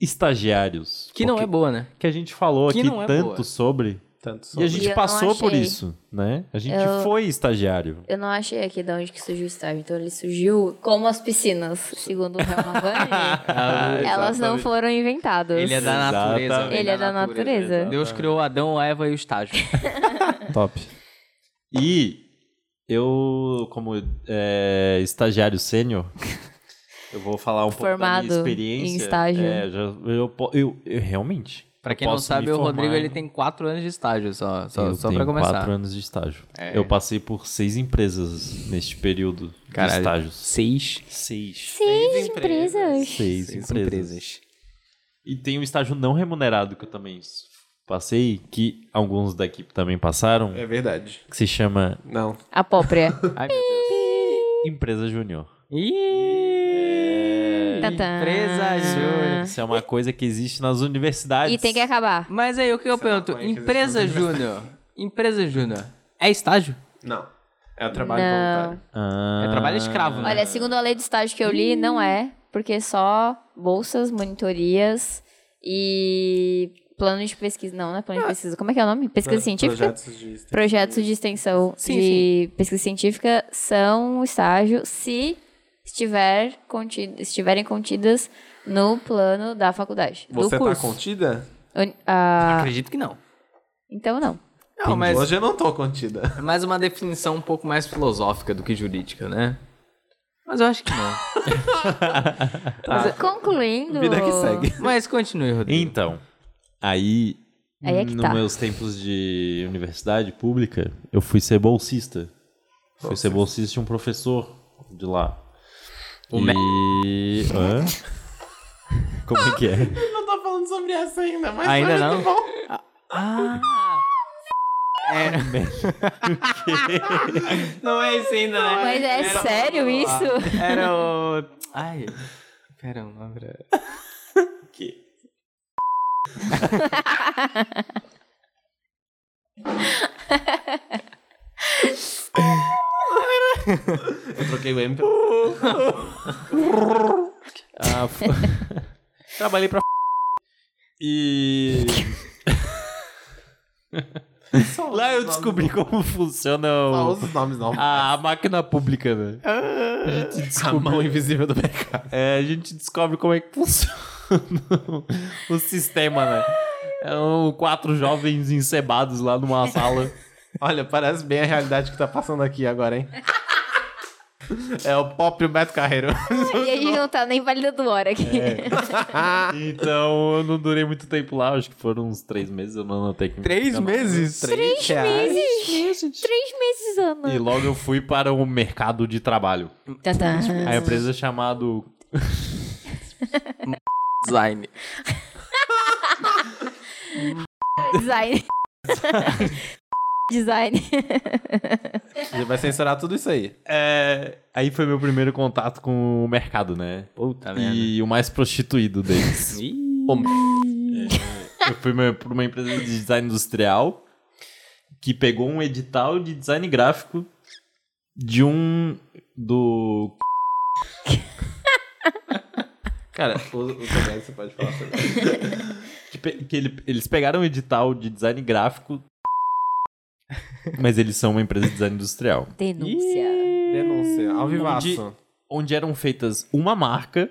estagiários. 0.00 1.10
Que 1.14 1.24
não 1.26 1.38
é 1.38 1.46
boa, 1.46 1.70
né? 1.72 1.86
Que 1.98 2.06
a 2.06 2.10
gente 2.10 2.34
falou 2.34 2.70
Que 2.70 2.80
aqui 2.80 2.88
não 2.88 3.02
é 3.02 3.06
tanto 3.06 3.24
boa. 3.24 3.44
sobre. 3.44 4.00
Tanto 4.22 4.44
E 4.44 4.48
a 4.48 4.50
sobre. 4.52 4.68
gente 4.68 4.88
E 4.88 4.94
passou 4.94 5.34
por 5.36 5.52
isso, 5.52 5.94
né? 6.10 6.44
A 6.52 6.58
gente 6.58 6.74
Eu- 6.82 7.02
foi 7.02 7.24
estagiário. 7.24 8.02
Eu 8.08 8.16
não 8.16 8.28
achei 8.28 8.62
aqui 8.64 8.82
de 8.82 8.90
onde 8.90 9.12
que 9.12 9.20
surgiu 9.20 9.44
o 9.44 9.46
estágio. 9.46 9.80
Então 9.80 9.96
ele 9.96 10.08
surgiu 10.10 10.78
como 10.80 11.06
as 11.06 11.20
piscinas, 11.20 11.78
segundo 11.96 12.36
o 12.36 12.40
Helma 12.40 12.80
Vani. 12.80 14.06
elas 14.08 14.38
não 14.38 14.56
foram 14.58 14.88
inventadas. 14.88 15.58
Ele 15.58 15.74
é 15.74 15.80
da 15.80 16.10
natureza. 16.10 16.44
Exatamente. 16.54 16.80
Ele 16.80 16.90
é 16.90 16.96
da 16.98 17.12
natureza. 17.12 17.84
Deus 17.86 18.12
criou 18.12 18.40
Adão, 18.40 18.80
Eva 18.80 19.06
e 19.08 19.10
o 19.10 19.14
estágio. 19.14 19.54
Top. 20.54 20.80
E 21.78 22.23
eu, 22.88 23.66
como 23.70 23.94
é, 24.28 25.00
estagiário 25.02 25.58
sênior, 25.58 26.04
eu 27.12 27.20
vou 27.20 27.38
falar 27.38 27.64
um 27.66 27.70
pouco 27.70 27.84
da 27.84 27.90
Formado 27.90 28.24
minha 28.26 28.36
experiência. 28.38 28.92
em 28.92 28.96
estágio. 28.96 29.44
É, 29.44 29.70
já- 29.70 29.78
eu, 29.78 30.34
eu, 30.52 30.76
eu 30.84 31.00
realmente. 31.00 31.66
Pra 31.82 31.94
quem 31.94 32.08
não 32.08 32.16
sabe, 32.16 32.50
o 32.50 32.56
Rodrigo 32.56 32.94
ele 32.94 33.10
tem 33.10 33.28
quatro 33.28 33.66
anos 33.68 33.82
de 33.82 33.88
estágio 33.88 34.32
só, 34.32 34.66
só, 34.70 34.86
eu 34.86 34.94
só 34.94 35.08
tenho 35.08 35.18
pra 35.18 35.26
começar. 35.26 35.50
quatro 35.50 35.70
anos 35.72 35.92
de 35.92 36.00
estágio. 36.00 36.42
É. 36.56 36.76
Eu 36.78 36.86
passei 36.86 37.20
por 37.20 37.46
seis 37.46 37.76
empresas 37.76 38.68
neste 38.70 38.96
período 38.96 39.52
Caralho. 39.70 39.92
de 39.92 39.98
estágios. 39.98 40.34
Seis. 40.34 41.02
Seis. 41.08 41.74
Seis 41.76 42.26
empresas. 42.28 42.74
empresas. 42.74 43.08
Seis, 43.08 43.46
Seis 43.48 43.50
empresas. 43.70 43.86
empresas. 43.86 44.40
E 45.26 45.36
tem 45.36 45.58
um 45.58 45.62
estágio 45.62 45.94
não 45.94 46.14
remunerado 46.14 46.74
que 46.74 46.86
eu 46.86 46.90
também 46.90 47.20
passei, 47.86 48.40
que 48.50 48.88
alguns 48.92 49.34
da 49.34 49.44
equipe 49.44 49.72
também 49.74 49.98
passaram, 49.98 50.52
É 50.56 50.64
verdade. 50.66 51.20
que 51.30 51.36
se 51.36 51.46
chama 51.46 51.98
Não. 52.04 52.36
A 52.50 52.64
própria. 52.64 53.12
Ai, 53.36 53.48
meu 53.48 53.56
Deus. 53.56 54.74
Empresa 54.74 55.08
Júnior. 55.08 55.46
Ih, 55.70 57.78
Tantã. 57.80 58.18
empresa 58.18 58.78
júnior. 58.78 59.44
Isso 59.44 59.60
é 59.60 59.64
uma 59.64 59.82
coisa 59.82 60.12
que 60.12 60.24
existe 60.24 60.62
nas 60.62 60.80
universidades. 60.80 61.54
E 61.54 61.58
tem 61.58 61.72
que 61.72 61.80
acabar. 61.80 62.26
Mas 62.30 62.58
aí, 62.58 62.72
o 62.72 62.78
que 62.78 62.88
eu 62.88 62.96
pergunto? 62.98 63.32
maconha 63.32 63.54
que 63.54 63.60
Empresa 63.60 64.02
existe 64.02 64.18
no 64.20 64.32
júnior. 64.32 64.62
Empresa 64.96 65.46
júnior. 65.46 65.84
É 66.20 66.30
estágio? 66.30 66.74
Não. 67.02 67.26
É 67.76 67.86
o 67.86 67.92
trabalho 67.92 68.22
Não. 68.22 68.62
voluntário. 68.62 68.80
Ah, 68.94 69.42
É 69.46 69.50
trabalho 69.50 69.76
escravo, 69.76 70.20
né? 70.22 70.30
Olha, 70.30 70.46
segundo 70.46 70.74
a 70.74 70.80
lei 70.80 70.94
de 70.94 71.02
estágio 71.02 71.36
que 71.36 71.44
eu 71.44 71.50
li, 71.50 71.74
não 71.76 72.00
é, 72.00 72.30
porque 72.52 72.80
só 72.80 73.36
bolsas, 73.56 74.10
monitorias 74.12 75.22
e 75.62 76.70
plano 76.96 77.24
de 77.24 77.36
pesquisa. 77.36 77.76
Não, 77.76 77.90
não 77.92 77.98
é 77.98 78.02
plano 78.02 78.20
de 78.22 78.26
pesquisa. 78.28 78.56
Como 78.56 78.70
é 78.70 78.74
que 78.74 78.80
é 78.80 78.84
o 78.84 78.86
nome? 78.86 79.08
Pesquisa 79.08 79.40
científica? 79.40 79.76
Projetos 79.94 80.04
de 80.18 80.32
extensão. 80.32 80.50
Projetos 80.50 81.04
de 81.04 81.12
extensão 81.12 81.74
Sim, 81.76 81.98
de 81.98 82.50
pesquisa 82.56 82.82
científica 82.82 83.44
são 83.50 84.22
estágio 84.24 84.82
se 84.84 85.36
estiver 85.84 86.54
contido, 86.68 87.20
estiverem 87.20 87.62
contidas 87.64 88.30
no 88.66 88.96
plano 88.98 89.54
da 89.54 89.72
faculdade. 89.72 90.26
Você 90.30 90.48
do 90.48 90.50
tá 90.50 90.58
curso. 90.58 90.80
contida? 90.82 91.46
Ah, 92.06 92.58
Acredito 92.60 92.90
que 92.90 92.96
não. 92.96 93.16
então 93.90 94.18
não. 94.20 94.38
Não, 94.76 94.96
mas 94.96 95.16
Hoje 95.16 95.36
eu 95.36 95.40
não 95.40 95.56
tô 95.56 95.72
contida. 95.72 96.32
é 96.36 96.40
mais 96.40 96.64
uma 96.64 96.78
definição 96.78 97.36
um 97.36 97.40
pouco 97.40 97.66
mais 97.66 97.86
filosófica 97.86 98.52
do 98.54 98.62
que 98.62 98.74
jurídica, 98.74 99.28
né? 99.28 99.56
Mas 100.46 100.60
eu 100.60 100.66
acho 100.66 100.82
que 100.84 100.92
não. 100.92 101.14
Concluindo. 103.18 104.00
Vida 104.00 104.20
que 104.20 104.32
segue. 104.32 104.74
Mas 104.78 105.06
continue, 105.06 105.52
Rodrigo. 105.52 105.82
Então, 105.82 106.18
aí, 106.84 107.36
Aí 107.82 107.96
é 107.96 108.04
que 108.04 108.14
nos 108.14 108.22
tá. 108.22 108.34
meus 108.34 108.56
tempos 108.56 109.00
de 109.00 109.64
universidade 109.68 110.32
pública, 110.32 110.92
eu 111.10 111.20
fui 111.20 111.40
ser 111.40 111.58
bolsista. 111.58 112.28
Fui 112.98 113.16
ser 113.16 113.30
bolsista 113.30 113.74
de 113.74 113.80
um 113.80 113.84
professor 113.84 114.54
de 114.90 115.06
lá. 115.06 115.38
O 116.30 116.38
e... 116.40 117.46
Hã? 117.52 117.84
Como 119.26 119.40
é 119.40 119.52
que 119.56 119.68
é? 119.68 119.76
não 120.12 120.26
tô 120.26 120.42
falando 120.42 120.68
sobre 120.68 120.92
essa 120.92 121.20
ainda, 121.22 121.52
mas 121.52 121.68
Ainda 121.68 121.98
não? 121.98 122.22
bom. 122.22 122.36
Ah! 123.10 123.60
É. 125.06 125.32
não 127.82 128.00
é 128.00 128.16
isso 128.16 128.32
ainda, 128.32 128.58
né? 128.58 128.74
Mas 128.82 129.02
é 129.02 129.22
sério 129.40 129.90
isso? 129.90 130.24
Era 130.58 130.94
o. 130.94 131.44
Ai. 131.74 132.06
Pera, 132.80 133.04
não 133.04 133.12
lembra. 133.20 133.54
Eu 144.38 144.48
troquei 144.48 144.72
o 144.72 144.80
M. 144.80 144.96
Ah, 147.78 148.04
f- 148.06 148.24
Trabalhei 149.36 149.68
pra 149.68 149.80
e 151.00 151.84
lá 154.92 155.12
eu 155.14 155.24
descobri 155.24 155.68
como 155.68 156.02
funciona 156.04 156.68
Só 156.68 157.08
o- 157.08 157.12
os 157.14 157.32
nomes 157.34 157.58
não. 157.58 157.72
a 157.76 158.16
máquina 158.22 158.62
pública, 158.62 159.12
velho. 159.14 159.40
A 159.44 160.30
gente 160.30 160.64
A 160.66 160.72
mão 160.72 161.02
invisível 161.02 161.46
do 161.48 161.56
mercado. 161.56 162.08
É, 162.12 162.38
a 162.38 162.42
gente 162.42 162.74
descobre 162.74 163.16
como 163.16 163.34
é 163.34 163.40
que 163.40 163.52
funciona 163.52 164.13
o 165.50 165.58
sistema, 165.58 166.24
né? 166.24 166.44
São 167.02 167.52
quatro 167.58 167.96
jovens 167.96 168.50
encebados 168.50 169.20
lá 169.20 169.38
numa 169.38 169.66
sala. 169.68 170.10
Olha, 170.60 170.84
parece 170.84 171.24
bem 171.24 171.40
a 171.40 171.44
realidade 171.44 171.90
que 171.90 171.98
tá 171.98 172.06
passando 172.08 172.42
aqui 172.42 172.66
agora, 172.66 172.96
hein? 172.96 173.08
É 174.84 174.94
o 174.94 175.08
próprio 175.08 175.48
Beto 175.48 175.72
Carreiro. 175.72 176.08
E 176.66 176.70
a 176.70 176.76
gente 176.76 176.92
não 176.96 177.08
tá 177.08 177.24
nem 177.24 177.40
validando 177.40 177.88
hora 177.88 178.10
aqui. 178.10 178.24
Então 179.68 180.36
eu 180.38 180.44
não 180.44 180.58
durei 180.58 180.84
muito 180.84 181.06
tempo 181.06 181.36
lá, 181.36 181.54
acho 181.54 181.70
que 181.70 181.76
foram 181.76 182.08
uns 182.08 182.20
três 182.22 182.50
meses, 182.50 182.76
eu 182.76 182.84
não 182.84 183.04
anotei. 183.04 183.30
que- 183.30 183.40
Três 183.40 183.78
meses? 183.78 184.40
Três 184.40 184.86
meses? 184.88 186.00
Três 186.20 186.52
meses, 186.58 186.98
Ana. 186.98 187.34
E 187.34 187.38
logo 187.38 187.64
eu 187.66 187.74
fui 187.74 188.00
para 188.02 188.32
o 188.32 188.44
mercado 188.46 189.08
de 189.08 189.18
trabalho. 189.18 189.70
Tantã. 190.02 190.38
A 190.68 190.76
empresa 190.76 191.12
chamado 191.14 191.82
Design. 194.24 194.68
Design. 197.98 198.44
Design. 200.30 200.82
Ele 202.32 202.44
vai 202.44 202.56
censurar 202.58 202.98
tudo 202.98 203.14
isso 203.14 203.28
aí. 203.28 203.54
É, 203.66 204.38
aí 204.54 204.70
foi 204.70 204.86
meu 204.86 204.98
primeiro 204.98 205.32
contato 205.32 205.80
com 205.80 206.24
o 206.24 206.28
mercado, 206.28 206.76
né? 206.76 207.06
Puta 207.14 207.52
E 207.58 208.00
o 208.02 208.06
mais 208.06 208.30
prostituído 208.30 209.02
deles. 209.02 209.58
Ih. 209.60 210.06
Eu 211.66 211.74
fui 211.76 211.92
para 212.12 212.32
uma 212.32 212.44
empresa 212.44 212.68
de 212.70 212.84
design 212.84 213.28
industrial 213.28 214.04
que 215.00 215.12
pegou 215.12 215.48
um 215.48 215.62
edital 215.62 216.18
de 216.18 216.34
design 216.34 216.66
gráfico 216.68 217.26
de 218.16 218.42
um 218.42 218.96
do 219.36 220.16
Cara, 223.14 223.36
o, 223.52 223.56
o 223.58 223.74
você 223.74 224.32
pode 224.32 224.54
falar 224.54 224.72
sobre 224.72 225.00
isso. 225.00 225.20
que, 226.10 226.18
que 226.44 226.56
ele- 226.56 226.82
eles 226.86 227.06
pegaram 227.06 227.40
um 227.40 227.44
edital 227.44 227.94
de 227.94 228.10
design 228.10 228.40
gráfico, 228.42 229.00
mas 230.78 230.98
eles 230.98 231.16
são 231.16 231.32
uma 231.32 231.40
empresa 231.42 231.66
de 231.66 231.72
design 231.72 231.94
industrial. 231.94 232.48
Denúncia. 232.58 233.24
Denúncia, 233.72 234.32
ao 234.32 234.48
vivaço. 234.48 235.16
onde 235.50 235.74
eram 235.74 235.94
feitas 235.94 236.48
uma 236.52 236.74
marca 236.76 237.28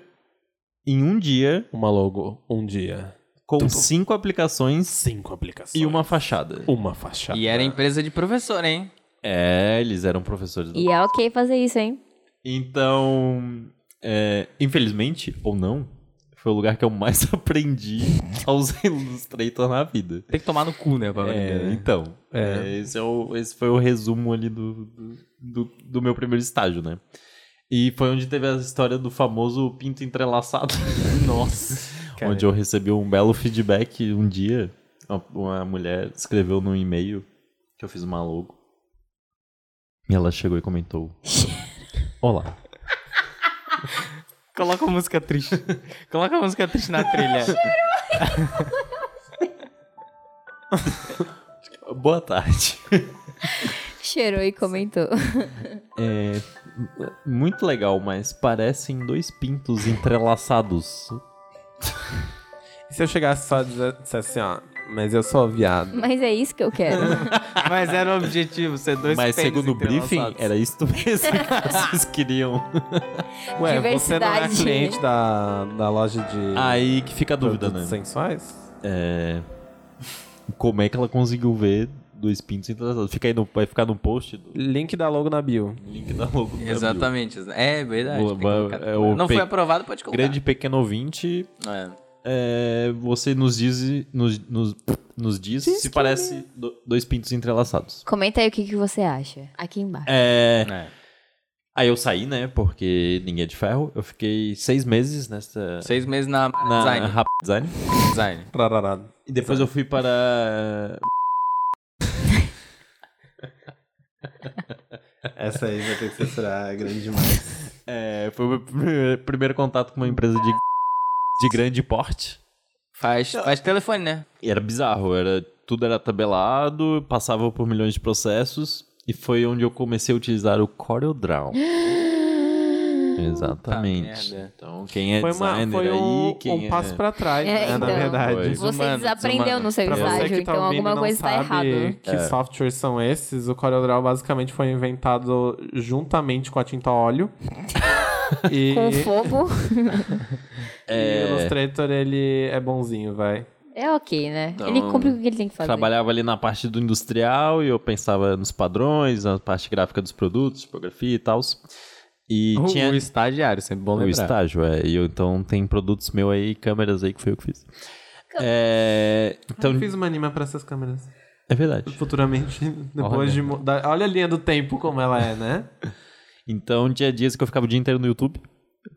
em 0.86 1.02
um 1.02 1.18
dia 1.18 1.66
Uma 1.72 1.90
logo, 1.90 2.42
um 2.48 2.64
dia. 2.66 3.14
com 3.46 3.66
cinco 3.68 4.12
aplicações 4.12 4.86
Cinco 4.86 5.32
aplicações. 5.32 5.74
e 5.82 5.86
uma 5.86 6.04
fachada. 6.04 6.62
Uma 6.66 6.94
fachada. 6.94 7.38
E 7.38 7.46
era 7.46 7.62
empresa 7.62 8.02
de 8.02 8.10
professor, 8.10 8.62
hein? 8.64 8.90
É, 9.22 9.80
eles 9.80 10.04
eram 10.04 10.22
professores. 10.22 10.72
da- 10.72 10.78
E 10.78 10.88
é 10.88 11.00
ok 11.02 11.30
fazer 11.30 11.56
isso, 11.56 11.78
hein? 11.78 11.98
Então, 12.44 13.66
é, 14.04 14.46
infelizmente, 14.60 15.34
ou 15.42 15.56
não, 15.56 15.88
foi 16.36 16.52
o 16.52 16.54
lugar 16.54 16.76
que 16.76 16.84
eu 16.84 16.90
mais 16.90 17.26
aprendi 17.32 18.00
a 18.46 18.52
usar 18.52 18.78
Illustrator 18.84 19.68
na 19.68 19.82
vida. 19.82 20.22
Tem 20.28 20.38
que 20.38 20.44
tomar 20.46 20.64
no 20.66 20.72
cu, 20.74 20.98
né? 20.98 21.10
Pra 21.12 21.34
É, 21.34 21.58
né? 21.64 21.72
então, 21.72 22.14
é, 22.32 22.78
esse, 22.78 22.98
é 22.98 23.02
o- 23.02 23.34
esse 23.34 23.54
foi 23.54 23.68
o 23.70 23.78
resumo 23.78 24.32
ali 24.32 24.48
do, 24.50 24.84
do, 25.40 25.64
do- 25.84 26.02
meu 26.02 26.14
primeiro 26.14 26.42
estágio, 26.42 26.82
né? 26.82 26.98
E 27.70 27.92
foi 27.96 28.10
onde 28.10 28.26
teve 28.26 28.46
a 28.46 28.56
história 28.56 28.98
do 28.98 29.10
famoso 29.10 29.70
pinto 29.78 30.04
entrelaçado. 30.04 30.74
Nossa! 31.26 31.92
onde 32.22 32.44
eu 32.44 32.50
recebi 32.50 32.90
um 32.92 33.08
belo 33.08 33.32
feedback 33.32 34.12
um 34.12 34.28
dia. 34.28 34.70
Uma, 35.34 35.64
mulher 35.64 36.12
escreveu 36.14 36.60
no 36.60 36.74
e-mail 36.76 37.24
que 37.78 37.84
eu 37.84 37.88
fiz 37.88 38.02
uma 38.02 38.22
logo. 38.22 38.54
E 40.08 40.14
ela 40.14 40.30
chegou 40.30 40.56
e 40.58 40.62
comentou: 40.62 41.10
Olá. 42.20 42.56
Coloca 44.56 44.84
a 44.84 44.88
música 44.88 45.20
triste. 45.20 45.56
Coloca 46.10 46.36
a 46.36 46.40
música 46.40 46.68
triste 46.68 46.90
na 46.92 47.02
trilha. 47.04 47.44
Boa 51.96 52.20
tarde. 52.20 52.78
Cheirou 54.00 54.42
e 54.42 54.52
comentou. 54.52 55.08
É 55.96 56.40
muito 57.24 57.64
legal, 57.64 58.00
mas 58.00 58.32
parecem 58.32 59.06
dois 59.06 59.30
pintos 59.30 59.86
entrelaçados. 59.86 61.08
E 62.90 62.94
se 62.94 63.04
eu 63.04 63.06
chegasse 63.06 63.46
só 63.46 63.62
e 63.62 63.64
dissesse 63.64 64.16
assim, 64.16 64.40
ó, 64.40 64.58
mas 64.88 65.12
eu 65.14 65.22
sou 65.22 65.48
viado. 65.48 65.90
Mas 65.94 66.20
é 66.22 66.32
isso 66.32 66.54
que 66.54 66.62
eu 66.62 66.70
quero. 66.70 67.00
Mas 67.68 67.88
era 67.88 68.12
o 68.14 68.16
objetivo, 68.18 68.76
ser 68.76 68.96
dois 68.96 69.16
Mas 69.16 69.34
segundo 69.34 69.70
o 69.72 69.74
briefing, 69.74 70.34
era 70.38 70.54
isso 70.56 70.76
mesmo 70.86 71.30
que 71.32 71.68
vocês 71.72 72.04
queriam. 72.04 72.62
Ué, 73.60 73.80
você 73.98 74.18
não 74.18 74.26
é 74.26 74.40
Diversidade. 74.46 74.56
cliente 74.56 75.00
da, 75.00 75.64
da 75.64 75.88
loja 75.88 76.20
de 76.22 76.38
Aí 76.58 77.00
que 77.02 77.14
fica 77.14 77.34
a 77.34 77.36
dúvida, 77.36 77.70
produtos 77.70 77.90
né? 77.90 77.98
sensuais? 77.98 78.72
É... 78.82 79.40
Como 80.58 80.82
é 80.82 80.88
que 80.88 80.96
ela 80.96 81.08
conseguiu 81.08 81.54
ver 81.54 81.88
dois 82.12 82.40
pintos 82.40 82.68
entrelaçados? 82.68 83.10
Fica 83.10 83.28
aí 83.28 83.34
no... 83.34 83.48
Vai 83.54 83.64
ficar 83.66 83.86
no 83.86 83.96
post 83.96 84.36
do 84.36 84.50
Link 84.54 84.94
da 84.94 85.08
logo 85.08 85.30
na 85.30 85.40
bio. 85.40 85.74
link 85.86 86.12
da 86.12 86.24
logo. 86.26 86.56
da 86.58 86.70
Exatamente. 86.70 87.38
É 87.54 87.82
verdade. 87.84 88.18
Boa, 88.20 88.28
tem 88.30 88.38
que 88.38 88.42
boa, 88.44 88.56
colocar. 88.68 88.86
é 88.88 88.96
o 88.96 89.16
não 89.16 89.26
foi 89.26 89.36
pe- 89.36 89.42
aprovado, 89.42 89.84
pode 89.84 89.98
bio. 89.98 90.04
colocar. 90.04 90.22
Grande 90.22 90.40
pequeno 90.40 90.76
ouvinte, 90.78 91.46
É. 91.66 91.88
é, 92.24 92.92
você 92.98 93.34
nos 93.34 93.56
diz, 93.58 94.06
nos, 94.12 94.38
nos, 94.48 94.74
nos 95.16 95.38
diz 95.40 95.64
se 95.64 95.90
parece 95.90 96.44
do- 96.56 96.74
dois 96.86 97.04
pintos 97.04 97.30
entrelaçados. 97.32 98.02
Comenta 98.04 98.40
aí 98.40 98.48
o 98.48 98.50
que, 98.50 98.64
que 98.64 98.76
você 98.76 99.02
acha. 99.02 99.48
Aqui 99.58 99.80
embaixo. 99.80 100.06
É... 100.08 100.66
É. 100.68 100.86
Aí 101.76 101.88
eu 101.88 101.96
saí, 101.96 102.24
né? 102.24 102.46
Porque 102.46 103.20
ninguém 103.26 103.42
é 103.42 103.46
de 103.46 103.56
ferro. 103.56 103.90
Eu 103.96 104.02
fiquei 104.04 104.54
seis 104.54 104.84
meses 104.84 105.28
nessa... 105.28 105.80
Seis 105.82 106.06
meses 106.06 106.28
na, 106.30 106.48
Na 106.48 106.78
design. 106.78 107.06
Rap 107.08 107.26
Design. 107.42 107.68
design. 108.10 108.44
Trararado. 108.52 109.12
E 109.26 109.32
depois 109.32 109.58
eu 109.58 109.66
fui 109.66 109.82
para... 109.82 110.96
Essa 115.36 115.66
aí 115.66 115.80
vai 115.80 115.96
ter 115.96 116.10
que 116.10 116.16
ser 116.16 116.26
será 116.26 116.72
grande 116.74 117.02
demais. 117.02 117.72
É, 117.86 118.30
foi 118.34 118.46
o 118.46 118.48
meu 118.50 118.60
primeiro- 118.60 119.22
primeiro 119.24 119.54
contato 119.54 119.92
com 119.92 120.00
uma 120.00 120.08
empresa 120.08 120.34
de, 120.40 120.52
de 121.40 121.48
grande 121.48 121.82
porte. 121.82 122.38
Faz, 122.96 123.32
faz 123.32 123.60
telefone, 123.60 124.04
né? 124.04 124.26
E 124.42 124.50
era 124.50 124.60
bizarro, 124.60 125.14
era, 125.14 125.44
tudo 125.66 125.84
era 125.84 125.98
tabelado, 125.98 127.04
passava 127.08 127.50
por 127.50 127.66
milhões 127.66 127.94
de 127.94 128.00
processos. 128.00 128.84
E 129.06 129.12
foi 129.12 129.44
onde 129.44 129.62
eu 129.62 129.70
comecei 129.70 130.14
a 130.14 130.16
utilizar 130.16 130.60
o 130.60 130.68
CorelDRAW. 130.68 131.52
Exatamente. 133.20 134.32
merda. 134.32 134.52
então, 134.56 134.84
quem 134.86 135.16
é 135.16 135.20
Foi, 135.20 135.32
uma, 135.32 135.50
designer 135.52 135.72
foi 135.72 135.88
aí, 135.88 135.94
um, 135.94 136.36
quem 136.38 136.52
um 136.52 136.66
é... 136.66 136.68
passo 136.68 136.94
pra 136.94 137.12
trás, 137.12 137.48
É, 137.48 137.52
né, 137.52 137.64
então, 137.64 137.78
na 137.78 137.86
verdade. 137.86 138.34
Você 138.34 138.48
Desumano, 138.48 138.98
desaprendeu 138.98 139.60
no 139.60 139.72
seu 139.72 139.92
estágio, 139.92 140.36
tá 140.36 140.52
então 140.52 140.64
alguma 140.64 140.96
coisa 140.96 141.22
tá 141.22 141.44
sabe 141.44 141.68
errada. 141.68 141.92
que 142.02 142.18
softwares 142.28 142.74
são 142.74 143.00
esses, 143.00 143.48
o 143.48 143.54
CorelDRAW 143.54 144.02
basicamente 144.02 144.52
foi 144.52 144.70
inventado 144.70 145.58
juntamente 145.72 146.50
com 146.50 146.58
a 146.58 146.64
tinta 146.64 146.90
a 146.90 146.92
óleo. 146.92 147.30
e, 148.50 148.74
Com 148.74 148.92
fogo. 148.92 149.48
e 150.88 151.24
o 151.24 151.28
Illustrator, 151.28 151.90
ele 151.90 152.48
é 152.50 152.60
bonzinho, 152.60 153.14
vai. 153.14 153.46
É 153.74 153.90
ok, 153.90 154.30
né? 154.30 154.50
Então, 154.54 154.68
ele 154.68 154.80
cumpre 154.82 155.10
o 155.10 155.18
que 155.18 155.26
ele 155.26 155.36
tem 155.36 155.48
que 155.48 155.56
fazer. 155.56 155.66
Trabalhava 155.66 156.08
ali 156.08 156.22
na 156.22 156.36
parte 156.36 156.68
do 156.68 156.78
industrial 156.78 157.60
e 157.60 157.68
eu 157.68 157.78
pensava 157.78 158.36
nos 158.36 158.52
padrões, 158.52 159.24
na 159.24 159.36
parte 159.36 159.68
gráfica 159.68 160.00
dos 160.00 160.12
produtos, 160.12 160.60
tipografia 160.60 161.16
e 161.16 161.18
tal. 161.18 161.40
E 162.28 162.56
O, 162.58 162.64
tinha 162.66 162.90
o 162.90 162.94
estagiário, 162.94 163.60
sempre 163.62 163.84
bom 163.84 163.92
o 163.92 163.98
lembrar. 163.98 164.10
estágio, 164.10 164.64
é. 164.64 164.86
E 164.86 164.94
eu, 164.96 165.04
então 165.04 165.42
tem 165.42 165.66
produtos 165.66 166.10
meu 166.10 166.30
aí, 166.30 166.54
câmeras 166.54 167.04
aí 167.04 167.12
que 167.12 167.20
foi 167.20 167.32
eu 167.32 167.36
que 167.36 167.44
fiz. 167.44 167.66
É, 168.40 169.36
então, 169.50 169.72
Eu 169.72 169.78
fiz 169.78 169.94
uma 169.94 170.06
anima 170.06 170.30
pra 170.30 170.44
essas 170.44 170.64
câmeras. 170.64 171.08
é 171.48 171.54
verdade. 171.54 171.92
Futuramente, 171.96 172.64
depois 172.94 173.12
Olha. 173.18 173.30
de 173.30 173.42
mudar. 173.42 173.86
Olha 173.86 174.04
a 174.04 174.08
linha 174.08 174.26
do 174.26 174.38
tempo 174.38 174.78
como 174.78 175.00
ela 175.00 175.20
é, 175.22 175.34
né? 175.34 175.64
Então 176.46 176.92
tinha 176.92 177.10
dias 177.10 177.34
que 177.34 177.42
eu 177.42 177.46
ficava 177.46 177.64
o 177.64 177.68
dia 177.68 177.78
inteiro 177.78 177.98
no 177.98 178.06
YouTube. 178.06 178.38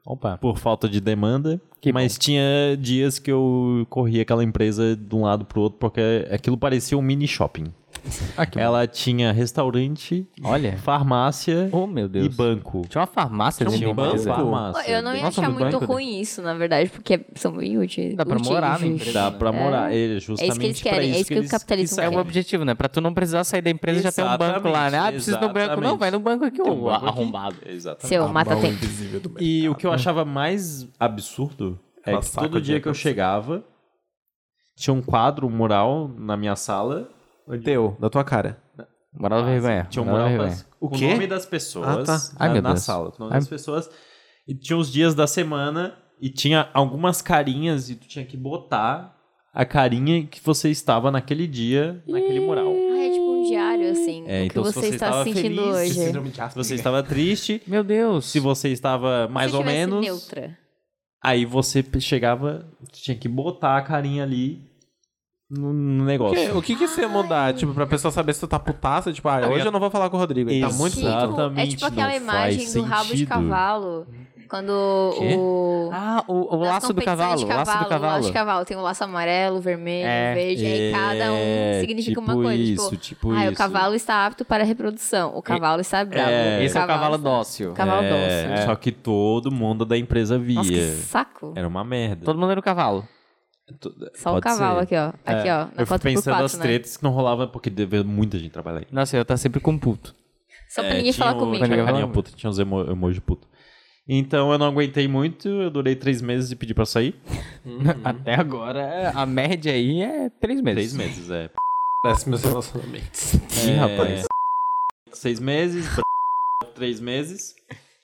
Opa. 0.05 0.37
Por 0.37 0.57
falta 0.57 0.89
de 0.89 0.99
demanda. 0.99 1.61
mas 1.93 2.17
tinha 2.17 2.75
dias 2.77 3.19
que 3.19 3.31
eu 3.31 3.87
corria 3.89 4.23
aquela 4.23 4.43
empresa 4.43 4.97
de 4.97 5.15
um 5.15 5.21
lado 5.21 5.45
pro 5.45 5.61
outro, 5.61 5.79
porque 5.79 6.27
aquilo 6.29 6.57
parecia 6.57 6.97
um 6.97 7.01
mini 7.01 7.25
shopping. 7.25 7.73
Ah, 8.37 8.45
que 8.45 8.59
Ela 8.59 8.85
tinha 8.87 9.31
restaurante, 9.31 10.27
Olha. 10.43 10.77
farmácia 10.77 11.69
Oh, 11.71 11.87
meu 11.87 12.05
e 12.05 12.09
Deus. 12.09 12.35
banco. 12.35 12.81
Tinha 12.87 13.01
uma 13.01 13.07
farmácia 13.07 13.65
Tinha 13.65 13.75
um 13.75 13.77
tinha 13.77 13.89
uma 13.89 13.95
banco? 13.95 14.09
empresa. 14.09 14.33
farmácia. 14.33 14.91
Eu 14.91 15.01
não 15.01 15.15
ia 15.15 15.23
Nossa, 15.23 15.41
achar 15.41 15.49
muito 15.51 15.63
banco, 15.71 15.79
né? 15.81 15.85
ruim 15.93 16.19
isso, 16.19 16.41
na 16.41 16.53
verdade, 16.53 16.89
porque 16.89 17.25
são 17.35 17.51
bem 17.51 17.77
úteis. 17.77 18.15
Dá 18.15 18.25
pra 18.25 18.39
morar 18.39 18.83
empresa. 18.83 19.11
Dá 19.13 19.31
pra 19.31 19.51
morar. 19.51 19.93
É 19.93 20.19
justamente 20.19 20.63
eles 20.65 20.81
pra 20.81 20.91
querem, 20.91 21.07
é 21.07 21.11
isso 21.11 21.19
isso 21.21 21.27
que 21.29 21.33
o 21.35 21.37
eles- 21.39 21.51
capitalismo 21.51 22.01
É 22.01 22.09
quer. 22.09 22.15
o 22.17 22.19
objetivo, 22.19 22.65
né? 22.65 22.73
Pra 22.75 22.87
tu 22.89 23.01
não 23.01 23.13
precisar 23.13 23.43
sair 23.43 23.61
da 23.61 23.69
empresa 23.69 24.01
já 24.01 24.11
tem 24.11 24.23
um 24.25 24.37
banco 24.37 24.67
lá, 24.69 24.89
né? 24.89 24.99
Ah, 24.99 25.11
precisa 25.11 25.37
do 25.37 25.49
banco. 25.49 25.81
Não, 25.81 25.97
vai 25.97 26.11
no 26.11 26.19
banco 26.19 26.45
aqui, 26.45 26.61
um 26.61 26.69
ô 26.69 26.75
banco 26.85 26.95
aqui. 26.95 27.05
arrombado. 27.07 27.55
Exatamente. 27.65 28.07
Seu 28.07 28.27
mata 28.27 28.55
tem. 28.55 28.77
E 29.39 29.67
o 29.69 29.75
que 29.75 29.85
eu 29.87 29.91
achava 29.91 30.23
mais 30.23 30.87
absurdo 30.99 31.79
é 32.05 32.15
que 32.17 32.31
todo 32.31 32.55
o 32.55 32.61
dia 32.61 32.79
que 32.79 32.87
eu 32.87 32.93
chegava, 32.93 33.63
tinha 34.75 34.93
um 34.93 35.01
quadro, 35.01 35.47
um 35.47 35.49
mural 35.49 36.09
na 36.17 36.37
minha 36.37 36.55
sala. 36.55 37.09
Teu, 37.63 37.95
da 37.99 38.09
tua 38.09 38.23
cara. 38.23 38.61
Moral 39.13 39.41
da 39.41 39.47
vergonha. 39.47 39.87
Tinha 39.89 40.03
um 40.03 40.05
moral 40.05 40.23
da 40.25 40.29
vergonha. 40.37 40.57
com 40.79 40.85
o 40.85 40.89
quê? 40.91 41.07
nome 41.11 41.27
das 41.27 41.45
pessoas 41.45 41.87
Ah, 41.87 42.03
tá. 42.03 42.13
na, 42.13 42.45
Ai, 42.45 42.53
meu 42.53 42.61
na 42.61 42.69
Deus. 42.73 42.81
sala. 42.83 43.11
Com 43.11 43.17
o 43.17 43.19
nome 43.25 43.33
Ai. 43.33 43.39
das 43.39 43.47
pessoas. 43.47 43.89
E 44.47 44.53
tinha 44.53 44.77
os 44.77 44.91
dias 44.91 45.15
da 45.15 45.25
semana 45.27 45.97
e 46.21 46.29
tinha 46.29 46.69
algumas 46.73 47.21
carinhas 47.21 47.89
e 47.89 47.95
tu 47.95 48.07
tinha 48.07 48.25
que 48.25 48.37
botar 48.37 49.15
a 49.53 49.65
carinha 49.65 50.25
que 50.25 50.39
você 50.43 50.69
estava 50.69 51.09
naquele 51.09 51.47
dia, 51.47 52.03
naquele 52.07 52.39
mural. 52.41 52.67
Ah, 52.67 52.97
é 52.97 53.09
tipo 53.11 53.31
um 53.31 53.43
diário, 53.49 53.91
assim. 53.91 54.23
É, 54.27 54.41
o 54.41 54.45
então 54.45 54.63
que 54.63 54.69
se 54.69 54.75
você, 54.75 54.87
você 54.89 54.93
está 54.95 55.05
estava 55.07 55.23
sentindo 55.23 55.41
feliz, 55.61 55.75
hoje. 55.75 55.93
Se 55.93 56.55
você 56.55 56.75
estava 56.75 57.01
triste, 57.03 57.61
Meu 57.67 57.83
Deus. 57.83 58.25
se 58.25 58.39
você 58.39 58.69
estava 58.69 59.27
mais 59.29 59.49
Se 59.51 59.57
ou 59.57 59.63
tivesse 59.63 59.79
menos, 59.79 60.01
neutra. 60.05 60.57
aí 61.23 61.43
você 61.45 61.83
chegava, 61.99 62.67
tinha 62.91 63.17
que 63.17 63.27
botar 63.27 63.77
a 63.77 63.81
carinha 63.81 64.21
ali 64.23 64.66
no, 65.49 65.71
no 65.73 66.03
O 66.03 66.05
negócio. 66.05 66.35
que, 66.51 66.57
o 66.57 66.61
que 66.61 66.75
que 66.75 66.87
você 66.87 67.01
ia 67.01 67.07
mudar? 67.07 67.53
Tipo, 67.53 67.73
pra 67.73 67.85
pessoa 67.87 68.11
saber 68.11 68.33
se 68.33 68.39
tu 68.41 68.47
tá 68.47 68.59
putaça, 68.59 69.11
tipo, 69.13 69.27
ah, 69.29 69.47
hoje 69.47 69.65
eu 69.65 69.71
não 69.71 69.79
vou 69.79 69.89
falar 69.89 70.09
com 70.09 70.17
o 70.17 70.19
Rodrigo, 70.19 70.49
ele 70.49 70.61
tá 70.61 70.69
muito 70.73 70.95
Tipo, 70.97 71.07
puto. 71.07 71.17
Exatamente, 71.25 71.61
é 71.61 71.75
tipo 71.77 71.85
aquela 71.85 72.07
não 72.09 72.15
imagem 72.17 72.59
faz 72.59 72.73
do 72.73 72.81
rabo 72.83 73.03
de 73.03 73.09
sentido. 73.09 73.27
cavalo. 73.29 74.07
Quando 74.49 75.13
Quê? 75.19 75.35
o. 75.37 75.89
Ah, 75.91 76.23
o, 76.25 76.55
o 76.55 76.59
das 76.59 76.69
laço 76.69 76.87
do 76.87 76.93
competições 77.01 77.17
cavalo. 77.19 77.37
de 77.37 77.43
O 77.43 77.47
laço 77.49 77.77
do 77.79 77.83
O 77.83 77.89
cavalo. 77.89 78.13
laço 78.13 78.27
de 78.27 78.33
cavalo. 78.33 78.65
Tem 78.65 78.77
o 78.77 78.81
laço 78.81 79.03
amarelo, 79.03 79.59
vermelho, 79.59 80.07
É. 80.07 80.33
verde. 80.35 80.65
Aí 80.65 80.91
cada 80.93 81.33
um 81.33 81.35
É, 81.35 81.77
significa 81.81 82.19
uma 82.21 82.31
tipo 82.33 82.43
coisa. 82.43 82.63
Isso, 82.63 82.89
tipo, 82.91 82.97
tipo 83.01 83.31
ah, 83.33 83.43
isso. 83.43 83.51
o 83.53 83.55
cavalo 83.57 83.93
está 83.93 84.25
apto 84.25 84.45
para 84.45 84.63
a 84.63 84.65
reprodução. 84.65 85.33
O 85.35 85.41
cavalo 85.41 85.81
está 85.81 86.05
bravo. 86.05 86.29
É. 86.29 86.63
Esse 86.63 86.77
é 86.77 86.81
o 86.81 86.87
cavalo 86.87 87.15
está- 87.17 87.29
dócil. 87.29 87.73
Cavalo 87.73 88.03
É, 88.05 88.43
dócil. 88.53 88.65
Só 88.67 88.75
que 88.77 88.91
todo 88.93 89.51
mundo 89.51 89.83
da 89.83 89.97
empresa 89.97 90.37
via. 90.39 90.55
Nossa, 90.55 90.69
que 90.71 90.91
saco. 91.01 91.51
Era 91.53 91.67
uma 91.67 91.83
merda. 91.83 92.23
Todo 92.23 92.39
mundo 92.39 92.51
era 92.51 92.59
o 92.61 92.63
cavalo. 92.63 93.05
Só 94.15 94.29
o 94.29 94.33
Pode 94.33 94.41
cavalo 94.43 94.77
ser. 94.79 94.83
aqui, 94.83 94.95
ó. 94.95 95.07
Aqui, 95.25 95.47
É, 95.49 95.53
ó. 95.55 95.65
Na 95.65 95.71
Eu 95.77 95.85
fui 95.87 95.97
4x4, 95.97 96.01
pensando 96.03 96.43
as 96.43 96.53
né? 96.57 96.61
tretas 96.63 96.97
que 96.97 97.03
não 97.03 97.11
rolava 97.11 97.47
porque 97.47 97.69
devia 97.69 98.03
muita 98.03 98.39
gente 98.39 98.51
trabalhar 98.51 98.79
aí. 98.79 98.87
Nossa, 98.91 99.17
eu 99.17 99.25
tá 99.25 99.35
sempre 99.35 99.59
com 99.59 99.77
puto. 99.77 100.15
Só 100.69 100.81
pra 100.81 100.91
É, 100.91 100.97
ninguém 100.97 101.13
falar 101.13 101.35
o- 101.35 101.39
comigo. 101.39 101.65
Tinha 101.65 101.85
carinha 101.85 102.07
puta, 102.07 102.31
tinha 102.35 102.49
os 102.49 102.59
emo 102.59 102.81
emoji 102.89 103.19
puto. 103.21 103.47
Então 104.09 104.51
eu 104.53 104.57
não 104.57 104.67
aguentei 104.67 105.05
muito, 105.07 105.47
eu 105.49 105.69
durei 105.69 105.95
três 105.95 106.21
meses 106.21 106.49
e 106.51 106.55
pedi 106.55 106.73
pra 106.73 106.85
sair. 106.85 107.13
Até 108.05 108.35
agora, 108.35 109.11
a 109.13 109.25
média 109.25 109.71
aí 109.73 110.01
é 110.01 110.29
três 110.29 110.61
meses. 110.61 110.93
Três 110.93 111.09
meses, 111.09 111.29
é. 111.29 111.49
Parece 112.03 112.29
meus 112.29 112.43
relacionamentos. 112.43 113.33
Ih, 113.65 113.71
É, 113.71 113.75
rapaz. 113.75 114.25
Seis 115.11 115.39
meses, 115.41 115.85
três 116.75 117.01
meses. 117.01 117.53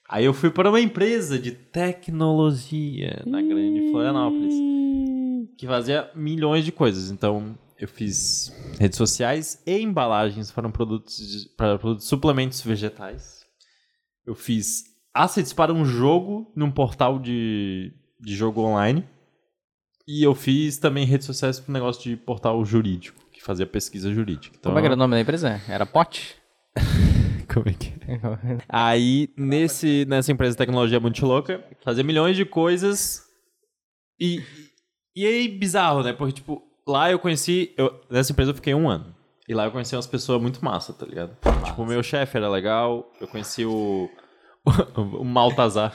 Aí 0.10 0.26
eu 0.26 0.34
fui 0.34 0.50
para 0.50 0.70
uma 0.70 0.80
empresa 0.82 1.40
de 1.40 1.52
tecnologia 1.52 3.22
na 3.26 3.42
grande 3.42 3.90
Florianópolis, 3.92 4.54
que 5.58 5.68
fazia 5.68 6.10
milhões 6.16 6.64
de 6.66 6.72
coisas. 6.72 7.10
Então, 7.12 7.58
eu 7.78 7.88
fiz 7.88 8.52
redes 8.80 8.98
sociais 8.98 9.62
e 9.66 9.78
embalagens 9.80 10.52
para 10.52 10.70
produtos, 10.70 11.16
de- 11.18 11.50
para 11.56 11.78
produtos 11.78 12.08
suplementos 12.08 12.62
vegetais. 12.62 13.42
Eu 14.26 14.36
fiz 14.36 14.84
assets 15.14 15.54
para 15.54 15.74
um 15.74 15.84
jogo 15.86 16.52
num 16.56 16.72
portal 16.72 17.20
de, 17.20 17.92
de 18.20 18.36
jogo 18.36 18.62
online. 18.62 19.08
E 20.08 20.22
eu 20.26 20.36
fiz 20.36 20.78
também 20.78 21.06
redes 21.06 21.26
sociais 21.26 21.60
para 21.60 21.72
um 21.72 21.74
negócio 21.74 22.04
de 22.04 22.18
portal 22.18 22.64
jurídico, 22.66 23.24
que 23.32 23.42
fazia 23.42 23.66
pesquisa 23.66 24.14
jurídica. 24.14 24.56
Então, 24.60 24.72
Como 24.72 24.80
é 24.80 24.86
era 24.86 24.94
o 24.96 24.98
nome 24.98 25.14
da 25.16 25.22
empresa? 25.22 25.62
Era 25.68 25.86
Pote? 25.86 26.36
Como 27.54 27.70
é 27.70 27.74
que 27.74 27.88
é? 27.88 28.20
Aí, 28.68 29.30
nesse, 29.38 30.06
nessa 30.06 30.32
empresa 30.32 30.52
de 30.54 30.58
tecnologia 30.58 31.00
muito 31.00 31.26
louca, 31.26 31.64
fazia 31.84 32.04
milhões 32.04 32.36
de 32.36 32.44
coisas. 32.46 33.24
E, 34.20 34.42
e 35.16 35.26
aí, 35.26 35.48
bizarro, 35.48 36.04
né? 36.04 36.14
Porque, 36.14 36.34
tipo, 36.34 36.62
lá 36.88 37.12
eu 37.12 37.20
conheci. 37.20 37.74
Eu, 37.78 38.02
nessa 38.10 38.32
empresa 38.32 38.52
eu 38.52 38.56
fiquei 38.56 38.74
um 38.74 38.90
ano. 38.90 39.14
E 39.48 39.54
lá 39.54 39.66
eu 39.66 39.72
conheci 39.72 39.96
umas 39.96 40.08
pessoas 40.08 40.42
muito 40.42 40.64
massa, 40.64 40.94
tá 40.94 41.06
ligado? 41.06 41.38
Tipo, 41.66 41.82
o 41.82 41.86
meu 41.86 42.02
chefe 42.02 42.38
era 42.38 42.50
legal. 42.50 43.12
Eu 43.20 43.28
conheci 43.28 43.66
o. 43.66 44.10
O 44.96 45.26
Maltazar. 45.26 45.94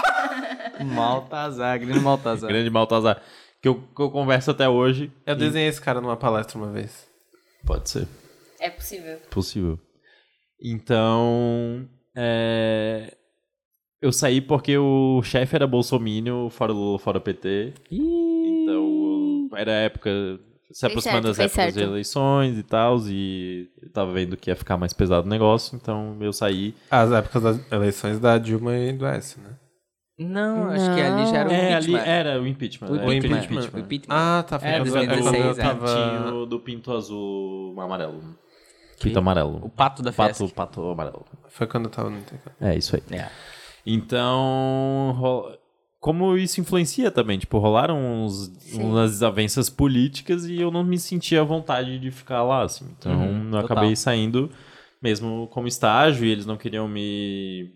Maltazar, 0.82 1.78
grande 1.78 2.00
Maltazar. 2.00 2.48
grande 2.48 2.70
Maltazar. 2.70 3.22
Que 3.60 3.68
eu, 3.68 3.82
que 3.94 4.00
eu 4.02 4.10
converso 4.10 4.50
até 4.50 4.66
hoje. 4.66 5.12
Eu 5.26 5.36
desenhei 5.36 5.68
esse 5.68 5.80
cara 5.80 6.00
numa 6.00 6.16
palestra 6.16 6.56
uma 6.56 6.72
vez. 6.72 7.06
Pode 7.66 7.90
ser. 7.90 8.08
É 8.58 8.70
possível. 8.70 9.18
Possível. 9.30 9.78
Então, 10.60 11.86
é, 12.16 13.14
eu 14.00 14.10
saí 14.10 14.40
porque 14.40 14.76
o 14.78 15.22
chefe 15.22 15.54
era 15.54 15.66
bolsominion, 15.66 16.48
fora 16.48 16.72
Lula, 16.72 16.98
fora 16.98 17.20
PT. 17.20 17.74
Então, 17.90 18.31
era 19.56 19.70
a 19.72 19.76
época, 19.76 20.10
se 20.70 20.86
aproximando 20.86 21.28
das 21.28 21.36
certo, 21.36 21.52
épocas 21.52 21.74
de 21.74 21.80
certo. 21.80 21.90
eleições 21.92 22.58
e 22.58 22.62
tal, 22.62 22.98
e 23.08 23.68
eu 23.82 23.90
tava 23.90 24.12
vendo 24.12 24.36
que 24.36 24.50
ia 24.50 24.56
ficar 24.56 24.76
mais 24.76 24.92
pesado 24.92 25.26
o 25.26 25.30
negócio, 25.30 25.76
então 25.76 26.16
eu 26.20 26.32
saí. 26.32 26.74
As 26.90 27.12
épocas 27.12 27.42
das 27.42 27.72
eleições 27.72 28.18
da 28.18 28.38
Dilma 28.38 28.76
e 28.76 28.92
do 28.92 29.06
S, 29.06 29.38
né? 29.40 29.56
Não, 30.18 30.68
acho 30.68 30.94
que 30.94 31.00
ali 31.00 31.26
já 31.30 31.38
era 31.38 31.48
o 31.48 31.52
é, 31.52 31.74
ali 31.74 31.86
impeachment. 31.88 32.12
era 32.12 32.40
o 32.40 32.46
impeachment. 32.46 32.88
O 32.88 32.94
né? 32.94 33.06
O 33.06 33.12
impeachment. 33.12 33.44
impeachment. 33.44 33.80
O 33.80 33.84
impeachment. 33.84 34.14
Ah, 34.14 34.44
tá. 34.46 34.60
É, 34.62 34.74
é 34.74 34.78
quando 34.78 34.92
2016, 34.92 35.44
eu 35.44 35.50
é. 35.50 35.54
tava... 35.54 35.86
Pintinho 35.86 36.46
do 36.46 36.60
pinto 36.60 36.92
azul 36.92 37.80
amarelo. 37.80 38.22
Pinto 39.00 39.18
amarelo. 39.18 39.60
O 39.64 39.68
pato 39.68 40.02
da 40.02 40.12
pato, 40.12 40.38
festa. 40.38 40.54
pato 40.54 40.90
amarelo. 40.90 41.24
Foi 41.48 41.66
quando 41.66 41.86
eu 41.86 41.90
tava 41.90 42.10
no 42.10 42.18
intercâmbio. 42.18 42.56
É, 42.60 42.76
isso 42.76 42.94
aí. 42.94 43.02
É. 43.10 43.28
Então, 43.84 45.12
ro- 45.18 45.50
como 46.02 46.36
isso 46.36 46.60
influencia 46.60 47.12
também, 47.12 47.38
tipo, 47.38 47.58
rolaram 47.58 47.96
uns, 47.96 48.52
umas 48.74 49.12
desavenças 49.12 49.70
políticas 49.70 50.44
e 50.46 50.60
eu 50.60 50.68
não 50.68 50.82
me 50.82 50.98
sentia 50.98 51.42
à 51.42 51.44
vontade 51.44 51.96
de 51.96 52.10
ficar 52.10 52.42
lá, 52.42 52.62
assim. 52.62 52.84
Então, 52.98 53.12
eu 53.12 53.50
total. 53.52 53.64
acabei 53.64 53.94
saindo 53.94 54.50
mesmo 55.00 55.46
como 55.52 55.68
estágio 55.68 56.26
e 56.26 56.30
eles 56.32 56.44
não 56.44 56.56
queriam 56.56 56.88
me 56.88 57.70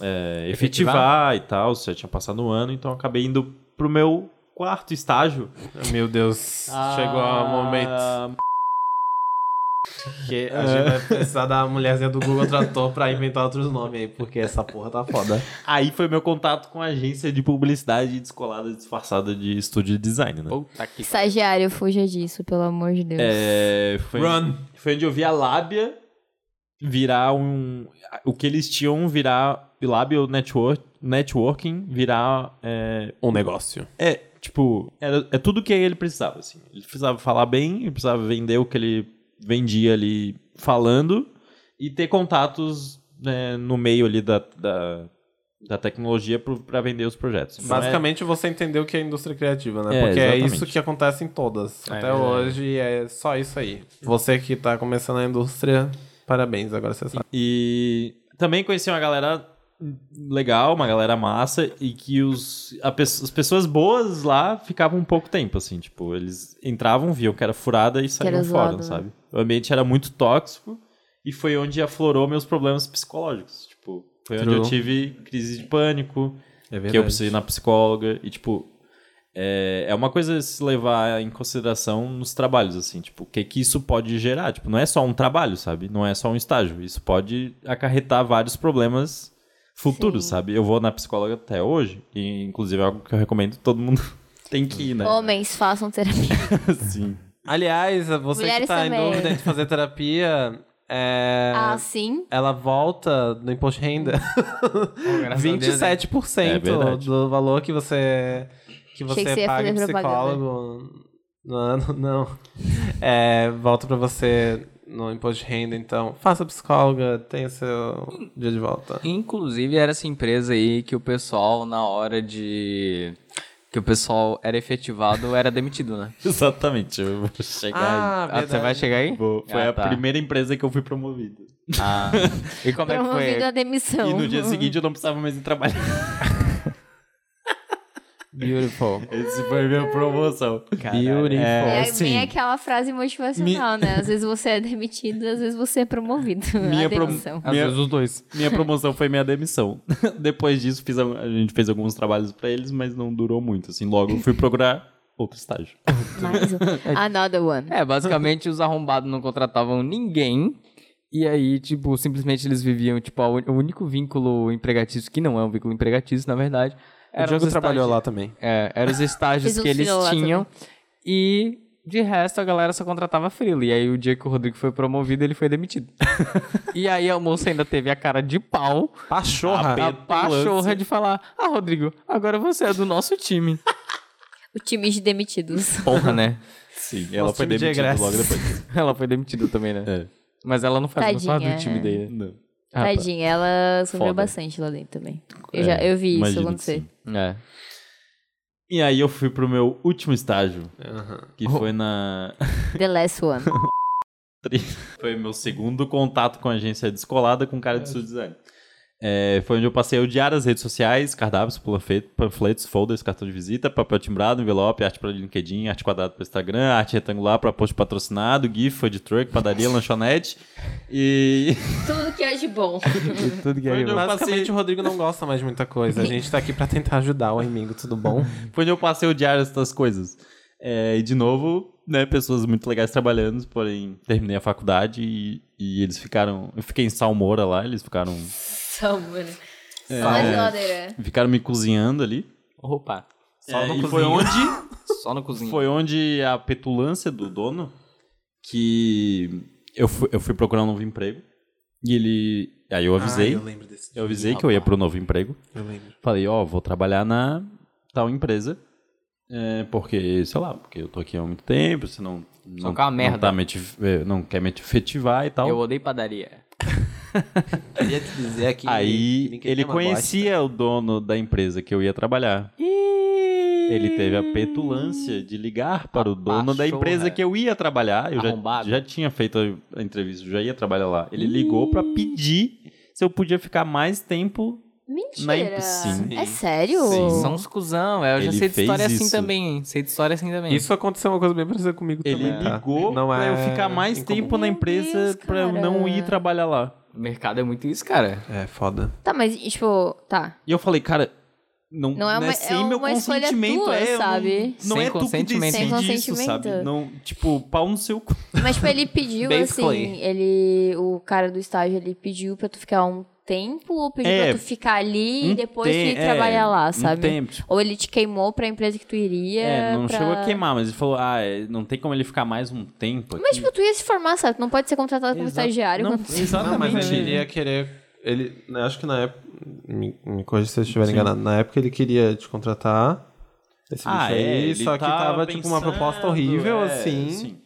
é, 0.00 0.48
efetivar, 0.50 1.36
e 1.36 1.40
tal, 1.40 1.72
já 1.76 1.94
tinha 1.94 2.08
passado 2.08 2.44
um 2.44 2.50
ano, 2.50 2.72
então 2.72 2.90
eu 2.90 2.96
acabei 2.96 3.24
indo 3.24 3.54
pro 3.76 3.88
meu 3.88 4.28
quarto 4.56 4.92
estágio. 4.92 5.48
Meu 5.92 6.08
Deus, 6.08 6.68
Ah, 6.72 6.94
chegou 6.96 7.20
o 7.20 7.48
momento 7.62 8.36
que 10.26 10.48
a 10.50 10.66
gente 10.66 10.90
vai 10.90 11.00
precisar 11.00 11.46
da 11.46 11.66
mulherzinha 11.66 12.08
do 12.10 12.20
Google 12.20 12.46
Trator 12.46 12.92
pra 12.92 13.12
inventar 13.12 13.44
outros 13.44 13.70
nomes 13.70 14.00
aí, 14.00 14.08
porque 14.08 14.38
essa 14.38 14.62
porra 14.64 14.90
tá 14.90 15.04
foda. 15.04 15.42
Aí 15.66 15.90
foi 15.90 16.08
meu 16.08 16.20
contato 16.20 16.70
com 16.70 16.82
a 16.82 16.86
agência 16.86 17.32
de 17.32 17.42
publicidade 17.42 18.18
descolada, 18.20 18.72
disfarçada 18.72 19.34
de 19.34 19.56
estúdio 19.56 19.96
de 19.96 19.98
design, 19.98 20.42
né? 20.42 20.50
Puta 20.50 20.86
que... 20.86 21.02
Estagiário, 21.02 21.70
fuja 21.70 22.06
disso, 22.06 22.42
pelo 22.44 22.62
amor 22.62 22.92
de 22.94 23.04
Deus. 23.04 23.20
É, 23.22 23.98
foi, 24.10 24.20
Run. 24.20 24.54
foi 24.74 24.94
onde 24.94 25.04
eu 25.04 25.12
vi 25.12 25.24
a 25.24 25.30
Lábia 25.30 25.94
virar 26.80 27.32
um. 27.32 27.86
O 28.24 28.32
que 28.32 28.46
eles 28.46 28.68
tinham 28.68 29.08
virar. 29.08 29.66
Lábia 29.80 30.26
network, 30.26 30.82
Networking 31.00 31.86
virar. 31.88 32.58
É, 32.62 33.14
Um 33.22 33.30
negócio. 33.30 33.86
é, 33.96 34.20
tipo, 34.40 34.92
era, 35.00 35.26
é 35.30 35.38
tudo 35.38 35.62
que 35.62 35.72
ele 35.72 35.94
precisava, 35.94 36.40
assim. 36.40 36.58
Ele 36.72 36.82
precisava 36.82 37.16
falar 37.16 37.46
bem, 37.46 37.82
ele 37.82 37.90
precisava 37.92 38.26
vender 38.26 38.58
o 38.58 38.64
que 38.64 38.76
ele 38.76 39.17
vendia 39.40 39.92
ali 39.94 40.36
falando 40.56 41.26
e 41.78 41.90
ter 41.90 42.08
contatos 42.08 43.00
né, 43.20 43.56
no 43.56 43.76
meio 43.76 44.06
ali 44.06 44.20
da, 44.20 44.38
da, 44.56 45.08
da 45.68 45.78
tecnologia 45.78 46.38
pra 46.66 46.80
vender 46.80 47.04
os 47.06 47.16
projetos. 47.16 47.58
Então, 47.58 47.76
é- 47.76 47.80
Basicamente, 47.80 48.24
você 48.24 48.48
entendeu 48.48 48.82
o 48.82 48.86
que 48.86 48.96
é 48.96 49.00
indústria 49.00 49.34
criativa, 49.36 49.82
né? 49.82 49.96
É, 49.96 50.00
Porque 50.06 50.20
é 50.20 50.24
exatamente. 50.36 50.54
isso 50.54 50.66
que 50.66 50.78
acontece 50.78 51.24
em 51.24 51.28
todas. 51.28 51.86
É 51.88 51.92
Até 51.98 52.10
verdade. 52.12 52.22
hoje 52.22 52.76
é 52.76 53.08
só 53.08 53.36
isso 53.36 53.58
aí. 53.58 53.82
Você 54.02 54.38
que 54.38 54.56
tá 54.56 54.76
começando 54.78 55.18
a 55.18 55.24
indústria, 55.24 55.90
parabéns, 56.26 56.72
agora 56.72 56.94
você 56.94 57.08
sabe. 57.08 57.24
E 57.32 58.14
também 58.36 58.62
conheci 58.64 58.88
uma 58.90 59.00
galera 59.00 59.44
legal, 60.28 60.74
uma 60.74 60.86
galera 60.86 61.16
massa, 61.16 61.70
e 61.80 61.92
que 61.92 62.22
os, 62.22 62.76
a 62.82 62.88
as 62.88 63.30
pessoas 63.30 63.64
boas 63.64 64.24
lá 64.24 64.58
ficavam 64.58 64.98
um 64.98 65.04
pouco 65.04 65.28
tempo, 65.28 65.58
assim, 65.58 65.78
tipo, 65.78 66.14
eles 66.14 66.58
entravam, 66.62 67.12
viam 67.12 67.32
que 67.32 67.44
era 67.44 67.52
furada 67.52 68.02
e 68.02 68.08
saíam 68.08 68.44
fora, 68.44 68.44
zoado, 68.44 68.76
né? 68.78 68.82
sabe? 68.82 69.12
O 69.32 69.38
ambiente 69.38 69.72
era 69.72 69.84
muito 69.84 70.10
tóxico 70.10 70.78
e 71.24 71.32
foi 71.32 71.56
onde 71.56 71.80
aflorou 71.80 72.26
meus 72.26 72.44
problemas 72.44 72.86
psicológicos, 72.86 73.66
tipo, 73.66 74.04
foi 74.26 74.38
onde 74.38 74.46
True. 74.46 74.56
eu 74.58 74.62
tive 74.62 75.10
crise 75.24 75.58
de 75.58 75.64
pânico, 75.64 76.36
É 76.70 76.80
que 76.80 76.98
eu 76.98 77.02
precisei 77.02 77.28
ir 77.28 77.32
na 77.32 77.40
psicóloga 77.40 78.18
e, 78.22 78.30
tipo, 78.30 78.68
é, 79.32 79.86
é 79.88 79.94
uma 79.94 80.10
coisa 80.10 80.42
se 80.42 80.62
levar 80.64 81.22
em 81.22 81.30
consideração 81.30 82.10
nos 82.10 82.34
trabalhos, 82.34 82.74
assim, 82.74 83.00
tipo, 83.00 83.22
o 83.22 83.26
que 83.26 83.44
que 83.44 83.60
isso 83.60 83.80
pode 83.80 84.18
gerar? 84.18 84.52
Tipo, 84.52 84.68
não 84.68 84.78
é 84.78 84.84
só 84.84 85.04
um 85.06 85.14
trabalho, 85.14 85.56
sabe? 85.56 85.88
Não 85.88 86.04
é 86.04 86.12
só 86.14 86.32
um 86.32 86.34
estágio. 86.36 86.82
Isso 86.82 87.00
pode 87.00 87.54
acarretar 87.64 88.26
vários 88.26 88.56
problemas 88.56 89.32
futuros, 89.78 90.24
Sim. 90.24 90.30
sabe? 90.30 90.54
Eu 90.54 90.64
vou 90.64 90.80
na 90.80 90.90
psicóloga 90.90 91.34
até 91.34 91.62
hoje 91.62 92.02
e, 92.12 92.42
inclusive, 92.44 92.82
é 92.82 92.84
algo 92.86 93.00
que 93.00 93.14
eu 93.14 93.18
recomendo 93.18 93.56
todo 93.58 93.78
mundo 93.78 94.02
tem 94.50 94.66
que 94.66 94.90
ir, 94.90 94.94
né? 94.94 95.06
Homens, 95.06 95.54
façam 95.54 95.88
terapia. 95.90 96.36
Sim. 96.90 97.16
Aliás, 97.46 98.08
você 98.08 98.42
Mulheres 98.42 98.60
que 98.62 98.66
tá 98.66 98.86
em 98.86 98.90
também. 98.90 99.10
dúvida 99.10 99.30
de 99.30 99.38
fazer 99.38 99.66
terapia, 99.66 100.60
é... 100.88 101.52
Ah, 101.54 101.78
sim? 101.78 102.26
ela 102.30 102.50
volta 102.52 103.34
no 103.34 103.52
imposto 103.52 103.80
de 103.80 103.86
renda 103.86 104.12
né? 105.28 105.36
27% 105.36 106.38
É 106.38 106.96
do 106.96 107.28
valor 107.28 107.60
que 107.60 107.72
você 107.72 108.48
que 108.94 108.98
que 108.98 109.04
você 109.04 109.22
você 109.22 109.40
ia 109.42 109.46
paga 109.46 109.68
em 109.68 109.74
psicólogo 109.74 110.90
no 111.44 111.54
ano, 111.56 111.92
não. 111.96 112.26
É, 113.00 113.50
volta 113.50 113.86
pra 113.86 113.96
você 113.96 114.66
no 114.88 115.12
imposto 115.12 115.44
de 115.44 115.50
renda, 115.50 115.76
então 115.76 116.14
faça 116.20 116.44
psicóloga, 116.44 117.18
tenha 117.28 117.48
seu 117.48 118.08
dia 118.36 118.50
de 118.50 118.58
volta. 118.58 119.00
Inclusive, 119.04 119.76
era 119.76 119.90
essa 119.92 120.06
empresa 120.06 120.52
aí 120.54 120.82
que 120.82 120.96
o 120.96 121.00
pessoal, 121.00 121.66
na 121.66 121.82
hora 121.86 122.20
de... 122.22 123.12
Que 123.70 123.78
o 123.78 123.82
pessoal 123.82 124.40
era 124.42 124.56
efetivado, 124.56 125.36
era 125.36 125.50
demitido, 125.50 125.98
né? 125.98 126.10
Exatamente. 126.24 127.02
Eu 127.02 127.20
vou 127.20 127.30
chegar 127.42 127.78
aí. 127.78 128.30
Ah, 128.40 128.46
você 128.46 128.58
vai 128.58 128.74
chegar 128.74 128.96
aí? 128.96 129.14
Vou- 129.14 129.44
Foi 129.46 129.60
Ah, 129.60 129.68
a 129.68 129.72
tá. 129.74 129.88
primeira 129.88 130.16
empresa 130.16 130.56
que 130.56 130.64
eu 130.64 130.70
fui 130.70 130.80
promovido. 130.80 131.42
Ah. 131.78 132.10
E 132.64 132.72
como 132.72 132.90
é 132.90 132.96
que 132.96 133.02
Promovido 133.04 133.34
foi? 133.34 133.42
a 133.42 133.50
demissão. 133.50 134.08
E 134.10 134.14
no 134.14 134.26
dia 134.26 134.42
seguinte 134.42 134.76
eu 134.76 134.82
não 134.82 134.90
precisava 134.90 135.20
mais 135.20 135.36
ir 135.36 135.40
trabalhar. 135.42 135.74
Beautiful. 138.38 139.02
Esse 139.10 139.42
foi 139.44 139.64
a 139.64 139.68
minha 139.68 139.86
promoção. 139.90 140.62
Beautiful. 140.70 141.26
É, 141.38 141.80
É, 141.80 141.82
bem 141.84 141.92
sim. 141.92 142.18
aquela 142.18 142.56
frase 142.56 142.92
motivacional, 142.92 143.76
né? 143.78 143.96
Às 143.98 144.06
vezes 144.06 144.24
você 144.24 144.50
é 144.50 144.60
demitido, 144.60 145.24
às 145.26 145.38
vezes 145.40 145.56
você 145.56 145.80
é 145.80 145.84
promovido. 145.84 146.46
Minha 146.70 146.86
a 146.86 146.90
pro- 146.90 147.06
demissão. 147.06 147.40
Às 147.44 147.50
Minha- 147.52 147.64
vezes 147.64 147.78
os 147.78 147.88
dois. 147.88 148.24
Minha 148.34 148.50
promoção 148.50 148.92
foi 148.92 149.08
minha 149.08 149.24
demissão. 149.24 149.80
Depois 150.18 150.62
disso, 150.62 150.82
fiz, 150.84 150.98
a 150.98 151.28
gente 151.28 151.52
fez 151.52 151.68
alguns 151.68 151.94
trabalhos 151.94 152.32
pra 152.32 152.48
eles, 152.48 152.70
mas 152.70 152.94
não 152.94 153.12
durou 153.12 153.40
muito. 153.40 153.70
Assim, 153.70 153.84
logo 153.86 154.12
eu 154.12 154.18
fui 154.18 154.32
procurar 154.34 154.88
outro 155.16 155.36
estágio. 155.38 155.76
Mais 156.22 156.52
um. 156.52 156.58
Another 156.96 157.42
one. 157.42 157.66
É, 157.70 157.84
basicamente 157.84 158.48
os 158.48 158.60
arrombados 158.60 159.10
não 159.10 159.20
contratavam 159.20 159.82
ninguém. 159.82 160.54
E 161.10 161.26
aí, 161.26 161.58
tipo, 161.58 161.96
simplesmente 161.96 162.46
eles 162.46 162.62
viviam, 162.62 163.00
tipo, 163.00 163.22
o 163.22 163.52
único 163.52 163.86
vínculo 163.86 164.52
empregatício, 164.52 165.10
que 165.10 165.22
não 165.22 165.38
é 165.38 165.44
um 165.44 165.50
vínculo 165.50 165.72
empregatício, 165.72 166.28
na 166.28 166.34
verdade. 166.34 166.76
O 167.12 167.34
os 167.36 167.50
trabalhou 167.50 167.88
lá 167.88 168.00
também. 168.00 168.32
É, 168.40 168.70
eram 168.74 168.92
os 168.92 169.00
estágios 169.00 169.52
Fiz 169.52 169.58
um 169.58 169.62
que 169.62 169.68
eles 169.68 169.88
lá 169.88 170.10
tinham. 170.10 170.46
E 171.04 171.58
de 171.88 172.02
resto 172.02 172.40
a 172.40 172.44
galera 172.44 172.72
só 172.72 172.84
contratava 172.84 173.30
freela. 173.30 173.64
E 173.64 173.72
aí 173.72 173.88
o 173.88 173.96
dia 173.96 174.14
que 174.14 174.26
o 174.26 174.30
Rodrigo 174.30 174.56
foi 174.56 174.70
promovido, 174.70 175.24
ele 175.24 175.34
foi 175.34 175.48
demitido. 175.48 175.92
e 176.74 176.86
aí 176.86 177.10
a 177.10 177.18
moça 177.18 177.48
ainda 177.48 177.64
teve 177.64 177.90
a 177.90 177.96
cara 177.96 178.20
de 178.20 178.38
pau, 178.38 178.92
Pachorra. 179.08 179.88
a 179.88 179.92
pachorra 179.92 180.76
de 180.76 180.84
falar: 180.84 181.20
Ah, 181.38 181.48
Rodrigo, 181.48 181.92
agora 182.06 182.38
você 182.38 182.64
é 182.64 182.74
do 182.74 182.84
nosso 182.84 183.16
time. 183.16 183.58
O 184.54 184.58
time 184.58 184.88
de 184.90 185.02
demitidos. 185.02 185.76
Porra, 185.82 186.10
né? 186.10 186.38
Sim, 186.74 187.06
ela 187.12 187.26
Nosso 187.26 187.36
foi 187.36 187.46
de 187.46 187.58
demitida 187.58 187.88
egressos. 187.88 188.00
logo 188.00 188.16
depois. 188.16 188.64
Ela 188.74 188.94
foi 188.94 189.06
demitida 189.06 189.46
também, 189.46 189.74
né? 189.74 189.84
É. 189.86 190.06
Mas 190.42 190.64
ela 190.64 190.80
não 190.80 190.88
faz 190.88 191.22
parte 191.24 191.46
do 191.48 191.58
time 191.58 191.78
é. 191.78 191.80
dele. 191.80 192.08
Não. 192.10 192.34
Ah, 192.72 192.84
Tadinha, 192.84 193.28
ela 193.28 193.84
sofreu 193.86 194.08
Foda. 194.08 194.22
bastante 194.22 194.60
lá 194.60 194.70
dentro 194.70 195.00
também. 195.00 195.22
Eu, 195.52 195.60
É, 195.60 195.64
já, 195.64 195.76
eu 195.82 195.96
vi 195.96 196.20
isso 196.20 196.40
acontecer. 196.40 196.84
É. 197.06 197.34
E 198.70 198.82
aí 198.82 199.00
eu 199.00 199.08
fui 199.08 199.30
pro 199.30 199.48
meu 199.48 199.80
último 199.82 200.12
estágio, 200.12 200.70
que 201.36 201.48
foi 201.48 201.72
na... 201.72 202.34
The 202.76 202.88
Last 202.88 203.24
One. 203.24 203.44
Foi 205.00 205.16
meu 205.16 205.32
segundo 205.32 205.86
contato 205.86 206.38
com 206.38 206.48
a 206.48 206.52
agência 206.52 206.92
descolada 206.92 207.44
com 207.44 207.60
cara 207.60 207.80
de 207.80 207.88
studio 207.88 208.06
design. 208.06 208.36
É, 209.00 209.40
foi 209.46 209.58
onde 209.58 209.66
eu 209.66 209.70
passei 209.70 209.96
a 209.96 210.02
odiar 210.02 210.34
as 210.34 210.44
redes 210.44 210.60
sociais, 210.60 211.14
cardápios, 211.14 211.56
panfle- 211.56 212.00
panfletos, 212.16 212.66
folders, 212.66 213.00
cartão 213.00 213.28
de 213.28 213.32
visita, 213.32 213.70
papel 213.70 213.96
timbrado, 214.00 214.42
envelope, 214.42 214.82
arte 214.82 214.98
para 214.98 215.10
LinkedIn, 215.12 215.68
arte 215.68 215.84
quadrada 215.84 216.12
para 216.12 216.22
Instagram, 216.22 216.72
arte 216.72 216.94
retangular 216.94 217.38
para 217.38 217.52
post 217.52 217.72
patrocinado, 217.76 218.50
GIF, 218.52 218.76
food 218.76 218.98
truck, 218.98 219.30
padaria, 219.30 219.68
lanchonete 219.70 220.36
e 220.90 221.54
Tudo 221.86 222.12
que 222.16 222.24
é 222.24 222.34
de 222.36 222.48
bom. 222.48 222.80
Tudo 223.42 223.60
que 223.60 223.68
Foi 223.68 223.82
onde 223.82 223.90
eu 223.90 223.94
Basicamente, 223.94 224.38
passei- 224.40 224.50
o 224.50 224.54
Rodrigo 224.54 224.82
não 224.82 224.96
gosta 224.96 225.24
mais 225.24 225.38
de 225.38 225.44
muita 225.44 225.64
coisa. 225.64 226.02
A 226.02 226.04
gente 226.04 226.28
tá 226.28 226.38
aqui 226.38 226.52
pra 226.52 226.66
tentar 226.66 226.96
ajudar 226.98 227.32
o 227.34 227.38
amigo, 227.38 227.74
tudo 227.74 227.96
bom? 227.96 228.24
foi 228.52 228.64
onde 228.64 228.72
eu 228.72 228.76
passei 228.76 229.06
a 229.08 229.12
odiar 229.12 229.38
essas 229.38 229.72
coisas. 229.72 230.18
É, 230.60 230.96
e 230.98 231.02
de 231.04 231.14
novo, 231.14 231.72
né, 231.86 232.04
pessoas 232.04 232.44
muito 232.44 232.68
legais 232.68 232.90
trabalhando, 232.90 233.46
porém 233.46 233.96
terminei 234.08 234.34
a 234.34 234.40
faculdade 234.40 235.00
e, 235.04 235.40
e 235.56 235.84
eles 235.84 235.98
ficaram, 235.98 236.52
eu 236.56 236.62
fiquei 236.64 236.84
em 236.84 236.90
Salmoura 236.90 237.44
lá, 237.44 237.64
eles 237.64 237.80
ficaram, 237.80 238.12
Salmona. 238.78 239.26
Só 239.86 239.94
na 240.10 240.22
geladeira. 240.24 240.94
ficaram 241.02 241.28
me 241.30 241.40
cozinhando 241.40 242.02
ali. 242.02 242.26
Opa. 242.62 243.06
Só 243.40 243.62
É, 243.62 243.66
no 243.68 243.76
e 243.76 243.80
foi 243.82 244.02
cozinho. 244.04 244.10
onde 244.10 244.68
Só 245.02 245.14
no 245.14 245.22
cozinho. 245.22 245.50
Foi 245.50 245.66
onde 245.66 246.20
a 246.22 246.38
petulância 246.38 247.10
do 247.10 247.30
dono 247.30 247.72
que 248.42 249.30
eu 249.74 249.88
fui, 249.88 250.08
eu 250.12 250.20
fui 250.20 250.34
procurar 250.34 250.62
um 250.62 250.66
novo 250.66 250.82
emprego 250.82 251.20
e 251.84 251.94
ele 251.94 252.52
aí 252.70 252.84
eu 252.84 252.94
avisei, 252.94 253.28
Ah, 253.30 253.32
eu 253.38 253.42
lembro 253.44 253.66
desse 253.66 253.90
eu 253.96 254.04
avisei 254.04 254.34
que 254.34 254.44
eu 254.44 254.50
ia 254.52 254.60
pro 254.60 254.76
novo 254.76 254.98
emprego. 254.98 255.34
Eu 255.54 255.64
lembro. 255.64 255.94
Falei, 256.02 256.26
ó, 256.26 256.44
vou 256.44 256.60
trabalhar 256.60 257.04
na 257.04 257.42
tal 257.94 258.10
empresa. 258.10 258.58
é, 259.30 259.64
porque, 259.64 260.24
sei 260.26 260.40
lá, 260.40 260.54
porque 260.54 260.82
eu 260.82 260.88
tô 260.88 261.00
aqui 261.00 261.16
há 261.16 261.22
muito 261.22 261.44
tempo, 261.44 261.86
você 261.86 262.02
não 262.02 262.24
não, 262.46 262.74
que 262.74 262.80
é 262.80 262.84
uma 262.84 262.90
não, 262.90 262.96
merda. 262.96 263.18
tá 263.18 263.32
me 263.32 263.46
eh, 263.82 264.04
não 264.04 264.22
quer 264.22 264.40
me 264.40 264.48
efetivar 264.50 265.26
e 265.26 265.30
tal. 265.30 265.48
Eu 265.48 265.58
odeio 265.58 265.80
padaria. 265.80 266.30
Queria 267.76 268.00
te 268.00 268.10
dizer 268.16 268.46
aqui. 268.48 268.66
Aí 268.68 269.38
que 269.40 269.48
ele 269.48 269.62
é 269.62 269.64
uma 269.64 269.72
conhecia 269.72 270.40
o 270.42 270.48
dono 270.48 271.00
da 271.00 271.16
empresa 271.16 271.62
que 271.62 271.74
eu 271.74 271.82
ia 271.82 271.92
trabalhar. 271.94 272.52
Ele 272.58 273.90
teve 273.90 274.16
a 274.16 274.22
petulância 274.32 275.22
de 275.22 275.36
ligar 275.36 275.88
para 275.88 276.08
o 276.10 276.14
dono 276.14 276.54
da 276.54 276.66
empresa 276.66 277.10
que 277.10 277.22
eu 277.22 277.36
ia 277.36 277.54
trabalhar. 277.54 278.10
Eu 278.12 278.20
já, 278.22 278.28
Arrombado. 278.28 278.68
já 278.70 278.80
tinha 278.80 279.10
feito 279.10 279.38
a- 279.38 279.80
a 279.80 279.82
entrevista, 279.82 280.24
eu 280.26 280.30
já 280.32 280.40
ia 280.42 280.54
trabalhar 280.54 280.86
lá. 280.86 281.06
Ele 281.12 281.26
ligou 281.26 281.70
para 281.70 281.82
pedir 281.82 282.60
se 282.94 283.04
eu 283.04 283.10
podia 283.10 283.38
ficar 283.38 283.64
mais 283.66 284.00
tempo. 284.00 284.58
Mentira. 284.88 285.50
Na- 285.50 285.60
sim. 285.60 286.06
É 286.16 286.24
sério? 286.24 286.82
Sim. 286.86 287.10
São 287.20 287.34
uns 287.34 287.46
cuzão. 287.46 288.02
Eu 288.02 288.22
já 288.22 288.28
Ele 288.30 288.38
sei 288.38 288.48
de 288.48 288.60
história 288.62 288.86
assim 288.86 289.04
isso. 289.04 289.10
também. 289.10 289.62
Sei 289.62 289.82
de 289.82 289.90
história 289.90 290.14
assim 290.14 290.30
também. 290.30 290.54
Isso 290.54 290.72
aconteceu 290.72 291.10
uma 291.10 291.18
coisa 291.18 291.34
bem 291.34 291.44
parecida 291.44 291.74
comigo 291.74 292.00
Ele 292.06 292.16
também. 292.30 292.42
tá? 292.42 292.54
ligou 292.54 292.90
Não 292.94 293.08
pra 293.08 293.26
é 293.26 293.30
eu 293.32 293.36
ficar 293.50 293.68
mais 293.68 293.98
incomum. 293.98 294.16
tempo 294.22 294.38
na 294.38 294.46
Meu 294.46 294.52
empresa 294.54 294.98
Deus, 295.12 295.16
pra 295.16 295.40
eu 295.40 295.52
não 295.52 295.86
ir 295.86 296.04
trabalhar 296.06 296.46
lá. 296.46 296.74
O 296.98 297.00
mercado 297.00 297.38
é 297.38 297.44
muito 297.44 297.68
isso, 297.68 297.84
cara. 297.84 298.18
É 298.28 298.48
foda. 298.48 298.92
Tá, 299.04 299.14
mas, 299.14 299.38
tipo, 299.38 299.94
tá. 300.08 300.36
E 300.44 300.50
eu 300.50 300.58
falei, 300.58 300.80
cara, 300.80 301.12
não, 301.70 301.92
Não 301.92 302.10
é 302.10 302.18
uma- 302.18 302.32
sem 302.32 302.60
é 302.60 302.64
meu 302.64 302.80
consentimento, 302.80 303.64
tua, 303.64 303.76
é, 303.76 303.82
eu 303.94 303.98
não- 303.98 304.04
sabe? 304.04 304.56
Não, 304.64 304.76
Sem 304.76 304.84
é 304.86 304.90
tu 304.90 304.92
que 304.94 304.98
consentimento. 304.98 305.52
decide 305.52 305.68
Sem 305.86 305.94
isso, 305.94 306.10
consentimento. 306.10 306.26
sabe? 306.48 306.64
Não, 306.64 306.90
tipo, 307.04 307.40
pau 307.42 307.68
no 307.68 307.76
seu 307.76 308.00
cu. 308.00 308.16
Mas, 308.42 308.56
tipo, 308.56 308.66
ele 308.66 308.84
pediu, 308.86 309.30
assim, 309.32 310.00
ele... 310.00 310.74
O 310.76 310.98
cara 310.98 311.30
do 311.30 311.38
estágio, 311.38 311.76
ele 311.76 311.94
pediu 311.94 312.36
pra 312.36 312.48
tu 312.48 312.58
ficar 312.58 312.84
um 312.84 313.04
tempo 313.28 313.74
ou 313.74 313.90
pediu 313.90 314.10
É, 314.10 314.30
pra 314.30 314.38
tu 314.38 314.44
ficar 314.44 314.74
ali 314.76 315.28
Um 315.28 315.30
e 315.32 315.34
depois 315.34 315.74
ir 315.74 315.96
é, 315.98 316.04
trabalhar 316.04 316.48
lá, 316.48 316.68
um 316.70 316.72
sabe? 316.72 317.02
tempo, 317.02 317.30
tipo, 317.32 317.46
Ou 317.52 317.60
ele 317.60 317.76
te 317.76 317.86
queimou 317.88 318.32
pra 318.32 318.46
empresa 318.48 318.78
que 318.78 318.86
tu 318.86 318.96
iria 318.96 319.42
É, 319.42 319.72
não 319.76 319.86
pra... 319.86 319.98
chegou 319.98 320.12
a 320.14 320.24
queimar, 320.24 320.54
mas 320.54 320.68
ele 320.68 320.76
falou, 320.76 320.96
ah, 320.98 321.20
é, 321.20 321.46
não 321.48 321.64
tem 321.64 321.78
como 321.78 321.92
ele 321.94 322.04
ficar 322.04 322.24
mais 322.24 322.50
um 322.50 322.64
tempo 322.64 323.14
aqui. 323.16 323.22
Mas, 323.22 323.36
tipo, 323.36 323.52
tu 323.52 323.60
ia 323.60 323.74
se 323.74 323.84
formar, 323.84 324.16
sabe? 324.16 324.36
Tu 324.36 324.40
não 324.40 324.48
pode 324.48 324.68
ser 324.68 324.76
contratado 324.76 325.14
como 325.14 325.28
Exato. 325.28 325.46
estagiário. 325.48 325.84
Não, 325.84 325.90
quando- 325.98 326.10
exatamente. 326.18 326.52
Não, 326.52 326.58
mas 326.80 326.90
ele 326.90 327.00
iria 327.02 327.26
querer. 327.26 327.68
Ele, 328.02 328.44
eu 328.48 328.62
acho 328.64 328.78
que 328.78 328.86
na 328.86 329.00
época. 329.00 329.28
Me, 329.68 329.94
me 330.04 330.24
corrija 330.24 330.48
se 330.50 330.58
eu 330.58 330.64
estiver 330.64 330.86
Sim. 330.86 330.92
enganado. 330.92 331.20
Na 331.20 331.38
época 331.38 331.58
ele 331.60 331.70
queria 331.70 332.14
te 332.14 332.28
contratar. 332.28 333.06
Esse 333.70 333.86
Ah, 333.86 333.98
bicho 334.08 334.12
aí, 334.14 334.22
é, 334.22 334.40
ele 334.40 334.54
só 334.64 334.72
que 334.78 334.84
tava 334.84 335.26
tipo 335.26 335.46
uma 335.46 335.60
proposta 335.60 336.06
horrível, 336.06 336.60
é, 336.62 336.64
assim. 336.64 337.10
sim. 337.10 337.38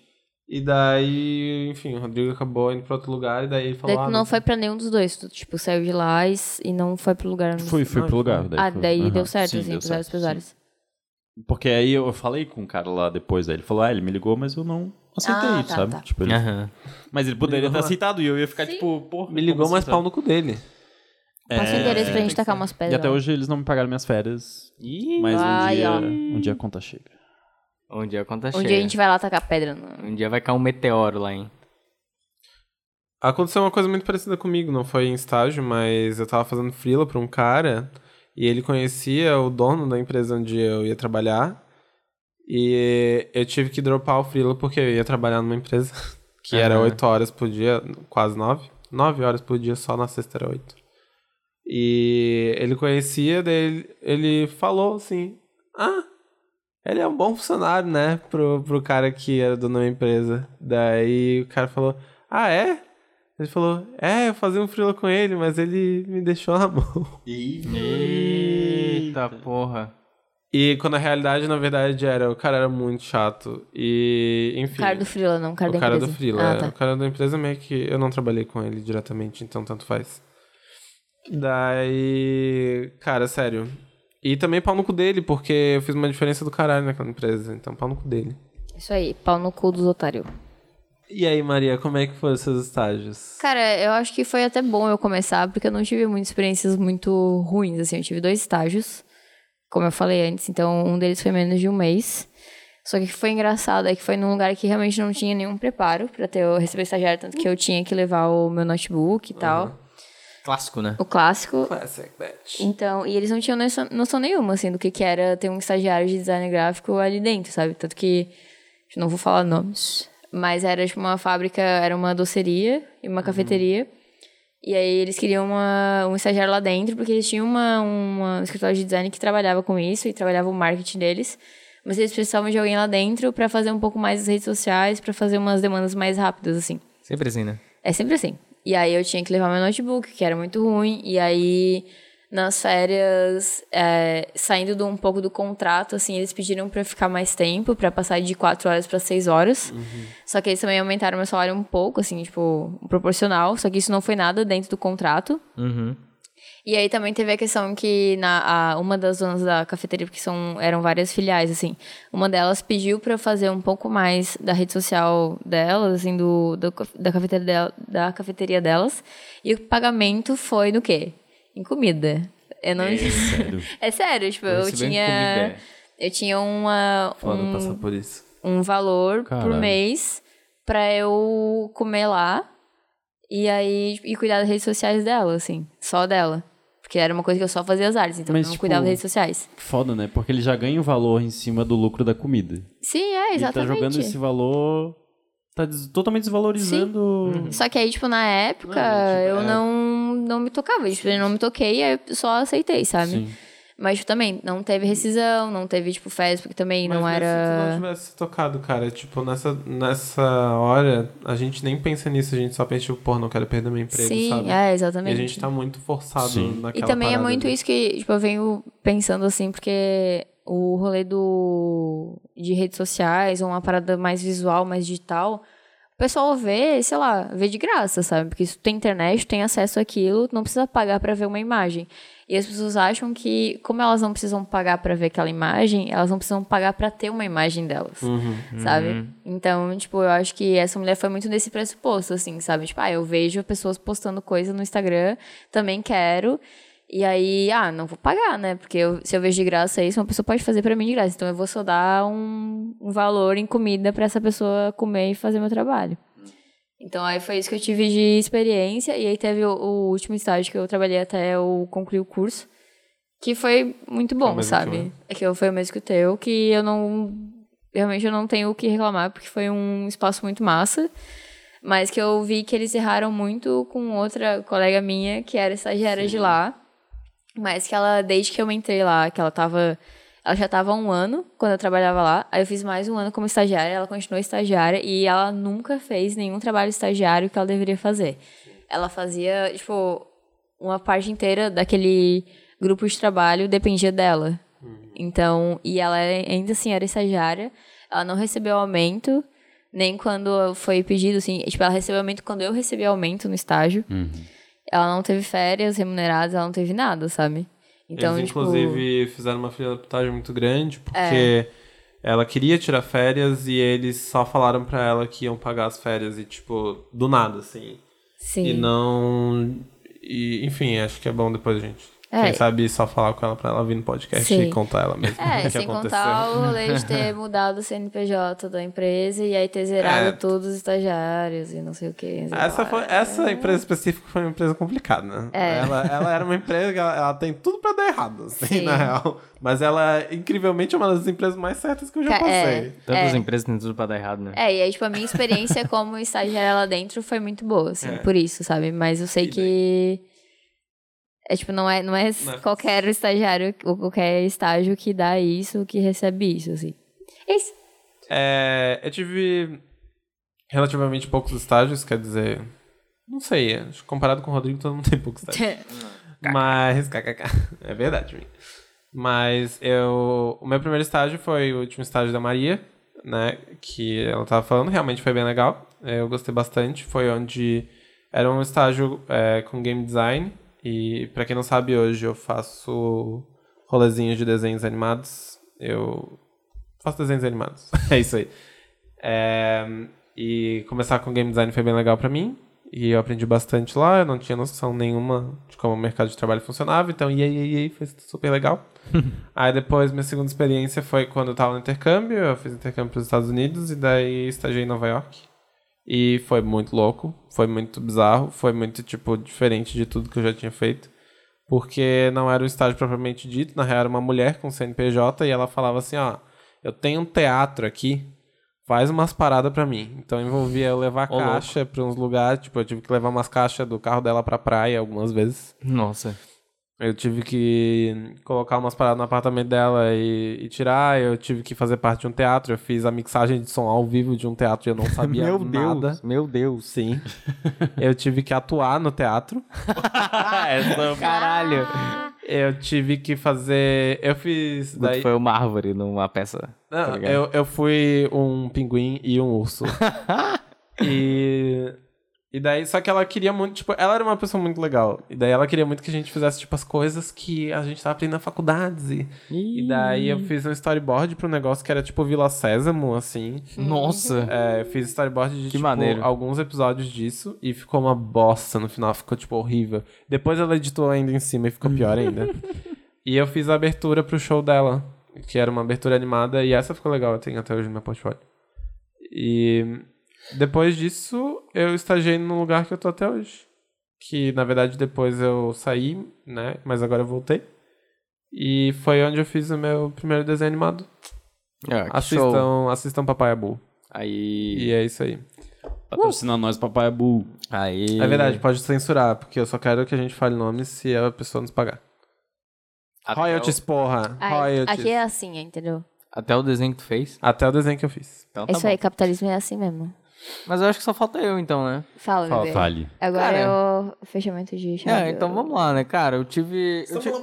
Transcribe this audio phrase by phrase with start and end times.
[0.55, 3.97] E daí, enfim, o Rodrigo acabou indo pra outro lugar e daí ele falou.
[3.97, 5.17] Daí tu ah, não foi pra nenhum dos dois.
[5.17, 7.55] Tu, tipo, saiu de lá e, e não foi pro lugar.
[7.55, 8.45] onde- Fui, fui pro lugar.
[8.59, 10.57] Ah, foi- daí aham, deu certo, sim, assim, deu pros vários certo, pesares.
[11.49, 14.11] Porque aí eu falei com o cara lá depois, aí ele falou, ah, ele me
[14.11, 15.93] ligou, mas eu não aceitei, Ah, tá, sabe?
[15.93, 16.01] tá.
[16.03, 16.71] Tipo, ele- Aham.
[17.11, 18.73] Mas ele poderia ter aceitado e eu ia ficar, Sim.
[18.73, 19.33] tipo, porra.
[19.33, 20.05] Me ligou, mas assim, pau sabe?
[20.05, 20.59] no cu dele.
[21.49, 22.99] Passa o endereço pra gente tacar umas E pedras.
[22.99, 23.15] até lá.
[23.15, 24.71] hoje eles não me pagaram minhas férias.
[25.23, 25.91] Mas Ai, um dia,
[26.37, 27.11] um dia a conta chega.
[27.93, 28.65] Um dia a conta Um cheia.
[28.67, 29.75] dia a gente vai lá tacar pedra.
[29.75, 30.09] No...
[30.09, 31.51] Um dia vai cair um meteoro lá, hein?
[33.21, 37.07] Aconteceu uma coisa muito parecida comigo, não foi em estágio, mas eu tava fazendo freela
[37.07, 37.91] pra um cara
[38.37, 41.65] e ele conhecia o dono da empresa onde eu ia trabalhar
[42.49, 45.93] e eu tive que dropar o freela porque eu ia trabalhar numa empresa
[46.43, 46.85] que era Aham.
[46.85, 50.75] 8 horas por dia, quase 9, 9 horas por dia, só na sexta era 8.
[51.65, 55.39] E ele conhecia, daí ele, ele falou assim,
[55.79, 56.03] ah,
[56.85, 60.49] ele é um bom funcionário, né, pro, pro cara que era dono da empresa.
[60.61, 61.97] Daí o cara falou,
[62.31, 62.83] ah, é?
[63.39, 67.21] Ele falou, é, eu fazia um freela com ele, mas ele me deixou na mão.
[67.27, 69.95] Eita porra.
[70.53, 73.67] E quando a realidade, na verdade, era, o cara era muito chato.
[73.75, 74.83] E, enfim.
[74.83, 76.13] O cara do Frila, não o cara o da cara empresa.
[76.13, 76.43] do Freela.
[76.43, 76.59] Ah, é.
[76.59, 76.69] tá.
[76.69, 80.23] O cara da empresa meio que eu não trabalhei com ele diretamente, então tanto faz.
[81.31, 82.93] Daí.
[83.01, 83.67] Cara, sério.
[84.23, 87.55] E também pau no cu dele, porque eu fiz uma diferença do caralho naquela empresa.
[87.55, 88.37] Então pau no cu dele.
[88.77, 90.25] Isso aí, pau no cu dos otários.
[91.11, 93.37] E aí, Maria, como é que foram os seus estágios?
[93.39, 96.75] Cara, eu acho que foi até bom eu começar, porque eu não tive muitas experiências
[96.77, 97.99] muito ruins, assim.
[97.99, 99.05] Eu tive dois estágios,
[99.69, 102.27] como eu falei antes, então um deles foi menos de um mês.
[102.85, 105.35] Só que o que foi engraçado é que foi num lugar que realmente não tinha
[105.35, 108.65] nenhum preparo pra ter eu receber estagiário, tanto que eu tinha que levar o meu
[108.65, 109.79] notebook e tal,
[110.45, 110.97] Clássico, né?
[110.99, 111.67] o clássico.
[111.67, 112.61] Classic bitch.
[112.61, 115.59] Então, e eles não tinham noção, noção nenhuma, assim, do que, que era ter um
[115.59, 117.75] estagiário de design gráfico ali dentro, sabe?
[117.75, 118.29] Tanto que,
[118.97, 123.87] não vou falar nomes, mas era tipo uma fábrica, era uma doceria e uma cafeteria.
[124.65, 128.43] E aí eles queriam uma, um estagiário lá dentro, porque eles tinham uma, uma, um
[128.43, 131.39] escritório de design que trabalhava com isso e trabalhava o marketing deles.
[131.85, 135.01] Mas eles precisavam de alguém lá dentro pra fazer um pouco mais as redes sociais,
[135.01, 136.81] pra fazer umas demandas mais rápidas, assim.
[137.03, 137.59] Sempre assim, né?
[137.83, 138.39] É sempre assim.
[138.65, 141.01] E aí eu tinha que levar meu notebook, que era muito ruim.
[141.05, 141.85] E aí,
[142.31, 147.09] nas férias, é, saindo do, um pouco do contrato, assim, eles pediram pra eu ficar
[147.09, 149.75] mais tempo, pra passar de 4 horas pra 6 horas.
[150.25, 153.57] Só que eles também aumentaram meu salário um pouco, assim, tipo, proporcional.
[153.57, 155.41] Só que isso não foi nada dentro do contrato.
[155.59, 155.97] Uhum.
[156.65, 160.21] E aí também teve a questão que na, a- uma das donas da cafeteria, porque
[160.21, 161.77] são, eram várias filiais, assim,
[162.13, 166.57] uma delas pediu pra eu fazer um pouco mais da rede social delas, assim, do,
[166.57, 169.03] do da, cafeteria del- da cafeteria delas.
[169.45, 171.13] E o pagamento foi no quê?
[171.57, 172.23] Em comida.
[172.63, 172.85] Eu não...
[173.81, 175.57] É sério, tipo, eu tinha...
[175.99, 178.25] Eu tinha uma, Foda um, passar por isso.
[178.43, 179.57] um valor por Caralho.
[179.57, 180.23] mês
[180.65, 182.49] pra eu comer lá
[183.31, 186.43] e aí e cuidar das redes sociais dela, assim, só dela.
[186.93, 188.61] Porque era uma coisa que eu só fazia as artes, então Mas, eu não tipo,
[188.61, 189.49] cuidava das redes sociais.
[189.57, 190.11] Foda, né?
[190.13, 192.63] Porque ele já ganha o valor em cima do lucro da comida.
[192.83, 193.75] Sim, é, Ele tá exatamente.
[193.75, 194.95] jogando esse valor.
[195.55, 197.49] Tá des- totalmente desvalorizando.
[197.51, 199.47] Só que aí, tipo, na época, Não, tipo, eu é.
[199.47, 200.91] não, não me tocava.
[200.91, 203.13] Tipo, eu não me toquei, aí eu só aceitei, sabe?
[203.13, 203.29] Sim.
[203.83, 207.19] Mas tipo, também, não teve rescisão, não teve, tipo, férias, porque também Mas não mesmo
[207.21, 207.31] Se não
[207.67, 207.75] era...
[207.75, 210.23] tivesse se tocado, cara, tipo, nessa, nessa
[210.57, 213.71] hora, a gente nem pensa nisso, a gente só pensa, tipo, pô, não quero perder
[213.71, 214.49] meu emprego, Sim, sabe?
[214.51, 215.13] é, E exatamente.
[215.15, 216.61] a gente tá muito forçado Sim.
[216.63, 217.55] naquela E também é muito ali.
[217.55, 223.49] isso que, tipo, eu venho pensando assim, porque o rolê do de redes sociais, ou
[223.49, 225.43] uma parada mais visual, mais digital,
[226.03, 228.29] pessoal vê, sei lá, vê de graça, sabe?
[228.29, 231.27] Porque se tu tem internet, tu tem acesso àquilo, tu não precisa pagar pra ver
[231.27, 231.87] uma imagem.
[232.29, 236.11] E as pessoas acham que, como elas não precisam pagar pra ver aquela imagem, elas
[236.11, 238.35] não precisam pagar pra ter uma imagem delas, Uhum.
[238.59, 239.07] sabe?
[239.25, 242.67] Então, tipo, eu acho que essa mulher foi muito desse pressuposto, assim, sabe?
[242.67, 245.17] Tipo, ah, eu vejo pessoas postando coisa no Instagram,
[245.53, 246.41] também quero.
[246.93, 248.55] E aí, ah, não vou pagar, né?
[248.55, 250.93] Porque eu- se eu vejo de graça isso, uma pessoa pode fazer pra mim de
[250.93, 251.17] graça.
[251.17, 255.15] Então eu vou só dar um, um valor em comida pra essa pessoa comer e
[255.15, 255.97] fazer meu trabalho.
[256.79, 258.95] Então aí foi isso que eu tive de experiência.
[258.97, 262.47] E aí teve o, o último estágio que eu trabalhei até eu concluir o curso.
[263.23, 264.71] Que foi muito bom, mesmo que sabe?
[264.77, 264.93] meu.
[265.09, 267.11] É que eu- foi o mesmo que o teu, que eu não.
[267.75, 270.91] Realmente eu não tenho o que reclamar, porque foi um espaço muito massa.
[271.63, 276.07] Mas que eu vi que eles erraram muito com outra colega minha, que era estagiária
[276.07, 276.59] de lá.
[277.37, 279.79] Mas que ela, desde que eu entrei lá, que ela tava.
[280.25, 282.27] Ela já tava há um ano quando eu trabalhava lá.
[282.31, 286.15] Aí eu fiz mais um ano como estagiária, ela continuou estagiária e ela nunca fez
[286.15, 288.19] nenhum trabalho estagiário que ela deveria fazer.
[288.69, 290.07] Ela fazia, tipo,
[290.61, 292.25] uma parte inteira daquele
[292.61, 294.39] grupo de trabalho dependia dela.
[294.95, 297.51] Então, e ela ainda assim era estagiária,
[297.91, 299.25] ela não recebeu aumento,
[299.73, 303.85] nem quando foi pedido, assim, tipo, ela recebeu aumento quando eu recebi aumento no estágio.
[304.73, 307.47] Ela não teve férias remuneradas, ela não teve nada, sabe?
[307.89, 311.09] Então, Eles, tipo, inclusive, fizeram uma filantropagem muito grande, É.
[311.09, 311.49] porque
[312.03, 316.19] ela queria tirar férias e eles só falaram pra ela que iam pagar as férias
[316.19, 317.77] e, tipo, do nada, assim.
[318.17, 318.47] sim.
[318.47, 319.57] E não.
[320.03, 321.85] E, enfim, acho que é bom depois a gente.
[322.15, 322.25] É.
[322.25, 324.43] Quem sabe só falar com ela pra ela vir no podcast Sim.
[324.43, 325.99] e contar ela mesma o É, que sem aconteceu.
[325.99, 330.13] contar o rolê de ter mudado o CNPJ da empresa e aí ter zerado É.
[330.13, 332.29] todos os estagiários e não sei o que.
[332.31, 335.29] Essa, foi, essa empresa específica foi uma empresa complicada, né?
[335.33, 335.59] É.
[335.61, 338.63] Ela, ela era uma empresa que ela, ela tem tudo pra dar errado, assim, Sim.
[338.67, 339.19] na real.
[339.41, 342.19] Mas ela, incrivelmente, é uma das empresas mais certas que eu já é.
[342.19, 342.73] passei.
[342.85, 343.17] Tantas É.
[343.17, 344.33] empresas têm tudo pra dar errado, né?
[344.37, 347.89] É, e aí, tipo, a minha experiência como estagiária lá dentro foi muito boa, assim,
[347.89, 347.97] É.
[347.97, 348.71] por isso, sabe?
[348.71, 350.01] Mas eu sei E daí?
[351.29, 355.65] É, tipo, não é, não é Não qualquer estagiário ou qualquer estágio que dá isso,
[355.67, 356.75] que recebe isso, assim.
[357.29, 357.53] É isso.
[358.11, 359.61] É, eu tive
[360.51, 362.41] relativamente poucos estágios, quer dizer...
[363.09, 365.65] Não sei, acho que comparado com o Rodrigo, todo mundo tem poucos estágios.
[366.31, 366.89] Mas.
[366.89, 367.25] kkk,
[367.63, 368.27] É verdade.
[368.93, 370.39] Mas eu.
[370.41, 372.63] O meu primeiro estágio foi o último estágio da Maria,
[373.05, 373.39] né?
[373.61, 375.69] Que ela tava falando, realmente foi bem legal.
[375.83, 376.85] Eu gostei bastante.
[376.85, 377.69] Foi onde
[378.13, 380.33] era um estágio é, com game design.
[380.63, 383.23] E pra quem não sabe, hoje eu faço
[383.67, 385.41] rolezinhos de desenhos animados.
[385.59, 386.19] Eu
[386.81, 387.71] faço desenhos animados.
[387.91, 388.29] é isso aí.
[389.03, 389.67] É,
[390.17, 392.39] e começar com game design foi bem legal pra mim.
[392.73, 396.17] E eu aprendi bastante lá, eu não tinha noção nenhuma de como o mercado de
[396.17, 398.65] trabalho funcionava, então e aí, e aí foi super legal.
[399.37, 403.05] aí depois, minha segunda experiência foi quando eu tava no intercâmbio, eu fiz intercâmbio pros
[403.05, 405.21] Estados Unidos e daí estagiei em Nova York.
[405.87, 410.23] E foi muito louco, foi muito bizarro, foi muito, tipo, diferente de tudo que eu
[410.23, 410.91] já tinha feito.
[411.49, 415.31] Porque não era um estágio propriamente dito, na real era uma mulher com CNPJ e
[415.31, 416.19] ela falava assim, ó,
[416.63, 418.07] eu tenho um teatro aqui,
[418.67, 419.97] faz umas paradas pra mim.
[419.99, 423.29] Então envolvia eu levar Ô, caixa pra uns lugares, tipo, eu tive que levar umas
[423.29, 425.55] caixas do carro dela pra praia algumas vezes.
[425.63, 426.17] Nossa.
[426.83, 431.55] Eu tive que colocar umas paradas no apartamento dela e, e tirar, eu tive que
[431.55, 434.35] fazer parte de um teatro, eu fiz a mixagem de som ao vivo de um
[434.35, 435.81] teatro e eu não sabia Meu nada.
[435.81, 436.67] Deus, meu Deus.
[436.67, 437.01] Sim.
[437.81, 439.41] eu tive que atuar no teatro.
[440.99, 441.69] Caralho.
[442.27, 444.01] Eu tive que fazer.
[444.03, 444.77] Eu fiz.
[444.77, 445.01] Daí...
[445.03, 446.53] foi uma árvore numa peça.
[446.69, 449.65] Não, tá eu, eu fui um pinguim e um urso.
[450.83, 451.73] e.
[452.33, 455.03] E daí, só que ela queria muito, tipo, ela era uma pessoa muito legal.
[455.11, 457.83] E daí ela queria muito que a gente fizesse, tipo, as coisas que a gente
[457.83, 459.07] tava aprendendo na faculdade.
[459.31, 463.43] E, e daí eu fiz um storyboard pro negócio que era, tipo, Vila Sésamo, assim.
[463.59, 464.27] Nossa.
[464.31, 466.03] É, eu fiz storyboard de, Que tipo, maneiro.
[466.03, 469.83] alguns episódios disso e ficou uma bosta no final, ficou, tipo, horrível.
[470.09, 472.35] Depois ela editou ainda em cima e ficou pior ainda.
[473.05, 474.83] e eu fiz a abertura pro show dela,
[475.29, 477.83] que era uma abertura animada, e essa ficou legal, eu tenho até hoje no meu
[477.83, 478.19] portfólio.
[479.15, 479.83] E
[480.37, 483.47] depois disso, eu estagiei no lugar que eu tô até hoje.
[484.01, 485.97] Que, na verdade, depois eu saí,
[486.27, 487.43] né, mas agora eu voltei.
[488.33, 490.87] E foi onde eu fiz o meu primeiro desenho animado.
[491.71, 492.27] Ah, que show.
[492.29, 493.61] Assistam, assistam Papai Abu.
[493.91, 494.57] Aí.
[494.59, 495.19] E é isso aí.
[495.91, 497.27] Patrocina nós, papai Bull.
[497.51, 498.01] Aí.
[498.01, 501.11] É verdade, pode censurar, porque eu só quero que a gente fale nomes se a
[501.11, 501.81] pessoa nos pagar.
[503.05, 504.17] Até Royalties, porra.
[504.19, 504.79] Ai, Royalties.
[504.81, 505.77] aqui é assim, entendeu?
[505.79, 507.19] O, até o desenho que tu fez.
[507.21, 508.27] Até o desenho que eu fiz.
[508.31, 508.69] Então É tá isso bom.
[508.69, 509.93] aí, capitalismo é assim mesmo.
[510.47, 511.85] Mas eu acho que só falta eu, então, né?
[511.97, 512.53] Fala, Fala, bebê.
[512.53, 512.89] Fale.
[513.01, 515.09] Agora Cara, é o fechamento de chave.
[515.09, 516.17] É, então vamos lá, né, cara?
[516.17, 516.85] Eu tive.
[516.89, 517.15] Eu tive...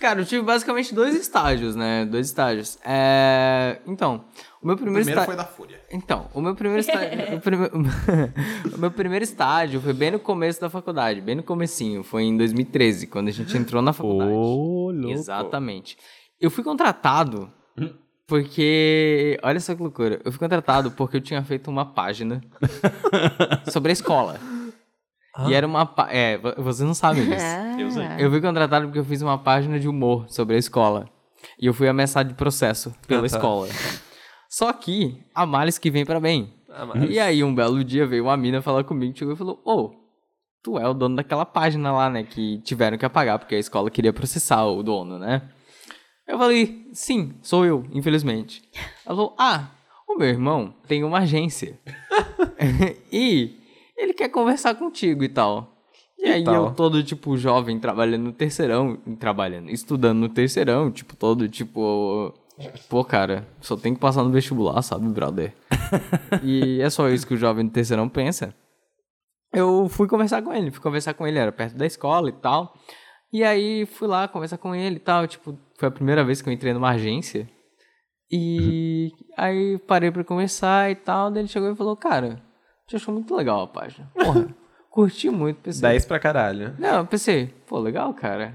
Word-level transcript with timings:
Cara, 0.00 0.22
eu 0.22 0.24
tive 0.24 0.42
basicamente 0.42 0.94
dois 0.94 1.14
estágios, 1.14 1.76
né? 1.76 2.06
Dois 2.06 2.28
estágios. 2.28 2.78
É... 2.82 3.80
Então, 3.86 4.24
o 4.62 4.66
meu 4.66 4.74
primeiro, 4.74 5.06
estágio. 5.06 5.36
da 5.36 5.44
Fúria. 5.44 5.78
Então, 5.92 6.26
o 6.32 6.40
meu 6.40 6.54
primeiro 6.54 6.80
estágio. 6.80 7.10
o, 7.36 7.40
prime- 7.40 7.68
o 8.74 8.78
meu 8.78 8.90
primeiro 8.90 9.22
estágio 9.22 9.78
foi 9.78 9.92
bem 9.92 10.10
no 10.10 10.18
começo 10.18 10.58
da 10.58 10.70
faculdade, 10.70 11.20
bem 11.20 11.34
no 11.34 11.42
comecinho. 11.42 12.02
Foi 12.02 12.22
em 12.22 12.34
2013, 12.34 13.08
quando 13.08 13.28
a 13.28 13.30
gente 13.30 13.54
entrou 13.58 13.82
na 13.82 13.92
faculdade. 13.92 14.30
Ô, 14.32 14.90
louco. 14.90 15.10
Exatamente. 15.10 15.98
Eu 16.40 16.50
fui 16.50 16.64
contratado 16.64 17.52
porque. 18.30 19.38
Olha 19.42 19.60
só 19.60 19.74
que 19.74 19.82
loucura. 19.82 20.20
Eu 20.24 20.30
fui 20.32 20.38
contratado 20.38 20.90
porque 20.92 21.18
eu 21.18 21.20
tinha 21.20 21.42
feito 21.42 21.68
uma 21.70 21.84
página 21.84 22.40
sobre 23.70 23.90
a 23.90 23.92
escola. 23.92 24.38
E 25.46 25.54
era 25.54 25.66
uma. 25.66 25.84
pá- 25.84 26.08
É, 26.10 26.38
vo- 26.38 26.54
vocês 26.62 26.86
não 26.86 26.94
sabem 26.94 27.24
disso. 27.24 27.44
Ah, 28.00 28.20
Eu 28.20 28.30
fui 28.30 28.40
contratado 28.40 28.86
porque 28.86 28.98
eu 28.98 29.04
fiz 29.04 29.20
uma 29.22 29.36
página 29.38 29.78
de 29.78 29.88
humor 29.88 30.26
sobre 30.28 30.56
a 30.56 30.58
escola. 30.58 31.08
E 31.60 31.66
eu 31.66 31.74
fui 31.74 31.88
ameaçado 31.88 32.28
de 32.28 32.34
processo 32.34 32.94
pela 33.06 33.20
Ah, 33.20 33.28
tá. 33.28 33.36
escola. 33.36 33.68
Só 34.48 34.72
que 34.72 35.22
há 35.34 35.44
males 35.46 35.78
que 35.78 35.90
vem 35.90 36.04
pra 36.06 36.20
bem. 36.20 36.54
E 37.08 37.18
aí, 37.18 37.42
um 37.42 37.54
belo 37.54 37.82
dia, 37.84 38.06
veio 38.06 38.24
uma 38.24 38.36
mina 38.36 38.62
falar 38.62 38.84
comigo, 38.84 39.16
chegou 39.16 39.34
e 39.34 39.36
falou: 39.36 39.60
Ô, 39.64 39.90
tu 40.62 40.78
é 40.78 40.86
o 40.88 40.94
dono 40.94 41.16
daquela 41.16 41.44
página 41.46 41.90
lá, 41.92 42.08
né? 42.10 42.22
Que 42.22 42.58
tiveram 42.58 42.96
que 42.98 43.04
apagar, 43.06 43.38
porque 43.38 43.54
a 43.54 43.58
escola 43.58 43.90
queria 43.90 44.12
processar 44.12 44.64
o 44.66 44.82
dono, 44.82 45.18
né? 45.18 45.42
Eu 46.30 46.38
falei: 46.38 46.86
Sim, 46.92 47.34
sou 47.42 47.66
eu, 47.66 47.84
infelizmente. 47.92 48.62
Ela 49.04 49.16
falou: 49.16 49.34
Ah, 49.36 49.70
o 50.08 50.16
meu 50.16 50.28
irmão 50.28 50.72
tem 50.86 51.02
uma 51.02 51.18
agência. 51.18 51.78
e 53.12 53.56
ele 53.96 54.14
quer 54.14 54.28
conversar 54.28 54.76
contigo 54.76 55.24
e 55.24 55.28
tal. 55.28 55.76
E 56.16 56.28
aí 56.28 56.44
tal? 56.44 56.66
eu 56.66 56.70
todo, 56.72 57.02
tipo, 57.02 57.36
jovem, 57.36 57.80
trabalhando 57.80 58.24
no 58.24 58.32
terceirão, 58.32 58.96
trabalhando, 59.18 59.70
estudando 59.70 60.18
no 60.18 60.28
terceirão, 60.28 60.90
tipo, 60.90 61.16
todo, 61.16 61.48
tipo... 61.48 62.34
Pô, 62.90 63.02
cara, 63.02 63.48
só 63.58 63.74
tem 63.74 63.94
que 63.94 64.00
passar 64.00 64.22
no 64.22 64.30
vestibular, 64.30 64.82
sabe, 64.82 65.08
brother? 65.08 65.54
e 66.44 66.78
é 66.82 66.90
só 66.90 67.08
isso 67.08 67.26
que 67.26 67.32
o 67.32 67.38
jovem 67.38 67.64
do 67.64 67.72
terceirão 67.72 68.06
pensa. 68.06 68.54
Eu 69.50 69.88
fui 69.88 70.06
conversar 70.06 70.42
com 70.42 70.52
ele, 70.52 70.70
fui 70.70 70.82
conversar 70.82 71.14
com 71.14 71.26
ele, 71.26 71.38
era 71.38 71.50
perto 71.50 71.74
da 71.74 71.86
escola 71.86 72.28
e 72.28 72.32
tal. 72.32 72.74
E 73.32 73.44
aí 73.44 73.86
fui 73.86 74.08
lá 74.08 74.26
conversar 74.26 74.58
com 74.58 74.74
ele 74.74 74.96
e 74.96 75.00
tal, 75.00 75.26
tipo, 75.26 75.56
foi 75.78 75.88
a 75.88 75.92
primeira 75.92 76.24
vez 76.24 76.42
que 76.42 76.48
eu 76.48 76.52
entrei 76.52 76.72
numa 76.72 76.90
agência. 76.90 77.48
E 78.30 79.12
aí 79.36 79.78
parei 79.78 80.10
pra 80.10 80.24
conversar 80.24 80.90
e 80.90 80.94
tal, 80.94 81.30
daí 81.30 81.42
ele 81.42 81.48
chegou 81.48 81.70
e 81.70 81.76
falou, 81.76 81.96
cara, 81.96 82.42
te 82.86 82.96
achou 82.96 83.14
muito 83.14 83.34
legal 83.34 83.62
a 83.62 83.66
página. 83.68 84.10
Porra, 84.14 84.54
curti 85.02 85.30
muito, 85.30 85.58
pensei. 85.58 85.82
10 85.82 86.04
pra 86.04 86.18
caralho. 86.18 86.74
Não, 86.78 86.98
eu 86.98 87.06
pensei, 87.06 87.52
pô, 87.66 87.78
legal, 87.78 88.12
cara. 88.14 88.54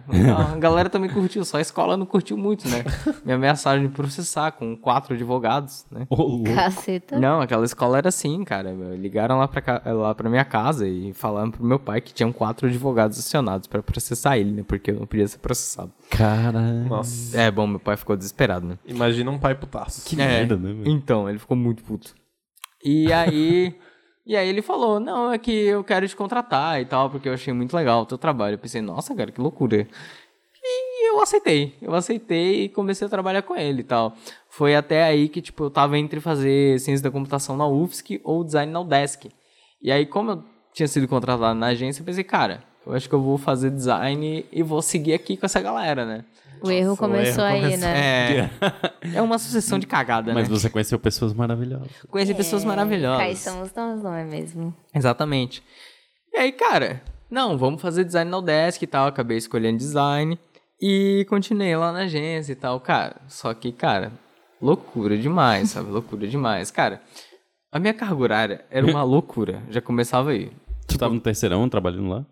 A 0.53 0.55
galera 0.57 0.89
também 0.89 1.09
curtiu, 1.09 1.43
só 1.45 1.57
a 1.57 1.61
escola 1.61 1.95
não 1.97 2.05
curtiu 2.05 2.37
muito, 2.37 2.67
né? 2.69 2.83
Me 3.25 3.33
ameaçaram 3.33 3.81
de 3.81 3.89
processar 3.89 4.51
com 4.51 4.75
quatro 4.75 5.13
advogados, 5.13 5.85
né? 5.91 6.05
Louco. 6.11 6.43
Caceta. 6.53 7.19
Não, 7.19 7.41
aquela 7.41 7.65
escola 7.65 7.97
era 7.97 8.09
assim, 8.09 8.43
cara. 8.43 8.71
Ligaram 8.97 9.37
lá 9.37 9.47
pra, 9.47 9.61
ca- 9.61 9.81
lá 9.85 10.13
pra 10.13 10.29
minha 10.29 10.45
casa 10.45 10.87
e 10.87 11.13
falaram 11.13 11.51
pro 11.51 11.63
meu 11.65 11.79
pai 11.79 12.01
que 12.01 12.13
tinham 12.13 12.31
quatro 12.31 12.67
advogados 12.67 13.17
acionados 13.19 13.67
pra 13.67 13.81
processar 13.83 14.37
ele, 14.37 14.51
né? 14.51 14.63
Porque 14.67 14.91
eu 14.91 14.99
não 14.99 15.05
podia 15.07 15.27
ser 15.27 15.39
processado. 15.39 15.91
Caralho. 16.09 16.85
Nossa. 16.87 17.39
É, 17.39 17.49
bom, 17.49 17.65
meu 17.67 17.79
pai 17.79 17.97
ficou 17.97 18.15
desesperado, 18.15 18.65
né? 18.67 18.77
Imagina 18.85 19.29
um 19.31 19.39
pai 19.39 19.55
putaço. 19.55 20.07
Que 20.07 20.15
É, 20.21 20.25
merda, 20.27 20.55
né, 20.57 20.73
velho? 20.73 20.89
Então, 20.89 21.29
ele 21.29 21.39
ficou 21.39 21.57
muito 21.57 21.83
puto. 21.83 22.13
E 22.83 23.11
aí. 23.11 23.75
E 24.25 24.35
aí 24.35 24.49
ele 24.49 24.61
falou: 24.61 24.99
Não, 24.99 25.31
é 25.31 25.37
que 25.37 25.51
eu 25.51 25.83
quero 25.83 26.07
te 26.07 26.15
contratar 26.15 26.81
e 26.81 26.85
tal, 26.85 27.09
porque 27.09 27.29
eu 27.29 27.33
achei 27.33 27.53
muito 27.53 27.75
legal 27.75 28.01
o 28.01 28.05
teu 28.05 28.17
trabalho. 28.17 28.55
Eu 28.55 28.59
pensei, 28.59 28.81
nossa, 28.81 29.13
cara, 29.13 29.31
que 29.31 29.39
loucura. 29.39 29.87
E 30.63 31.09
eu 31.09 31.21
aceitei. 31.21 31.75
Eu 31.81 31.93
aceitei 31.93 32.63
e 32.63 32.69
comecei 32.69 33.05
a 33.05 33.09
trabalhar 33.09 33.43
com 33.43 33.55
ele 33.55 33.81
e 33.81 33.83
tal. 33.83 34.15
Foi 34.49 34.75
até 34.75 35.03
aí 35.03 35.29
que, 35.29 35.41
tipo, 35.41 35.65
eu 35.65 35.69
tava 35.69 35.97
entre 35.97 36.19
fazer 36.19 36.79
ciência 36.79 37.03
da 37.03 37.11
computação 37.11 37.55
na 37.55 37.67
UFSC 37.67 38.19
ou 38.23 38.43
design 38.43 38.71
na 38.71 38.81
UDESC. 38.81 39.31
E 39.81 39.91
aí, 39.91 40.05
como 40.05 40.31
eu 40.31 40.43
tinha 40.73 40.87
sido 40.87 41.07
contratado 41.07 41.59
na 41.59 41.67
agência, 41.67 42.01
eu 42.01 42.05
pensei, 42.05 42.23
cara, 42.23 42.63
eu 42.85 42.93
acho 42.93 43.07
que 43.07 43.13
eu 43.13 43.21
vou 43.21 43.37
fazer 43.37 43.69
design 43.69 44.45
e 44.51 44.63
vou 44.63 44.81
seguir 44.81 45.13
aqui 45.13 45.37
com 45.37 45.45
essa 45.45 45.61
galera, 45.61 46.05
né? 46.05 46.25
O 46.65 46.71
erro 46.71 46.97
começou 46.97 47.43
erro 47.45 47.53
aí, 47.53 47.61
começou. 47.61 47.87
né? 47.87 48.39
É, 48.39 49.15
é 49.15 49.21
uma 49.21 49.37
sucessão 49.37 49.77
de 49.77 49.85
cagada, 49.85 50.33
Mas 50.33 50.49
né? 50.49 50.55
você 50.57 50.69
conheceu 50.69 50.97
pessoas 50.97 51.33
maravilhosas. 51.33 51.89
Conheci 52.09 52.33
pessoas 52.33 52.63
maravilhosas. 52.63 53.21
Aí 53.21 53.35
somos 53.35 53.73
nós, 53.73 54.01
não 54.01 54.13
é 54.13 54.23
mesmo? 54.23 54.73
Exatamente. 54.93 55.61
E 56.33 56.37
aí, 56.37 56.51
cara, 56.51 57.01
não, 57.29 57.57
vamos 57.57 57.81
fazer 57.81 58.03
design 58.03 58.29
na 58.29 58.37
Udesc 58.37 58.83
e 58.83 58.87
tal. 58.87 59.07
Acabei 59.07 59.37
escolhendo 59.37 59.77
design 59.77 60.39
e 60.81 61.25
continuei 61.29 61.75
lá 61.75 61.91
na 61.91 61.99
agência 61.99 62.51
e 62.53 62.55
tal, 62.55 62.79
cara. 62.79 63.15
Só 63.27 63.53
que, 63.53 63.71
cara, 63.71 64.11
loucura 64.61 65.17
demais, 65.17 65.69
sabe? 65.69 65.89
loucura 65.91 66.27
demais. 66.27 66.71
Cara, 66.71 67.01
a 67.71 67.79
minha 67.79 67.93
carga 67.93 68.15
horária 68.15 68.65
era 68.69 68.85
uma 68.85 69.03
loucura. 69.05 69.61
Já 69.69 69.81
começava 69.81 70.31
aí. 70.31 70.51
Tu 70.87 70.97
tava 70.97 71.13
no 71.13 71.19
terceirão 71.19 71.67
trabalhando 71.67 72.09
lá? 72.09 72.25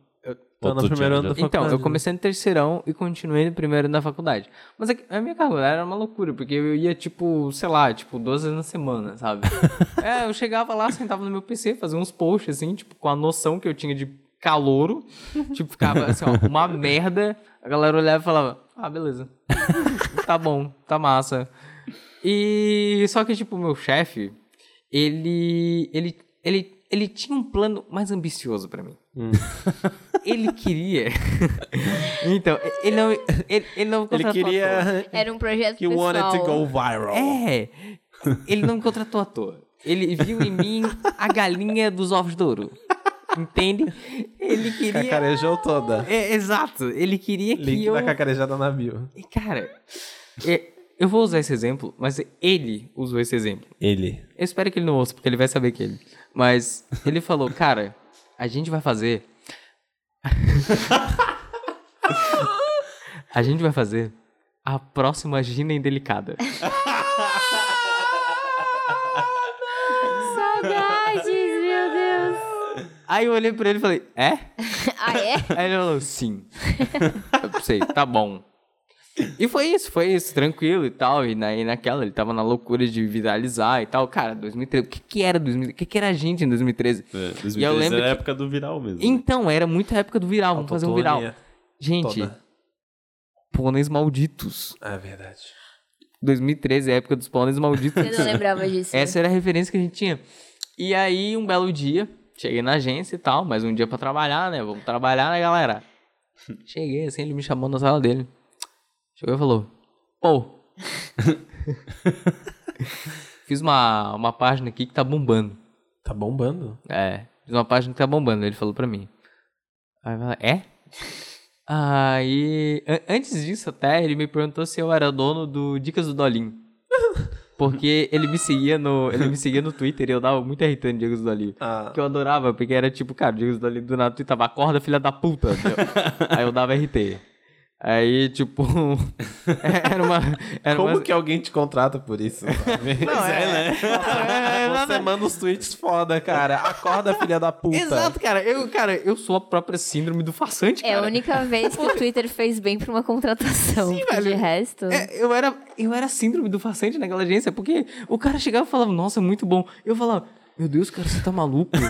Tô 0.63 0.69
Ou 0.69 0.75
no 0.75 0.89
primeiro 0.89 1.15
ano 1.15 1.23
da 1.23 1.29
Então, 1.33 1.43
faculdade. 1.49 1.73
eu 1.73 1.79
comecei 1.79 2.13
no 2.13 2.19
terceirão 2.19 2.81
e 2.87 2.93
continuei 2.93 3.45
no 3.45 3.51
primeiro 3.51 3.87
na 3.89 4.01
faculdade. 4.01 4.49
Mas 4.77 4.89
é 4.89 4.97
a 5.09 5.19
minha 5.21 5.35
carga 5.35 5.59
era 5.59 5.83
uma 5.85 5.95
loucura, 5.95 6.33
porque 6.33 6.53
eu 6.53 6.73
ia, 6.75 6.95
tipo, 6.95 7.51
sei 7.51 7.67
lá, 7.69 7.93
tipo, 7.93 8.17
duas 8.17 8.43
vezes 8.43 8.55
na 8.55 8.63
semana, 8.63 9.17
sabe? 9.17 9.41
é, 10.01 10.25
eu 10.25 10.33
chegava 10.33 10.73
lá, 10.73 10.89
sentava 10.91 11.23
no 11.25 11.29
meu 11.29 11.41
PC, 11.41 11.75
fazia 11.75 11.99
uns 11.99 12.11
posts, 12.11 12.55
assim, 12.57 12.73
tipo, 12.73 12.95
com 12.95 13.09
a 13.09 13.15
noção 13.15 13.59
que 13.59 13.67
eu 13.67 13.73
tinha 13.73 13.93
de 13.93 14.07
calouro. 14.39 15.05
tipo, 15.53 15.71
ficava, 15.71 16.05
assim, 16.05 16.25
ó, 16.25 16.47
uma 16.47 16.67
merda. 16.67 17.37
A 17.61 17.69
galera 17.69 17.97
olhava 17.97 18.21
e 18.21 18.25
falava, 18.25 18.59
ah, 18.75 18.89
beleza. 18.89 19.29
tá 20.25 20.37
bom, 20.37 20.69
tá 20.87 20.97
massa. 20.97 21.49
E 22.23 23.05
só 23.09 23.23
que, 23.25 23.35
tipo, 23.35 23.55
o 23.55 23.59
meu 23.59 23.75
chefe, 23.75 24.31
ele, 24.91 25.89
ele, 25.93 26.17
ele, 26.43 26.71
ele 26.89 27.07
tinha 27.07 27.37
um 27.37 27.43
plano 27.43 27.85
mais 27.89 28.11
ambicioso 28.11 28.69
pra 28.69 28.81
mim. 28.83 28.95
Ele 30.25 30.51
queria. 30.53 31.07
então, 32.25 32.57
ele 32.83 32.95
não, 32.95 33.11
ele, 33.49 33.65
ele 33.75 33.89
não 33.89 34.07
Ele 34.11 34.23
contratou 34.23 34.33
toa. 34.33 34.43
queria 34.43 35.05
Era 35.11 35.33
um 35.33 35.37
projeto 35.37 35.77
que 35.77 35.87
pessoal. 35.87 36.13
wanted 36.15 36.39
to 36.39 36.45
go 36.45 36.65
viral. 36.65 37.15
É, 37.15 37.69
ele 38.47 38.65
não 38.65 38.75
me 38.77 38.81
contratou 38.81 39.21
à 39.21 39.25
toa. 39.25 39.61
Ele 39.85 40.15
viu 40.15 40.41
em 40.41 40.51
mim 40.51 40.83
a 41.17 41.27
galinha 41.27 41.91
dos 41.91 42.11
ovos 42.11 42.35
de 42.35 42.43
ouro. 42.43 42.71
Entende? 43.37 43.91
Ele 44.39 44.71
queria. 44.71 45.03
Cacarejou 45.03 45.57
toda. 45.57 46.05
É, 46.07 46.33
exato. 46.33 46.85
Ele 46.91 47.17
queria 47.17 47.57
que 47.57 47.63
Link 47.63 47.83
eu. 47.85 47.93
da 47.93 48.03
cacarejada 48.03 48.55
na 48.55 48.69
bio. 48.69 49.09
E, 49.15 49.23
Cara, 49.23 49.69
é, 50.47 50.61
eu 50.99 51.09
vou 51.09 51.21
usar 51.23 51.39
esse 51.39 51.51
exemplo, 51.51 51.93
mas 51.97 52.21
ele 52.41 52.89
usou 52.95 53.19
esse 53.19 53.35
exemplo. 53.35 53.67
Ele. 53.81 54.23
Eu 54.37 54.43
espero 54.45 54.71
que 54.71 54.79
ele 54.79 54.85
não 54.85 54.95
ouça, 54.95 55.13
porque 55.13 55.27
ele 55.27 55.35
vai 55.35 55.47
saber 55.47 55.71
que 55.71 55.83
ele. 55.83 55.99
Mas 56.33 56.85
ele 57.05 57.19
falou, 57.19 57.49
cara, 57.49 57.93
a 58.37 58.47
gente 58.47 58.69
vai 58.69 58.79
fazer. 58.81 59.23
A 63.33 63.41
gente 63.41 63.61
vai 63.61 63.71
fazer 63.71 64.13
a 64.63 64.77
próxima 64.79 65.41
Gina 65.43 65.73
Indelicada. 65.73 66.35
Saudades, 70.35 71.25
meu 71.25 71.91
Deus. 71.91 72.37
Aí 73.07 73.25
eu 73.25 73.33
olhei 73.33 73.51
pra 73.53 73.69
ele 73.69 73.79
e 73.79 73.81
falei, 73.81 74.07
é? 74.15 74.37
Ah, 75.05 75.17
é? 75.17 75.33
Aí 75.57 75.65
ele 75.65 75.75
falou, 75.75 75.99
sim. 75.99 76.45
eu 77.43 77.49
pensei, 77.49 77.79
tá 77.79 78.05
bom. 78.05 78.41
E 79.37 79.47
foi 79.47 79.67
isso, 79.67 79.91
foi 79.91 80.07
isso, 80.13 80.33
tranquilo 80.33 80.85
e 80.85 80.89
tal. 80.89 81.25
E, 81.25 81.35
na, 81.35 81.53
e 81.53 81.63
naquela, 81.63 82.01
ele 82.03 82.11
tava 82.11 82.33
na 82.33 82.41
loucura 82.41 82.87
de 82.87 83.05
viralizar 83.05 83.81
e 83.81 83.85
tal. 83.85 84.07
Cara, 84.07 84.33
2013, 84.33 84.87
o 84.87 84.89
que 84.89 84.99
que 84.99 85.21
era 85.21 85.37
2013? 85.39 85.71
O 85.73 85.75
que 85.77 85.85
que 85.85 85.97
era 85.97 86.09
a 86.09 86.13
gente 86.13 86.43
em 86.43 86.49
2013? 86.49 87.05
É, 87.13 87.17
2013 87.41 87.59
E 87.59 87.63
eu 87.63 87.73
lembro 87.77 87.97
era 87.99 88.05
a 88.05 88.09
que- 88.09 88.19
época 88.19 88.33
do 88.33 88.49
viral 88.49 88.81
mesmo. 88.81 88.99
Então, 89.03 89.49
era 89.51 89.67
muito 89.67 89.93
a 89.93 89.99
época 89.99 90.19
do 90.19 90.25
viral, 90.27 90.55
vamos 90.55 90.69
fazer 90.69 90.87
um 90.87 90.95
viral. 90.95 91.21
Gente, 91.79 92.19
toda. 92.21 92.39
pôneis 93.51 93.87
malditos. 93.87 94.75
É 94.81 94.97
verdade. 94.97 95.41
2013 96.21 96.89
é 96.89 96.93
a 96.93 96.97
época 96.97 97.15
dos 97.15 97.27
pôneis 97.27 97.59
malditos. 97.59 98.03
Eu 98.03 98.17
não 98.17 98.25
lembrava 98.25 98.67
disso. 98.67 98.95
Essa 98.95 99.19
era 99.19 99.27
a 99.27 99.31
referência 99.31 99.71
que 99.71 99.77
a 99.77 99.81
gente 99.81 99.93
tinha. 99.93 100.19
E 100.77 100.95
aí, 100.95 101.37
um 101.37 101.45
belo 101.45 101.71
dia, 101.71 102.09
cheguei 102.35 102.61
na 102.63 102.73
agência 102.73 103.15
e 103.15 103.19
tal, 103.19 103.45
mais 103.45 103.63
um 103.63 103.73
dia 103.73 103.85
pra 103.85 103.97
trabalhar, 103.97 104.49
né? 104.49 104.63
Vamos 104.63 104.83
trabalhar, 104.83 105.29
né, 105.31 105.39
galera? 105.39 105.83
Cheguei 106.65 107.05
assim, 107.05 107.21
ele 107.21 107.33
me 107.35 107.43
chamou 107.43 107.69
na 107.69 107.77
sala 107.77 108.01
dele. 108.01 108.27
Chegou 109.15 109.35
e 109.35 109.37
falou: 109.37 109.65
Pô, 110.21 110.59
fiz 113.47 113.61
uma, 113.61 114.13
uma 114.15 114.33
página 114.33 114.69
aqui 114.69 114.85
que 114.85 114.93
tá 114.93 115.03
bombando. 115.03 115.57
Tá 116.03 116.13
bombando. 116.13 116.77
É, 116.89 117.25
fiz 117.45 117.53
uma 117.53 117.65
página 117.65 117.93
que 117.93 117.97
tá 117.97 118.07
bombando, 118.07 118.45
ele 118.45 118.55
falou 118.55 118.73
pra 118.73 118.87
mim. 118.87 119.07
Aí 120.03 120.13
eu 120.15 120.19
falei, 120.19 120.37
é? 120.41 120.61
Aí, 121.65 122.83
an- 122.87 122.99
antes 123.15 123.45
disso 123.45 123.69
até, 123.69 124.03
ele 124.03 124.15
me 124.15 124.27
perguntou 124.27 124.65
se 124.65 124.81
eu 124.81 124.91
era 124.91 125.11
dono 125.11 125.47
do 125.47 125.79
Dicas 125.79 126.07
do 126.07 126.13
Dolinho. 126.13 126.53
Porque 127.57 128.09
ele 128.11 128.27
me 128.27 128.37
seguia 128.37 128.77
no, 128.77 129.09
ele 129.13 129.27
me 129.29 129.37
seguia 129.37 129.61
no 129.61 129.71
Twitter 129.71 130.09
e 130.09 130.11
eu 130.11 130.19
dava 130.19 130.41
muito 130.41 130.61
no 130.65 130.93
Dicas 130.97 131.19
do 131.19 131.25
Dolinho. 131.25 131.55
Ah, 131.59 131.91
Que 131.93 131.99
eu 131.99 132.03
adorava, 132.05 132.53
porque 132.53 132.73
era 132.73 132.91
tipo, 132.91 133.13
cara, 133.13 133.33
o 133.33 133.39
Dicas 133.39 133.57
do 133.57 133.61
Dolinho 133.61 133.85
do 133.85 133.95
nada 133.95 134.13
tweetava, 134.13 134.43
acorda 134.45 134.81
filha 134.81 134.99
da 134.99 135.11
puta. 135.11 135.49
Aí 136.29 136.43
eu 136.43 136.51
dava 136.51 136.73
RT. 136.75 137.17
Aí, 137.85 138.29
tipo, 138.29 138.63
era 139.83 140.01
uma... 140.01 140.21
Era 140.63 140.75
como 140.77 140.87
uma... 140.93 141.01
que 141.01 141.11
alguém 141.11 141.37
te 141.41 141.51
contrata 141.51 141.99
por 141.99 142.21
isso? 142.21 142.45
Não, 143.05 143.25
é, 143.25 143.45
né? 143.51 143.77
Você 144.87 144.99
manda 144.99 145.25
uns 145.25 145.35
tweets 145.35 145.73
foda, 145.73 146.21
cara. 146.21 146.55
Acorda, 146.55 147.13
filha 147.15 147.41
da 147.41 147.51
puta. 147.51 147.75
Exato, 147.75 148.21
cara. 148.21 148.41
Eu, 148.41 148.69
cara, 148.69 148.95
eu 148.95 149.17
sou 149.17 149.35
a 149.35 149.41
própria 149.41 149.77
síndrome 149.77 150.23
do 150.23 150.31
façante, 150.31 150.85
É 150.85 150.91
a 150.91 150.95
cara. 150.95 151.07
única 151.07 151.43
vez 151.43 151.75
que 151.75 151.81
o 151.85 151.93
Twitter 151.97 152.29
fez 152.29 152.57
bem 152.57 152.77
pra 152.77 152.89
uma 152.89 153.03
contratação. 153.03 153.93
porque 153.93 154.21
de 154.21 154.33
resto. 154.33 154.85
É, 154.85 155.09
eu 155.21 155.33
era, 155.33 155.53
eu 155.77 155.93
era 155.93 156.07
síndrome 156.07 156.47
do 156.47 156.59
farsante 156.59 156.97
naquela 156.97 157.23
agência, 157.23 157.51
porque 157.51 157.85
o 158.07 158.17
cara 158.17 158.39
chegava 158.39 158.65
e 158.65 158.69
falava, 158.69 158.93
nossa, 158.93 159.19
muito 159.19 159.45
bom. 159.45 159.67
Eu 159.85 159.93
falava, 159.93 160.25
meu 160.57 160.69
Deus, 160.69 160.89
cara, 160.89 161.09
você 161.09 161.19
tá 161.19 161.33
maluco? 161.33 161.71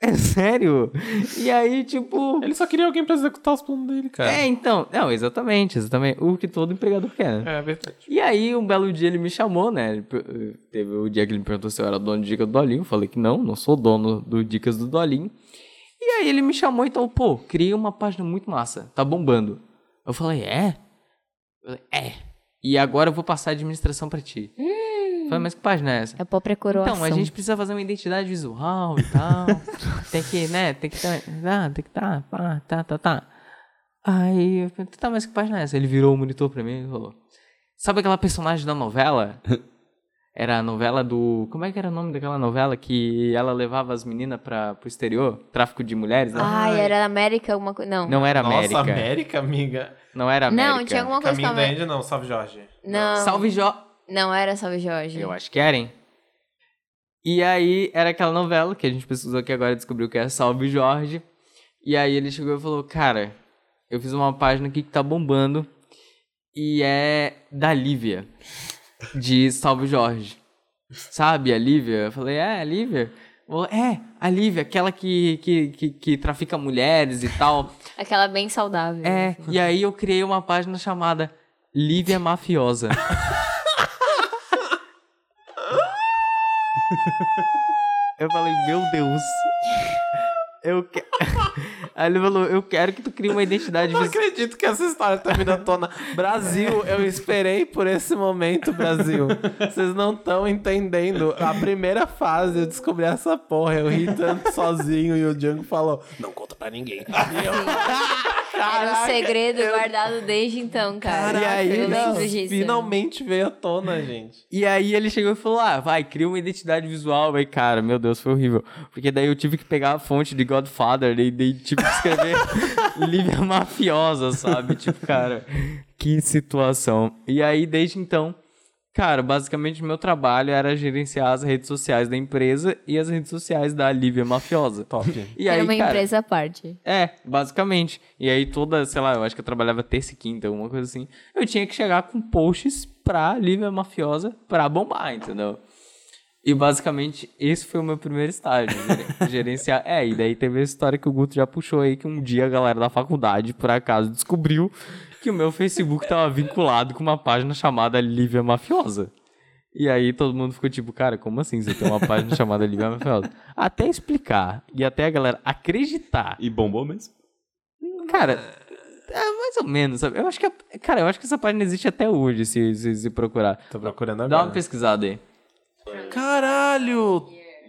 é 0.02 0.14
sério? 0.14 0.90
E 1.36 1.50
aí, 1.50 1.84
tipo. 1.84 2.42
Ele 2.42 2.54
só 2.54 2.66
queria 2.66 2.86
alguém 2.86 3.04
pra 3.04 3.14
executar 3.14 3.54
os 3.54 3.60
planos 3.60 3.86
dele, 3.86 4.08
cara. 4.08 4.32
É, 4.32 4.46
então. 4.46 4.86
Não, 4.90 5.12
exatamente, 5.12 5.76
exatamente. 5.76 6.22
O 6.22 6.38
que 6.38 6.48
todo 6.48 6.72
empregador 6.72 7.10
quer, 7.10 7.42
né? 7.42 7.58
É 7.58 7.62
verdade. 7.62 7.96
E 8.08 8.18
aí, 8.18 8.56
um 8.56 8.66
belo 8.66 8.90
dia 8.92 9.08
ele 9.08 9.18
me 9.18 9.28
chamou, 9.28 9.70
né? 9.70 9.92
Ele 9.92 10.56
Teve 10.72 10.90
o 10.94 11.08
dia 11.10 11.26
que 11.26 11.32
ele 11.32 11.40
me 11.40 11.44
perguntou 11.44 11.70
se 11.70 11.82
eu 11.82 11.86
era 11.86 11.98
dono 11.98 12.22
de 12.22 12.28
Dicas 12.28 12.46
do 12.46 12.52
Dolinho. 12.52 12.80
Eu 12.80 12.84
falei 12.84 13.08
que 13.08 13.18
não, 13.18 13.36
não 13.36 13.54
sou 13.54 13.76
dono 13.76 14.20
do 14.22 14.42
Dicas 14.42 14.78
do 14.78 14.86
Dolinho. 14.86 15.30
E 16.00 16.04
aí 16.12 16.28
ele 16.28 16.40
me 16.40 16.54
chamou 16.54 16.86
e 16.86 16.90
falou, 16.90 17.08
pô, 17.08 17.36
criei 17.36 17.74
uma 17.74 17.92
página 17.92 18.24
muito 18.24 18.50
massa, 18.50 18.90
tá 18.94 19.04
bombando. 19.04 19.60
Eu 20.06 20.14
falei, 20.14 20.42
é? 20.42 20.78
Eu 21.62 21.70
falei, 21.70 21.80
é. 21.92 22.12
E 22.64 22.78
agora 22.78 23.10
eu 23.10 23.14
vou 23.14 23.22
passar 23.22 23.50
a 23.50 23.52
administração 23.52 24.08
pra 24.08 24.20
ti. 24.20 24.50
Eu 24.56 24.89
falei, 25.30 25.42
mas 25.42 25.54
que 25.54 25.60
página 25.60 25.92
é 25.92 26.02
essa? 26.02 26.16
É 26.18 26.24
própria 26.24 26.54
coroação. 26.56 26.94
Então, 26.94 27.06
a 27.06 27.10
gente 27.10 27.32
precisa 27.32 27.56
fazer 27.56 27.72
uma 27.72 27.80
identidade 27.80 28.28
visual 28.28 28.98
e 28.98 29.04
tal. 29.04 29.46
tem 30.10 30.22
que, 30.22 30.48
né? 30.48 30.74
Tem 30.74 30.90
que 30.90 31.00
tá, 31.00 31.08
ah, 31.46 31.70
tem 31.70 31.84
que 31.84 31.90
tá, 31.90 32.22
pá, 32.30 32.60
tá, 32.66 32.84
tá, 32.84 32.98
tá. 32.98 33.22
Aí 34.04 34.60
eu 34.64 34.70
perguntei, 34.70 34.98
tá, 34.98 35.10
mas 35.10 35.26
que 35.26 35.32
página 35.32 35.60
é 35.60 35.62
essa? 35.62 35.76
Ele 35.76 35.86
virou 35.86 36.14
o 36.14 36.18
monitor 36.18 36.50
pra 36.50 36.62
mim 36.62 36.84
e 36.84 36.88
falou: 36.88 37.14
Sabe 37.76 38.00
aquela 38.00 38.18
personagem 38.18 38.66
da 38.66 38.74
novela? 38.74 39.40
Era 40.34 40.58
a 40.58 40.62
novela 40.62 41.02
do. 41.02 41.48
Como 41.50 41.64
é 41.64 41.72
que 41.72 41.78
era 41.78 41.88
o 41.88 41.90
nome 41.90 42.12
daquela 42.12 42.38
novela 42.38 42.76
que 42.76 43.34
ela 43.34 43.52
levava 43.52 43.92
as 43.92 44.04
meninas 44.04 44.40
pra, 44.40 44.76
pro 44.76 44.86
exterior? 44.86 45.40
Tráfico 45.52 45.82
de 45.82 45.96
mulheres, 45.96 46.32
né? 46.32 46.40
Ai, 46.42 46.80
era 46.80 47.04
América 47.04 47.52
alguma 47.52 47.74
coisa. 47.74 47.90
Não. 47.90 48.08
Não 48.08 48.24
era 48.24 48.40
América. 48.40 48.78
Nossa, 48.78 48.92
América, 48.92 49.38
amiga. 49.40 49.92
Não 50.14 50.30
era 50.30 50.46
América. 50.46 50.78
Não, 50.78 50.84
tinha 50.84 51.00
alguma 51.00 51.20
coisa 51.20 51.32
Caminho 51.32 51.48
da 51.48 51.52
América. 51.52 51.82
Índia, 51.82 51.94
não. 51.94 52.00
Salve, 52.02 52.28
Jorge. 52.28 52.62
Não. 52.84 53.16
Salve 53.16 53.50
Jó. 53.50 53.89
Não 54.10 54.34
era 54.34 54.56
Salve 54.56 54.80
Jorge. 54.80 55.20
Eu 55.20 55.30
acho 55.30 55.50
que 55.50 55.58
era, 55.58 55.76
hein? 55.76 55.92
E 57.24 57.42
aí, 57.42 57.90
era 57.94 58.10
aquela 58.10 58.32
novela 58.32 58.74
que 58.74 58.86
a 58.86 58.90
gente 58.90 59.06
pesquisou 59.06 59.40
aqui 59.40 59.52
agora 59.52 59.72
e 59.72 59.76
descobriu 59.76 60.08
que 60.08 60.18
é 60.18 60.28
Salve 60.28 60.68
Jorge. 60.68 61.22
E 61.84 61.96
aí 61.96 62.14
ele 62.14 62.30
chegou 62.30 62.56
e 62.56 62.60
falou, 62.60 62.82
cara, 62.82 63.34
eu 63.90 64.00
fiz 64.00 64.12
uma 64.12 64.32
página 64.32 64.68
aqui 64.68 64.82
que 64.82 64.90
tá 64.90 65.02
bombando 65.02 65.66
e 66.54 66.82
é 66.82 67.34
da 67.52 67.72
Lívia, 67.72 68.26
de 69.14 69.50
Salve 69.52 69.86
Jorge. 69.86 70.36
Sabe 70.90 71.52
a 71.52 71.58
Lívia? 71.58 72.06
Eu 72.06 72.12
falei, 72.12 72.36
é, 72.36 72.60
a 72.60 72.64
Lívia? 72.64 73.12
Falou, 73.46 73.66
É, 73.66 74.00
a 74.20 74.28
Lívia, 74.28 74.62
aquela 74.62 74.90
que, 74.90 75.38
que, 75.38 75.68
que, 75.68 75.90
que 75.90 76.16
trafica 76.16 76.58
mulheres 76.58 77.22
e 77.22 77.28
tal. 77.28 77.72
Aquela 77.96 78.28
bem 78.28 78.48
saudável. 78.48 79.04
É, 79.04 79.36
e 79.48 79.58
aí 79.58 79.82
eu 79.82 79.92
criei 79.92 80.24
uma 80.24 80.42
página 80.42 80.76
chamada 80.78 81.32
Lívia 81.74 82.18
Mafiosa. 82.18 82.90
eu 88.18 88.28
falei, 88.30 88.52
meu 88.66 88.82
Deus. 88.90 89.22
Eu 90.62 90.84
quero. 90.84 91.06
Aí 92.00 92.06
ele 92.06 92.18
falou, 92.18 92.46
eu 92.46 92.62
quero 92.62 92.94
que 92.94 93.02
tu 93.02 93.12
crie 93.12 93.30
uma 93.30 93.42
identidade 93.42 93.92
Não 93.92 94.00
visual. 94.00 94.24
acredito 94.24 94.56
que 94.56 94.64
essa 94.64 94.86
história 94.86 95.18
tá 95.18 95.34
vindo 95.34 95.50
à 95.50 95.58
tona. 95.58 95.90
Brasil, 96.14 96.82
eu 96.86 97.04
esperei 97.04 97.66
por 97.66 97.86
esse 97.86 98.16
momento, 98.16 98.72
Brasil. 98.72 99.28
Vocês 99.58 99.94
não 99.94 100.14
estão 100.14 100.48
entendendo. 100.48 101.34
A 101.38 101.52
primeira 101.52 102.06
fase 102.06 102.60
eu 102.60 102.66
descobri 102.66 103.04
essa 103.04 103.36
porra. 103.36 103.74
Eu 103.74 103.90
ri 103.90 104.06
tanto 104.14 104.50
sozinho 104.50 105.14
e 105.14 105.26
o 105.26 105.34
Django 105.34 105.62
falou: 105.62 106.02
Não 106.18 106.32
conta 106.32 106.54
pra 106.54 106.70
ninguém. 106.70 107.00
E 107.00 107.46
eu, 107.46 107.52
Era 108.60 108.92
um 108.92 109.06
segredo 109.06 109.62
guardado 109.62 110.20
desde 110.22 110.58
então, 110.58 110.98
cara. 110.98 111.38
E 111.38 111.44
aí, 111.44 111.80
eu 111.80 111.88
não, 111.88 112.16
finalmente 112.16 113.22
veio 113.22 113.46
à 113.46 113.50
tona, 113.50 114.00
gente. 114.02 114.44
E 114.50 114.66
aí 114.66 114.94
ele 114.94 115.08
chegou 115.10 115.32
e 115.32 115.36
falou, 115.36 115.60
ah, 115.60 115.80
vai, 115.80 116.04
cria 116.04 116.26
uma 116.28 116.38
identidade 116.38 116.86
visual. 116.86 117.34
Aí, 117.34 117.46
cara, 117.46 117.80
meu 117.82 117.98
Deus, 117.98 118.20
foi 118.20 118.32
horrível. 118.32 118.64
Porque 118.92 119.10
daí 119.10 119.26
eu 119.26 119.36
tive 119.36 119.56
que 119.56 119.64
pegar 119.64 119.92
a 119.92 119.98
fonte 119.98 120.34
de 120.34 120.44
Godfather 120.44 121.18
e 121.18 121.30
daí 121.30 121.54
tive 121.54 121.82
que 121.82 121.89
escrever 121.96 122.36
Lívia 123.08 123.40
Mafiosa, 123.40 124.32
sabe? 124.32 124.74
Tipo, 124.76 125.06
cara, 125.06 125.44
que 125.98 126.20
situação. 126.20 127.12
E 127.26 127.42
aí, 127.42 127.66
desde 127.66 127.98
então, 127.98 128.34
cara, 128.94 129.22
basicamente 129.22 129.82
meu 129.82 129.96
trabalho 129.98 130.50
era 130.50 130.76
gerenciar 130.76 131.28
as 131.28 131.42
redes 131.42 131.68
sociais 131.68 132.08
da 132.08 132.16
empresa 132.16 132.76
e 132.86 132.98
as 132.98 133.08
redes 133.08 133.30
sociais 133.30 133.72
da 133.74 133.90
Lívia 133.92 134.24
Mafiosa. 134.24 134.84
Top. 134.84 135.08
E 135.36 135.48
Era 135.48 135.56
aí, 135.60 135.62
uma 135.66 135.76
cara, 135.76 135.90
empresa 135.90 136.18
à 136.18 136.22
parte. 136.22 136.76
é, 136.84 137.10
basicamente. 137.24 138.00
E 138.18 138.28
aí 138.28 138.46
toda, 138.46 138.84
sei 138.84 139.00
lá, 139.00 139.14
eu 139.14 139.22
acho 139.22 139.34
que 139.34 139.40
eu 139.40 139.44
trabalhava 139.44 139.82
terça 139.82 140.12
e 140.12 140.16
quinta, 140.16 140.48
alguma 140.48 140.68
coisa 140.68 140.84
assim. 140.84 141.06
Eu 141.34 141.46
tinha 141.46 141.66
que 141.66 141.74
chegar 141.74 142.02
com 142.04 142.20
posts 142.20 142.84
pra 143.04 143.36
Lívia 143.38 143.70
Mafiosa 143.70 144.34
pra 144.48 144.68
bombar, 144.68 145.14
entendeu? 145.14 145.58
E 146.50 146.54
basicamente 146.54 147.30
esse 147.38 147.64
foi 147.66 147.80
o 147.80 147.82
meu 147.82 147.96
primeiro 147.96 148.30
estágio, 148.30 148.76
gere- 148.86 149.06
gerenciar. 149.30 149.82
É, 149.84 150.06
e 150.06 150.14
daí 150.14 150.34
teve 150.34 150.58
a 150.60 150.62
história 150.62 150.98
que 150.98 151.08
o 151.08 151.12
Guto 151.12 151.34
já 151.34 151.46
puxou 151.46 151.80
aí, 151.80 151.96
que 151.96 152.06
um 152.06 152.20
dia 152.22 152.46
a 152.46 152.48
galera 152.48 152.80
da 152.80 152.88
faculdade, 152.90 153.52
por 153.54 153.70
acaso, 153.70 154.10
descobriu 154.10 154.70
que 155.22 155.30
o 155.30 155.34
meu 155.34 155.52
Facebook 155.52 156.08
tava 156.08 156.28
vinculado 156.30 156.94
com 156.94 157.02
uma 157.02 157.18
página 157.18 157.52
chamada 157.54 158.00
Lívia 158.00 158.42
Mafiosa. 158.42 159.10
E 159.74 159.88
aí 159.88 160.12
todo 160.12 160.34
mundo 160.34 160.52
ficou 160.52 160.68
tipo, 160.68 160.92
cara, 160.92 161.16
como 161.16 161.40
assim 161.40 161.62
você 161.62 161.72
tem 161.74 161.86
uma 161.86 162.00
página 162.00 162.34
chamada 162.34 162.66
Lívia 162.66 162.90
Mafiosa? 162.90 163.30
Até 163.54 163.86
explicar 163.86 164.64
e 164.74 164.82
até 164.84 165.04
a 165.04 165.10
galera 165.10 165.40
acreditar 165.44 166.36
E 166.40 166.50
bombou 166.50 166.84
mesmo. 166.84 167.14
Cara, 168.08 168.32
é 169.08 169.14
mais 169.38 169.56
ou 169.58 169.64
menos, 169.64 170.00
sabe? 170.00 170.18
Eu 170.18 170.26
acho 170.26 170.40
que, 170.40 170.50
cara, 170.80 171.00
eu 171.00 171.06
acho 171.06 171.20
que 171.20 171.26
essa 171.26 171.38
página 171.38 171.62
existe 171.62 171.86
até 171.86 172.08
hoje, 172.08 172.44
se, 172.44 172.74
se, 172.74 172.94
se 172.96 173.10
procurar. 173.10 173.56
Tô 173.70 173.78
procurando 173.78 174.18
Dá 174.18 174.24
agora. 174.24 174.42
uma 174.44 174.50
pesquisada 174.50 175.06
aí. 175.06 175.18
Caralho! 176.10 177.26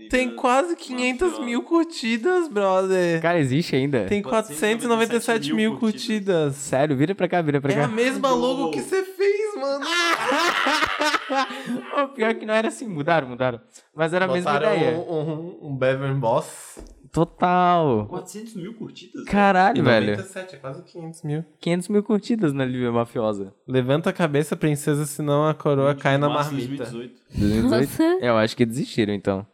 Tem 0.10 0.35
quase 0.35 0.76
500 0.76 1.39
mil 1.39 1.64
curtidas, 1.64 2.49
brother. 2.49 3.22
Cara, 3.22 3.39
existe 3.39 3.77
ainda? 3.77 4.07
Tem 4.07 4.22
497 4.22 5.53
mil 5.53 5.77
curtidas. 5.77 6.56
Sério, 6.56 6.98
vira 6.98 7.15
pra 7.15 7.30
cá, 7.30 7.41
vira 7.41 7.61
pra 7.61 7.72
É 7.72 7.76
cá. 7.76 7.85
a 7.85 7.88
mesma 7.88 8.30
logo 8.31 8.72
que 8.72 8.81
você 8.81 9.03
fez, 9.03 9.56
mano. 9.56 9.85
Ô, 12.03 12.07
pior 12.10 12.34
que 12.35 12.45
não 12.45 12.53
era 12.53 12.68
assim, 12.68 12.89
mudaram, 12.89 13.30
mudaram. 13.30 13.61
Mas 13.95 14.14
era 14.14 14.26
a 14.26 14.27
mesma 14.27 14.52
Botaram 14.52 14.76
ideia. 14.76 14.98
um, 14.98 14.99
um, 14.99 15.60
um 15.69 15.76
Bevan 15.77 16.19
Boss. 16.19 16.77
Total. 17.11 18.05
400 18.07 18.55
mil 18.55 18.73
curtidas? 18.73 19.25
Caralho, 19.25 19.83
velho. 19.83 20.11
97, 20.11 20.55
é 20.55 20.59
quase 20.59 20.81
500 20.83 21.23
mil. 21.23 21.45
500 21.59 21.88
mil 21.89 22.03
curtidas 22.03 22.53
na 22.53 22.63
Lívia 22.63 22.91
Mafiosa. 22.91 23.53
Levanta 23.67 24.09
a 24.09 24.13
cabeça, 24.13 24.55
princesa, 24.55 25.05
senão 25.05 25.45
a 25.47 25.53
coroa 25.53 25.93
cai 25.93 26.17
na 26.17 26.29
marmita. 26.29 26.85
2018. 26.85 27.13
2018? 27.35 28.23
Eu 28.23 28.38
acho 28.38 28.55
que 28.55 28.65
desistiram, 28.65 29.13
então. 29.13 29.45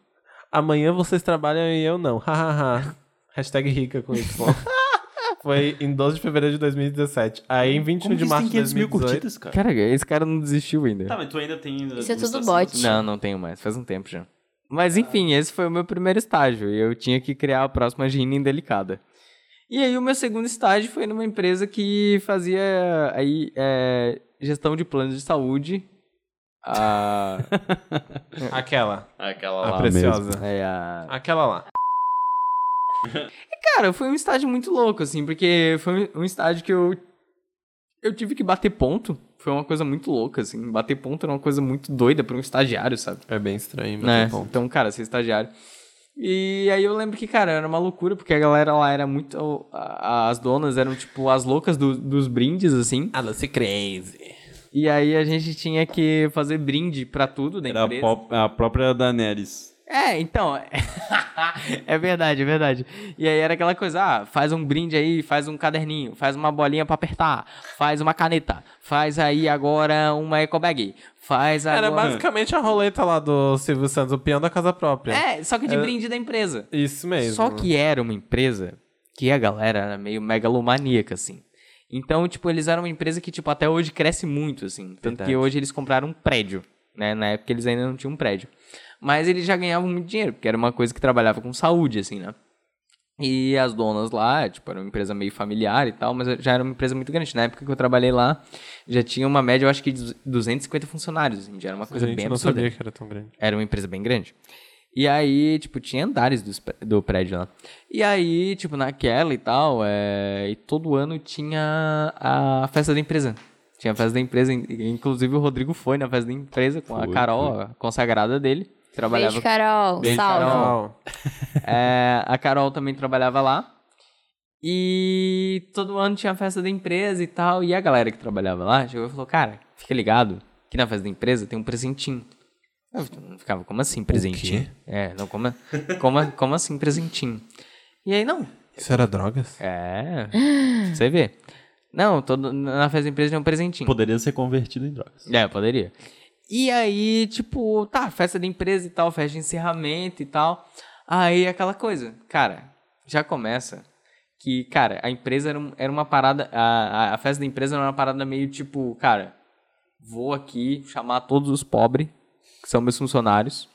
Amanhã 0.51 0.93
vocês 0.93 1.23
trabalham 1.23 1.67
e 1.67 1.83
eu 1.83 1.97
não. 1.97 2.17
Hahaha. 2.19 2.95
Hashtag 3.33 3.69
rica 3.69 4.01
com 4.01 4.13
Y. 4.13 4.23
Foi 5.41 5.77
em 5.79 5.93
12 5.93 6.15
de 6.15 6.21
fevereiro 6.21 6.53
de 6.55 6.59
2017. 6.59 7.43
Aí 7.47 7.75
em 7.75 7.81
21 7.81 8.09
Como 8.09 8.15
de 8.15 8.25
março 8.25 8.49
tem 8.49 8.49
de 8.49 8.51
500 8.57 8.73
mil 8.73 8.87
2018. 8.87 9.11
curtidas, 9.11 9.37
cara? 9.37 9.55
Cara, 9.55 9.73
esse 9.73 10.05
cara 10.05 10.25
não 10.25 10.39
desistiu 10.39 10.85
ainda. 10.85 11.05
Tá, 11.05 11.17
mas 11.17 11.29
tu 11.29 11.37
ainda 11.37 11.57
tem... 11.57 11.87
Isso 11.97 12.11
é 12.11 12.15
tudo 12.15 12.45
bot. 12.45 12.81
Não, 12.81 13.03
não 13.03 13.17
tenho 13.17 13.37
mais. 13.39 13.61
Faz 13.61 13.77
um 13.77 13.83
tempo 13.83 14.09
já. 14.09 14.25
Mas 14.69 14.97
enfim, 14.97 15.33
esse 15.33 15.51
foi 15.53 15.65
o 15.65 15.71
meu 15.71 15.85
primeiro 15.85 16.19
estágio. 16.19 16.69
E 16.69 16.79
eu 16.79 16.93
tinha 16.93 17.21
que 17.21 17.33
criar 17.33 17.63
a 17.63 17.69
próxima 17.69 18.09
gina 18.09 18.35
indelicada. 18.35 18.99
E 19.69 19.83
aí 19.83 19.97
o 19.97 20.01
meu 20.01 20.15
segundo 20.15 20.45
estágio 20.45 20.89
foi 20.91 21.05
numa 21.05 21.25
empresa 21.25 21.67
que 21.67 22.21
fazia 22.25 23.11
aí 23.13 23.51
é, 23.55 24.21
gestão 24.39 24.75
de 24.75 24.85
planos 24.85 25.15
de 25.15 25.21
saúde. 25.21 25.83
A, 26.63 27.37
Aquela. 28.51 29.07
Aquela 29.17 29.67
A 29.67 29.71
lá 29.71 29.77
preciosa. 29.77 30.31
é 30.45 30.63
a... 30.63 31.05
Aquela 31.09 31.45
lá. 31.45 31.65
Cara, 33.75 33.93
foi 33.93 34.09
um 34.09 34.13
estágio 34.13 34.49
muito 34.49 34.71
louco, 34.71 35.03
assim, 35.03 35.25
porque 35.25 35.75
foi 35.79 36.09
um 36.15 36.23
estágio 36.23 36.63
que 36.63 36.73
eu. 36.73 36.95
Eu 38.01 38.13
tive 38.15 38.35
que 38.35 38.43
bater 38.43 38.69
ponto. 38.69 39.19
Foi 39.39 39.53
uma 39.53 39.63
coisa 39.63 39.85
muito 39.85 40.09
louca, 40.11 40.41
assim. 40.41 40.71
Bater 40.71 40.95
ponto 40.95 41.25
era 41.25 41.31
uma 41.33 41.39
coisa 41.39 41.61
muito 41.61 41.91
doida 41.91 42.23
pra 42.23 42.35
um 42.35 42.39
estagiário, 42.39 42.97
sabe? 42.97 43.19
É 43.27 43.37
bem 43.39 43.55
estranho, 43.55 43.99
né? 44.01 44.23
é. 44.23 44.25
Então, 44.25 44.67
cara, 44.67 44.91
ser 44.91 45.03
estagiário. 45.03 45.49
E 46.19 46.67
aí 46.73 46.83
eu 46.83 46.95
lembro 46.95 47.15
que, 47.15 47.27
cara, 47.27 47.51
era 47.51 47.67
uma 47.67 47.77
loucura, 47.77 48.15
porque 48.15 48.33
a 48.33 48.39
galera 48.39 48.73
lá 48.73 48.91
era 48.91 49.05
muito. 49.05 49.65
a- 49.71 50.29
As 50.29 50.39
donas 50.39 50.75
eram, 50.77 50.95
tipo, 50.95 51.29
as 51.29 51.43
loucas 51.45 51.77
do- 51.77 51.95
dos 51.95 52.27
brindes, 52.27 52.73
assim. 52.73 53.09
Ah, 53.13 53.21
você 53.21 53.47
crazy. 53.47 54.17
E 54.73 54.89
aí 54.89 55.15
a 55.15 55.23
gente 55.23 55.53
tinha 55.53 55.85
que 55.85 56.29
fazer 56.33 56.57
brinde 56.57 57.05
pra 57.05 57.27
tudo 57.27 57.61
da 57.61 57.69
Era 57.69 57.81
a, 57.81 57.85
empresa. 57.85 58.01
pop- 58.01 58.33
a 58.33 58.49
própria 58.49 58.93
Daenerys. 58.93 59.76
É, 59.89 60.19
então. 60.19 60.59
é 61.87 61.97
verdade, 61.97 62.41
é 62.41 62.45
verdade. 62.45 62.85
E 63.17 63.25
aí 63.27 63.39
era 63.39 63.53
aquela 63.53 63.73
coisa, 63.73 64.03
ah, 64.03 64.25
faz 64.25 64.51
um 64.51 64.63
brinde 64.63 64.97
aí, 64.97 65.23
faz 65.23 65.47
um 65.47 65.57
caderninho, 65.57 66.13
faz 66.13 66.35
uma 66.35 66.51
bolinha 66.51 66.85
pra 66.85 66.95
apertar, 66.95 67.45
faz 67.77 68.01
uma 68.01 68.13
caneta, 68.13 68.61
faz 68.81 69.17
aí 69.17 69.47
agora 69.47 70.13
uma 70.13 70.39
eco 70.39 70.59
bag, 70.59 70.93
faz 71.21 71.65
Era 71.65 71.87
agora... 71.87 72.03
basicamente 72.03 72.53
a 72.53 72.59
roleta 72.59 73.05
lá 73.05 73.19
do 73.19 73.57
Silvio 73.57 73.87
Santos, 73.87 74.11
o 74.11 74.19
peão 74.19 74.41
da 74.41 74.49
casa 74.49 74.73
própria. 74.73 75.13
É, 75.13 75.41
só 75.43 75.57
que 75.57 75.67
de 75.67 75.75
É. 75.75 75.79
brinde 75.81 76.09
da 76.09 76.17
empresa. 76.17 76.67
Isso 76.71 77.07
mesmo. 77.07 77.33
Só 77.35 77.49
que 77.49 77.73
era 77.73 78.01
uma 78.01 78.13
empresa 78.13 78.77
que 79.17 79.31
a 79.31 79.37
galera 79.37 79.79
era 79.79 79.97
meio 79.97 80.21
megalomaníaca, 80.21 81.13
assim. 81.13 81.43
Então, 81.89 82.27
tipo, 82.27 82.49
eles 82.49 82.67
eram 82.67 82.83
uma 82.83 82.89
empresa 82.89 83.21
que, 83.21 83.31
tipo, 83.31 83.49
até 83.49 83.69
hoje 83.69 83.93
cresce 83.93 84.25
muito, 84.25 84.65
assim. 84.65 84.89
Tanto 84.95 85.01
Verdade. 85.19 85.29
que 85.29 85.37
hoje 85.37 85.57
eles 85.57 85.71
compraram 85.71 86.09
um 86.09 86.13
prédio, 86.13 86.61
né? 86.95 87.15
Na 87.15 87.27
época 87.27 87.53
eles 87.53 87.65
ainda 87.65 87.87
não 87.87 87.95
tinham 87.95 88.11
um 88.11 88.17
prédio. 88.17 88.49
Mas 89.01 89.27
eles 89.27 89.45
já 89.45 89.55
ganhavam 89.55 89.89
muito 89.89 90.07
dinheiro, 90.07 90.33
porque 90.33 90.47
era 90.47 90.57
uma 90.57 90.71
coisa 90.71 90.93
que 90.93 90.99
trabalhava 91.01 91.39
com 91.41 91.53
saúde, 91.53 91.99
assim, 91.99 92.19
né? 92.19 92.33
E 93.19 93.57
as 93.57 93.73
donas 93.73 94.11
lá, 94.11 94.47
tipo, 94.47 94.69
era 94.69 94.79
uma 94.79 94.87
empresa 94.87 95.13
meio 95.15 95.31
familiar 95.31 95.87
e 95.87 95.91
tal, 95.91 96.13
mas 96.13 96.27
já 96.39 96.53
era 96.53 96.61
uma 96.63 96.71
empresa 96.71 96.93
muito 96.93 97.11
grande. 97.11 97.35
Na 97.35 97.43
época 97.43 97.65
que 97.65 97.71
eu 97.71 97.75
trabalhei 97.75 98.11
lá, 98.11 98.43
já 98.87 99.01
tinha 99.01 99.25
uma 99.27 99.41
média, 99.41 99.65
eu 99.65 99.69
acho 99.69 99.81
que 99.81 99.91
de 99.91 100.13
250 100.23 100.85
funcionários, 100.85 101.39
assim, 101.41 101.59
já 101.59 101.69
era 101.69 101.75
uma 101.75 101.87
coisa 101.87 102.05
gente 102.05 102.15
bem 102.15 102.25
não 102.27 102.33
absurda. 102.33 102.59
sabia 102.59 102.71
que 102.71 102.77
era 102.81 102.91
tão 102.91 103.07
grande. 103.07 103.29
Era 103.39 103.55
uma 103.55 103.63
empresa 103.63 103.87
bem 103.87 104.03
grande. 104.03 104.35
E 104.95 105.07
aí, 105.07 105.57
tipo, 105.59 105.79
tinha 105.79 106.05
andares 106.05 106.41
do, 106.43 106.51
do 106.85 107.01
prédio 107.01 107.39
lá. 107.39 107.47
E 107.89 108.03
aí, 108.03 108.55
tipo, 108.55 108.77
naquela 108.77 109.33
e 109.33 109.37
tal, 109.39 109.79
é... 109.83 110.49
e 110.51 110.55
todo 110.55 110.95
ano 110.95 111.17
tinha 111.17 112.13
a 112.15 112.67
festa 112.71 112.93
da 112.93 112.99
empresa. 112.99 113.33
Tinha 113.79 113.93
a 113.93 113.95
festa 113.95 114.13
da 114.13 114.19
empresa, 114.19 114.53
in- 114.53 114.65
inclusive 114.69 115.35
o 115.35 115.39
Rodrigo 115.39 115.73
foi 115.73 115.97
na 115.97 116.07
festa 116.09 116.27
da 116.27 116.33
empresa 116.33 116.81
com 116.81 116.95
a 116.95 117.07
Carol, 117.13 117.61
a 117.61 117.67
consagrada 117.79 118.39
dele. 118.39 118.71
Trabalhava 118.97 119.31
Beijo, 119.31 119.43
Carol. 119.43 119.99
Beijo, 119.99 120.15
Salve. 120.15 120.45
Carol. 120.45 121.01
É, 121.69 122.23
a 122.25 122.37
Carol 122.37 122.71
também 122.71 122.95
trabalhava 122.95 123.41
lá. 123.41 123.75
E 124.61 125.69
todo 125.73 125.97
ano 125.97 126.15
tinha 126.15 126.31
a 126.31 126.35
festa 126.35 126.61
da 126.61 126.69
empresa 126.69 127.21
e 127.21 127.27
tal. 127.27 127.63
E 127.63 127.75
a 127.75 127.81
galera 127.81 128.09
que 128.11 128.17
trabalhava 128.17 128.63
lá 128.63 128.87
chegou 128.87 129.05
e 129.05 129.09
falou: 129.09 129.25
Cara, 129.25 129.59
fica 129.75 129.93
ligado 129.93 130.39
que 130.69 130.77
na 130.77 130.87
festa 130.87 131.03
da 131.03 131.09
empresa 131.09 131.45
tem 131.45 131.59
um 131.59 131.63
presentinho. 131.63 132.25
Eu 132.93 133.05
ficava, 133.37 133.63
como 133.63 133.81
assim 133.81 134.03
presentinho? 134.03 134.67
É, 134.87 135.13
não, 135.15 135.27
como, 135.27 135.53
como, 135.99 136.31
como 136.31 136.55
assim 136.55 136.77
presentinho? 136.77 137.41
E 138.05 138.13
aí, 138.13 138.25
não. 138.25 138.47
Isso 138.75 138.93
era 138.93 139.05
drogas? 139.05 139.59
É. 139.59 140.29
Você 140.93 141.09
vê. 141.09 141.31
Não, 141.93 142.21
todo, 142.21 142.53
na 142.53 142.89
festa 142.89 143.03
da 143.03 143.09
empresa 143.09 143.31
tem 143.31 143.39
um 143.39 143.43
presentinho. 143.43 143.85
Poderia 143.85 144.17
ser 144.17 144.31
convertido 144.31 144.85
em 144.85 144.93
drogas. 144.93 145.27
É, 145.31 145.47
poderia. 145.47 145.91
E 146.49 146.71
aí, 146.71 147.27
tipo, 147.27 147.85
tá, 147.87 148.09
festa 148.09 148.39
da 148.39 148.45
empresa 148.45 148.87
e 148.87 148.89
tal, 148.89 149.11
festa 149.11 149.33
de 149.33 149.39
encerramento 149.39 150.21
e 150.21 150.25
tal. 150.25 150.65
Aí 151.07 151.47
aquela 151.47 151.73
coisa, 151.73 152.15
cara, 152.29 152.73
já 153.05 153.23
começa 153.23 153.83
que, 154.39 154.63
cara, 154.65 154.99
a 155.03 155.09
empresa 155.09 155.49
era, 155.49 155.73
era 155.77 155.91
uma 155.91 156.05
parada, 156.05 156.49
a, 156.53 156.61
a- 156.61 157.13
a 157.13 157.17
festa 157.17 157.39
da 157.41 157.45
empresa 157.45 157.75
era 157.75 157.83
uma 157.85 157.93
parada 157.93 158.23
meio 158.25 158.49
tipo, 158.49 158.95
cara, 158.95 159.35
vou 159.99 160.33
aqui 160.33 160.83
chamar 160.87 161.21
todos 161.21 161.49
os 161.49 161.63
pobres, 161.63 162.07
que 162.61 162.69
são 162.69 162.79
meus 162.81 162.97
funcionários, 162.97 163.67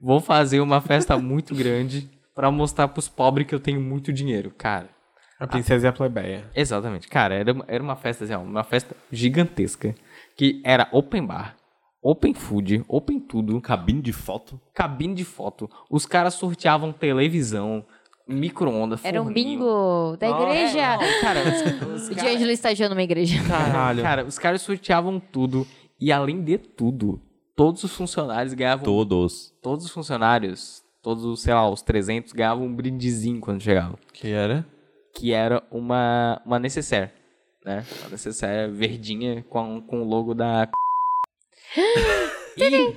vou 0.00 0.20
fazer 0.20 0.60
uma 0.60 0.80
festa 0.80 1.16
muito 1.18 1.54
grande 1.54 2.08
pra 2.34 2.50
mostrar 2.50 2.88
pros 2.88 3.08
pobres 3.08 3.46
que 3.46 3.54
eu 3.54 3.60
tenho 3.60 3.80
muito 3.80 4.12
dinheiro, 4.12 4.50
cara. 4.50 4.88
A 5.38 5.46
princesa 5.46 5.86
e 5.86 5.88
a 5.88 5.92
plebeia. 5.92 6.50
Exatamente. 6.54 7.08
Cara, 7.08 7.34
era, 7.34 7.52
uma- 7.52 7.64
era 7.68 7.82
uma 7.82 7.96
festa, 7.96 8.24
assim, 8.24 8.32
ó, 8.34 8.40
uma 8.40 8.62
festa 8.64 8.94
gigantesca. 9.10 9.94
Que 10.36 10.62
era 10.64 10.88
open 10.92 11.26
bar, 11.26 11.56
open 12.02 12.34
food, 12.34 12.84
open 12.88 13.20
tudo, 13.20 13.60
Cabine 13.60 14.02
de 14.02 14.12
foto. 14.12 14.60
cabine 14.74 15.14
de 15.14 15.24
foto. 15.24 15.70
Os 15.88 16.04
caras 16.04 16.34
sorteavam 16.34 16.92
televisão, 16.92 17.84
micro-ondas, 18.26 19.04
Era 19.04 19.22
um 19.22 19.32
bingo 19.32 20.16
da 20.18 20.28
Não, 20.30 20.42
igreja. 20.48 20.78
é, 20.80 20.96
não, 20.96 21.20
cara, 21.20 21.40
os, 21.40 22.02
os 22.02 22.08
O 22.10 22.14
cara- 22.14 22.30
D'Angelo 22.32 22.50
estagiou 22.50 22.88
numa 22.88 23.02
igreja. 23.02 23.42
Caralho. 23.46 24.02
cara, 24.02 24.24
os 24.24 24.38
caras 24.38 24.62
sorteavam 24.62 25.20
tudo. 25.20 25.66
E 26.00 26.10
além 26.10 26.42
de 26.42 26.58
tudo, 26.58 27.20
todos 27.54 27.84
os 27.84 27.92
funcionários 27.94 28.54
ganhavam... 28.54 28.84
Todos. 28.84 29.52
Todos 29.62 29.84
os 29.84 29.90
funcionários, 29.92 30.82
todos, 31.00 31.24
os, 31.24 31.40
sei 31.42 31.54
lá, 31.54 31.68
os 31.70 31.80
300, 31.82 32.32
ganhavam 32.32 32.64
um 32.66 32.74
brindezinho 32.74 33.40
quando 33.40 33.60
chegavam. 33.62 33.96
Que 34.12 34.28
era? 34.32 34.66
que 35.14 35.30
era 35.32 35.62
uma, 35.70 36.40
uma 36.46 36.58
necessaire, 36.58 37.10
né? 37.64 37.84
Uma 38.00 38.10
necessaire 38.10 38.72
verdinha 38.72 39.44
com, 39.48 39.80
com 39.82 40.00
o 40.00 40.08
logo 40.08 40.32
da... 40.34 40.66
E, 42.56 42.96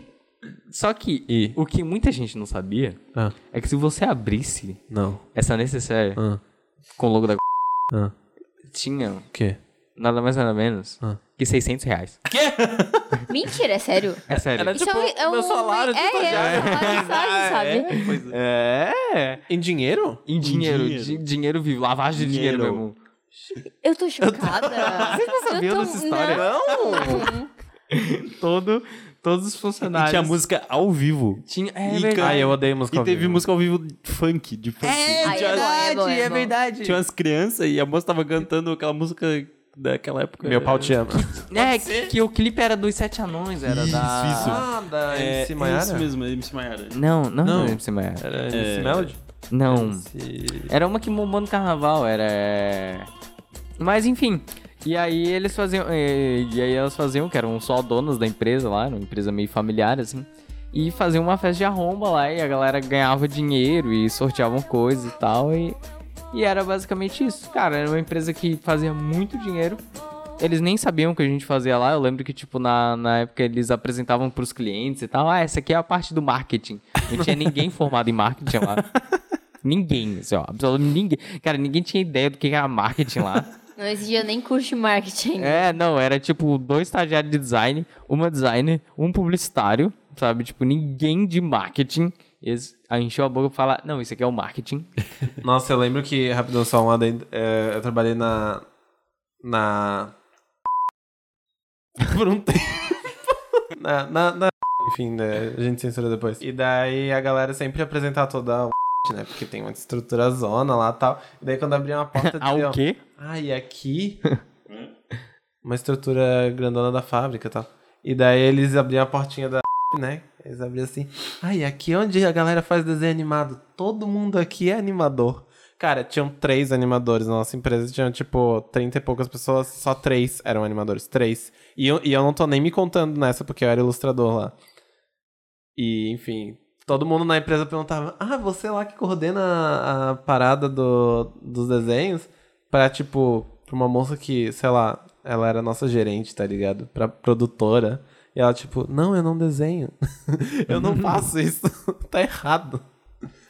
só 0.72 0.94
que 0.94 1.24
E? 1.28 1.52
o 1.56 1.66
que 1.66 1.84
muita 1.84 2.12
gente 2.12 2.38
não 2.38 2.46
sabia 2.46 2.96
Ah, 3.16 3.32
é 3.54 3.60
que 3.62 3.68
se 3.70 3.76
você 3.76 4.06
abrisse 4.06 4.78
não. 4.90 5.20
essa 5.34 5.56
necessaire 5.58 6.14
Ah, 6.18 6.40
com 6.98 7.08
o 7.08 7.14
logo 7.14 7.28
da... 7.28 7.36
ah. 7.94 8.12
tinha 8.72 9.12
O 9.12 9.22
quê? 9.32 9.56
nada 9.96 10.22
mais 10.22 10.36
nada 10.36 10.54
menos 10.54 11.00
Ah. 11.02 11.18
que 11.38 11.46
600 11.46 11.86
reais. 11.86 12.20
Mentira, 13.30 13.74
é 13.74 13.80
sério. 13.80 14.16
É 14.28 14.38
sério. 14.38 14.70
Isso 14.72 14.90
é 14.90 14.94
um, 14.94 15.08
é 15.08 15.28
um 15.28 15.32
meu 15.32 15.44
salário 15.44 15.94
de 15.94 16.00
é, 16.00 16.04
é, 16.04 16.60
um 16.60 16.64
salário 16.64 16.90
de 16.90 17.02
estágio, 17.02 17.50
sabe? 17.90 18.06
Pois 18.06 18.22
é. 18.34 18.94
É, 19.14 19.40
Em 19.50 19.60
dinheiro? 19.60 20.22
em 20.28 20.40
dinheiro, 20.40 20.84
dinheiro. 20.84 21.04
di- 21.04 21.18
dinheiro 21.18 21.62
vivo, 21.62 21.82
lavagem 21.82 22.28
de 22.28 22.34
dinheiro, 22.34 22.58
Dinheiro. 22.58 22.78
mesmo. 22.78 22.96
Eu 23.84 23.96
tô 23.96 24.10
chocada. 24.10 24.70
Vocês 25.16 25.28
não 25.28 25.44
sabiam 25.50 25.80
dessa 25.80 26.04
história? 26.04 26.38
Não. 26.38 27.50
Todo, 28.42 28.82
todos 29.22 29.46
os 29.48 29.54
E 29.56 29.58
funcionários... 29.60 30.10
tinha 30.10 30.22
música 30.24 30.64
ao 30.70 30.92
vivo. 30.92 31.42
Tinha, 31.46 31.72
é 31.76 31.90
E, 31.90 31.92
verdade. 31.94 32.16
cara, 32.16 32.30
Ah, 32.30 32.38
eu 32.38 32.50
odeio 32.50 32.76
música 32.76 32.98
E 32.98 33.00
ao 33.00 33.06
teve 33.06 33.22
vivo. 33.22 33.32
música 33.34 33.52
ao 33.52 33.58
vivo 33.58 33.86
funk, 34.04 34.56
de 34.58 34.72
funk. 34.72 34.86
É, 34.88 35.26
Ai, 35.26 35.44
é 35.44 35.56
bom, 35.56 35.64
é 35.64 35.96
bom, 35.96 36.08
é 36.10 36.20
é 36.22 36.30
verdade. 36.30 36.84
Tinha 36.84 36.98
umas 36.98 37.10
crianças 37.10 37.68
e 37.70 37.80
a 37.80 37.86
moça 37.86 38.06
tava 38.08 38.24
cantando 38.26 38.72
aquela 38.72 38.94
música 38.94 39.28
daquela 39.78 40.22
época. 40.24 40.48
Meu 40.48 40.62
pau 40.62 40.80
te 40.80 40.94
ama. 40.94 41.10
É, 41.54 41.78
que, 41.78 42.06
que 42.08 42.22
o 42.22 42.30
clipe 42.30 42.62
era 42.62 42.76
dos 42.78 42.96
Sete 42.96 43.22
Anões, 43.22 43.62
era 43.64 43.84
Isso, 43.84 43.92
da... 43.92 44.26
isso. 44.32 44.50
Ah, 44.50 44.84
da 44.90 45.18
É, 45.20 45.38
MC 45.42 45.56
Maiara? 45.56 45.84
isso 45.84 45.96
mesmo, 45.96 46.24
é 46.24 46.30
MC 46.32 46.56
Maiara. 46.56 46.88
Não, 46.96 47.24
não, 47.30 47.46
Não. 47.46 47.60
não. 47.60 47.68
MC 47.68 47.92
Maiara. 47.92 48.16
Era 48.24 48.42
MC 48.48 48.58
É. 48.58 48.84
Melody? 48.84 49.16
Não, 49.52 49.76
MC... 49.78 50.46
era 50.70 50.88
uma 50.88 51.00
que 51.00 51.10
bombou 51.10 51.40
no 51.42 51.48
carnaval, 51.48 52.06
era... 52.08 53.06
Mas 53.78 54.06
enfim, 54.06 54.42
e 54.86 54.96
aí 54.96 55.28
eles 55.28 55.56
faziam, 55.56 55.86
e, 55.90 56.48
e 56.54 56.62
aí 56.62 56.74
elas 56.74 56.96
faziam, 56.96 57.28
que 57.28 57.38
eram 57.38 57.60
só 57.60 57.82
donas 57.82 58.18
da 58.18 58.28
empresa 58.28 58.70
lá, 58.70 58.88
uma 58.88 58.98
empresa 58.98 59.32
meio 59.32 59.50
familiar, 59.50 60.00
assim, 60.00 60.26
e 60.74 60.92
faziam 60.92 61.24
uma 61.24 61.38
festa 61.38 61.58
de 61.58 61.66
arromba 61.66 62.10
lá, 62.10 62.32
e 62.32 62.42
a 62.42 62.48
galera 62.48 62.80
ganhava 62.80 63.28
dinheiro 63.28 63.92
e 63.92 64.10
sorteavam 64.10 64.62
coisas 64.62 65.12
e 65.12 65.18
tal, 65.18 65.54
e, 65.54 65.76
e 66.34 66.44
era 66.44 66.64
basicamente 66.64 67.24
isso. 67.24 67.50
Cara, 67.50 67.78
era 67.78 67.90
uma 67.90 68.00
empresa 68.00 68.34
que 68.34 68.58
fazia 68.62 68.94
muito 68.94 69.38
dinheiro, 69.38 69.78
eles 70.40 70.60
nem 70.60 70.76
sabiam 70.76 71.12
o 71.12 71.16
que 71.16 71.22
a 71.22 71.26
gente 71.26 71.46
fazia 71.46 71.78
lá. 71.78 71.94
Eu 71.94 72.00
lembro 72.00 72.24
que, 72.24 72.34
tipo, 72.34 72.60
na, 72.60 72.98
na 72.98 73.20
época 73.20 73.44
eles 73.44 73.72
apresentavam 73.72 74.30
pros 74.30 74.52
clientes 74.52 75.02
e 75.02 75.08
tal. 75.08 75.30
Ah, 75.30 75.40
essa 75.40 75.60
aqui 75.60 75.74
é 75.74 75.78
a 75.78 75.84
parte 75.84 76.14
do 76.14 76.22
marketing. 76.22 76.80
Não 77.10 77.24
tinha 77.24 77.36
ninguém 77.36 77.70
formado 77.70 78.10
em 78.10 78.14
marketing 78.14 78.58
lá. 78.58 78.76
Ninguém, 79.64 80.20
assim, 80.20 80.36
ó, 80.36 80.46
absolutamente 80.48 80.94
ninguém. 80.94 81.18
Cara, 81.42 81.58
ninguém 81.58 81.82
tinha 81.82 82.00
ideia 82.00 82.30
do 82.30 82.38
que 82.38 82.50
era 82.50 82.68
marketing 82.68 83.20
lá. 83.22 83.44
Não 83.78 83.86
exigia 83.86 84.24
nem 84.24 84.40
curso 84.40 84.70
de 84.70 84.76
marketing. 84.76 85.42
É, 85.42 85.74
não, 85.74 86.00
era 86.00 86.20
tipo 86.20 86.58
dois 86.58 86.88
estagiários 86.88 87.32
de 87.32 87.38
design, 87.38 87.86
uma 88.08 88.32
designer, 88.32 88.82
um 88.98 89.12
publicitário, 89.12 89.92
sabe? 90.16 90.44
Tipo, 90.46 90.64
ninguém 90.64 91.28
de 91.28 91.42
marketing. 91.42 92.12
Eles 92.42 92.76
encheu 92.92 93.26
a 93.26 93.30
boca 93.30 93.52
e 93.54 93.56
fala, 93.56 93.82
não, 93.84 94.00
isso 94.00 94.14
aqui 94.14 94.24
é 94.24 94.28
o 94.28 94.32
marketing. 94.32 94.86
Nossa, 95.44 95.74
eu 95.74 95.78
lembro 95.78 96.02
que, 96.04 96.32
rapidão, 96.32 96.64
só 96.64 96.82
um 96.86 96.90
adendo, 96.92 97.28
é, 97.32 97.72
eu 97.74 97.82
trabalhei 97.82 98.14
na. 98.14 98.62
Na. 99.44 100.16
Por 102.16 102.28
um 102.28 102.40
tempo. 102.40 102.60
na, 103.80 104.06
na, 104.08 104.32
na- 104.36 104.48
Enfim, 104.92 105.12
né, 105.12 105.54
a 105.58 105.62
gente 105.62 105.82
censura 105.82 106.10
depois. 106.10 106.40
E 106.42 106.52
daí 106.52 107.12
a 107.12 107.20
galera 107.20 107.54
sempre 107.54 107.82
apresentava 107.82 108.30
toda 108.30 108.66
a. 108.66 108.70
Né, 109.14 109.24
porque 109.24 109.46
tem 109.46 109.62
uma 109.62 109.72
estrutura 109.72 110.30
zona 110.32 110.76
lá 110.76 110.90
e 110.90 111.00
tal. 111.00 111.22
E 111.42 111.46
daí 111.46 111.58
quando 111.58 111.74
abria 111.74 111.98
uma 111.98 112.06
porta. 112.06 112.38
Ah, 112.42 112.52
dizia, 112.52 112.70
o 112.70 112.72
quê? 112.72 112.96
Ah, 113.18 113.40
e 113.40 113.52
aqui. 113.54 114.20
uma 115.64 115.76
estrutura 115.76 116.50
grandona 116.52 116.92
da 116.92 117.02
fábrica 117.02 117.48
e 117.48 117.52
tal. 117.52 117.66
E 118.04 118.14
daí 118.14 118.40
eles 118.40 118.76
abriam 118.76 119.04
a 119.04 119.08
portinha 119.08 119.50
da. 119.50 119.62
Né? 120.00 120.24
Eles 120.44 120.60
abriam 120.60 120.84
assim. 120.84 121.08
Ah, 121.42 121.56
e 121.56 121.64
aqui 121.64 121.94
é 121.94 121.98
onde 121.98 122.26
a 122.26 122.32
galera 122.32 122.62
faz 122.62 122.84
desenho 122.84 123.12
animado. 123.12 123.62
Todo 123.78 124.06
mundo 124.06 124.38
aqui 124.38 124.70
é 124.70 124.78
animador. 124.78 125.46
Cara, 125.80 126.04
tinham 126.04 126.30
três 126.30 126.72
animadores 126.72 127.28
na 127.28 127.34
nossa 127.34 127.56
empresa. 127.56 127.92
Tinham, 127.94 128.12
tipo, 128.12 128.62
30 128.72 128.98
e 128.98 129.02
poucas 129.02 129.28
pessoas. 129.28 129.68
Só 129.68 129.94
três 129.94 130.42
eram 130.44 130.64
animadores. 130.64 131.08
Três. 131.08 131.52
E 131.78 131.88
eu, 131.88 132.02
e 132.04 132.12
eu 132.12 132.22
não 132.24 132.34
tô 132.34 132.46
nem 132.46 132.60
me 132.60 132.72
contando 132.72 133.18
nessa, 133.18 133.44
porque 133.46 133.64
eu 133.64 133.70
era 133.70 133.80
ilustrador 133.80 134.36
lá. 134.36 134.54
E, 135.78 136.12
enfim, 136.12 136.58
todo 136.86 137.06
mundo 137.06 137.26
na 137.26 137.38
empresa 137.38 137.66
perguntava: 137.66 138.16
Ah, 138.20 138.38
você 138.38 138.70
lá 138.70 138.86
que 138.86 138.96
coordena 138.96 139.42
a, 139.42 140.10
a 140.12 140.16
parada 140.16 140.68
do, 140.70 141.32
dos 141.42 141.68
desenhos? 141.68 142.28
Pra, 142.70 142.90
tipo, 142.90 143.46
pra 143.66 143.76
uma 143.76 143.88
moça 143.88 144.18
que, 144.18 144.52
sei 144.52 144.70
lá, 144.70 145.06
ela 145.24 145.48
era 145.48 145.62
nossa 145.62 145.88
gerente, 145.88 146.36
tá 146.36 146.46
ligado? 146.46 146.88
Pra 146.94 147.08
produtora. 147.08 148.02
E 148.36 148.40
ela, 148.42 148.54
tipo, 148.54 148.86
não, 148.92 149.16
eu 149.16 149.24
não 149.24 149.38
desenho. 149.38 149.90
eu 150.68 150.82
não 150.82 150.96
faço 150.98 151.40
isso. 151.40 151.62
tá 152.12 152.22
errado. 152.22 152.82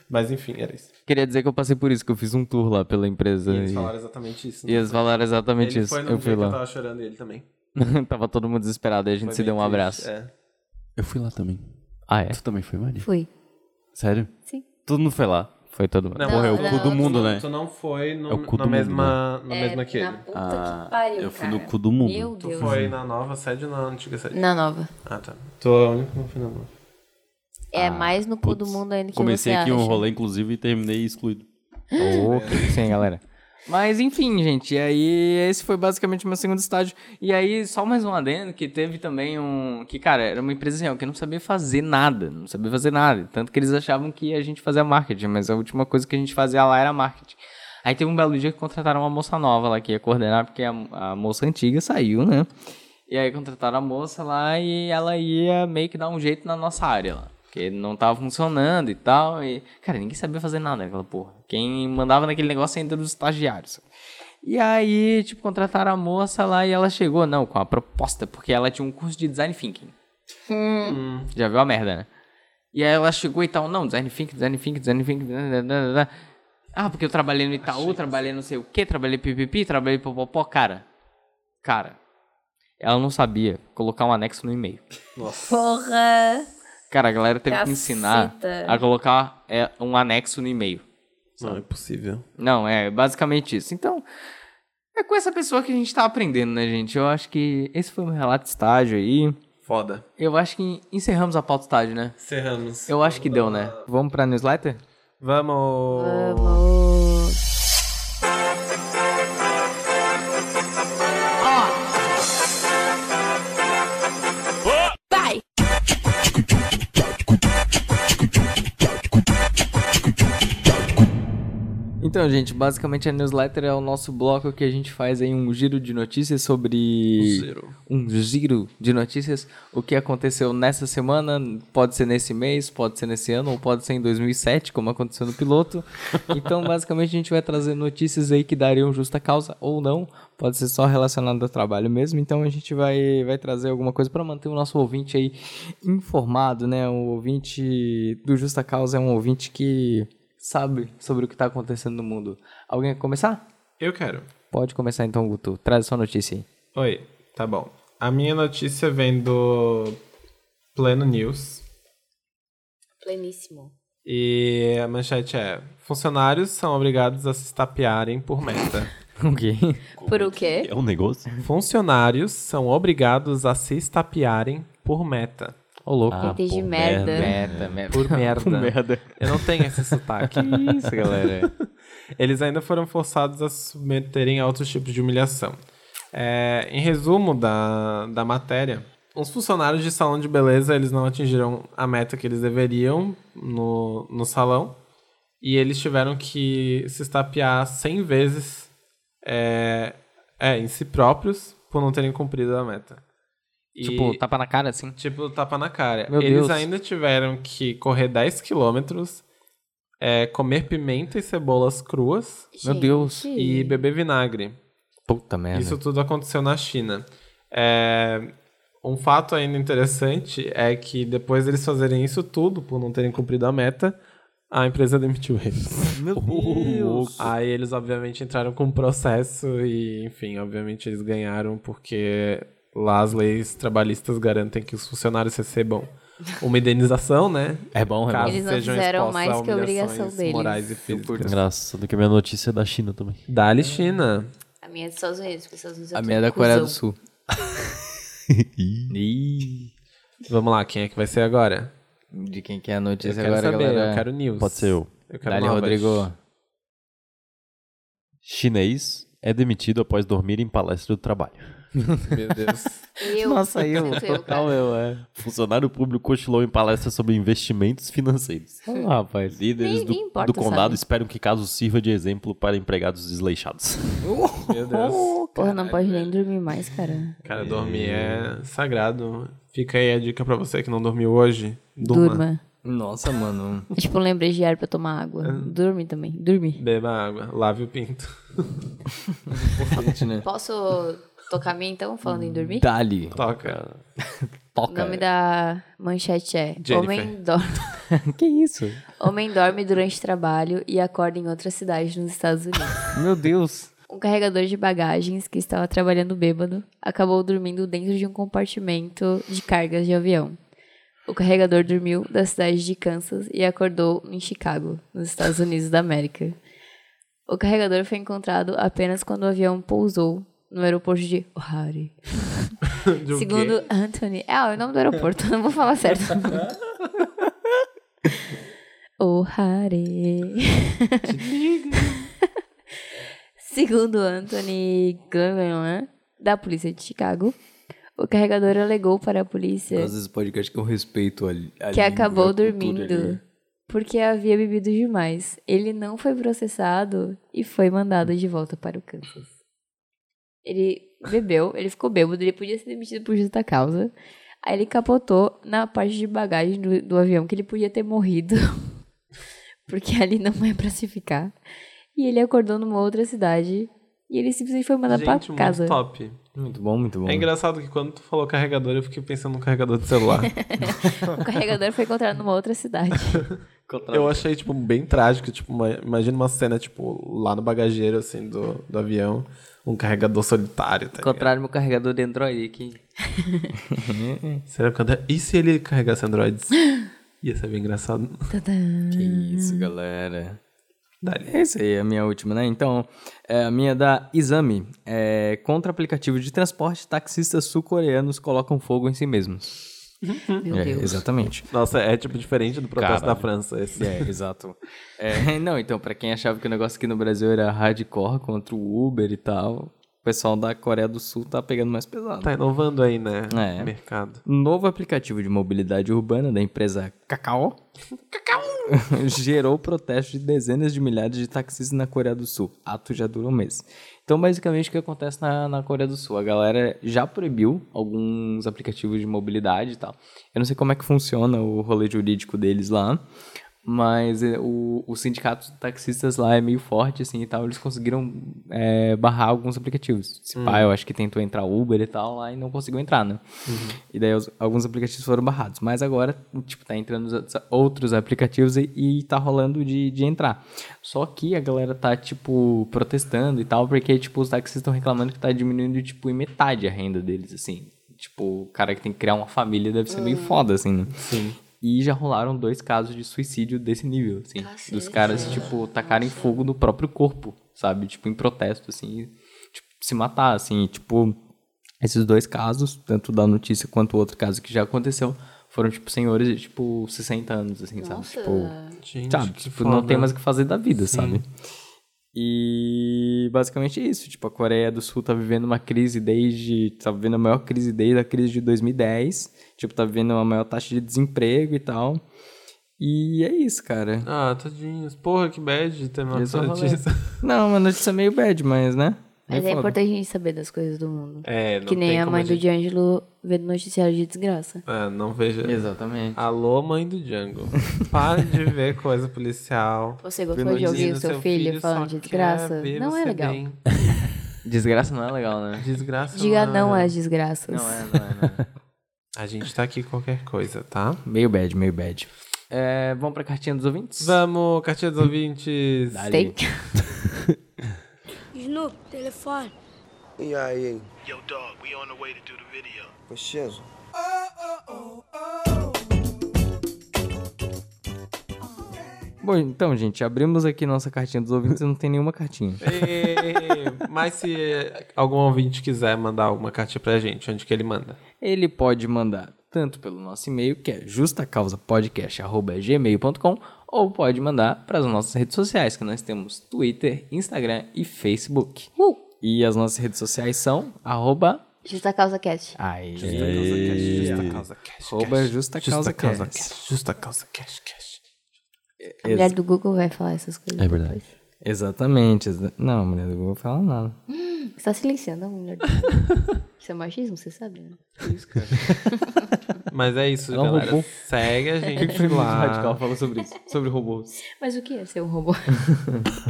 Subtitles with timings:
[0.07, 0.91] Mas enfim, era isso.
[1.07, 3.51] Queria dizer que eu passei por isso, que eu fiz um tour lá pela empresa.
[3.51, 4.67] E eles e- falaram exatamente isso.
[4.67, 4.71] né?
[4.71, 5.93] E eles falaram exatamente Ele isso.
[5.95, 6.51] foi no eu fui que eu lá.
[6.51, 7.43] tava chorando e ele também.
[8.07, 10.09] Tava todo mundo desesperado, aí a gente Foi se deu um triste, abraço.
[10.09, 10.31] É.
[10.95, 11.59] Eu fui lá também.
[12.07, 12.25] Ah, é?
[12.27, 13.01] Tu também foi, Maria?
[13.01, 13.27] Fui.
[13.93, 14.27] Sério?
[14.41, 14.63] Sim.
[14.85, 15.49] Todo mundo foi lá.
[15.71, 16.17] Foi todo mundo.
[16.19, 17.37] Não, Porra, é o não, cu do não, mundo, tu, né?
[17.41, 20.07] Tu não foi no, É o cu na do mundo, mesma, na mesma que na
[20.09, 20.17] ele.
[20.19, 21.51] puta Ah, que pariu, eu fui cara.
[21.51, 22.13] no cu do mundo.
[22.13, 22.61] Meu Tu Deus.
[22.61, 24.39] foi na nova sede ou na antiga sede?
[24.39, 24.87] Na nova.
[25.05, 25.33] Ah, tá.
[25.59, 26.65] Tu é a única que não foi na nova.
[27.73, 28.71] É mais no cu do Putz.
[28.71, 29.85] mundo ainda que Comecei você aqui um acha.
[29.85, 31.43] rolê, inclusive, e terminei excluído.
[31.91, 33.19] Ok, sim, galera.
[33.67, 36.95] Mas enfim, gente, e aí esse foi basicamente o meu segundo estágio.
[37.19, 39.83] E aí, só mais um adendo, que teve também um.
[39.87, 42.29] Que, cara, era uma empresa assim, ó, que não sabia fazer nada.
[42.29, 43.27] Não sabia fazer nada.
[43.31, 46.19] Tanto que eles achavam que a gente fazia marketing, mas a última coisa que a
[46.19, 47.35] gente fazia lá era marketing.
[47.83, 50.63] Aí teve um belo dia que contrataram uma moça nova lá que ia coordenar, porque
[50.63, 52.45] a, a moça antiga saiu, né?
[53.07, 56.55] E aí contrataram a moça lá e ela ia meio que dar um jeito na
[56.55, 57.34] nossa área lá.
[57.55, 59.41] Porque não tava funcionando e tal.
[59.41, 61.33] E, cara, ninguém sabia fazer nada naquela porra.
[61.47, 63.79] Quem mandava naquele negócio ainda eram os estagiários.
[64.43, 68.51] E aí, tipo, contrataram a moça lá e ela chegou, não, com a proposta, porque
[68.51, 69.87] ela tinha um curso de design thinking.
[71.33, 72.07] Já viu a merda, né?
[72.73, 75.25] E aí ela chegou e tal, não, design thinking, design thinking, design thinking.
[75.25, 76.09] blá, blá, blá.
[76.75, 80.43] Ah, porque eu trabalhei no Itaú, trabalhei não sei o que, trabalhei pipipi, trabalhei popopó,
[80.43, 80.85] cara.
[81.63, 81.97] Cara,
[82.77, 84.81] ela não sabia colocar um anexo no e-mail.
[85.15, 86.45] Porra!
[86.95, 87.73] Cara, a galera teve que Caceta.
[87.73, 90.79] ensinar a colocar é, um anexo no e-mail.
[91.41, 92.23] Não, é possível.
[92.37, 93.73] Não, é basicamente isso.
[93.73, 94.01] Então,
[94.95, 96.97] é com essa pessoa que a gente tá aprendendo, né, gente?
[96.97, 99.35] Eu acho que esse foi o meu relato de estágio aí.
[99.61, 100.05] Foda.
[100.17, 102.13] Eu acho que encerramos a pauta estágio, né?
[102.15, 102.87] Cerramos.
[102.87, 103.73] Eu acho que deu, né?
[103.89, 104.77] Vamos pra newsletter?
[105.19, 106.01] Vamos.
[106.37, 107.54] Vamos.
[122.15, 125.53] Então, gente, basicamente a newsletter é o nosso bloco que a gente faz aí um
[125.53, 127.41] giro de notícias sobre.
[127.41, 127.75] Zero.
[127.89, 129.45] Um giro de notícias.
[129.73, 133.83] O que aconteceu nessa semana, pode ser nesse mês, pode ser nesse ano, ou pode
[133.83, 135.83] ser em 2007, como aconteceu no piloto.
[136.33, 140.07] Então, basicamente, a gente vai trazer notícias aí que dariam justa causa ou não.
[140.37, 142.19] Pode ser só relacionado ao trabalho mesmo.
[142.19, 145.33] Então, a gente vai, vai trazer alguma coisa para manter o nosso ouvinte aí
[145.83, 146.87] informado, né?
[146.87, 150.07] O ouvinte do Justa Causa é um ouvinte que
[150.45, 152.37] sabe sobre o que está acontecendo no mundo.
[152.67, 153.47] Alguém quer começar?
[153.79, 154.23] Eu quero.
[154.51, 155.57] Pode começar então, Guto.
[155.57, 156.45] Traz a sua notícia aí.
[156.75, 157.73] Oi, tá bom.
[157.99, 159.91] A minha notícia vem do
[160.75, 161.63] Pleno News.
[163.03, 163.71] Pleníssimo.
[164.05, 168.87] E a manchete é: Funcionários são obrigados a se estapearem por meta.
[169.23, 169.57] Ok.
[170.09, 170.67] Por o quê?
[170.67, 171.31] É um negócio?
[171.43, 175.55] Funcionários são obrigados a se estapearem por meta.
[175.85, 176.17] Ô, louco.
[176.17, 177.19] Ah, Entendi pô, merda.
[177.19, 177.91] merda, merda.
[177.97, 178.49] Por merda.
[178.49, 178.99] merda.
[179.19, 180.39] Eu não tenho esse sotaque.
[180.41, 181.51] Que isso, galera.
[182.17, 185.53] Eles ainda foram forçados a se submeterem a outros tipos de humilhação.
[186.11, 188.85] É, em resumo da, da matéria,
[189.15, 194.07] os funcionários de salão de beleza eles não atingiram a meta que eles deveriam no,
[194.09, 194.75] no salão
[195.41, 198.69] e eles tiveram que se estapear 100 vezes
[199.25, 199.93] é,
[200.39, 203.03] é, em si próprios por não terem cumprido a meta.
[203.75, 204.91] E- Tipo, tapa na cara assim.
[204.91, 206.07] Tipo, tapa na cara.
[206.09, 206.49] Meu Eles Deus.
[206.49, 209.23] ainda tiveram que correr 10 quilômetros,
[209.99, 213.25] é, comer pimenta e cebolas cruas Meu Deus.
[213.25, 214.53] e beber vinagre.
[215.07, 215.61] Puta merda.
[215.61, 217.05] Isso tudo aconteceu na China.
[217.51, 218.31] É,
[218.83, 223.45] um fato ainda interessante é que depois deles fazerem isso tudo, por não terem cumprido
[223.45, 223.99] a meta,
[224.51, 225.99] A empresa demitiu eles.
[225.99, 227.17] Meu Deus.
[227.19, 232.39] Aí eles, obviamente, entraram com um processo e, enfim, obviamente eles ganharam porque
[232.75, 235.87] lá as leis trabalhistas garantem que os funcionários recebam
[236.41, 237.57] uma indenização, né?
[237.73, 238.33] É bom, é Caso.
[238.33, 240.33] Eles não sejam fizeram expostos mais a que a obrigação deles.
[240.33, 241.21] morais e físicas.
[241.25, 243.15] Engraçado que a minha notícia é da China também.
[243.27, 244.25] Dali China.
[244.61, 246.31] A minha é dos Estados Unidos, porque os Estados Unidos A tudo minha é da
[246.31, 246.67] Coreia do.
[246.67, 246.95] Sul.
[248.57, 249.71] Ih.
[250.29, 251.71] Vamos lá, quem é que vai ser agora?
[252.11, 253.91] De quem que é a Eu notícia quero agora, saber, galera?
[253.91, 254.39] eu quero news.
[254.39, 254.87] Pode ser eu.
[255.09, 255.47] Eu quero Dali.
[255.47, 256.11] Rodrigo.
[258.21, 261.33] Chinês é demitido após dormir em palestra do trabalho.
[261.75, 262.63] Meu Deus.
[263.13, 263.87] Eu, Nossa, eu.
[263.93, 264.97] eu, Total eu, é.
[265.13, 268.59] Funcionário público cochilou em palestra sobre investimentos financeiros.
[268.65, 269.37] Ah, rapaz.
[269.37, 270.75] Líderes Nem- do, nem importa, do condado sabe?
[270.75, 273.77] esperam que caso sirva de exemplo para empregados desleixados.
[274.47, 274.93] Meu Deus.
[275.35, 277.17] Porra, não pode nem dormir mais, cara.
[277.25, 279.29] Cara, dormir é sagrado.
[279.53, 281.57] Fica aí a dica pra você que não dormiu hoje.
[281.75, 282.07] Durma.
[282.07, 282.41] Durma.
[282.63, 283.63] Nossa, mano.
[283.77, 285.31] Tipo, lembrei de ar pra tomar água.
[285.33, 286.11] Dorme também.
[286.13, 286.61] Dormir.
[286.63, 287.29] Beba água.
[287.33, 288.09] Lave o pinto.
[289.61, 290.21] Importante, né?
[290.21, 290.53] Posso
[291.29, 292.59] tocar a minha então, falando em dormir?
[292.59, 293.09] Dali.
[293.09, 293.75] Toca.
[294.57, 294.85] O Toca.
[294.85, 296.77] nome da manchete é Jennifer.
[296.79, 297.45] Homem, dorme,
[298.17, 298.71] Que isso?
[299.01, 302.97] Homem dorme durante trabalho e acorda em outra cidade nos Estados Unidos.
[302.99, 303.69] Meu Deus.
[303.91, 309.41] Um carregador de bagagens que estava trabalhando bêbado acabou dormindo dentro de um compartimento de
[309.41, 310.37] cargas de avião.
[311.05, 315.79] O carregador dormiu da cidade de Kansas e acordou em Chicago, nos Estados Unidos da
[315.79, 316.33] América.
[317.27, 320.25] O carregador foi encontrado apenas quando o avião pousou
[320.55, 321.91] no aeroporto de O'Hare.
[323.05, 323.65] De um Segundo quê?
[323.69, 324.23] Anthony.
[324.27, 326.03] É, o nome do aeroporto, não vou falar certo.
[328.97, 329.83] O'Hare.
[333.37, 335.87] Segundo Anthony Glenn,
[336.19, 337.33] da polícia de Chicago,
[337.97, 341.51] o carregador alegou para a polícia Às vezes podcast que eu respeito ali.
[341.73, 343.19] que acabou dormindo
[343.67, 345.37] porque havia bebido demais.
[345.45, 349.34] Ele não foi processado e foi mandado de volta para o Kansas.
[350.45, 353.91] Ele bebeu, ele ficou bêbado, ele podia ser demitido por justa causa.
[354.45, 358.35] Aí ele capotou na parte de bagagem do, do avião, que ele podia ter morrido.
[359.67, 361.33] porque ali não é pra se ficar.
[361.97, 363.67] E ele acordou numa outra cidade.
[364.07, 365.63] E ele simplesmente foi mandado Gente, pra casa.
[365.63, 366.11] muito top.
[366.35, 367.09] Muito bom, muito bom.
[367.09, 370.21] É engraçado que quando tu falou carregador, eu fiquei pensando no carregador de celular.
[371.19, 372.91] O carregador foi encontrado numa outra cidade.
[373.87, 375.31] eu achei, tipo, bem trágico.
[375.31, 379.25] Tipo, uma- imagina uma cena, tipo, lá no bagageiro, assim, do, do avião.
[379.65, 380.99] Um carregador solitário, tá?
[380.99, 382.73] Encontraram meu carregador de Android aqui.
[384.45, 386.47] Será que quando- E se ele carregasse androids?
[387.23, 388.07] Ia ser bem engraçado.
[388.31, 388.53] Tadã.
[388.91, 390.39] Que isso, galera.
[391.01, 391.27] Dali.
[391.33, 392.45] É isso aí, a minha última, né?
[392.45, 392.87] Então,
[393.27, 394.67] é, a minha é da Exame.
[394.85, 399.74] É, contra aplicativo de transporte, taxistas sul-coreanos colocam fogo em si mesmos.
[400.43, 400.83] Meu É, Deus.
[400.83, 401.43] exatamente.
[401.51, 403.15] Nossa, é tipo diferente do protesto Caralho.
[403.15, 403.59] da França.
[403.61, 403.85] Esse.
[403.85, 404.55] É, exato.
[404.97, 408.55] É, não, então, pra quem achava que o negócio aqui no Brasil era hardcore contra
[408.55, 412.21] o Uber e tal, o pessoal da Coreia do Sul tá pegando mais pesado.
[412.21, 413.23] Tá inovando aí, né?
[413.35, 413.61] É.
[413.63, 414.21] Mercado.
[414.25, 417.57] Novo aplicativo de mobilidade urbana da empresa Cacau,
[419.07, 422.51] gerou protesto de dezenas de milhares de taxistas na Coreia do Sul.
[422.65, 423.63] Ato já dura um mês.
[424.05, 426.19] Então, basicamente, o que acontece na, na Coreia do Sul?
[426.19, 429.95] A galera já proibiu alguns aplicativos de mobilidade e tal.
[430.33, 432.99] Eu não sei como é que funciona o rolê jurídico deles lá,
[433.67, 437.45] mas é, o, o sindicato de taxistas lá é meio forte, assim, e tal.
[437.45, 438.13] Eles conseguiram
[438.49, 440.21] é, barrar alguns aplicativos.
[440.23, 443.03] Se pá, eu acho que tentou entrar Uber e tal lá e não conseguiu entrar,
[443.03, 443.19] né?
[443.93, 445.59] E daí os- alguns aplicativos foram barrados.
[445.61, 446.15] Mas agora,
[446.45, 450.45] tipo, tá entrando os outros- outros aplicativos e, e tá rolando de, de entrar.
[450.81, 455.11] Só que a galera tá, tipo, protestando e tal, porque, tipo, os taxistas estão reclamando
[455.11, 457.67] que tá diminuindo, tipo, em metade a renda deles, assim.
[457.97, 460.85] Tipo, o cara que tem que criar uma família deve ser meio foda, assim, né?
[460.97, 461.33] Sim.
[461.61, 464.41] E já rolaram dois casos de suicídio desse nível, assim.
[464.41, 464.71] Cacete.
[464.71, 467.87] Dos caras, tipo, tacarem fogo no próprio corpo, sabe?
[467.87, 469.07] Tipo, em protesto, assim.
[469.53, 470.67] Tipo, se matar, assim.
[470.67, 471.15] Tipo,
[471.81, 475.15] esses dois casos, tanto da notícia quanto o outro caso que já aconteceu,
[475.49, 477.95] foram, tipo, senhores de, tipo, 60 anos, assim, sabe?
[477.95, 478.19] Nossa.
[478.19, 478.31] Tipo,
[478.83, 479.31] Gente, sabe?
[479.33, 481.23] Tipo, não tem mais o que fazer da vida, sabe?
[482.15, 484.09] E basicamente é isso.
[484.09, 486.71] Tipo, a Coreia do Sul tá vivendo uma crise desde.
[486.81, 489.33] tá vivendo a maior crise desde a crise de 2010.
[489.57, 491.99] Tipo, tá vivendo uma maior taxa de desemprego e tal.
[492.79, 494.01] E é isso, cara.
[494.05, 494.95] Ah, tadinhos.
[494.95, 496.95] Porra, que bad ter uma notícia.
[497.21, 498.95] Não, uma notícia meio bad, mas, né?
[499.27, 499.59] Mas é foda.
[499.59, 501.21] importante a gente saber das coisas do mundo.
[501.23, 504.61] É, não que nem tem a mãe do gente- D'Angelo vendo noticiário de desgraça.
[504.67, 505.49] É, não veja.
[505.51, 506.13] Exatamente.
[506.19, 507.47] Alô, mãe do Django.
[507.89, 509.97] Pare de ver coisa policial.
[510.03, 512.61] Você gostou de ouvir o seu, filho, falando de desgraça?
[512.79, 513.31] Não é legal.
[513.31, 513.51] bem.
[514.45, 515.59] Desgraça não é legal, né?
[515.65, 516.19] Desgraça.
[516.19, 516.83] Diga não é.
[516.83, 517.55] às desgraças.
[517.55, 518.47] Não é, não é, não é.
[519.17, 520.95] A gente tá aqui qualquer coisa, tá?
[521.03, 522.07] Meio bad, meio bad.
[522.47, 524.05] É, vamos pra cartinha dos ouvintes?
[524.05, 525.93] Vamos, cartinha dos ouvintes.
[526.11, 526.35] Tem.
[528.45, 529.51] Snoop, telefone.
[530.19, 530.79] E aí?
[531.07, 532.85] Yo, dog, we on the way to do the video.
[533.07, 533.63] Preciso.
[539.23, 542.55] Bom, então, gente, abrimos aqui nossa cartinha dos ouvintes e não tem nenhuma cartinha.
[542.61, 543.15] Ê,
[543.89, 544.35] Mas se
[544.95, 547.97] algum ouvinte quiser mandar alguma cartinha pra gente, onde que ele manda?
[548.21, 554.85] Ele pode mandar tanto pelo nosso e-mail, que é justacausapodcast.gmail.com, ou pode mandar para as
[554.85, 558.69] nossas redes sociais, que nós temos Twitter, Instagram e Facebook.
[558.77, 561.41] Uh, E as nossas redes sociais são arroba...
[561.67, 562.55] Justa Causa Cast.
[562.59, 564.57] Aí, Justa Causa.
[564.91, 566.49] Arroba Justa Causa Causa Cast.
[566.49, 566.67] Cash.
[566.69, 567.59] Justa Causa Cash.
[567.59, 568.01] Cash.
[569.03, 570.63] A mulher do Google vai falar essas coisas.
[570.63, 571.03] É verdade.
[571.45, 572.27] Exatamente.
[572.29, 573.95] exa- Não, a mulher do Google fala nada.
[574.57, 576.41] Você tá silenciando a mulher do Google.
[576.59, 577.69] Isso é machismo, você sabe, né?
[579.71, 580.71] Mas é isso, Ela galera.
[580.71, 580.89] roubou.
[581.05, 582.75] Segue a gente Radical lá.
[582.75, 584.21] fala sobre isso, sobre robôs.
[584.41, 585.33] Mas o que é ser um robô?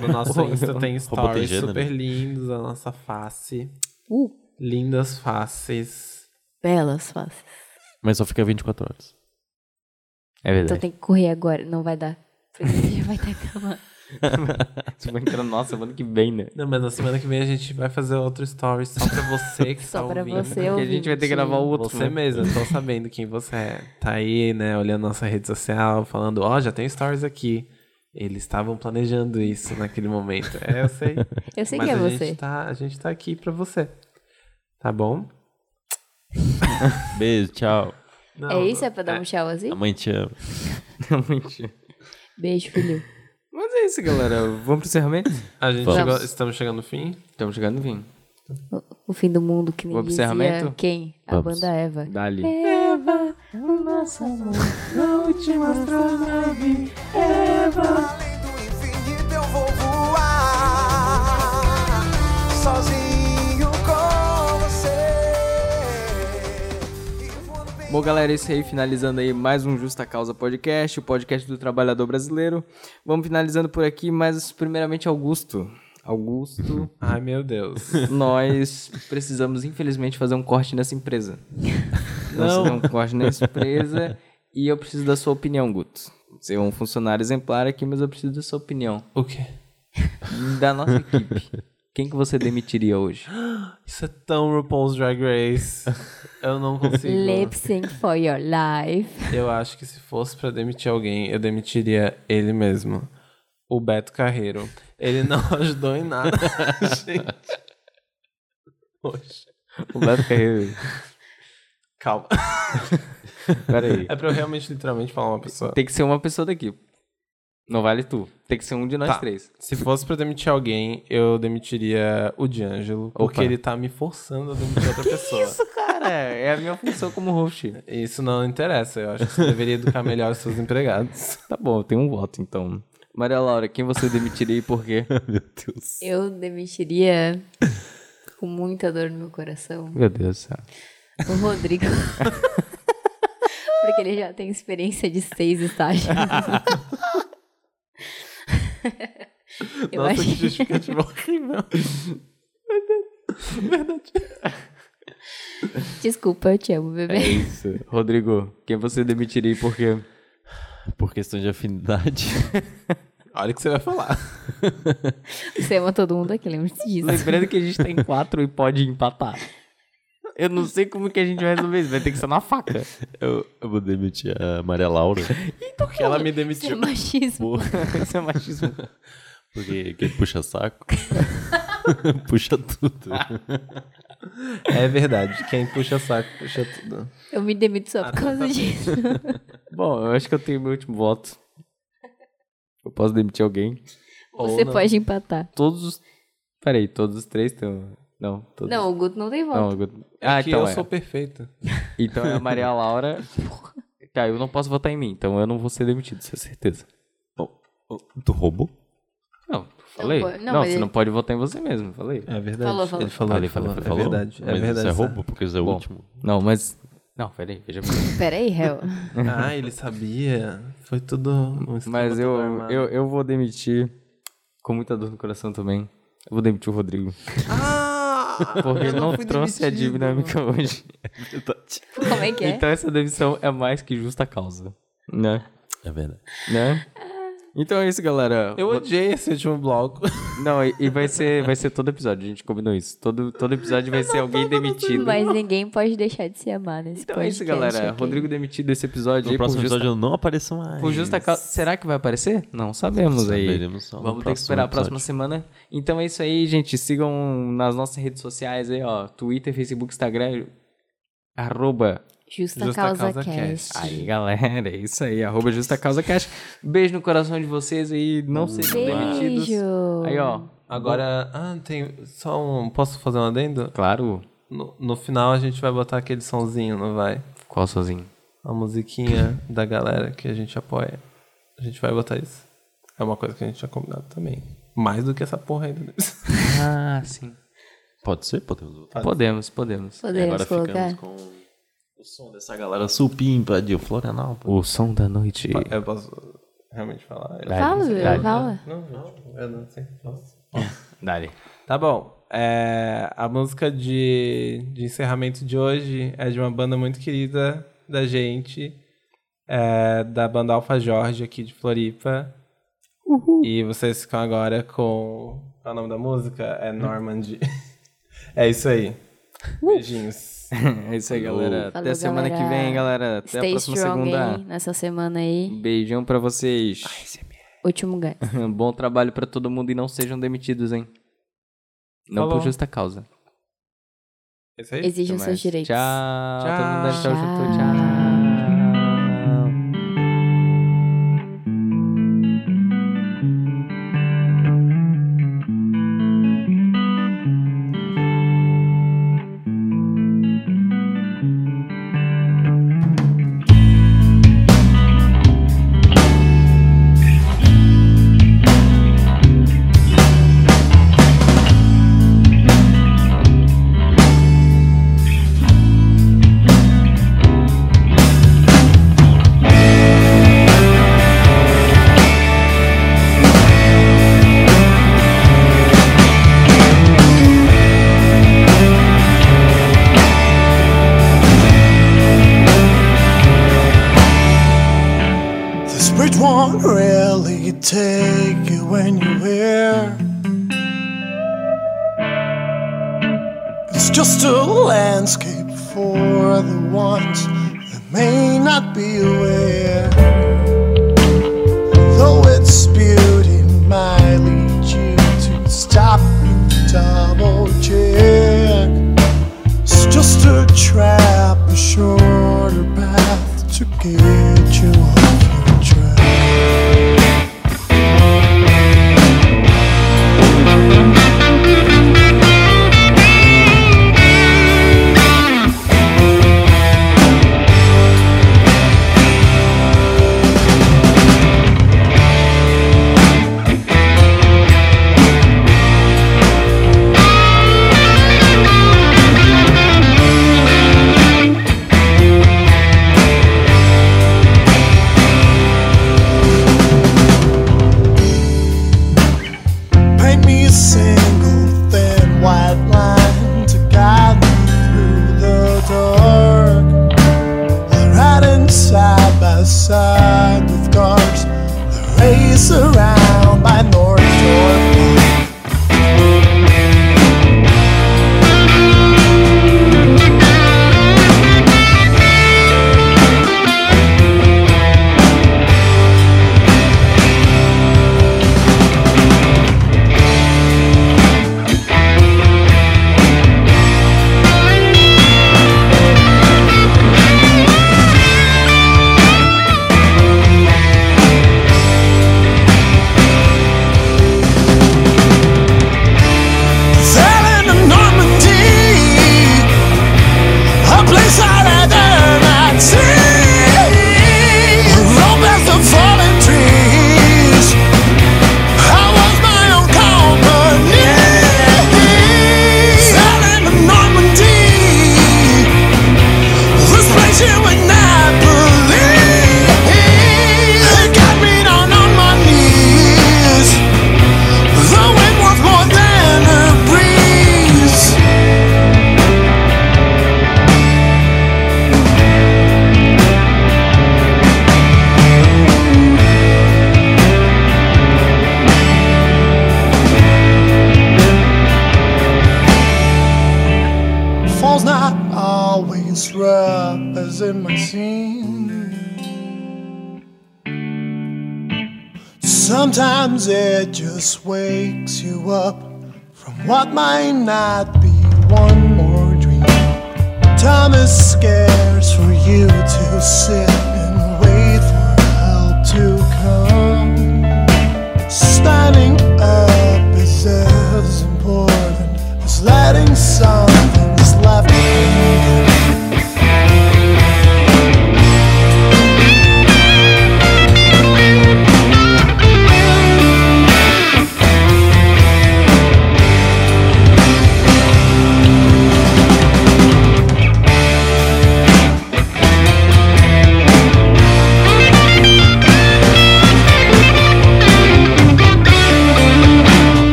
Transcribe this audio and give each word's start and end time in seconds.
No 0.00 0.08
nosso 0.08 0.40
Insta 0.42 0.74
tem 0.78 0.96
Robô 0.98 1.28
tem 1.32 1.46
stories 1.46 1.48
gênero? 1.50 1.68
super 1.68 1.90
lindos, 1.92 2.50
a 2.50 2.58
nossa 2.58 2.90
face. 2.92 3.70
Uh, 4.10 4.30
Lindas 4.58 5.18
faces. 5.18 6.22
belas 6.62 7.10
faces. 7.12 7.44
Mas 8.02 8.16
só 8.18 8.24
fica 8.24 8.44
24 8.44 8.84
horas. 8.86 9.14
É 10.42 10.50
Então 10.50 10.54
verdade. 10.54 10.80
tem 10.80 10.90
que 10.90 10.98
correr 10.98 11.30
agora. 11.30 11.64
Não 11.64 11.82
vai 11.82 11.96
dar. 11.96 12.18
Porque 12.56 12.72
já 12.72 13.04
vai 13.04 13.16
estar 13.16 13.30
acabando. 13.30 13.78
Vai 15.12 15.22
entrar 15.22 15.42
nossa 15.42 15.70
semana 15.70 15.92
que 15.92 16.02
vem, 16.02 16.32
né? 16.32 16.46
Não, 16.54 16.66
mas 16.66 16.80
na 16.80 16.90
semana 16.90 17.18
que 17.18 17.26
vem 17.26 17.42
a 17.42 17.46
gente 17.46 17.72
vai 17.74 17.88
fazer 17.88 18.16
outro 18.16 18.44
story 18.44 18.86
só 18.86 19.06
pra 19.06 19.38
você 19.38 19.74
que 19.74 19.84
Só 19.84 20.02
tá 20.02 20.12
pra 20.12 20.20
ouvindo. 20.22 20.42
você 20.44 20.54
Porque 20.66 20.80
a 20.80 20.86
gente 20.86 21.08
vai 21.08 21.16
ter 21.16 21.28
que 21.28 21.34
gravar 21.34 21.56
o 21.56 21.66
outro. 21.66 21.88
Você 21.88 22.04
né? 22.04 22.10
mesmo, 22.10 22.42
tô 22.52 22.64
sabendo 22.64 23.08
quem 23.10 23.26
você 23.26 23.56
é. 23.56 23.80
Tá 24.00 24.12
aí, 24.12 24.52
né, 24.54 24.76
olhando 24.78 25.02
nossa 25.02 25.26
rede 25.26 25.46
social, 25.46 26.04
falando, 26.04 26.38
ó, 26.38 26.60
já 26.60 26.72
tem 26.72 26.88
stories 26.88 27.24
aqui. 27.24 27.68
Eles 28.14 28.44
estavam 28.44 28.76
planejando 28.76 29.42
isso 29.42 29.74
naquele 29.74 30.06
momento. 30.06 30.56
É, 30.60 30.82
eu 30.82 30.88
sei. 30.88 31.16
Eu 31.56 31.66
sei 31.66 31.78
Mas 31.78 31.88
que 31.88 31.92
é 31.92 31.94
a 31.94 31.98
você. 31.98 32.26
Gente 32.26 32.36
tá, 32.36 32.64
a 32.66 32.72
gente 32.72 32.98
tá 32.98 33.10
aqui 33.10 33.34
pra 33.34 33.50
você. 33.50 33.88
Tá 34.78 34.92
bom? 34.92 35.26
Beijo, 37.18 37.52
tchau. 37.52 37.92
Não, 38.38 38.50
É 38.50 38.64
isso? 38.66 38.84
É 38.84 38.90
pra 38.90 39.02
dar 39.02 39.20
um 39.20 39.24
tchau 39.24 39.48
assim? 39.48 39.70
A 39.70 39.74
mãe 39.74 39.92
te 39.92 40.10
ama. 40.10 40.30
Realmente. 41.08 41.70
Beijo, 42.38 42.70
filho. 42.70 43.02
Mas 43.54 43.72
é 43.72 43.86
isso, 43.86 44.02
galera. 44.02 44.40
Vamos 44.48 44.64
pro 44.80 44.88
encerramento? 44.88 45.30
A 45.60 45.70
gente 45.70 45.84
Vamos. 45.84 46.00
chegou, 46.00 46.16
estamos 46.24 46.56
chegando 46.56 46.76
no 46.76 46.82
fim. 46.82 47.14
Estamos 47.30 47.54
chegando 47.54 47.76
no 47.76 47.82
fim. 47.82 48.04
O, 48.70 48.82
o 49.08 49.12
fim 49.12 49.30
do 49.30 49.40
mundo 49.40 49.72
que 49.72 49.86
nem 49.86 49.94
Vamos 49.94 50.06
pro 50.06 50.10
dizia 50.10 50.24
encerramento? 50.34 50.74
quem? 50.76 51.14
A 51.26 51.36
Vamos. 51.36 51.60
banda 51.60 51.72
Eva. 51.72 52.04
Dali. 52.04 52.44
Eva, 52.44 53.34
o 53.54 53.84
nosso 53.84 54.24
amor. 54.24 54.54
Além 54.92 55.32
do 55.32 55.38
infinito 55.38 56.92
eu 57.14 58.23
Bom, 67.94 68.02
galera, 68.02 68.32
é 68.32 68.34
isso 68.34 68.50
aí. 68.50 68.64
Finalizando 68.64 69.20
aí 69.20 69.32
mais 69.32 69.64
um 69.64 69.78
Justa 69.78 70.04
Causa 70.04 70.34
Podcast, 70.34 70.98
o 70.98 71.02
podcast 71.02 71.46
do 71.46 71.56
trabalhador 71.56 72.08
brasileiro. 72.08 72.64
Vamos 73.06 73.24
finalizando 73.24 73.68
por 73.68 73.84
aqui, 73.84 74.10
mas 74.10 74.50
primeiramente, 74.50 75.06
Augusto. 75.06 75.70
Augusto, 76.02 76.90
Ai, 77.00 77.20
meu 77.20 77.44
Deus. 77.44 77.92
nós 78.10 78.90
precisamos, 79.08 79.62
infelizmente, 79.62 80.18
fazer 80.18 80.34
um 80.34 80.42
corte 80.42 80.74
nessa 80.74 80.92
empresa. 80.92 81.38
Não. 82.34 82.64
Fazer 82.64 82.72
um 82.72 82.80
corte 82.80 83.14
nessa 83.14 83.44
empresa 83.44 84.18
e 84.52 84.66
eu 84.66 84.76
preciso 84.76 85.04
da 85.04 85.14
sua 85.14 85.32
opinião, 85.32 85.72
Guto. 85.72 86.10
Você 86.40 86.54
é 86.54 86.58
um 86.58 86.72
funcionário 86.72 87.22
exemplar 87.22 87.64
aqui, 87.68 87.86
mas 87.86 88.00
eu 88.00 88.08
preciso 88.08 88.32
da 88.32 88.42
sua 88.42 88.58
opinião. 88.58 89.04
o 89.14 89.22
quê? 89.22 89.46
Da 90.58 90.74
nossa 90.74 90.96
equipe. 90.96 91.48
Quem 91.94 92.10
que 92.10 92.16
você 92.16 92.36
demitiria 92.40 92.98
hoje? 92.98 93.24
Isso 93.86 94.04
é 94.04 94.08
tão 94.08 94.50
RuPaul's 94.50 94.96
Drag 94.96 95.16
Race. 95.22 95.84
Eu 96.42 96.58
não 96.58 96.76
consigo. 96.76 97.06
Lip 97.06 97.56
sync 97.56 97.88
for 97.88 98.16
your 98.16 98.36
life. 98.36 99.08
Eu 99.32 99.48
acho 99.48 99.78
que 99.78 99.86
se 99.86 100.00
fosse 100.00 100.36
pra 100.36 100.50
demitir 100.50 100.90
alguém, 100.90 101.30
eu 101.30 101.38
demitiria 101.38 102.18
ele 102.28 102.52
mesmo. 102.52 103.08
O 103.66 103.80
Beto 103.80 104.12
Carreiro. 104.12 104.68
Ele 104.98 105.22
não 105.22 105.38
ajudou 105.58 105.96
em 105.96 106.02
nada, 106.04 106.36
gente. 107.06 107.24
Hoje. 109.02 109.46
O 109.94 110.00
Beto 110.00 110.28
Carreiro. 110.28 110.76
Calma. 111.98 112.28
Pera 113.66 113.86
aí. 113.86 114.06
É 114.06 114.14
pra 114.14 114.28
eu 114.28 114.34
realmente, 114.34 114.70
literalmente, 114.70 115.14
falar 115.14 115.28
uma 115.28 115.40
pessoa. 115.40 115.72
Tem 115.72 115.86
que 115.86 115.92
ser 115.92 116.02
uma 116.02 116.20
pessoa 116.20 116.44
daqui. 116.44 116.74
Não 117.68 117.80
vale 117.82 118.02
tu. 118.04 118.28
Tem 118.46 118.58
que 118.58 118.64
ser 118.64 118.74
um 118.74 118.86
de 118.86 118.98
nós 118.98 119.08
Tá. 119.08 119.18
três. 119.18 119.50
Se 119.58 119.74
fosse 119.74 120.04
pra 120.04 120.16
demitir 120.16 120.50
alguém, 120.52 121.02
eu 121.08 121.38
demitiria 121.38 122.32
o 122.36 122.46
D'Angelo. 122.46 123.10
Porque 123.12 123.40
ele 123.40 123.56
tá 123.56 123.74
me 123.76 123.88
forçando 123.88 124.52
a 124.52 124.54
demitir 124.54 124.86
outra 124.88 125.02
pessoa. 125.04 125.42
Isso, 125.44 125.66
cara. 125.74 126.08
É 126.10 126.52
a 126.52 126.56
minha 126.58 126.76
função 126.76 127.10
como 127.10 127.30
host. 127.30 127.72
Isso 127.88 128.22
não 128.22 128.44
interessa. 128.44 129.00
Eu 129.00 129.10
acho 129.12 129.26
que 129.26 129.32
você 129.32 129.46
deveria 129.46 129.74
educar 129.76 130.02
melhor 130.02 130.32
os 130.32 130.38
seus 130.38 130.58
empregados. 130.58 131.38
Tá 131.48 131.56
bom, 131.58 131.78
eu 131.80 131.84
tenho 131.84 132.02
um 132.02 132.08
voto, 132.10 132.42
então. 132.42 132.82
Maria 133.16 133.40
Laura, 133.40 133.66
quem 133.68 133.84
você 133.84 134.08
demitiria 134.10 134.58
e 134.58 134.62
por 134.62 134.84
quê? 134.84 135.06
Meu 135.26 135.40
Deus. 135.40 136.02
Eu 136.02 136.28
demitiria 136.30 137.40
com 138.38 138.46
muita 138.46 138.92
dor 138.92 139.08
no 139.08 139.18
meu 139.20 139.30
coração 139.30 139.88
Meu 139.94 140.10
Deus 140.10 140.36
do 140.36 140.48
céu. 140.48 140.58
o 141.30 141.36
Rodrigo. 141.40 141.84
Porque 143.86 144.00
ele 144.00 144.18
já 144.18 144.32
tem 144.32 144.48
experiência 144.48 145.08
de 145.10 145.20
seis 145.20 145.60
estágios. 145.60 146.08
Eu 149.92 150.02
Nossa, 150.02 150.20
acho 150.20 150.22
que 150.22 150.34
justificativa 150.36 151.00
horrível. 151.00 151.64
Desculpa, 156.02 156.52
eu 156.52 156.58
te 156.58 156.72
amo, 156.72 156.90
bebê. 156.90 157.14
É 157.14 157.28
isso. 157.28 157.78
Rodrigo, 157.86 158.52
quem 158.66 158.76
você 158.76 159.04
demitiria 159.04 159.52
e 159.52 159.56
por 159.56 159.74
quê? 159.76 159.98
Por 160.96 161.12
questão 161.12 161.40
de 161.40 161.48
afinidade. 161.48 162.26
Olha 163.34 163.50
o 163.50 163.54
que 163.54 163.62
você 163.62 163.68
vai 163.68 163.80
falar. 163.80 164.16
Você 165.58 165.76
ama 165.76 165.92
todo 165.92 166.14
mundo 166.14 166.30
aqui, 166.30 166.48
lembre-se 166.48 166.86
disso. 166.86 167.06
Lembrando 167.06 167.48
que 167.48 167.56
a 167.56 167.60
gente 167.60 167.78
tem 167.78 167.96
quatro 167.96 168.40
e 168.40 168.46
pode 168.46 168.84
empatar. 168.88 169.36
Eu 170.36 170.48
não 170.48 170.64
sei 170.66 170.84
como 170.86 171.08
que 171.08 171.20
a 171.20 171.24
gente 171.24 171.42
vai 171.42 171.54
resolver 171.54 171.80
isso. 171.80 171.90
Vai 171.90 172.00
ter 172.00 172.10
que 172.10 172.18
ser 172.18 172.26
na 172.26 172.40
faca. 172.40 172.82
Eu, 173.20 173.46
eu 173.60 173.68
vou 173.68 173.80
demitir 173.80 174.34
a 174.40 174.62
Maria 174.62 174.88
Laura. 174.88 175.22
Porque 175.78 176.02
ela 176.02 176.18
me 176.18 176.30
Isso 176.30 176.40
é 176.40 176.42
demitiu. 176.42 176.76
machismo. 176.76 177.56
Isso 178.02 178.16
é 178.16 178.20
machismo. 178.20 178.74
Porque 179.52 179.94
quem 179.94 180.08
puxa 180.08 180.42
saco. 180.42 180.84
puxa 182.28 182.58
tudo. 182.58 183.10
É 184.64 184.88
verdade. 184.88 185.44
Quem 185.48 185.66
puxa 185.66 186.00
saco, 186.00 186.28
puxa 186.38 186.64
tudo. 186.64 187.08
Eu 187.32 187.40
me 187.40 187.54
demito 187.54 187.90
só 187.90 188.02
por 188.10 188.20
causa 188.20 188.48
disso. 188.48 188.90
Bom, 189.72 190.04
eu 190.04 190.12
acho 190.12 190.28
que 190.28 190.34
eu 190.34 190.38
tenho 190.40 190.60
meu 190.60 190.72
último 190.72 190.96
voto. 190.96 191.38
Eu 192.84 192.90
posso 192.90 193.14
demitir 193.14 193.44
alguém. 193.44 193.80
Você 194.36 194.64
pode 194.64 194.96
empatar. 194.96 195.48
Todos 195.54 195.84
os... 195.84 196.00
Peraí, 196.60 196.88
todos 196.88 197.16
os 197.16 197.24
três 197.24 197.52
estão... 197.52 197.96
Não, 198.24 198.40
todos... 198.56 198.70
Não, 198.74 198.90
o 198.90 198.94
Guto 198.94 199.18
não 199.18 199.28
tem 199.28 199.44
voto. 199.44 199.58
Não, 199.58 199.70
eu- 199.80 199.90
Ah, 200.22 200.42
que 200.42 200.48
então 200.50 200.60
eu 200.62 200.66
é. 200.68 200.72
sou 200.72 200.84
perfeito. 200.84 201.46
Então 201.98 202.24
é 202.24 202.32
a 202.34 202.40
Maria 202.40 202.70
Laura. 202.72 203.22
Tá, 204.12 204.28
eu 204.28 204.38
não 204.38 204.48
posso 204.48 204.70
votar 204.70 204.90
em 204.92 204.96
mim, 204.96 205.10
então 205.10 205.38
eu 205.38 205.46
não 205.46 205.58
vou 205.58 205.68
ser 205.68 205.84
demitido, 205.84 206.20
isso 206.20 206.34
é 206.34 206.38
certeza. 206.38 206.86
Tu 208.24 208.32
roubou? 208.32 208.70
Não, 209.48 209.66
falei. 209.96 210.20
Não, 210.20 210.30
não, 210.38 210.52
mas 210.54 210.66
você 210.68 210.72
ele- 210.74 210.80
não 210.80 210.88
pode 210.88 211.10
votar 211.10 211.36
em 211.36 211.38
você 211.38 211.60
mesmo, 211.60 211.92
falei. 211.92 212.22
É 212.26 212.40
verdade. 212.40 212.62
Falou, 212.70 212.86
falou. 212.86 213.02
Ele 213.02 213.10
falou, 213.10 213.28
Falei, 213.34 213.42
ele 213.44 213.48
falou. 213.52 213.68
falei, 213.74 213.84
É 213.84 213.88
falou. 213.88 214.10
verdade. 214.10 214.42
É 214.42 214.46
Mas 214.52 214.60
verdade. 214.60 214.88
isso 214.88 215.02
é 215.02 215.06
roubo, 215.06 215.24
porque 215.24 215.44
isso 215.44 215.56
é 215.56 215.60
o 215.60 215.64
Bom. 215.66 215.74
último. 215.74 216.04
Não, 216.22 216.40
mas. 216.40 216.78
Não, 217.16 217.28
peraí, 217.28 217.62
veja 217.66 217.80
bem. 217.82 217.90
Pera 218.18 218.36
aí, 218.36 218.48
Hel. 218.50 218.80
Ah, 219.36 219.54
ele 219.54 219.70
sabia. 219.70 220.62
Foi 220.84 220.98
tudo 220.98 221.30
um 221.30 221.78
Mas 221.86 222.18
eu, 222.18 222.36
armado. 222.40 222.72
eu, 222.72 222.84
eu 222.86 223.08
vou 223.08 223.22
demitir, 223.22 223.90
com 224.62 224.74
muita 224.74 224.96
dor 224.96 225.10
no 225.10 225.16
coração 225.18 225.52
também. 225.52 225.82
Eu 226.28 226.32
vou 226.32 226.40
demitir 226.42 226.72
o 226.72 226.74
Rodrigo. 226.74 227.12
Ah! 227.50 227.93
Porque 228.62 228.92
não 228.92 229.14
fui 229.14 229.24
trouxe 229.24 229.64
a 229.64 229.70
demitido. 229.70 229.92
dinâmica 229.92 230.42
hoje. 230.42 230.84
Como 231.94 232.22
é 232.22 232.32
que 232.32 232.44
é? 232.44 232.50
Então 232.50 232.68
essa 232.68 232.90
demissão 232.90 233.38
é 233.42 233.50
mais 233.50 233.82
que 233.82 233.96
justa 233.96 234.26
causa. 234.26 234.74
Né? 235.12 235.44
É 235.84 235.90
verdade. 235.92 236.20
né? 236.50 236.86
Então 237.56 237.78
é 237.78 237.88
isso, 237.88 238.02
galera. 238.02 238.54
Eu 238.58 238.68
odiei 238.68 239.12
esse 239.12 239.30
último 239.30 239.56
bloco. 239.56 240.00
Não, 240.42 240.64
e, 240.64 240.74
e 240.80 240.88
vai 240.90 241.06
ser, 241.06 241.44
vai 241.44 241.54
ser 241.54 241.70
todo 241.70 241.88
episódio, 241.88 242.24
a 242.24 242.28
gente 242.28 242.42
combinou 242.42 242.74
isso. 242.74 242.98
Todo, 243.00 243.30
todo 243.30 243.54
episódio 243.54 243.92
vai 243.92 244.02
ser 244.02 244.18
alguém 244.18 244.48
demitido. 244.48 245.04
Mas 245.04 245.24
ninguém 245.32 245.70
pode 245.70 245.96
deixar 245.96 246.28
de 246.28 246.38
se 246.38 246.50
amar 246.50 246.82
nesse 246.82 247.02
Então 247.02 247.20
é 247.22 247.28
isso, 247.28 247.44
podcast, 247.44 247.72
galera. 247.78 247.96
Rodrigo 247.96 248.26
demitido 248.26 248.70
esse 248.70 248.86
episódio 248.86 249.30
aí 249.30 249.32
No 249.34 249.38
por 249.38 249.44
próximo 249.44 249.62
justa, 249.62 249.76
episódio 249.76 249.92
eu 249.92 249.96
não 249.96 250.14
apareço 250.14 250.56
mais. 250.56 250.80
por 250.80 250.92
justa 250.92 251.20
causa. 251.20 251.40
Será 251.42 251.76
que 251.76 251.86
vai 251.86 251.94
aparecer? 251.96 252.42
Não 252.52 252.74
sabemos 252.74 253.30
aí. 253.30 253.46
Saberemos 253.46 253.84
só 253.84 253.98
no 253.98 254.02
Vamos 254.02 254.18
ter 254.18 254.20
que 254.20 254.24
próximo 254.24 254.42
esperar 254.44 254.64
a 254.64 254.68
próxima 254.68 254.96
episódio. 254.96 255.06
semana. 255.06 255.46
Então 255.70 256.00
é 256.00 256.06
isso 256.06 256.22
aí, 256.22 256.46
gente. 256.46 256.76
Sigam 256.76 257.12
nas 257.52 257.76
nossas 257.76 257.96
redes 258.02 258.20
sociais 258.20 258.68
aí, 258.68 258.82
ó. 258.82 259.06
Twitter, 259.06 259.54
Facebook, 259.54 259.92
Instagram. 259.92 260.46
Arroba. 261.36 262.02
Justa, 262.36 262.64
Justa 262.64 262.82
Causa, 262.82 263.02
Causa 263.12 263.24
Cast. 263.24 263.72
Cast. 263.72 263.78
Aí, 263.78 264.04
galera. 264.04 264.68
É 264.68 264.76
isso 264.76 265.04
aí. 265.04 265.22
Arroba 265.22 265.52
Justa 265.52 265.76
Causa 265.78 266.02
Cash. 266.02 266.28
Beijo 266.62 266.94
no 266.94 267.00
coração 267.02 267.38
de 267.40 267.46
vocês 267.46 267.92
aí. 267.92 268.24
Não 268.26 268.46
sejam 268.48 268.84
demitidos. 268.84 269.48
Beijo. 269.48 270.02
Aí, 270.04 270.18
ó. 270.18 270.42
Agora, 270.68 271.30
ah, 271.32 271.56
tem 271.62 271.94
só 272.04 272.42
um. 272.42 272.70
Posso 272.70 272.98
fazer 272.98 273.18
um 273.18 273.24
adendo? 273.24 273.70
Claro. 273.72 274.22
No, 274.50 274.74
no 274.78 274.96
final 274.96 275.32
a 275.32 275.38
gente 275.38 275.60
vai 275.60 275.70
botar 275.72 275.98
aquele 275.98 276.20
sonzinho, 276.20 276.78
não 276.78 276.94
vai? 276.94 277.22
Qual 277.48 277.66
sozinho? 277.66 278.06
A 278.42 278.52
musiquinha 278.52 279.40
da 279.48 279.64
galera 279.64 280.10
que 280.10 280.28
a 280.28 280.34
gente 280.34 280.58
apoia. 280.58 280.98
A 281.58 281.62
gente 281.62 281.80
vai 281.80 281.92
botar 281.92 282.16
isso. 282.16 282.46
É 282.98 283.04
uma 283.04 283.16
coisa 283.16 283.34
que 283.34 283.44
a 283.44 283.46
gente 283.46 283.58
tinha 283.58 283.68
combinado 283.68 284.04
também. 284.08 284.42
Mais 284.76 285.04
do 285.04 285.14
que 285.14 285.22
essa 285.22 285.38
porra 285.38 285.66
ainda. 285.66 285.94
Ah, 286.60 287.00
sim. 287.04 287.32
Pode 288.02 288.26
ser? 288.26 288.40
Podemos 288.40 288.74
botar. 288.74 289.00
Podemos, 289.00 289.50
podemos. 289.50 289.98
E 289.98 290.02
Podemos 290.02 290.34
agora 290.34 290.46
colocar. 290.46 290.90
ficamos 290.90 291.20
com 291.20 291.43
o 292.04 292.06
som 292.06 292.30
dessa 292.30 292.54
galera 292.54 292.86
supimpa 292.86 293.62
de 293.62 293.78
Florianópolis. 293.78 294.44
O 294.44 294.62
som 294.62 294.92
da 294.92 295.08
noite. 295.08 295.50
Eu 295.70 295.82
posso 295.82 296.10
realmente 296.70 297.02
falar? 297.06 297.40
Eu- 297.42 297.48
Fala, 297.48 297.84
Dale, 297.84 297.94
Will, 297.94 298.22
fala. 298.22 298.60
Não, 298.66 298.80
não, 298.82 299.14
eu 299.38 299.48
não 299.48 299.66
sei. 299.66 299.84
Posso? 300.02 300.36
Dali. 301.02 301.30
Tá 301.66 301.78
bom. 301.78 302.14
É, 302.30 303.10
a 303.16 303.26
música 303.26 303.70
de, 303.70 304.66
de 304.74 304.84
encerramento 304.84 305.46
de 305.46 305.56
hoje 305.56 306.12
é 306.18 306.28
de 306.28 306.38
uma 306.38 306.50
banda 306.50 306.76
muito 306.76 306.98
querida 307.00 307.66
da 307.88 308.06
gente, 308.06 308.74
é, 309.48 310.04
da 310.04 310.28
banda 310.28 310.52
Alfa 310.52 310.78
Jorge 310.78 311.24
aqui 311.24 311.42
de 311.42 311.54
Floripa. 311.54 312.34
E 313.42 313.62
vocês 313.64 314.02
ficam 314.02 314.20
agora 314.20 314.62
com. 314.62 315.40
Qual 315.62 315.70
é 315.70 315.70
o 315.70 315.74
nome 315.74 315.88
da 315.88 315.96
música? 315.96 316.44
É 316.60 316.70
Normandy. 316.70 317.38
é 318.36 318.46
isso 318.48 318.68
aí. 318.68 318.94
Beijinhos. 319.62 320.43
É 320.92 320.96
isso 320.96 321.12
aí, 321.14 321.20
galera. 321.20 321.68
Até 321.68 321.80
Falou, 321.80 321.94
semana 321.94 322.30
que 322.30 322.44
vem, 322.48 322.74
galera. 322.74 323.18
Até 323.18 323.38
a 323.38 323.40
Stay 323.40 323.50
próxima 323.50 323.76
strong 323.76 323.98
segunda. 324.04 324.36
aí 324.36 324.44
nessa 324.44 324.72
semana 324.72 325.18
aí. 325.20 325.50
Beijão 325.60 326.04
pra 326.04 326.18
vocês. 326.18 326.82
Último 327.64 327.98
gás. 327.98 328.16
Bom 328.54 328.72
trabalho 328.72 329.12
pra 329.12 329.26
todo 329.26 329.50
mundo 329.50 329.70
e 329.70 329.74
não 329.74 329.88
sejam 329.88 330.18
demitidos, 330.18 330.72
hein? 330.72 330.86
Não 332.08 332.24
Falou. 332.24 332.38
por 332.38 332.44
justa 332.44 332.66
causa. 332.66 333.06
É 334.58 334.62
isso 334.62 334.74
aí? 334.74 334.86
Exijam 334.86 335.18
seus 335.18 335.40
direitos. 335.40 335.68
Tchau. 335.68 335.76
Tchau. 336.42 336.56
Todo 336.56 336.66
mundo 336.66 336.82
deve 336.84 336.96
estar 336.96 337.10
junto. 337.14 337.58
Tchau. 337.58 338.03
what 556.54 556.72
might 556.72 557.10
not 557.10 557.64
be 557.82 557.90
one 558.32 558.76
more 558.76 559.12
dream. 559.16 559.42
Time 560.38 560.72
is 560.72 560.92
scarce 561.12 561.92
for 561.96 562.12
you 562.28 562.46
to 562.46 563.00
sit. 563.00 563.63